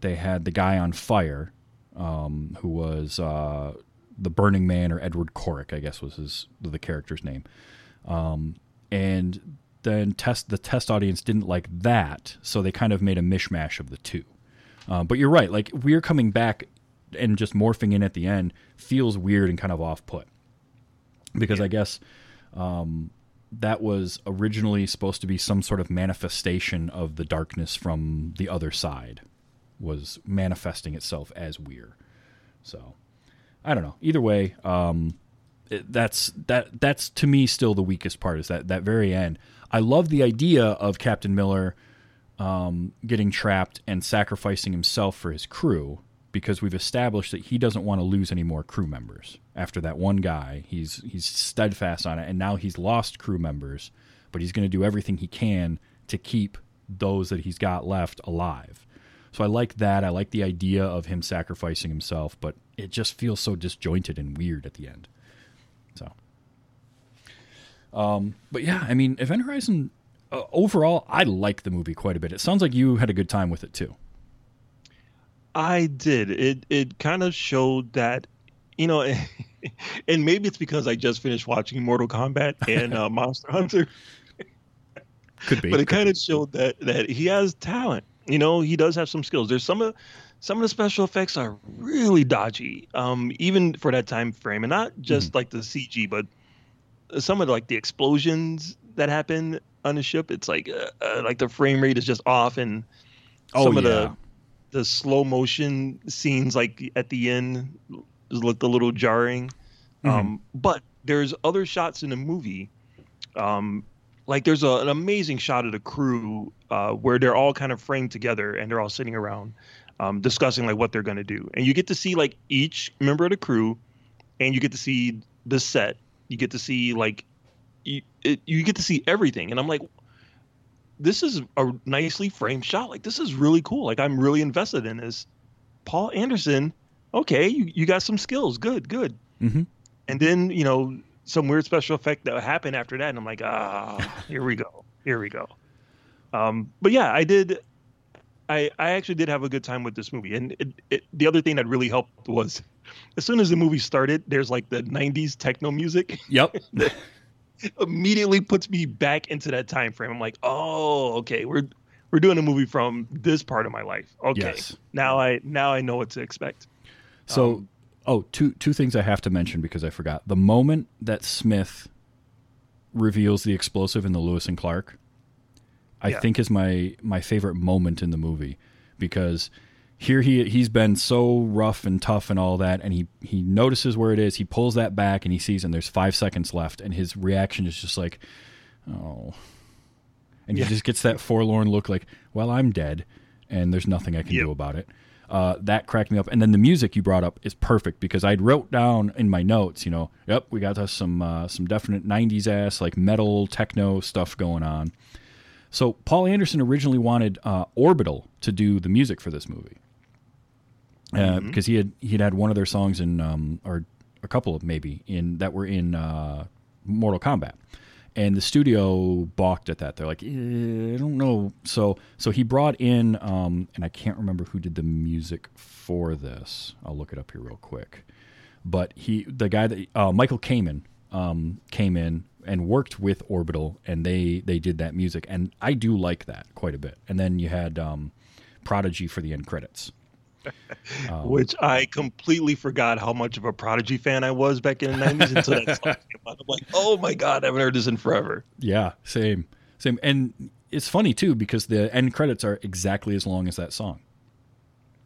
they 0.00 0.14
had 0.14 0.44
the 0.44 0.50
guy 0.50 0.78
on 0.78 0.92
fire, 0.92 1.52
um, 1.96 2.56
who 2.60 2.68
was 2.68 3.18
uh, 3.18 3.74
the 4.16 4.30
Burning 4.30 4.66
Man 4.66 4.92
or 4.92 5.00
Edward 5.00 5.34
Corrick, 5.34 5.72
I 5.72 5.80
guess 5.80 6.00
was 6.00 6.14
his 6.14 6.46
the 6.60 6.78
character's 6.78 7.24
name, 7.24 7.44
um, 8.06 8.56
and 8.90 9.58
then 9.82 10.12
test 10.12 10.48
the 10.48 10.58
test 10.58 10.90
audience 10.90 11.22
didn't 11.22 11.46
like 11.46 11.68
that, 11.70 12.36
so 12.42 12.62
they 12.62 12.72
kind 12.72 12.92
of 12.92 13.02
made 13.02 13.18
a 13.18 13.22
mishmash 13.22 13.80
of 13.80 13.90
the 13.90 13.96
two. 13.98 14.24
Uh, 14.88 15.04
but 15.04 15.18
you're 15.18 15.30
right, 15.30 15.50
like 15.50 15.70
Weir 15.72 16.00
coming 16.00 16.30
back 16.30 16.64
and 17.16 17.38
just 17.38 17.54
morphing 17.54 17.94
in 17.94 18.02
at 18.02 18.14
the 18.14 18.26
end 18.26 18.52
feels 18.76 19.16
weird 19.16 19.48
and 19.48 19.58
kind 19.58 19.72
of 19.72 19.80
off 19.80 20.04
put 20.06 20.26
because 21.34 21.60
I 21.60 21.68
guess 21.68 22.00
um, 22.54 23.10
that 23.52 23.80
was 23.80 24.20
originally 24.26 24.86
supposed 24.86 25.20
to 25.20 25.26
be 25.26 25.38
some 25.38 25.62
sort 25.62 25.80
of 25.80 25.90
manifestation 25.90 26.90
of 26.90 27.16
the 27.16 27.24
darkness 27.24 27.74
from 27.74 28.34
the 28.38 28.48
other 28.48 28.70
side 28.70 29.20
was 29.80 30.18
manifesting 30.26 30.94
itself 30.94 31.32
as 31.36 31.58
weird. 31.58 31.92
So 32.62 32.94
I 33.64 33.74
don't 33.74 33.82
know. 33.82 33.96
Either 34.00 34.20
way, 34.20 34.54
um, 34.64 35.14
it, 35.70 35.90
that's 35.92 36.32
that 36.46 36.80
that's 36.80 37.10
to 37.10 37.26
me 37.26 37.46
still 37.46 37.74
the 37.74 37.82
weakest 37.82 38.20
part 38.20 38.38
is 38.38 38.48
that 38.48 38.68
that 38.68 38.82
very 38.82 39.14
end. 39.14 39.38
I 39.70 39.80
love 39.80 40.08
the 40.08 40.22
idea 40.22 40.64
of 40.64 40.98
Captain 40.98 41.34
Miller 41.34 41.76
um, 42.38 42.92
getting 43.06 43.30
trapped 43.30 43.80
and 43.86 44.02
sacrificing 44.02 44.72
himself 44.72 45.16
for 45.16 45.32
his 45.32 45.44
crew 45.44 46.00
because 46.32 46.60
we've 46.60 46.74
established 46.74 47.32
that 47.32 47.46
he 47.46 47.58
doesn't 47.58 47.84
want 47.84 48.00
to 48.00 48.04
lose 48.04 48.30
any 48.30 48.42
more 48.42 48.62
crew 48.62 48.86
members. 48.86 49.38
After 49.56 49.80
that 49.80 49.98
one 49.98 50.16
guy, 50.16 50.64
he's 50.66 51.02
he's 51.06 51.24
steadfast 51.24 52.06
on 52.06 52.18
it, 52.18 52.28
and 52.28 52.38
now 52.38 52.56
he's 52.56 52.78
lost 52.78 53.18
crew 53.18 53.38
members, 53.38 53.90
but 54.32 54.40
he's 54.40 54.52
going 54.52 54.64
to 54.64 54.68
do 54.68 54.84
everything 54.84 55.16
he 55.16 55.26
can 55.26 55.78
to 56.08 56.18
keep 56.18 56.58
those 56.88 57.28
that 57.28 57.40
he's 57.40 57.58
got 57.58 57.86
left 57.86 58.20
alive. 58.24 58.86
So 59.32 59.44
I 59.44 59.46
like 59.46 59.74
that. 59.76 60.04
I 60.04 60.08
like 60.08 60.30
the 60.30 60.42
idea 60.42 60.84
of 60.84 61.06
him 61.06 61.22
sacrificing 61.22 61.90
himself, 61.90 62.36
but 62.40 62.56
it 62.76 62.90
just 62.90 63.14
feels 63.14 63.40
so 63.40 63.56
disjointed 63.56 64.18
and 64.18 64.36
weird 64.36 64.64
at 64.66 64.74
the 64.74 64.88
end. 64.88 65.06
So, 65.94 66.12
um, 67.92 68.34
but 68.50 68.62
yeah, 68.62 68.86
I 68.88 68.94
mean, 68.94 69.16
Event 69.18 69.44
Horizon 69.44 69.90
uh, 70.32 70.42
overall, 70.52 71.04
I 71.08 71.24
like 71.24 71.62
the 71.62 71.70
movie 71.70 71.94
quite 71.94 72.16
a 72.16 72.20
bit. 72.20 72.32
It 72.32 72.40
sounds 72.40 72.62
like 72.62 72.74
you 72.74 72.96
had 72.96 73.10
a 73.10 73.14
good 73.14 73.28
time 73.28 73.50
with 73.50 73.64
it 73.64 73.72
too. 73.72 73.94
I 75.54 75.86
did. 75.86 76.30
It 76.30 76.66
it 76.70 76.98
kind 76.98 77.22
of 77.22 77.34
showed 77.34 77.92
that, 77.94 78.26
you 78.76 78.86
know, 78.86 79.02
and 80.08 80.24
maybe 80.24 80.48
it's 80.48 80.58
because 80.58 80.86
I 80.86 80.94
just 80.94 81.20
finished 81.20 81.46
watching 81.46 81.82
Mortal 81.82 82.08
Kombat 82.08 82.54
and 82.68 82.94
uh, 82.94 83.08
Monster 83.10 83.50
Hunter, 83.50 83.88
Could 85.46 85.62
be, 85.62 85.70
but 85.70 85.80
it 85.80 85.88
kind 85.88 86.08
of 86.08 86.16
showed 86.16 86.52
that 86.52 86.78
that 86.80 87.10
he 87.10 87.26
has 87.26 87.54
talent. 87.54 88.04
You 88.26 88.38
know, 88.38 88.60
he 88.60 88.76
does 88.76 88.94
have 88.96 89.08
some 89.08 89.24
skills. 89.24 89.48
There's 89.48 89.64
some 89.64 89.80
of 89.82 89.94
some 90.40 90.58
of 90.58 90.62
the 90.62 90.68
special 90.68 91.04
effects 91.04 91.36
are 91.36 91.56
really 91.78 92.24
dodgy, 92.24 92.88
um, 92.94 93.32
even 93.38 93.74
for 93.74 93.90
that 93.92 94.06
time 94.06 94.32
frame, 94.32 94.64
and 94.64 94.70
not 94.70 94.92
just 95.00 95.34
like 95.34 95.50
the 95.50 95.58
CG, 95.58 96.08
but 96.08 96.26
some 97.18 97.40
of 97.40 97.46
the, 97.46 97.52
like 97.52 97.66
the 97.66 97.76
explosions 97.76 98.76
that 98.96 99.08
happen 99.08 99.58
on 99.84 99.94
the 99.94 100.02
ship. 100.02 100.30
It's 100.30 100.48
like 100.48 100.68
uh, 100.68 100.90
uh, 101.04 101.22
like 101.24 101.38
the 101.38 101.48
frame 101.48 101.80
rate 101.80 101.98
is 101.98 102.04
just 102.04 102.20
off, 102.26 102.58
and 102.58 102.84
oh 103.54 103.64
some 103.64 103.76
of 103.76 103.84
yeah, 103.84 103.90
the 103.90 104.16
the 104.70 104.84
slow 104.84 105.24
motion 105.24 106.00
scenes 106.08 106.54
like 106.54 106.92
at 106.96 107.08
the 107.08 107.30
end 107.30 107.78
looked 108.30 108.62
a 108.62 108.66
little 108.66 108.92
jarring. 108.92 109.50
Um, 110.04 110.40
but 110.54 110.82
there's 111.04 111.34
other 111.42 111.66
shots 111.66 112.02
in 112.02 112.10
the 112.10 112.16
movie. 112.16 112.70
Um, 113.36 113.84
like 114.26 114.44
there's 114.44 114.62
a, 114.62 114.68
an 114.68 114.88
amazing 114.88 115.38
shot 115.38 115.64
of 115.66 115.72
the 115.72 115.80
crew 115.80 116.52
uh, 116.70 116.92
where 116.92 117.18
they're 117.18 117.34
all 117.34 117.52
kind 117.52 117.72
of 117.72 117.80
framed 117.80 118.12
together 118.12 118.54
and 118.54 118.70
they're 118.70 118.80
all 118.80 118.90
sitting 118.90 119.14
around 119.14 119.54
um, 120.00 120.20
discussing 120.20 120.66
like 120.66 120.76
what 120.76 120.92
they're 120.92 121.02
going 121.02 121.16
to 121.16 121.24
do. 121.24 121.50
And 121.54 121.66
you 121.66 121.74
get 121.74 121.88
to 121.88 121.94
see 121.94 122.14
like 122.14 122.36
each 122.48 122.92
member 123.00 123.24
of 123.24 123.30
the 123.30 123.36
crew, 123.36 123.78
and 124.40 124.54
you 124.54 124.60
get 124.60 124.72
to 124.72 124.78
see 124.78 125.20
the 125.46 125.58
set. 125.58 125.96
You 126.28 126.36
get 126.36 126.52
to 126.52 126.58
see 126.58 126.94
like 126.94 127.24
you 127.84 128.02
it, 128.22 128.40
you 128.46 128.62
get 128.62 128.76
to 128.76 128.82
see 128.82 129.02
everything. 129.06 129.50
And 129.50 129.58
I'm 129.58 129.66
like, 129.66 129.82
this 131.00 131.22
is 131.22 131.42
a 131.56 131.72
nicely 131.86 132.28
framed 132.28 132.64
shot. 132.64 132.90
Like 132.90 133.02
this 133.02 133.18
is 133.18 133.34
really 133.34 133.62
cool. 133.62 133.86
Like 133.86 134.00
I'm 134.00 134.18
really 134.18 134.40
invested 134.42 134.86
in 134.86 134.96
this. 134.98 135.26
Paul 135.84 136.10
Anderson, 136.14 136.72
okay, 137.14 137.48
you, 137.48 137.70
you 137.74 137.86
got 137.86 138.02
some 138.02 138.18
skills. 138.18 138.58
Good, 138.58 138.88
good. 138.88 139.18
Mhm. 139.40 139.66
And 140.08 140.20
then 140.20 140.50
you 140.50 140.64
know 140.64 140.98
some 141.24 141.48
weird 141.48 141.64
special 141.64 141.94
effect 141.94 142.24
that 142.24 142.42
happened 142.42 142.74
after 142.76 142.96
that, 142.98 143.08
and 143.08 143.18
I'm 143.18 143.24
like, 143.24 143.42
ah, 143.42 144.24
here 144.28 144.42
we 144.42 144.56
go, 144.56 144.84
here 145.04 145.20
we 145.20 145.28
go. 145.28 145.46
Um, 146.32 146.70
but 146.82 146.92
yeah, 146.92 147.12
I 147.12 147.24
did. 147.24 147.58
I 148.48 148.70
I 148.78 148.90
actually 148.92 149.14
did 149.16 149.28
have 149.28 149.42
a 149.44 149.48
good 149.48 149.64
time 149.64 149.82
with 149.82 149.94
this 149.94 150.12
movie, 150.12 150.34
and 150.34 150.56
it, 150.58 150.68
it, 150.90 151.04
the 151.12 151.26
other 151.26 151.42
thing 151.42 151.56
that 151.56 151.66
really 151.66 151.88
helped 151.88 152.28
was, 152.28 152.62
as 153.16 153.24
soon 153.24 153.40
as 153.40 153.50
the 153.50 153.56
movie 153.56 153.78
started, 153.78 154.22
there's 154.26 154.50
like 154.50 154.68
the 154.70 154.82
'90s 154.82 155.36
techno 155.36 155.70
music. 155.70 156.18
Yep. 156.28 156.56
immediately 157.80 158.40
puts 158.40 158.68
me 158.70 158.86
back 158.86 159.28
into 159.28 159.50
that 159.50 159.68
time 159.68 159.92
frame. 159.92 160.10
I'm 160.10 160.20
like, 160.20 160.36
oh, 160.42 161.14
okay, 161.18 161.44
we're 161.44 161.68
we're 162.10 162.20
doing 162.20 162.38
a 162.38 162.42
movie 162.42 162.66
from 162.66 163.06
this 163.10 163.42
part 163.42 163.66
of 163.66 163.72
my 163.72 163.82
life. 163.82 164.14
Okay, 164.24 164.40
Yes. 164.52 164.76
now 164.92 165.18
I 165.18 165.40
now 165.42 165.72
I 165.72 165.80
know 165.80 165.96
what 165.96 166.10
to 166.10 166.20
expect. 166.20 166.66
So, 167.26 167.54
Um, 167.56 167.68
oh, 168.06 168.22
two 168.32 168.52
two 168.52 168.72
things 168.72 168.96
I 168.96 169.02
have 169.02 169.20
to 169.22 169.30
mention 169.30 169.60
because 169.60 169.84
I 169.84 169.90
forgot. 169.90 170.22
The 170.26 170.36
moment 170.36 170.88
that 171.00 171.24
Smith 171.24 171.88
reveals 172.94 173.44
the 173.44 173.52
explosive 173.52 174.04
in 174.06 174.12
the 174.12 174.18
Lewis 174.18 174.46
and 174.46 174.56
Clark, 174.56 174.98
I 176.00 176.10
Yeah. 176.10 176.20
think 176.20 176.38
is 176.38 176.48
my 176.50 176.96
my 177.02 177.20
favorite 177.20 177.54
moment 177.54 178.02
in 178.02 178.10
the 178.10 178.16
movie 178.16 178.56
because 178.98 179.50
here 180.00 180.20
he 180.22 180.48
he's 180.48 180.68
been 180.68 180.94
so 180.96 181.40
rough 181.40 181.84
and 181.84 182.00
tough 182.00 182.30
and 182.30 182.38
all 182.38 182.56
that, 182.58 182.80
and 182.82 182.92
he 182.94 183.08
he 183.20 183.42
notices 183.42 183.96
where 183.96 184.12
it 184.12 184.18
is. 184.18 184.36
He 184.36 184.44
pulls 184.44 184.74
that 184.74 184.94
back 184.94 185.24
and 185.24 185.32
he 185.32 185.38
sees, 185.38 185.64
and 185.64 185.74
there's 185.74 185.88
five 185.88 186.14
seconds 186.14 186.54
left, 186.54 186.80
and 186.80 186.94
his 186.94 187.16
reaction 187.16 187.66
is 187.66 187.76
just 187.76 187.98
like, 187.98 188.18
oh, 188.88 189.34
and 190.46 190.56
he 190.56 190.62
Yeah. 190.62 190.68
just 190.70 190.84
gets 190.84 191.02
that 191.02 191.20
forlorn 191.20 191.68
look, 191.68 191.88
like, 191.88 192.06
well, 192.32 192.48
I'm 192.50 192.70
dead, 192.70 193.04
and 193.50 193.72
there's 193.72 193.86
nothing 193.88 194.14
I 194.16 194.22
can 194.22 194.34
Yep. 194.34 194.44
do 194.44 194.50
about 194.50 194.76
it. 194.76 194.88
Uh, 195.28 195.56
that 195.60 195.86
cracked 195.86 196.10
me 196.10 196.16
up, 196.18 196.26
and 196.32 196.40
then 196.40 196.52
the 196.52 196.58
music 196.58 196.96
you 196.96 197.02
brought 197.02 197.22
up 197.24 197.38
is 197.42 197.52
perfect 197.52 198.00
because 198.00 198.24
I 198.24 198.34
wrote 198.36 198.70
down 198.70 199.12
in 199.16 199.28
my 199.28 199.42
notes, 199.42 199.84
you 199.84 199.90
know, 199.90 200.10
yep, 200.26 200.46
we 200.50 200.58
got 200.60 200.78
us 200.78 200.90
some 200.92 201.20
uh, 201.20 201.48
some 201.48 201.66
definite 201.66 202.06
'90s 202.06 202.46
ass 202.46 202.80
like 202.80 202.96
metal 202.96 203.46
techno 203.46 204.00
stuff 204.00 204.36
going 204.36 204.62
on. 204.62 204.90
So 205.70 205.92
Paul 205.92 206.26
Anderson 206.28 206.62
originally 206.62 206.96
wanted 206.96 207.38
uh, 207.44 207.66
Orbital 207.74 208.26
to 208.40 208.52
do 208.52 208.80
the 208.80 208.88
music 208.88 209.20
for 209.20 209.30
this 209.30 209.48
movie 209.50 209.76
uh, 211.14 211.40
because 211.40 211.66
he 211.66 211.76
had 211.76 211.92
he 212.00 212.10
had 212.10 212.20
had 212.20 212.34
one 212.34 212.50
of 212.50 212.56
their 212.56 212.66
songs 212.66 213.00
in 213.00 213.20
um, 213.20 213.60
or 213.64 213.84
a 214.22 214.28
couple 214.28 214.54
of 214.54 214.62
maybe 214.62 215.02
in 215.06 215.38
that 215.38 215.52
were 215.52 215.66
in 215.66 215.94
uh, 215.94 216.46
Mortal 216.84 217.20
Kombat, 217.20 217.52
and 218.16 218.36
the 218.36 218.40
studio 218.40 219.24
balked 219.36 219.68
at 219.68 219.78
that. 219.78 219.96
They're 219.96 220.06
like, 220.06 220.22
eh, 220.22 220.26
I 220.26 220.96
don't 220.96 221.16
know. 221.16 221.52
So 221.64 221.96
so 222.16 222.30
he 222.30 222.42
brought 222.42 222.76
in 222.80 223.16
um, 223.20 223.68
and 223.74 223.84
I 223.84 223.88
can't 223.88 224.16
remember 224.18 224.44
who 224.44 224.58
did 224.58 224.74
the 224.74 224.82
music 224.82 225.48
for 225.54 226.14
this. 226.14 226.74
I'll 226.84 226.96
look 226.96 227.12
it 227.12 227.18
up 227.18 227.32
here 227.32 227.40
real 227.40 227.58
quick. 227.58 228.04
But 228.64 228.92
he 228.96 229.24
the 229.24 229.48
guy 229.48 229.66
that 229.66 229.86
uh, 229.94 230.12
Michael 230.12 230.38
Kamen 230.38 230.82
um, 231.12 231.60
came 231.70 231.96
in 231.96 232.24
and 232.44 232.66
worked 232.66 232.98
with 232.98 233.22
Orbital, 233.28 233.78
and 233.86 234.04
they 234.04 234.42
they 234.44 234.58
did 234.58 234.78
that 234.78 234.94
music, 234.94 235.26
and 235.28 235.54
I 235.60 235.74
do 235.74 235.96
like 235.96 236.26
that 236.26 236.46
quite 236.54 236.74
a 236.74 236.78
bit. 236.78 236.98
And 237.08 237.18
then 237.18 237.38
you 237.38 237.48
had 237.48 237.78
um, 237.78 238.12
Prodigy 238.64 239.06
for 239.06 239.20
the 239.20 239.32
end 239.32 239.46
credits. 239.46 239.92
Um, 241.08 241.28
Which 241.28 241.54
I 241.60 241.86
completely 241.86 242.54
forgot 242.54 242.98
how 242.98 243.12
much 243.12 243.36
of 243.36 243.44
a 243.44 243.52
Prodigy 243.52 243.98
fan 243.98 244.24
I 244.24 244.30
was 244.30 244.60
back 244.60 244.82
in 244.82 244.98
the 244.98 245.04
'90s 245.06 245.32
until 245.32 245.54
that 245.54 245.66
song 245.82 245.94
came 245.94 246.20
out. 246.26 246.36
I'm 246.40 246.46
like, 246.48 246.62
oh 246.72 246.96
my 246.96 247.14
god, 247.14 247.44
I 247.44 247.48
haven't 247.48 247.60
heard 247.60 247.74
this 247.74 247.86
in 247.86 247.96
forever. 247.96 248.44
Yeah, 248.58 248.92
same, 249.04 249.46
same. 249.78 249.98
And 250.02 250.50
it's 250.70 250.88
funny 250.88 251.14
too 251.14 251.34
because 251.34 251.66
the 251.66 251.94
end 251.94 252.14
credits 252.14 252.42
are 252.44 252.58
exactly 252.62 253.14
as 253.16 253.26
long 253.26 253.48
as 253.48 253.56
that 253.56 253.72
song. 253.72 254.00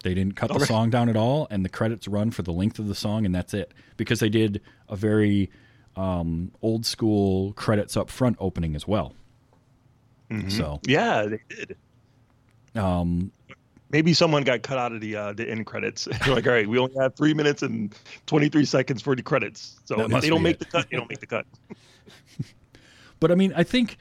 They 0.05 0.15
didn't 0.15 0.35
cut 0.35 0.49
the 0.49 0.57
Okay. 0.57 0.65
song 0.65 0.91
down 0.91 1.09
at 1.09 1.17
all, 1.17 1.47
and 1.51 1.65
the 1.65 1.69
credits 1.69 2.09
run 2.09 2.31
for 2.33 2.43
the 2.43 2.53
length 2.53 2.79
of 2.79 2.89
the 2.89 2.95
song, 2.95 3.25
and 3.25 3.35
that's 3.35 3.55
it. 3.55 3.73
Because 3.97 4.19
they 4.21 4.29
did 4.29 4.61
a 4.89 4.97
very 4.97 5.51
um, 5.97 6.51
old 6.63 6.85
school 6.87 7.53
credits 7.53 7.97
up 7.97 8.09
front 8.11 8.37
opening 8.41 8.75
as 8.75 8.87
well. 8.89 9.15
So 10.49 10.81
Yeah, 10.87 11.27
they 11.27 11.41
did. 11.49 11.77
um, 12.75 13.31
Maybe 13.93 14.15
someone 14.15 14.43
got 14.43 14.63
cut 14.63 14.79
out 14.79 14.93
of 14.93 15.01
the 15.01 15.15
uh, 15.17 15.33
the 15.35 15.49
end 15.49 15.67
credits. 15.67 16.09
Like, 16.27 16.47
all 16.47 16.53
right, 16.53 16.67
we 16.69 16.79
only 16.79 16.95
have 16.99 17.15
three 17.15 17.35
minutes 17.35 17.63
and 17.63 17.95
23 18.27 18.65
seconds 18.65 19.03
for 19.03 19.15
the 19.15 19.23
credits. 19.23 19.79
So 19.85 19.97
That 19.97 20.11
if 20.11 20.23
they 20.23 20.31
don't 20.31 20.43
make 20.43 20.57
it. 20.57 20.61
the 20.61 20.65
cut, 20.65 20.89
they 20.91 20.97
don't 20.97 21.09
make 21.09 21.21
the 21.21 21.27
cut. 21.27 21.47
But 23.21 23.31
I 23.31 23.37
mean, 23.37 23.53
I 23.55 23.63
think 23.63 23.99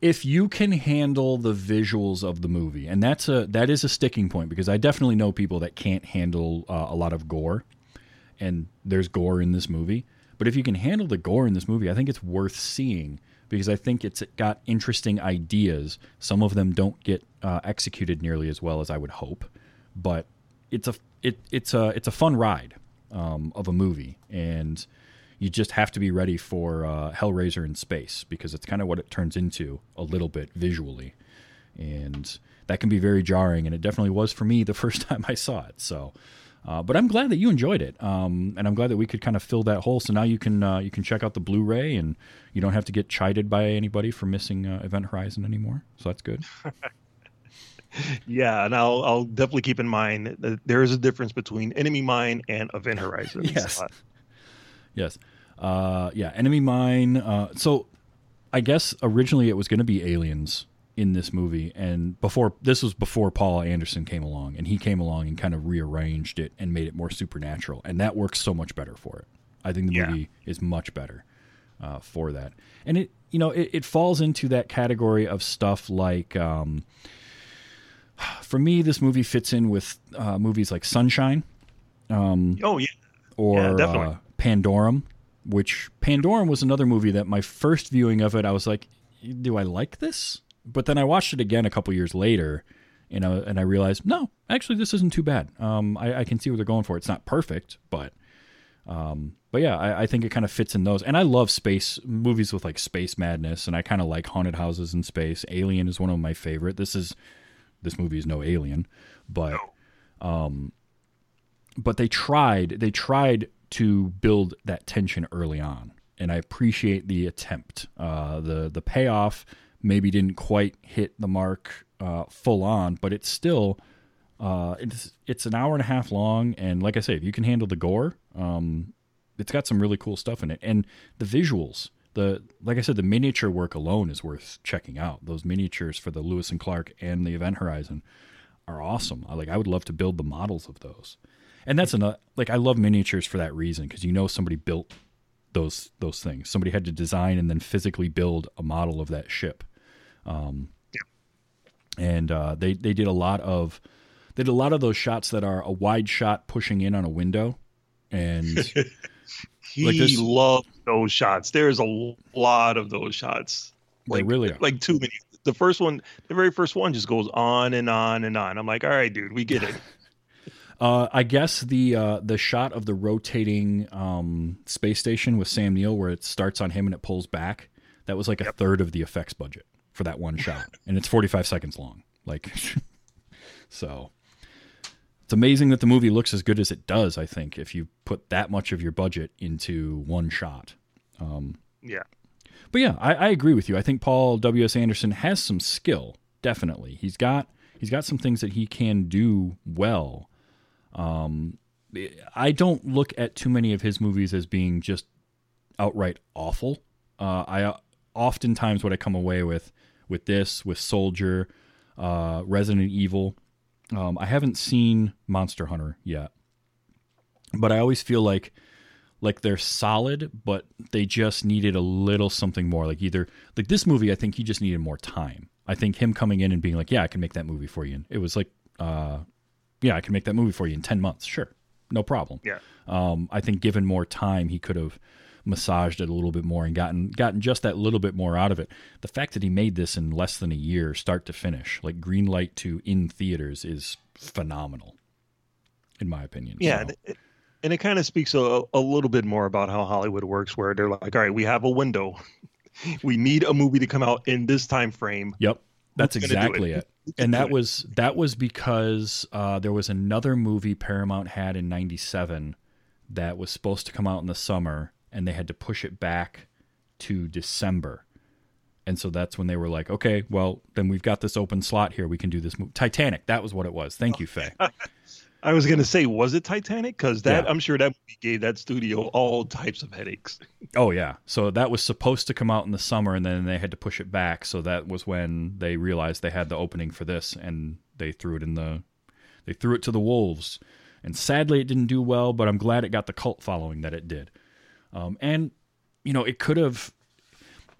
if 0.00 0.24
you 0.24 0.48
can 0.48 0.72
handle 0.72 1.38
the 1.38 1.52
visuals 1.52 2.24
of 2.24 2.42
the 2.42 2.48
movie, 2.48 2.88
and 2.88 3.00
that's 3.00 3.28
a 3.28 3.46
that 3.46 3.70
is 3.70 3.84
a 3.84 3.88
sticking 3.88 4.28
point 4.28 4.48
because 4.48 4.68
I 4.68 4.76
definitely 4.76 5.14
know 5.14 5.30
people 5.30 5.60
that 5.60 5.76
can't 5.76 6.04
handle 6.04 6.64
uh, 6.68 6.86
a 6.88 6.96
lot 6.96 7.12
of 7.12 7.28
gore, 7.28 7.64
and 8.40 8.66
there's 8.84 9.06
gore 9.06 9.40
in 9.40 9.52
this 9.52 9.68
movie. 9.68 10.04
But 10.36 10.48
if 10.48 10.56
you 10.56 10.64
can 10.64 10.74
handle 10.76 11.06
the 11.06 11.16
gore 11.16 11.46
in 11.46 11.52
this 11.54 11.68
movie, 11.68 11.88
I 11.90 11.94
think 11.94 12.08
it's 12.08 12.22
worth 12.22 12.56
seeing 12.56 13.20
because 13.48 13.68
I 13.68 13.76
think 13.76 14.04
it's 14.04 14.22
got 14.36 14.60
interesting 14.66 15.20
ideas. 15.20 15.98
Some 16.18 16.42
of 16.42 16.54
them 16.54 16.72
don't 16.72 17.02
get 17.02 17.24
uh, 17.42 17.60
executed 17.64 18.22
nearly 18.22 18.48
as 18.48 18.60
well 18.60 18.80
as 18.80 18.90
I 18.90 18.96
would 18.96 19.10
hope, 19.10 19.44
but 19.94 20.26
it's 20.70 20.88
a 20.88 20.94
it 21.22 21.38
it's 21.50 21.74
a 21.74 21.88
it's 21.88 22.08
a 22.08 22.12
fun 22.12 22.36
ride 22.36 22.74
um, 23.12 23.52
of 23.54 23.68
a 23.68 23.72
movie, 23.72 24.18
and 24.30 24.84
you 25.38 25.48
just 25.48 25.72
have 25.72 25.90
to 25.92 26.00
be 26.00 26.10
ready 26.10 26.36
for 26.36 26.84
uh, 26.84 27.12
Hellraiser 27.12 27.64
in 27.64 27.74
space 27.74 28.24
because 28.24 28.54
it's 28.54 28.66
kind 28.66 28.82
of 28.82 28.88
what 28.88 28.98
it 28.98 29.10
turns 29.10 29.36
into 29.36 29.80
a 29.96 30.02
little 30.02 30.28
bit 30.28 30.50
visually, 30.54 31.14
and 31.76 32.38
that 32.66 32.80
can 32.80 32.88
be 32.88 32.98
very 32.98 33.22
jarring. 33.22 33.66
And 33.66 33.74
it 33.74 33.80
definitely 33.80 34.10
was 34.10 34.32
for 34.32 34.44
me 34.44 34.64
the 34.64 34.74
first 34.84 35.02
time 35.02 35.24
I 35.28 35.34
saw 35.34 35.66
it. 35.66 35.80
So, 35.80 36.12
uh, 36.66 36.82
but 36.82 36.96
I'm 36.96 37.08
glad 37.08 37.30
that 37.30 37.36
you 37.36 37.50
enjoyed 37.50 37.80
it, 37.80 38.00
um, 38.02 38.54
and 38.56 38.66
I'm 38.66 38.74
glad 38.74 38.90
that 38.90 38.96
we 38.96 39.06
could 39.06 39.20
kind 39.20 39.36
of 39.36 39.42
fill 39.42 39.62
that 39.64 39.80
hole. 39.80 40.00
So 40.00 40.12
now 40.12 40.22
you 40.22 40.38
can 40.38 40.62
uh, 40.62 40.78
you 40.78 40.90
can 40.90 41.02
check 41.02 41.22
out 41.22 41.34
the 41.34 41.40
Blu-ray, 41.40 41.96
and 41.96 42.16
you 42.52 42.60
don't 42.60 42.72
have 42.72 42.84
to 42.86 42.92
get 42.92 43.08
chided 43.08 43.48
by 43.48 43.64
anybody 43.64 44.10
for 44.10 44.26
missing 44.26 44.66
uh, 44.66 44.80
Event 44.84 45.06
Horizon 45.06 45.44
anymore. 45.44 45.84
So 45.96 46.08
that's 46.08 46.22
good. 46.22 46.44
Yeah, 48.26 48.64
and 48.64 48.74
I'll 48.76 49.02
I'll 49.02 49.24
definitely 49.24 49.62
keep 49.62 49.80
in 49.80 49.88
mind 49.88 50.36
that 50.40 50.60
there 50.66 50.82
is 50.82 50.92
a 50.92 50.98
difference 50.98 51.32
between 51.32 51.72
Enemy 51.72 52.02
Mine 52.02 52.42
and 52.48 52.70
Event 52.74 52.98
Horizon. 53.00 53.44
Yes. 53.54 53.82
Yes. 54.94 55.18
Uh, 55.58 56.10
yeah. 56.12 56.32
Enemy 56.34 56.60
Mine. 56.60 57.16
Uh, 57.16 57.48
so 57.54 57.86
I 58.52 58.60
guess 58.60 58.94
originally 59.02 59.48
it 59.48 59.56
was 59.56 59.68
going 59.68 59.78
to 59.78 59.84
be 59.84 60.12
aliens 60.12 60.66
in 60.98 61.12
this 61.12 61.32
movie, 61.32 61.70
and 61.74 62.20
before 62.20 62.54
this 62.60 62.82
was 62.82 62.92
before 62.92 63.30
Paul 63.30 63.62
Anderson 63.62 64.04
came 64.04 64.22
along, 64.22 64.56
and 64.56 64.66
he 64.66 64.76
came 64.78 64.98
along 65.00 65.28
and 65.28 65.38
kind 65.38 65.54
of 65.54 65.66
rearranged 65.66 66.38
it 66.38 66.52
and 66.58 66.72
made 66.72 66.86
it 66.88 66.94
more 66.94 67.08
supernatural, 67.10 67.80
and 67.84 68.00
that 68.00 68.16
works 68.16 68.40
so 68.40 68.52
much 68.52 68.74
better 68.74 68.96
for 68.96 69.20
it. 69.20 69.28
I 69.64 69.72
think 69.72 69.88
the 69.88 69.94
Yeah. 69.94 70.06
movie 70.10 70.28
is 70.44 70.60
much 70.60 70.92
better 70.94 71.24
uh, 71.80 72.00
for 72.00 72.32
that, 72.32 72.52
and 72.84 72.96
it 72.98 73.10
you 73.30 73.38
know 73.38 73.50
it, 73.50 73.70
it 73.72 73.84
falls 73.84 74.20
into 74.20 74.48
that 74.48 74.68
category 74.68 75.26
of 75.26 75.42
stuff 75.42 75.88
like. 75.88 76.34
Um, 76.36 76.84
for 78.42 78.58
me, 78.58 78.82
this 78.82 79.00
movie 79.00 79.22
fits 79.22 79.52
in 79.52 79.68
with 79.68 79.98
uh, 80.16 80.38
movies 80.38 80.72
like 80.72 80.84
Sunshine 80.84 81.44
Oh 82.10 82.78
yeah. 82.78 82.86
or 83.36 83.78
Yeah, 83.78 83.86
uh, 83.86 84.16
Pandorum, 84.38 85.02
which 85.44 85.90
Pandorum 86.00 86.48
was 86.48 86.62
another 86.62 86.86
movie 86.86 87.10
that 87.12 87.26
my 87.26 87.40
first 87.40 87.90
viewing 87.90 88.20
of 88.20 88.34
it, 88.34 88.44
I 88.44 88.50
was 88.50 88.66
like, 88.66 88.88
do 89.42 89.56
I 89.56 89.62
like 89.62 89.98
this? 89.98 90.40
But 90.70 90.86
then 90.86 90.98
I 90.98 91.04
watched 91.04 91.32
it 91.32 91.40
again 91.40 91.66
a 91.66 91.70
couple 91.70 91.94
years 91.94 92.14
later, 92.14 92.64
you 93.08 93.20
know, 93.20 93.42
and 93.46 93.58
I 93.58 93.62
realized, 93.62 94.04
no, 94.04 94.30
actually, 94.50 94.76
this 94.76 94.92
isn't 94.94 95.12
too 95.12 95.22
bad. 95.22 95.50
Um, 95.58 95.96
I, 95.96 96.20
I 96.20 96.24
can 96.24 96.38
see 96.38 96.50
what 96.50 96.56
they're 96.56 96.64
going 96.64 96.84
for. 96.84 96.96
It's 96.96 97.08
not 97.08 97.24
perfect, 97.24 97.78
but, 97.90 98.12
um, 98.86 99.36
but 99.50 99.62
yeah, 99.62 99.76
I, 99.76 100.02
I 100.02 100.06
think 100.06 100.24
it 100.24 100.30
kind 100.30 100.44
of 100.44 100.50
fits 100.50 100.74
in 100.74 100.84
those. 100.84 101.02
And 101.02 101.16
I 101.16 101.22
love 101.22 101.50
space 101.50 101.98
movies 102.04 102.52
with 102.52 102.64
like 102.64 102.78
space 102.78 103.16
madness, 103.16 103.66
and 103.66 103.74
I 103.74 103.82
kind 103.82 104.02
of 104.02 104.08
like 104.08 104.26
haunted 104.26 104.56
houses 104.56 104.92
in 104.92 105.02
space. 105.02 105.44
Alien 105.48 105.88
is 105.88 105.98
one 105.98 106.10
of 106.10 106.18
my 106.18 106.34
favorite. 106.34 106.76
This 106.76 106.94
is 106.94 107.14
this 107.80 107.98
movie 107.98 108.18
is 108.18 108.26
no 108.26 108.42
Alien, 108.42 108.86
but 109.28 109.58
um, 110.20 110.72
but 111.78 111.96
they 111.96 112.08
tried 112.08 112.70
they 112.80 112.90
tried 112.90 113.48
to 113.70 114.08
build 114.08 114.54
that 114.64 114.86
tension 114.86 115.26
early 115.30 115.60
on 115.60 115.92
and 116.18 116.32
i 116.32 116.36
appreciate 116.36 117.06
the 117.06 117.26
attempt 117.26 117.86
uh, 117.96 118.40
the 118.40 118.68
the 118.68 118.82
payoff 118.82 119.46
maybe 119.82 120.10
didn't 120.10 120.34
quite 120.34 120.74
hit 120.82 121.12
the 121.20 121.28
mark 121.28 121.86
uh, 122.00 122.24
full 122.30 122.62
on 122.62 122.96
but 123.00 123.12
it's 123.12 123.28
still 123.28 123.78
Uh, 124.40 124.76
it's 124.78 125.14
it's 125.26 125.46
an 125.46 125.54
hour 125.54 125.74
and 125.74 125.82
a 125.82 125.86
half 125.94 126.12
long, 126.12 126.54
and 126.54 126.80
like 126.80 126.96
I 126.96 127.00
say, 127.00 127.14
if 127.16 127.24
you 127.24 127.32
can 127.32 127.42
handle 127.42 127.66
the 127.66 127.74
gore, 127.74 128.14
um, 128.36 128.92
it's 129.36 129.50
got 129.50 129.66
some 129.66 129.82
really 129.82 129.96
cool 129.96 130.16
stuff 130.16 130.44
in 130.44 130.50
it, 130.52 130.60
and 130.62 130.86
the 131.18 131.26
visuals. 131.26 131.90
The 132.14 132.42
like 132.62 132.78
I 132.78 132.82
said, 132.82 132.94
the 132.94 133.02
miniature 133.02 133.50
work 133.50 133.74
alone 133.74 134.10
is 134.10 134.22
worth 134.22 134.60
checking 134.62 134.96
out. 134.96 135.24
Those 135.24 135.44
miniatures 135.44 135.98
for 135.98 136.12
the 136.12 136.20
Lewis 136.22 136.52
and 136.52 136.60
Clark 136.60 136.92
and 137.00 137.26
the 137.26 137.34
Event 137.34 137.58
Horizon 137.58 138.02
are 138.68 138.80
awesome. 138.80 139.24
I 139.28 139.34
like 139.34 139.48
I 139.48 139.56
would 139.56 139.66
love 139.66 139.84
to 139.86 139.92
build 139.92 140.16
the 140.18 140.30
models 140.38 140.68
of 140.68 140.78
those. 140.80 141.16
And 141.66 141.76
that's 141.76 141.94
another 141.94 142.18
like 142.36 142.48
I 142.48 142.56
love 142.56 142.78
miniatures 142.78 143.26
for 143.26 143.38
that 143.38 143.52
reason 143.56 143.88
because 143.88 144.04
you 144.04 144.12
know 144.12 144.28
somebody 144.28 144.56
built 144.56 144.94
those 145.52 145.90
those 146.00 146.22
things. 146.22 146.48
Somebody 146.50 146.70
had 146.70 146.84
to 146.84 146.92
design 146.92 147.38
and 147.38 147.48
then 147.50 147.60
physically 147.60 148.08
build 148.08 148.48
a 148.56 148.62
model 148.62 149.00
of 149.00 149.08
that 149.08 149.30
ship. 149.30 149.64
Um, 150.26 150.68
And 151.96 152.30
uh, 152.30 152.54
they 152.56 152.74
they 152.74 152.92
did 152.92 153.06
a 153.08 153.12
lot 153.12 153.40
of 153.40 153.80
they 154.34 154.44
did 154.44 154.50
a 154.50 154.54
lot 154.54 154.72
of 154.72 154.80
those 154.80 154.96
shots 154.96 155.30
that 155.30 155.42
are 155.42 155.62
a 155.62 155.72
wide 155.72 156.08
shot 156.08 156.46
pushing 156.46 156.80
in 156.80 156.94
on 156.94 157.04
a 157.04 157.08
window, 157.08 157.58
and 158.12 158.46
He 159.74 159.84
Like 159.86 159.96
this- 159.96 160.18
loves 160.18 160.68
those 160.86 161.12
shots. 161.12 161.50
There's 161.50 161.78
a 161.80 162.14
lot 162.34 162.76
of 162.76 162.88
those 162.90 163.14
shots. 163.14 163.72
they 164.06 164.18
Like 164.18 164.24
really 164.30 164.50
are. 164.52 164.56
like 164.60 164.80
too 164.80 164.94
many. 164.94 165.12
The 165.44 165.54
first 165.54 165.80
one, 165.80 166.00
the 166.28 166.34
very 166.34 166.50
first 166.50 166.74
one, 166.76 166.92
just 166.92 167.08
goes 167.08 167.28
on 167.32 167.74
and 167.74 167.88
on 167.90 168.24
and 168.24 168.36
on. 168.36 168.58
I'm 168.58 168.66
like, 168.66 168.84
all 168.84 168.90
right, 168.90 169.12
dude, 169.12 169.32
we 169.32 169.44
get 169.44 169.62
it. 169.62 169.74
Uh, 170.80 171.08
I 171.12 171.24
guess 171.24 171.60
the 171.62 171.96
uh, 171.96 172.20
the 172.22 172.38
shot 172.38 172.72
of 172.72 172.86
the 172.86 172.94
rotating 172.94 173.88
um, 173.90 174.58
space 174.66 175.00
station 175.00 175.36
with 175.36 175.48
Sam 175.48 175.74
Neill, 175.74 175.96
where 175.96 176.10
it 176.10 176.22
starts 176.22 176.60
on 176.60 176.70
him 176.70 176.86
and 176.86 176.94
it 176.94 177.02
pulls 177.02 177.26
back, 177.26 177.68
that 178.06 178.16
was 178.16 178.28
like 178.28 178.40
a 178.40 178.52
third 178.52 178.80
of 178.80 178.92
the 178.92 179.02
effects 179.02 179.32
budget 179.32 179.66
for 179.92 180.04
that 180.04 180.20
one 180.20 180.36
shot, 180.36 180.66
and 180.86 180.96
it's 180.96 181.08
45 181.08 181.46
seconds 181.46 181.78
long. 181.78 182.04
Like, 182.24 182.52
so 183.68 184.10
it's 185.24 185.32
amazing 185.32 185.70
that 185.70 185.80
the 185.80 185.86
movie 185.86 186.10
looks 186.10 186.32
as 186.32 186.42
good 186.42 186.60
as 186.60 186.70
it 186.70 186.86
does. 186.86 187.18
I 187.18 187.26
think 187.26 187.58
if 187.58 187.74
you 187.74 187.88
put 188.04 188.30
that 188.30 188.50
much 188.50 188.70
of 188.70 188.80
your 188.80 188.92
budget 188.92 189.32
into 189.38 189.98
one 190.06 190.30
shot. 190.30 190.74
Yeah. 191.82 192.04
But 192.70 192.82
yeah, 192.82 192.96
I, 193.00 193.14
I 193.14 193.28
agree 193.28 193.54
with 193.54 193.68
you. 193.68 193.76
I 193.76 193.82
think 193.82 194.00
Paul 194.00 194.38
W. 194.38 194.64
S. 194.64 194.76
Anderson 194.76 195.10
has 195.10 195.42
some 195.42 195.58
skill. 195.58 196.16
Definitely, 196.40 196.94
he's 196.94 197.16
got 197.16 197.48
he's 197.78 197.90
got 197.90 198.04
some 198.04 198.18
things 198.18 198.40
that 198.42 198.52
he 198.52 198.66
can 198.66 199.04
do 199.04 199.56
well. 199.66 200.27
Um, 200.98 201.56
I 202.34 202.50
don't 202.52 202.86
look 202.86 203.14
at 203.16 203.34
too 203.34 203.48
many 203.48 203.72
of 203.72 203.80
his 203.80 204.00
movies 204.00 204.34
as 204.34 204.44
being 204.44 204.80
just 204.80 205.06
outright 205.78 206.18
awful. 206.34 206.82
Uh, 207.18 207.44
I 207.46 207.62
uh, 207.62 207.76
oftentimes 208.14 208.84
what 208.84 208.92
I 208.92 208.96
come 208.96 209.14
away 209.14 209.42
with 209.42 209.72
with 210.08 210.26
this, 210.26 210.64
with 210.64 210.78
Soldier, 210.78 211.48
uh, 211.96 212.42
Resident 212.44 212.90
Evil. 212.90 213.36
Um, 213.96 214.18
I 214.18 214.26
haven't 214.26 214.58
seen 214.58 215.14
Monster 215.26 215.66
Hunter 215.66 215.96
yet, 216.04 216.32
but 217.54 217.72
I 217.72 217.78
always 217.78 218.02
feel 218.02 218.22
like 218.22 218.52
like 219.20 219.40
they're 219.40 219.56
solid, 219.56 220.30
but 220.44 220.66
they 220.92 221.06
just 221.06 221.44
needed 221.44 221.74
a 221.74 221.80
little 221.80 222.30
something 222.30 222.68
more. 222.68 222.86
Like 222.86 223.02
either 223.02 223.28
like 223.56 223.68
this 223.68 223.86
movie, 223.86 224.12
I 224.12 224.14
think 224.14 224.34
he 224.34 224.42
just 224.42 224.60
needed 224.60 224.80
more 224.80 224.98
time. 224.98 225.48
I 225.66 225.74
think 225.74 225.96
him 225.96 226.12
coming 226.12 226.40
in 226.40 226.52
and 226.52 226.62
being 226.62 226.76
like, 226.76 226.90
"Yeah, 226.90 227.02
I 227.02 227.08
can 227.08 227.20
make 227.20 227.34
that 227.34 227.46
movie 227.46 227.66
for 227.66 227.84
you," 227.84 227.96
and 227.96 228.04
it 228.10 228.18
was 228.18 228.36
like, 228.36 228.50
uh, 228.78 229.18
"Yeah, 229.80 229.96
I 229.96 230.00
can 230.00 230.12
make 230.12 230.24
that 230.24 230.34
movie 230.34 230.52
for 230.52 230.66
you 230.66 230.74
in 230.74 230.82
ten 230.82 231.00
months, 231.00 231.24
sure, 231.24 231.48
no 231.90 232.02
problem." 232.02 232.40
Yeah. 232.44 232.58
Um, 232.86 233.28
I 233.30 233.40
think 233.40 233.60
given 233.60 233.84
more 233.84 234.06
time, 234.06 234.48
he 234.48 234.58
could 234.58 234.76
have 234.76 234.98
massaged 235.44 236.00
it 236.00 236.08
a 236.08 236.12
little 236.12 236.32
bit 236.32 236.44
more 236.44 236.66
and 236.66 236.74
gotten 236.74 237.10
gotten 237.10 237.40
just 237.40 237.62
that 237.62 237.76
little 237.76 237.98
bit 238.00 238.14
more 238.14 238.36
out 238.36 238.52
of 238.52 238.58
it. 238.58 238.70
The 239.00 239.08
fact 239.08 239.32
that 239.34 239.42
he 239.42 239.48
made 239.48 239.74
this 239.76 239.96
in 239.96 240.10
less 240.10 240.36
than 240.38 240.52
a 240.52 240.56
year, 240.56 240.94
start 240.94 241.24
to 241.26 241.32
finish, 241.32 241.80
like 241.82 242.00
green 242.00 242.26
light 242.26 242.54
to 242.56 242.82
in 242.84 243.08
theaters, 243.08 243.64
is 243.64 243.96
phenomenal, 244.14 244.94
in 246.00 246.08
my 246.08 246.22
opinion. 246.22 246.58
Yeah. 246.60 246.76
So- 246.76 246.80
and 246.82 246.90
it, 247.04 247.16
and 247.62 247.72
it 247.72 247.78
kind 247.78 247.98
of 247.98 248.06
speaks 248.06 248.34
a, 248.34 248.62
a 248.72 248.78
little 248.80 249.10
bit 249.10 249.24
more 249.24 249.44
about 249.46 249.68
how 249.68 249.84
Hollywood 249.84 250.24
works, 250.24 250.56
where 250.56 250.74
they're 250.74 250.88
like, 250.88 251.14
all 251.16 251.22
right, 251.22 251.34
we 251.34 251.44
have 251.44 251.64
a 251.64 251.70
window. 251.70 252.16
we 253.02 253.16
need 253.16 253.42
a 253.44 253.52
movie 253.52 253.80
to 253.80 253.86
come 253.86 254.02
out 254.02 254.28
in 254.28 254.46
this 254.46 254.66
time 254.66 254.90
frame. 254.90 255.34
Yep, 255.40 255.60
that's 255.96 256.14
Who's 256.14 256.26
gonna 256.26 256.40
do 256.40 256.46
exactly 256.46 256.72
it? 256.72 256.78
it. 256.78 256.88
And 257.16 257.32
that 257.34 257.50
was 257.50 257.86
that 257.96 258.16
was 258.16 258.34
because 258.34 259.26
uh, 259.32 259.58
there 259.58 259.72
was 259.72 259.88
another 259.88 260.36
movie 260.36 260.74
Paramount 260.74 261.28
had 261.28 261.56
in 261.56 261.68
'97 261.68 262.56
that 263.10 263.38
was 263.38 263.50
supposed 263.50 263.86
to 263.86 263.92
come 263.92 264.06
out 264.06 264.20
in 264.20 264.26
the 264.26 264.34
summer, 264.34 264.92
and 265.12 265.26
they 265.26 265.32
had 265.32 265.48
to 265.48 265.54
push 265.54 265.84
it 265.84 265.98
back 265.98 266.48
to 267.00 267.28
December. 267.28 268.04
And 268.86 268.98
so 268.98 269.10
that's 269.10 269.36
when 269.36 269.46
they 269.48 269.56
were 269.56 269.68
like, 269.68 269.90
okay, 269.90 270.24
well, 270.30 270.62
then 270.74 270.88
we've 270.88 271.02
got 271.02 271.20
this 271.20 271.36
open 271.36 271.60
slot 271.60 271.92
here. 271.92 272.08
We 272.08 272.16
can 272.16 272.30
do 272.30 272.40
this 272.40 272.58
movie. 272.58 272.72
Titanic, 272.72 273.26
that 273.26 273.42
was 273.42 273.52
what 273.52 273.66
it 273.66 273.74
was. 273.74 273.96
Thank 273.96 274.18
you, 274.18 274.26
Faye. 274.26 274.52
I 275.42 275.52
was 275.52 275.66
gonna 275.66 275.84
say, 275.84 276.06
was 276.06 276.34
it 276.34 276.44
Titanic? 276.44 276.96
Because 276.96 277.22
that 277.22 277.44
Yeah. 277.44 277.50
I'm 277.50 277.60
sure 277.60 277.78
that 277.78 277.92
movie 277.92 278.18
gave 278.20 278.40
that 278.40 278.58
studio 278.58 279.02
all 279.08 279.44
types 279.44 279.82
of 279.82 279.92
headaches. 279.92 280.38
Oh 280.76 280.90
yeah. 280.90 281.14
So 281.24 281.50
that 281.50 281.70
was 281.70 281.82
supposed 281.82 282.26
to 282.26 282.34
come 282.34 282.50
out 282.50 282.66
in 282.66 282.72
the 282.72 282.78
summer 282.78 283.14
and 283.14 283.24
then 283.24 283.46
they 283.46 283.56
had 283.56 283.70
to 283.70 283.76
push 283.76 284.00
it 284.00 284.12
back. 284.12 284.44
So 284.44 284.60
that 284.60 284.86
was 284.86 285.06
when 285.06 285.54
they 285.56 285.78
realized 285.78 286.20
they 286.20 286.28
had 286.28 286.50
the 286.50 286.56
opening 286.56 286.90
for 286.90 287.06
this 287.06 287.34
and 287.34 287.78
they 287.96 288.12
threw 288.12 288.36
it 288.36 288.42
in 288.42 288.52
the 288.52 288.82
they 289.46 289.54
threw 289.54 289.74
it 289.74 289.82
to 289.84 289.90
the 289.90 289.98
wolves. 289.98 290.58
And 291.02 291.16
sadly 291.16 291.60
it 291.60 291.68
didn't 291.68 291.86
do 291.86 292.02
well, 292.02 292.34
but 292.34 292.48
I'm 292.48 292.58
glad 292.58 292.84
it 292.84 292.90
got 292.90 293.06
the 293.06 293.14
cult 293.14 293.42
following 293.42 293.80
that 293.80 293.94
it 293.94 294.06
did. 294.08 294.30
Um, 294.92 295.16
and 295.22 295.52
you 296.04 296.12
know, 296.12 296.24
it 296.24 296.38
could 296.38 296.58
have 296.58 296.92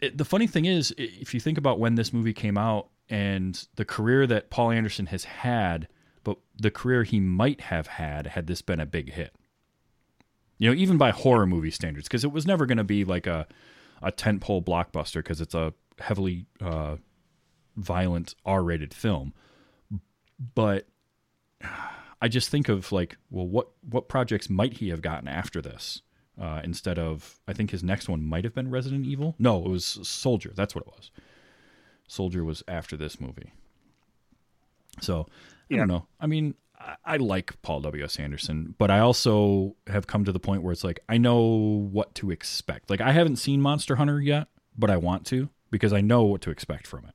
the 0.00 0.24
funny 0.24 0.46
thing 0.46 0.64
is 0.64 0.94
if 0.96 1.34
you 1.34 1.40
think 1.40 1.58
about 1.58 1.78
when 1.78 1.96
this 1.96 2.12
movie 2.12 2.32
came 2.32 2.56
out 2.56 2.88
and 3.10 3.66
the 3.76 3.84
career 3.84 4.26
that 4.26 4.48
Paul 4.48 4.70
Anderson 4.70 5.06
has 5.06 5.24
had, 5.24 5.88
but 6.28 6.38
the 6.58 6.70
career 6.70 7.04
he 7.04 7.20
might 7.20 7.62
have 7.62 7.86
had 7.86 8.28
had 8.28 8.46
this 8.46 8.60
been 8.62 8.80
a 8.80 8.86
big 8.86 9.12
hit 9.12 9.34
you 10.58 10.68
know, 10.68 10.74
even 10.74 10.98
by 10.98 11.10
horror 11.10 11.46
movie 11.46 11.70
standards, 11.70 12.08
because 12.08 12.24
it 12.24 12.32
was 12.32 12.46
never 12.46 12.66
going 12.66 12.78
to 12.78 12.84
be 12.84 13.04
like 13.04 13.26
a 13.26 13.46
a 14.02 14.12
tentpole 14.12 14.64
blockbuster 14.64 15.14
because 15.14 15.40
it's 15.40 15.54
a 15.54 15.72
heavily 15.98 16.46
uh, 16.60 16.96
violent 17.76 18.34
R-rated 18.44 18.94
film. 18.94 19.32
But 20.54 20.86
I 22.20 22.28
just 22.28 22.48
think 22.48 22.68
of 22.68 22.92
like, 22.92 23.16
well, 23.30 23.46
what 23.46 23.68
what 23.88 24.08
projects 24.08 24.50
might 24.50 24.74
he 24.74 24.88
have 24.90 25.00
gotten 25.00 25.28
after 25.28 25.62
this? 25.62 26.02
Uh, 26.40 26.60
instead 26.62 27.00
of, 27.00 27.40
I 27.48 27.52
think 27.52 27.72
his 27.72 27.82
next 27.82 28.08
one 28.08 28.22
might 28.22 28.44
have 28.44 28.54
been 28.54 28.70
Resident 28.70 29.04
Evil. 29.04 29.34
No, 29.40 29.64
it 29.64 29.68
was 29.68 29.84
Soldier. 29.84 30.52
That's 30.54 30.72
what 30.72 30.84
it 30.86 30.92
was. 30.96 31.10
Soldier 32.06 32.44
was 32.44 32.62
after 32.68 32.96
this 32.96 33.20
movie. 33.20 33.52
So 35.00 35.26
I 35.70 35.74
Yeah. 35.74 35.78
don't 35.80 35.88
know. 35.88 36.06
I 36.20 36.26
mean, 36.26 36.54
I, 36.78 36.96
I 37.04 37.16
like 37.16 37.60
Paul 37.62 37.80
W. 37.80 38.04
S. 38.04 38.18
Anderson, 38.18 38.74
but 38.78 38.90
I 38.90 39.00
also 39.00 39.76
have 39.86 40.06
come 40.06 40.24
to 40.24 40.32
the 40.32 40.40
point 40.40 40.62
where 40.62 40.72
it's 40.72 40.84
like 40.84 41.00
I 41.08 41.18
know 41.18 41.40
what 41.40 42.14
to 42.16 42.30
expect. 42.30 42.90
Like 42.90 43.00
I 43.00 43.12
haven't 43.12 43.36
seen 43.36 43.60
Monster 43.60 43.96
Hunter 43.96 44.20
yet, 44.20 44.48
but 44.76 44.90
I 44.90 44.96
want 44.96 45.26
to 45.26 45.48
because 45.70 45.92
I 45.92 46.00
know 46.00 46.22
what 46.22 46.40
to 46.42 46.50
expect 46.50 46.86
from 46.86 47.04
it. 47.04 47.14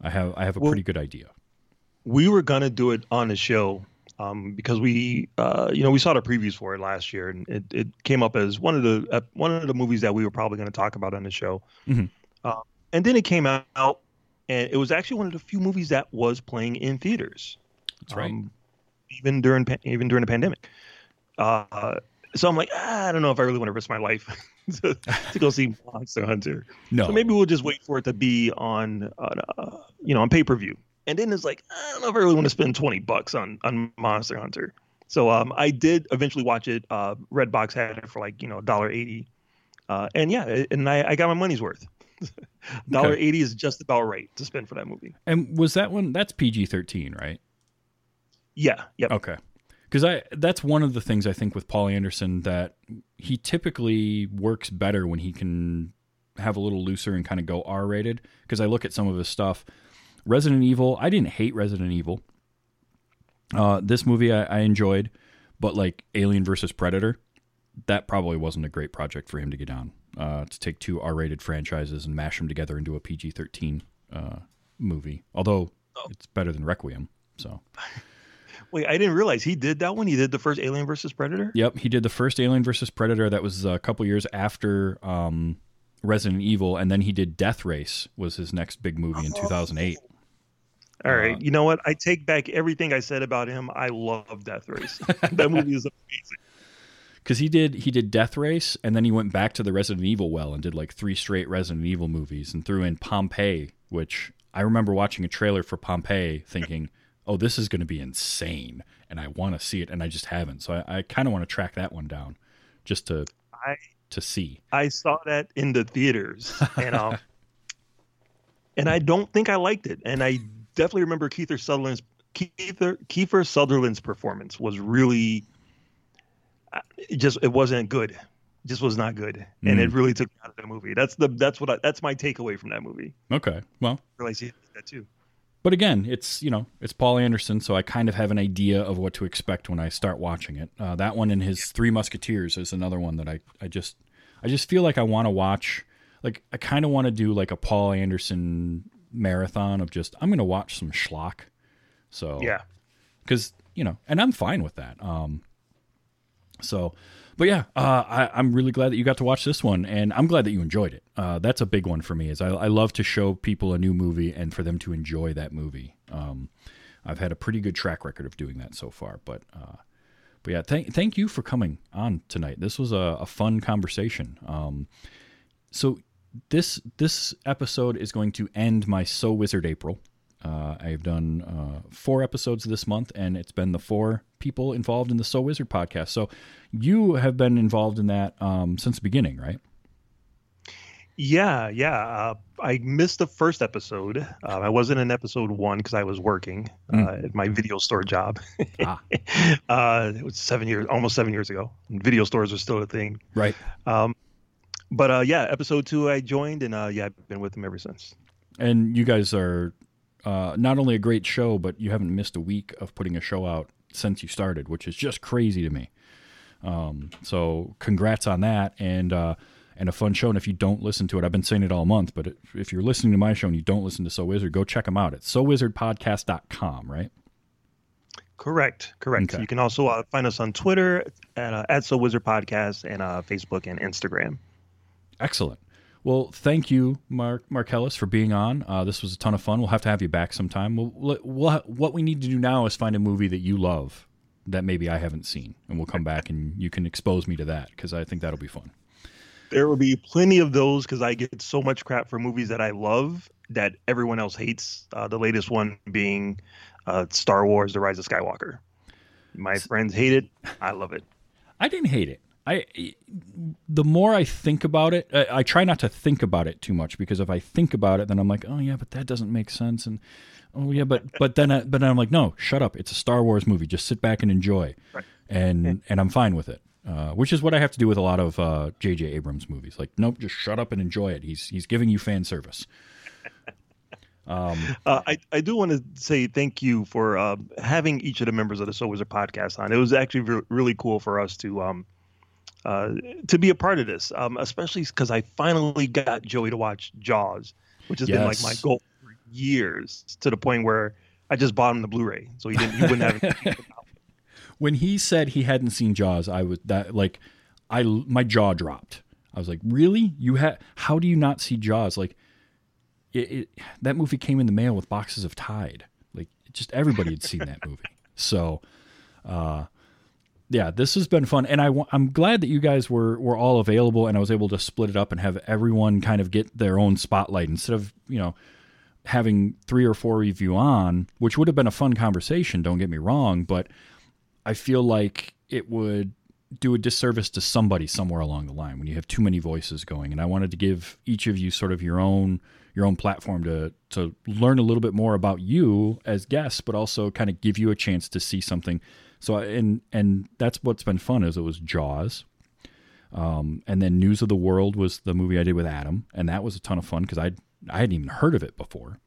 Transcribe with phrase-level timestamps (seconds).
[0.00, 1.26] I have I have a Well- pretty good idea.
[2.04, 3.84] we were gonna do it on the show
[4.18, 7.48] um, because we, uh, you know, we saw the previews for it last year, and
[7.48, 10.24] it, it came up as one of the uh, one of the movies that we
[10.24, 11.62] were probably going to talk about on the show.
[11.88, 12.10] Mhm.
[12.44, 12.60] Uh,
[12.92, 14.00] and then it came out,
[14.50, 17.56] and it was actually one of the few movies that was playing in theaters.
[18.00, 18.32] That's right.
[18.32, 18.50] um,
[19.16, 20.68] even during even during the pandemic.
[21.38, 21.94] Uh,
[22.34, 24.28] so I'm like, ah, I don't know if I really want to risk my life
[24.82, 24.94] to,
[25.32, 26.66] to go see Monster Hunter.
[26.90, 30.22] no, So maybe we'll just wait for it to be on, on uh, you know,
[30.22, 30.76] on pay per view.
[31.06, 33.36] And then it's like, I don't know if I really want to spend twenty bucks
[33.36, 34.74] on on Monster Hunter.
[35.06, 36.84] So um, I did eventually watch it.
[36.90, 39.28] Uh, Redbox had it for like you know dollar eighty,
[39.88, 41.86] uh, and yeah, and I, I got my money's worth.
[42.90, 43.20] Dollar Okay.
[43.22, 45.14] eighty is just about right to spend for that movie.
[45.26, 46.12] and was that one?
[46.12, 47.40] That's PG thirteen, right?
[48.54, 49.10] Yeah, yep.
[49.12, 49.36] Okay.
[49.84, 52.76] Because I that's one of the things I think with Paul Anderson that
[53.18, 55.92] he typically works better when he can
[56.38, 58.20] have a little looser and kind of go R rated.
[58.42, 59.64] Because I look at some of his stuff.
[60.26, 62.20] Resident Evil, I didn't hate Resident Evil.
[63.54, 65.10] Uh, this movie I, I enjoyed,
[65.58, 67.18] but like Alien versus Predator,
[67.86, 69.92] that probably wasn't a great project for him to get on.
[70.16, 73.82] Uh, to take two R rated franchises and mash them together into a PG thirteen
[74.12, 74.40] uh,
[74.78, 75.22] movie.
[75.34, 75.70] Although
[76.10, 77.60] it's better than Requiem, so
[78.72, 80.06] Wait, I didn't realize he did that one.
[80.06, 81.50] He did the first Alien versus Predator.
[81.54, 83.28] Yep, he did the first Alien versus Predator.
[83.28, 85.56] That was a couple years after um,
[86.02, 88.08] Resident Evil, and then he did Death Race.
[88.16, 89.98] Was his next big movie in 2008.
[91.04, 91.80] All right, Uh, you know what?
[91.86, 93.70] I take back everything I said about him.
[93.74, 94.98] I love Death Race.
[95.32, 96.38] that movie is amazing.
[97.30, 100.04] Because he did he did Death Race, and then he went back to the Resident
[100.04, 104.32] Evil well and did like three straight Resident Evil movies, and threw in Pompeii, which
[104.52, 106.90] I remember watching a trailer for Pompeii, thinking,
[107.28, 110.08] "Oh, this is going to be insane," and I want to see it, and I
[110.08, 110.64] just haven't.
[110.64, 112.36] So I, I kind of want to track that one down,
[112.84, 113.76] just to I
[114.10, 114.58] to see.
[114.72, 117.16] I saw that in the theaters, and um,
[118.76, 120.00] and I don't think I liked it.
[120.04, 120.40] And I
[120.74, 122.02] definitely remember Kiefer Sutherland's
[122.34, 125.44] Kiefer Kiefer Sutherland's performance was really
[126.96, 128.12] it just it wasn't good.
[128.12, 128.18] It
[128.66, 130.92] just was not good, and it really took me out of the movie.
[130.94, 133.14] That's the that's what I, that's my takeaway from that movie.
[133.32, 135.06] Okay, well, I realized he did that too.
[135.62, 138.82] But again, it's you know it's Paul Anderson, so I kind of have an idea
[138.82, 140.70] of what to expect when I start watching it.
[140.78, 143.96] Uh, that one and his Three Musketeers is another one that I I just
[144.42, 145.84] I just feel like I want to watch.
[146.22, 150.28] Like I kind of want to do like a Paul Anderson marathon of just I'm
[150.28, 151.40] going to watch some schlock.
[152.10, 152.60] So Yeah.
[153.22, 154.96] because you know, and I'm fine with that.
[155.02, 155.42] Um,
[156.60, 156.94] so,
[157.36, 160.12] but yeah, uh, I, I'm really glad that you got to watch this one, and
[160.12, 161.02] I'm glad that you enjoyed it.
[161.16, 162.28] Uh, that's a big one for me.
[162.28, 165.32] Is I, I love to show people a new movie and for them to enjoy
[165.34, 165.96] that movie.
[166.10, 166.50] Um,
[167.04, 169.76] I've had a pretty good track record of doing that so far, but uh,
[170.42, 172.60] but yeah, thank thank you for coming on tonight.
[172.60, 174.38] This was a, a fun conversation.
[174.46, 174.88] Um,
[175.70, 175.98] so
[176.50, 179.98] this this episode is going to end my So Wizard April.
[180.44, 185.10] Uh, I've done uh, four episodes this month, and it's been the four people involved
[185.10, 186.08] in the So Wizard podcast.
[186.08, 186.28] So
[186.72, 189.58] you have been involved in that um, since the beginning, right?
[191.22, 191.98] Yeah, yeah.
[191.98, 194.16] Uh, I missed the first episode.
[194.18, 198.02] Uh, I wasn't in episode one because I was working uh, at my video store
[198.02, 198.40] job.
[198.82, 199.00] Ah.
[199.68, 201.70] uh, it was seven years, almost seven years ago.
[201.90, 203.20] Video stores are still a thing.
[203.34, 203.54] Right.
[203.86, 204.16] Um,
[204.90, 207.78] but uh, yeah, episode two I joined, and uh, yeah, I've been with them ever
[207.78, 208.14] since.
[208.58, 209.74] And you guys are
[210.24, 213.20] uh, not only a great show, but you haven't missed a week of putting a
[213.20, 215.90] show out since you started, which is just crazy to me.
[216.62, 219.34] Um, so congrats on that, and uh,
[219.76, 220.28] and a fun show.
[220.28, 222.72] And if you don't listen to it, I've been saying it all month, but if
[222.72, 224.96] you're listening to my show and you don't listen to So Wizard, go check them
[224.96, 225.14] out.
[225.14, 227.10] It's SoWizardPodcast.com, right?
[228.36, 229.34] Correct, correct.
[229.34, 229.40] Okay.
[229.42, 231.04] You can also uh, find us on Twitter
[231.36, 234.38] at uh, at So Wizard Podcast and uh, Facebook and Instagram.
[235.18, 235.60] Excellent.
[236.02, 238.64] Well, thank you, Mark Markellis, for being on.
[238.66, 239.58] Uh, this was a ton of fun.
[239.58, 240.76] We'll have to have you back sometime.
[240.76, 244.06] We'll, we'll, what we need to do now is find a movie that you love
[244.46, 247.44] that maybe I haven't seen, and we'll come back and you can expose me to
[247.46, 248.70] that because I think that'll be fun.
[249.50, 252.60] There will be plenty of those because I get so much crap for movies that
[252.60, 254.86] I love that everyone else hates.
[254.92, 256.40] Uh, the latest one being
[256.86, 258.58] uh, Star Wars: The Rise of Skywalker.
[259.34, 260.24] My friends hate it.
[260.60, 261.04] I love it.
[261.58, 262.20] I didn't hate it.
[262.46, 262.64] I
[263.68, 266.72] the more I think about it, I, I try not to think about it too
[266.74, 269.30] much because if I think about it, then I'm like, oh yeah, but that doesn't
[269.32, 270.00] make sense, and
[270.54, 272.76] oh yeah, but but then I, but then I'm like, no, shut up.
[272.76, 273.66] It's a Star Wars movie.
[273.66, 275.04] Just sit back and enjoy, Right.
[275.28, 276.60] and and I'm fine with it.
[276.88, 279.04] Uh, which is what I have to do with a lot of uh, J.J.
[279.12, 279.78] Abrams movies.
[279.78, 281.22] Like, nope, just shut up and enjoy it.
[281.22, 282.66] He's he's giving you fan service.
[284.26, 288.26] Um, Uh, I, I do want to say thank you for uh, having each of
[288.26, 289.72] the members of the So Wizard podcast on.
[289.72, 291.84] It was actually re- really cool for us to um,
[292.64, 292.94] uh,
[293.28, 296.92] to be a part of this, um, especially because I finally got Joey to watch
[296.98, 297.54] Jaws,
[297.88, 300.94] which has been like my goal for years, to the point where
[301.30, 303.58] I just bought him the Blu-ray, so he didn't he wouldn't have.
[304.58, 307.18] when he said he hadn't seen Jaws, I was that like
[307.70, 309.02] I my jaw dropped.
[309.34, 310.12] I was like, "Really?
[310.18, 310.58] You had?
[310.74, 311.96] How do you not see Jaws?
[311.96, 312.16] Like,
[313.12, 313.48] it, it
[313.80, 315.84] that movie came in the mail with boxes of Tide.
[316.14, 317.84] Like, just everybody had seen that movie.
[318.16, 318.60] So,
[319.24, 319.66] uh,
[320.50, 323.60] yeah, this has been fun, and I I'm glad that you guys were were all
[323.60, 326.56] available, and I was able to split it up and have everyone kind of get
[326.58, 328.34] their own spotlight instead of you know
[329.06, 332.62] having three or four of you on, which would have been a fun conversation.
[332.62, 333.68] Don't get me wrong, but
[334.44, 336.12] I feel like it would
[336.58, 339.84] do a disservice to somebody somewhere along the line when you have too many voices
[339.84, 340.10] going.
[340.10, 342.40] And I wanted to give each of you sort of your own
[342.74, 346.74] your own platform to to learn a little bit more about you as guests, but
[346.74, 348.80] also kind of give you a chance to see something.
[349.20, 352.24] So and and that's what's been fun is it was Jaws.
[353.12, 356.28] Um, and then News of the World was the movie I did with Adam, and
[356.28, 357.32] that was a ton of fun because I
[357.68, 358.98] I hadn't even heard of it before.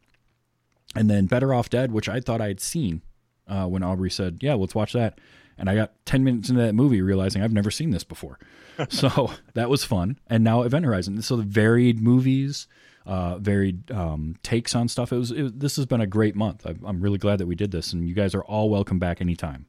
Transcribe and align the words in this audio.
And 0.96 1.10
then 1.10 1.26
Better 1.26 1.54
Off 1.54 1.70
Dead, 1.70 1.92
which 1.92 2.08
I 2.08 2.20
thought 2.20 2.42
I 2.42 2.50
had 2.50 2.60
seen 2.60 3.02
uh, 3.48 3.66
when 3.66 3.84
Aubrey 3.84 4.12
said, 4.12 4.40
"Yeah, 4.42 4.54
let's 4.54 4.76
watch 4.76 4.94
that," 4.94 5.20
and 5.58 5.70
I 5.70 5.76
got 5.76 5.94
ten 6.06 6.24
minutes 6.24 6.50
into 6.50 6.62
that 6.62 6.76
movie 6.76 7.02
realizing 7.02 7.42
I've 7.42 7.52
never 7.52 7.72
seen 7.72 7.90
this 7.90 8.04
before. 8.04 8.38
so 8.90 9.32
that 9.54 9.70
was 9.70 9.84
fun. 9.84 10.20
And 10.28 10.44
now 10.44 10.62
Event 10.62 10.86
Horizon. 10.86 11.22
So 11.22 11.38
the 11.38 11.44
varied 11.44 12.02
movies, 12.02 12.68
uh, 13.06 13.38
varied 13.40 13.90
um, 13.90 14.36
takes 14.44 14.76
on 14.76 14.88
stuff. 14.88 15.12
It 15.12 15.18
was 15.18 15.32
it, 15.32 15.60
this 15.60 15.78
has 15.78 15.86
been 15.86 16.02
a 16.02 16.08
great 16.08 16.36
month. 16.36 16.68
I, 16.68 16.76
I'm 16.86 17.02
really 17.02 17.18
glad 17.18 17.40
that 17.40 17.48
we 17.48 17.56
did 17.56 17.72
this, 17.72 17.94
and 17.94 18.08
you 18.08 18.14
guys 18.14 18.36
are 18.36 18.44
all 18.44 18.70
welcome 18.70 19.00
back 19.00 19.22
anytime. 19.22 19.66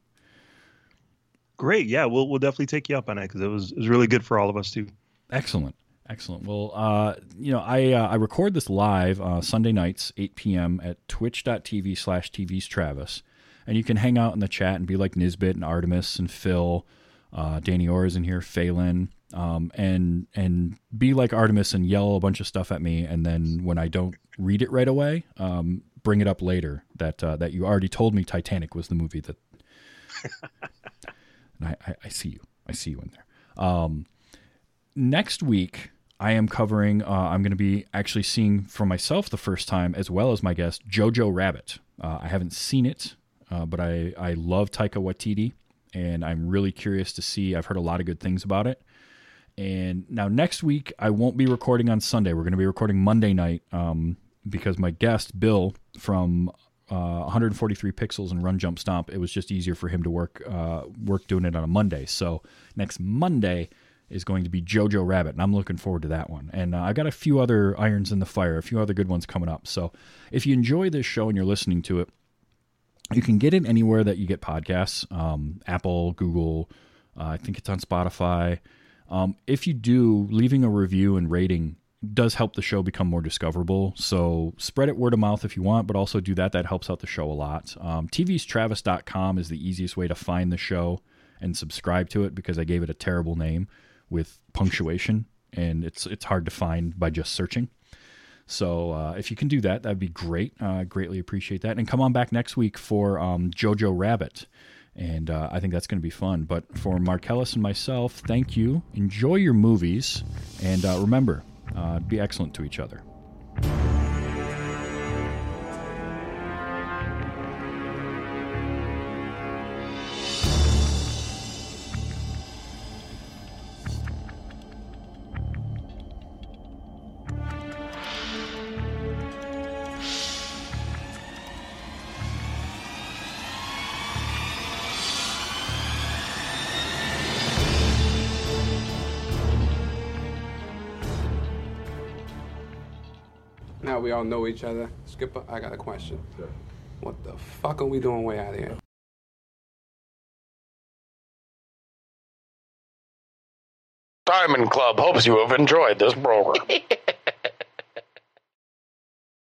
Great. 1.57 1.87
Yeah, 1.87 2.05
we'll 2.05 2.27
we'll 2.27 2.39
definitely 2.39 2.65
take 2.65 2.89
you 2.89 2.97
up 2.97 3.09
on 3.09 3.17
it 3.17 3.23
because 3.23 3.41
it 3.41 3.47
was 3.47 3.71
it 3.71 3.77
was 3.77 3.87
really 3.87 4.07
good 4.07 4.25
for 4.25 4.37
all 4.37 4.49
of 4.49 4.57
us 4.57 4.71
too. 4.71 4.87
Excellent. 5.31 5.75
Excellent. 6.07 6.45
Well, 6.45 6.71
uh, 6.75 7.15
you 7.37 7.51
know, 7.51 7.59
I 7.59 7.93
uh, 7.93 8.07
I 8.07 8.15
record 8.15 8.53
this 8.53 8.69
live 8.69 9.19
uh, 9.19 9.41
Sunday 9.41 9.71
nights, 9.71 10.11
8 10.17 10.35
p.m. 10.35 10.81
at 10.83 11.05
twitch.tv 11.07 11.97
slash 11.97 12.31
TV's 12.31 12.67
Travis. 12.67 13.23
And 13.65 13.75
you 13.75 13.83
can 13.83 13.97
hang 13.97 14.17
out 14.17 14.35
in 14.35 14.39
the 14.39 14.47
chat 14.47 14.75
and 14.75 14.85
be 14.85 14.95
like 14.95 15.15
Nisbet 15.15 15.55
and 15.55 15.65
Artemis 15.65 16.19
and 16.19 16.29
Phil. 16.29 16.85
Uh, 17.33 17.59
Danny 17.59 17.87
Orr 17.87 18.05
is 18.05 18.15
in 18.15 18.23
here, 18.23 18.41
Phelan. 18.41 19.11
Um, 19.33 19.71
and 19.73 20.27
and 20.35 20.77
be 20.95 21.15
like 21.15 21.33
Artemis 21.33 21.73
and 21.73 21.85
yell 21.87 22.15
a 22.15 22.19
bunch 22.19 22.39
of 22.39 22.45
stuff 22.45 22.71
at 22.71 22.83
me. 22.83 23.03
And 23.03 23.25
then 23.25 23.61
when 23.63 23.79
I 23.79 23.87
don't 23.87 24.15
read 24.37 24.61
it 24.61 24.71
right 24.71 24.87
away, 24.87 25.25
um, 25.37 25.81
bring 26.03 26.21
it 26.21 26.27
up 26.27 26.43
later 26.43 26.83
that 26.95 27.23
uh, 27.23 27.35
that 27.37 27.51
you 27.51 27.65
already 27.65 27.89
told 27.89 28.13
me 28.13 28.23
Titanic 28.23 28.75
was 28.75 28.89
the 28.89 28.95
movie 28.95 29.21
that. 29.21 29.37
and 31.59 31.69
I, 31.69 31.75
I, 31.91 31.95
I 32.05 32.09
see 32.09 32.29
you. 32.29 32.39
I 32.67 32.71
see 32.71 32.91
you 32.91 32.99
in 32.99 33.11
there. 33.13 33.65
Um, 33.65 34.05
next 34.95 35.43
week 35.43 35.91
I 36.19 36.31
am 36.31 36.47
covering. 36.47 37.03
Uh, 37.03 37.09
I'm 37.09 37.43
going 37.43 37.51
to 37.51 37.57
be 37.57 37.85
actually 37.93 38.23
seeing 38.23 38.61
for 38.63 38.85
myself 38.85 39.29
the 39.29 39.37
first 39.37 39.67
time, 39.67 39.93
as 39.95 40.09
well 40.09 40.31
as 40.31 40.41
my 40.41 40.53
guest, 40.53 40.87
Jojo 40.87 41.33
Rabbit. 41.33 41.79
Uh, 42.01 42.19
I 42.21 42.27
haven't 42.27 42.53
seen 42.53 42.85
it, 42.85 43.15
uh, 43.51 43.65
but 43.65 43.79
I 43.79 44.13
I 44.17 44.33
love 44.33 44.71
Taika 44.71 45.01
Waititi, 45.01 45.53
and 45.93 46.23
I'm 46.23 46.47
really 46.47 46.71
curious 46.71 47.13
to 47.13 47.21
see. 47.21 47.55
I've 47.55 47.65
heard 47.65 47.77
a 47.77 47.81
lot 47.81 47.99
of 47.99 48.05
good 48.05 48.19
things 48.19 48.43
about 48.43 48.67
it. 48.67 48.81
And 49.57 50.05
now 50.09 50.27
next 50.27 50.63
week 50.63 50.91
I 50.99 51.09
won't 51.09 51.37
be 51.37 51.45
recording 51.45 51.89
on 51.89 52.01
Sunday. 52.01 52.33
We're 52.33 52.43
going 52.43 52.51
to 52.51 52.57
be 52.57 52.65
recording 52.65 52.97
Monday 52.97 53.33
night 53.33 53.63
um, 53.71 54.17
because 54.47 54.77
my 54.77 54.91
guest 54.91 55.39
Bill 55.39 55.73
from 55.97 56.51
uh, 56.91 57.23
143 57.23 57.91
pixels 57.91 58.31
and 58.31 58.43
Run 58.43 58.59
Jump 58.59 58.79
Stomp. 58.79 59.09
It 59.11 59.17
was 59.17 59.31
just 59.31 59.51
easier 59.51 59.75
for 59.75 59.87
him 59.87 60.03
to 60.03 60.09
work 60.09 60.43
uh, 60.47 60.83
work 61.03 61.27
doing 61.27 61.45
it 61.45 61.55
on 61.55 61.63
a 61.63 61.67
Monday. 61.67 62.05
So 62.05 62.41
next 62.75 62.99
Monday 62.99 63.69
is 64.09 64.23
going 64.23 64.43
to 64.43 64.49
be 64.49 64.61
Jojo 64.61 65.05
Rabbit, 65.05 65.33
and 65.33 65.41
I'm 65.41 65.55
looking 65.55 65.77
forward 65.77 66.03
to 66.03 66.07
that 66.09 66.29
one. 66.29 66.51
And 66.53 66.75
uh, 66.75 66.81
I've 66.81 66.95
got 66.95 67.07
a 67.07 67.11
few 67.11 67.39
other 67.39 67.79
irons 67.79 68.11
in 68.11 68.19
the 68.19 68.25
fire, 68.25 68.57
a 68.57 68.63
few 68.63 68.79
other 68.79 68.93
good 68.93 69.07
ones 69.07 69.25
coming 69.25 69.49
up. 69.49 69.67
So 69.67 69.91
if 70.31 70.45
you 70.45 70.53
enjoy 70.53 70.89
this 70.89 71.05
show 71.05 71.27
and 71.27 71.35
you're 71.35 71.45
listening 71.45 71.81
to 71.83 71.99
it, 72.01 72.09
you 73.13 73.21
can 73.21 73.37
get 73.37 73.53
it 73.53 73.65
anywhere 73.65 74.03
that 74.03 74.17
you 74.17 74.25
get 74.27 74.41
podcasts 74.41 75.11
um, 75.11 75.61
Apple, 75.67 76.13
Google, 76.13 76.69
uh, 77.19 77.25
I 77.25 77.37
think 77.37 77.57
it's 77.57 77.69
on 77.69 77.79
Spotify. 77.79 78.59
Um, 79.09 79.35
if 79.47 79.67
you 79.67 79.73
do, 79.73 80.27
leaving 80.31 80.63
a 80.63 80.69
review 80.69 81.17
and 81.17 81.29
rating 81.29 81.77
does 82.13 82.35
help 82.35 82.55
the 82.55 82.61
show 82.61 82.83
become 82.83 83.07
more 83.07 83.21
discoverable. 83.21 83.93
So 83.95 84.53
spread 84.57 84.89
it 84.89 84.97
word 84.97 85.13
of 85.13 85.19
mouth 85.19 85.45
if 85.45 85.55
you 85.55 85.63
want, 85.63 85.87
but 85.87 85.95
also 85.95 86.19
do 86.19 86.35
that. 86.35 86.51
That 86.51 86.65
helps 86.65 86.89
out 86.89 86.99
the 86.99 87.07
show 87.07 87.29
a 87.29 87.33
lot. 87.33 87.75
Um, 87.79 88.07
TV'stravis.com 88.07 89.37
is 89.37 89.49
the 89.49 89.67
easiest 89.69 89.97
way 89.97 90.07
to 90.07 90.15
find 90.15 90.51
the 90.51 90.57
show 90.57 91.01
and 91.41 91.57
subscribe 91.57 92.09
to 92.09 92.23
it 92.23 92.35
because 92.35 92.59
I 92.59 92.63
gave 92.63 92.83
it 92.83 92.89
a 92.89 92.93
terrible 92.93 93.35
name 93.35 93.67
with 94.09 94.39
punctuation, 94.53 95.25
and 95.53 95.83
it's 95.83 96.05
it's 96.05 96.25
hard 96.25 96.45
to 96.45 96.51
find 96.51 96.97
by 96.97 97.09
just 97.09 97.33
searching. 97.33 97.69
So 98.47 98.91
uh, 98.91 99.15
if 99.17 99.31
you 99.31 99.37
can 99.37 99.47
do 99.47 99.61
that, 99.61 99.83
that'd 99.83 99.99
be 99.99 100.07
great. 100.07 100.53
Uh, 100.61 100.83
greatly 100.83 101.19
appreciate 101.19 101.61
that. 101.61 101.77
And 101.77 101.87
come 101.87 102.01
on 102.01 102.13
back 102.13 102.31
next 102.31 102.55
week 102.55 102.77
for 102.77 103.19
um, 103.19 103.49
Jojo 103.51 103.91
Rabbit. 103.95 104.45
And 104.95 105.29
uh, 105.29 105.49
I 105.51 105.59
think 105.59 105.73
that's 105.73 105.87
going 105.87 105.97
to 105.97 106.03
be 106.03 106.11
fun. 106.11 106.43
But 106.43 106.77
for 106.77 106.99
Marcellus 106.99 107.53
and 107.53 107.63
myself, 107.63 108.21
thank 108.27 108.55
you. 108.55 108.83
Enjoy 108.93 109.35
your 109.35 109.53
movies. 109.53 110.23
And 110.61 110.85
uh, 110.85 110.99
remember, 110.99 111.43
uh, 111.75 111.99
be 111.99 112.19
excellent 112.19 112.53
to 112.55 112.63
each 112.63 112.79
other. 112.79 113.01
Now 144.25 144.37
we 144.39 144.41
all 144.41 144.41
know 144.41 144.47
each 144.47 144.63
other. 144.63 144.89
Skipper, 145.05 145.43
I 145.47 145.59
got 145.59 145.73
a 145.73 145.77
question. 145.77 146.19
What 147.01 147.23
the 147.23 147.33
fuck 147.37 147.81
are 147.81 147.85
we 147.85 147.99
doing 147.99 148.23
way 148.23 148.39
out 148.39 148.55
here? 148.55 148.75
Diamond 154.25 154.71
Club 154.71 154.99
hopes 154.99 155.25
you 155.25 155.37
have 155.37 155.51
enjoyed 155.51 155.99
this 155.99 156.13
program. 156.13 156.65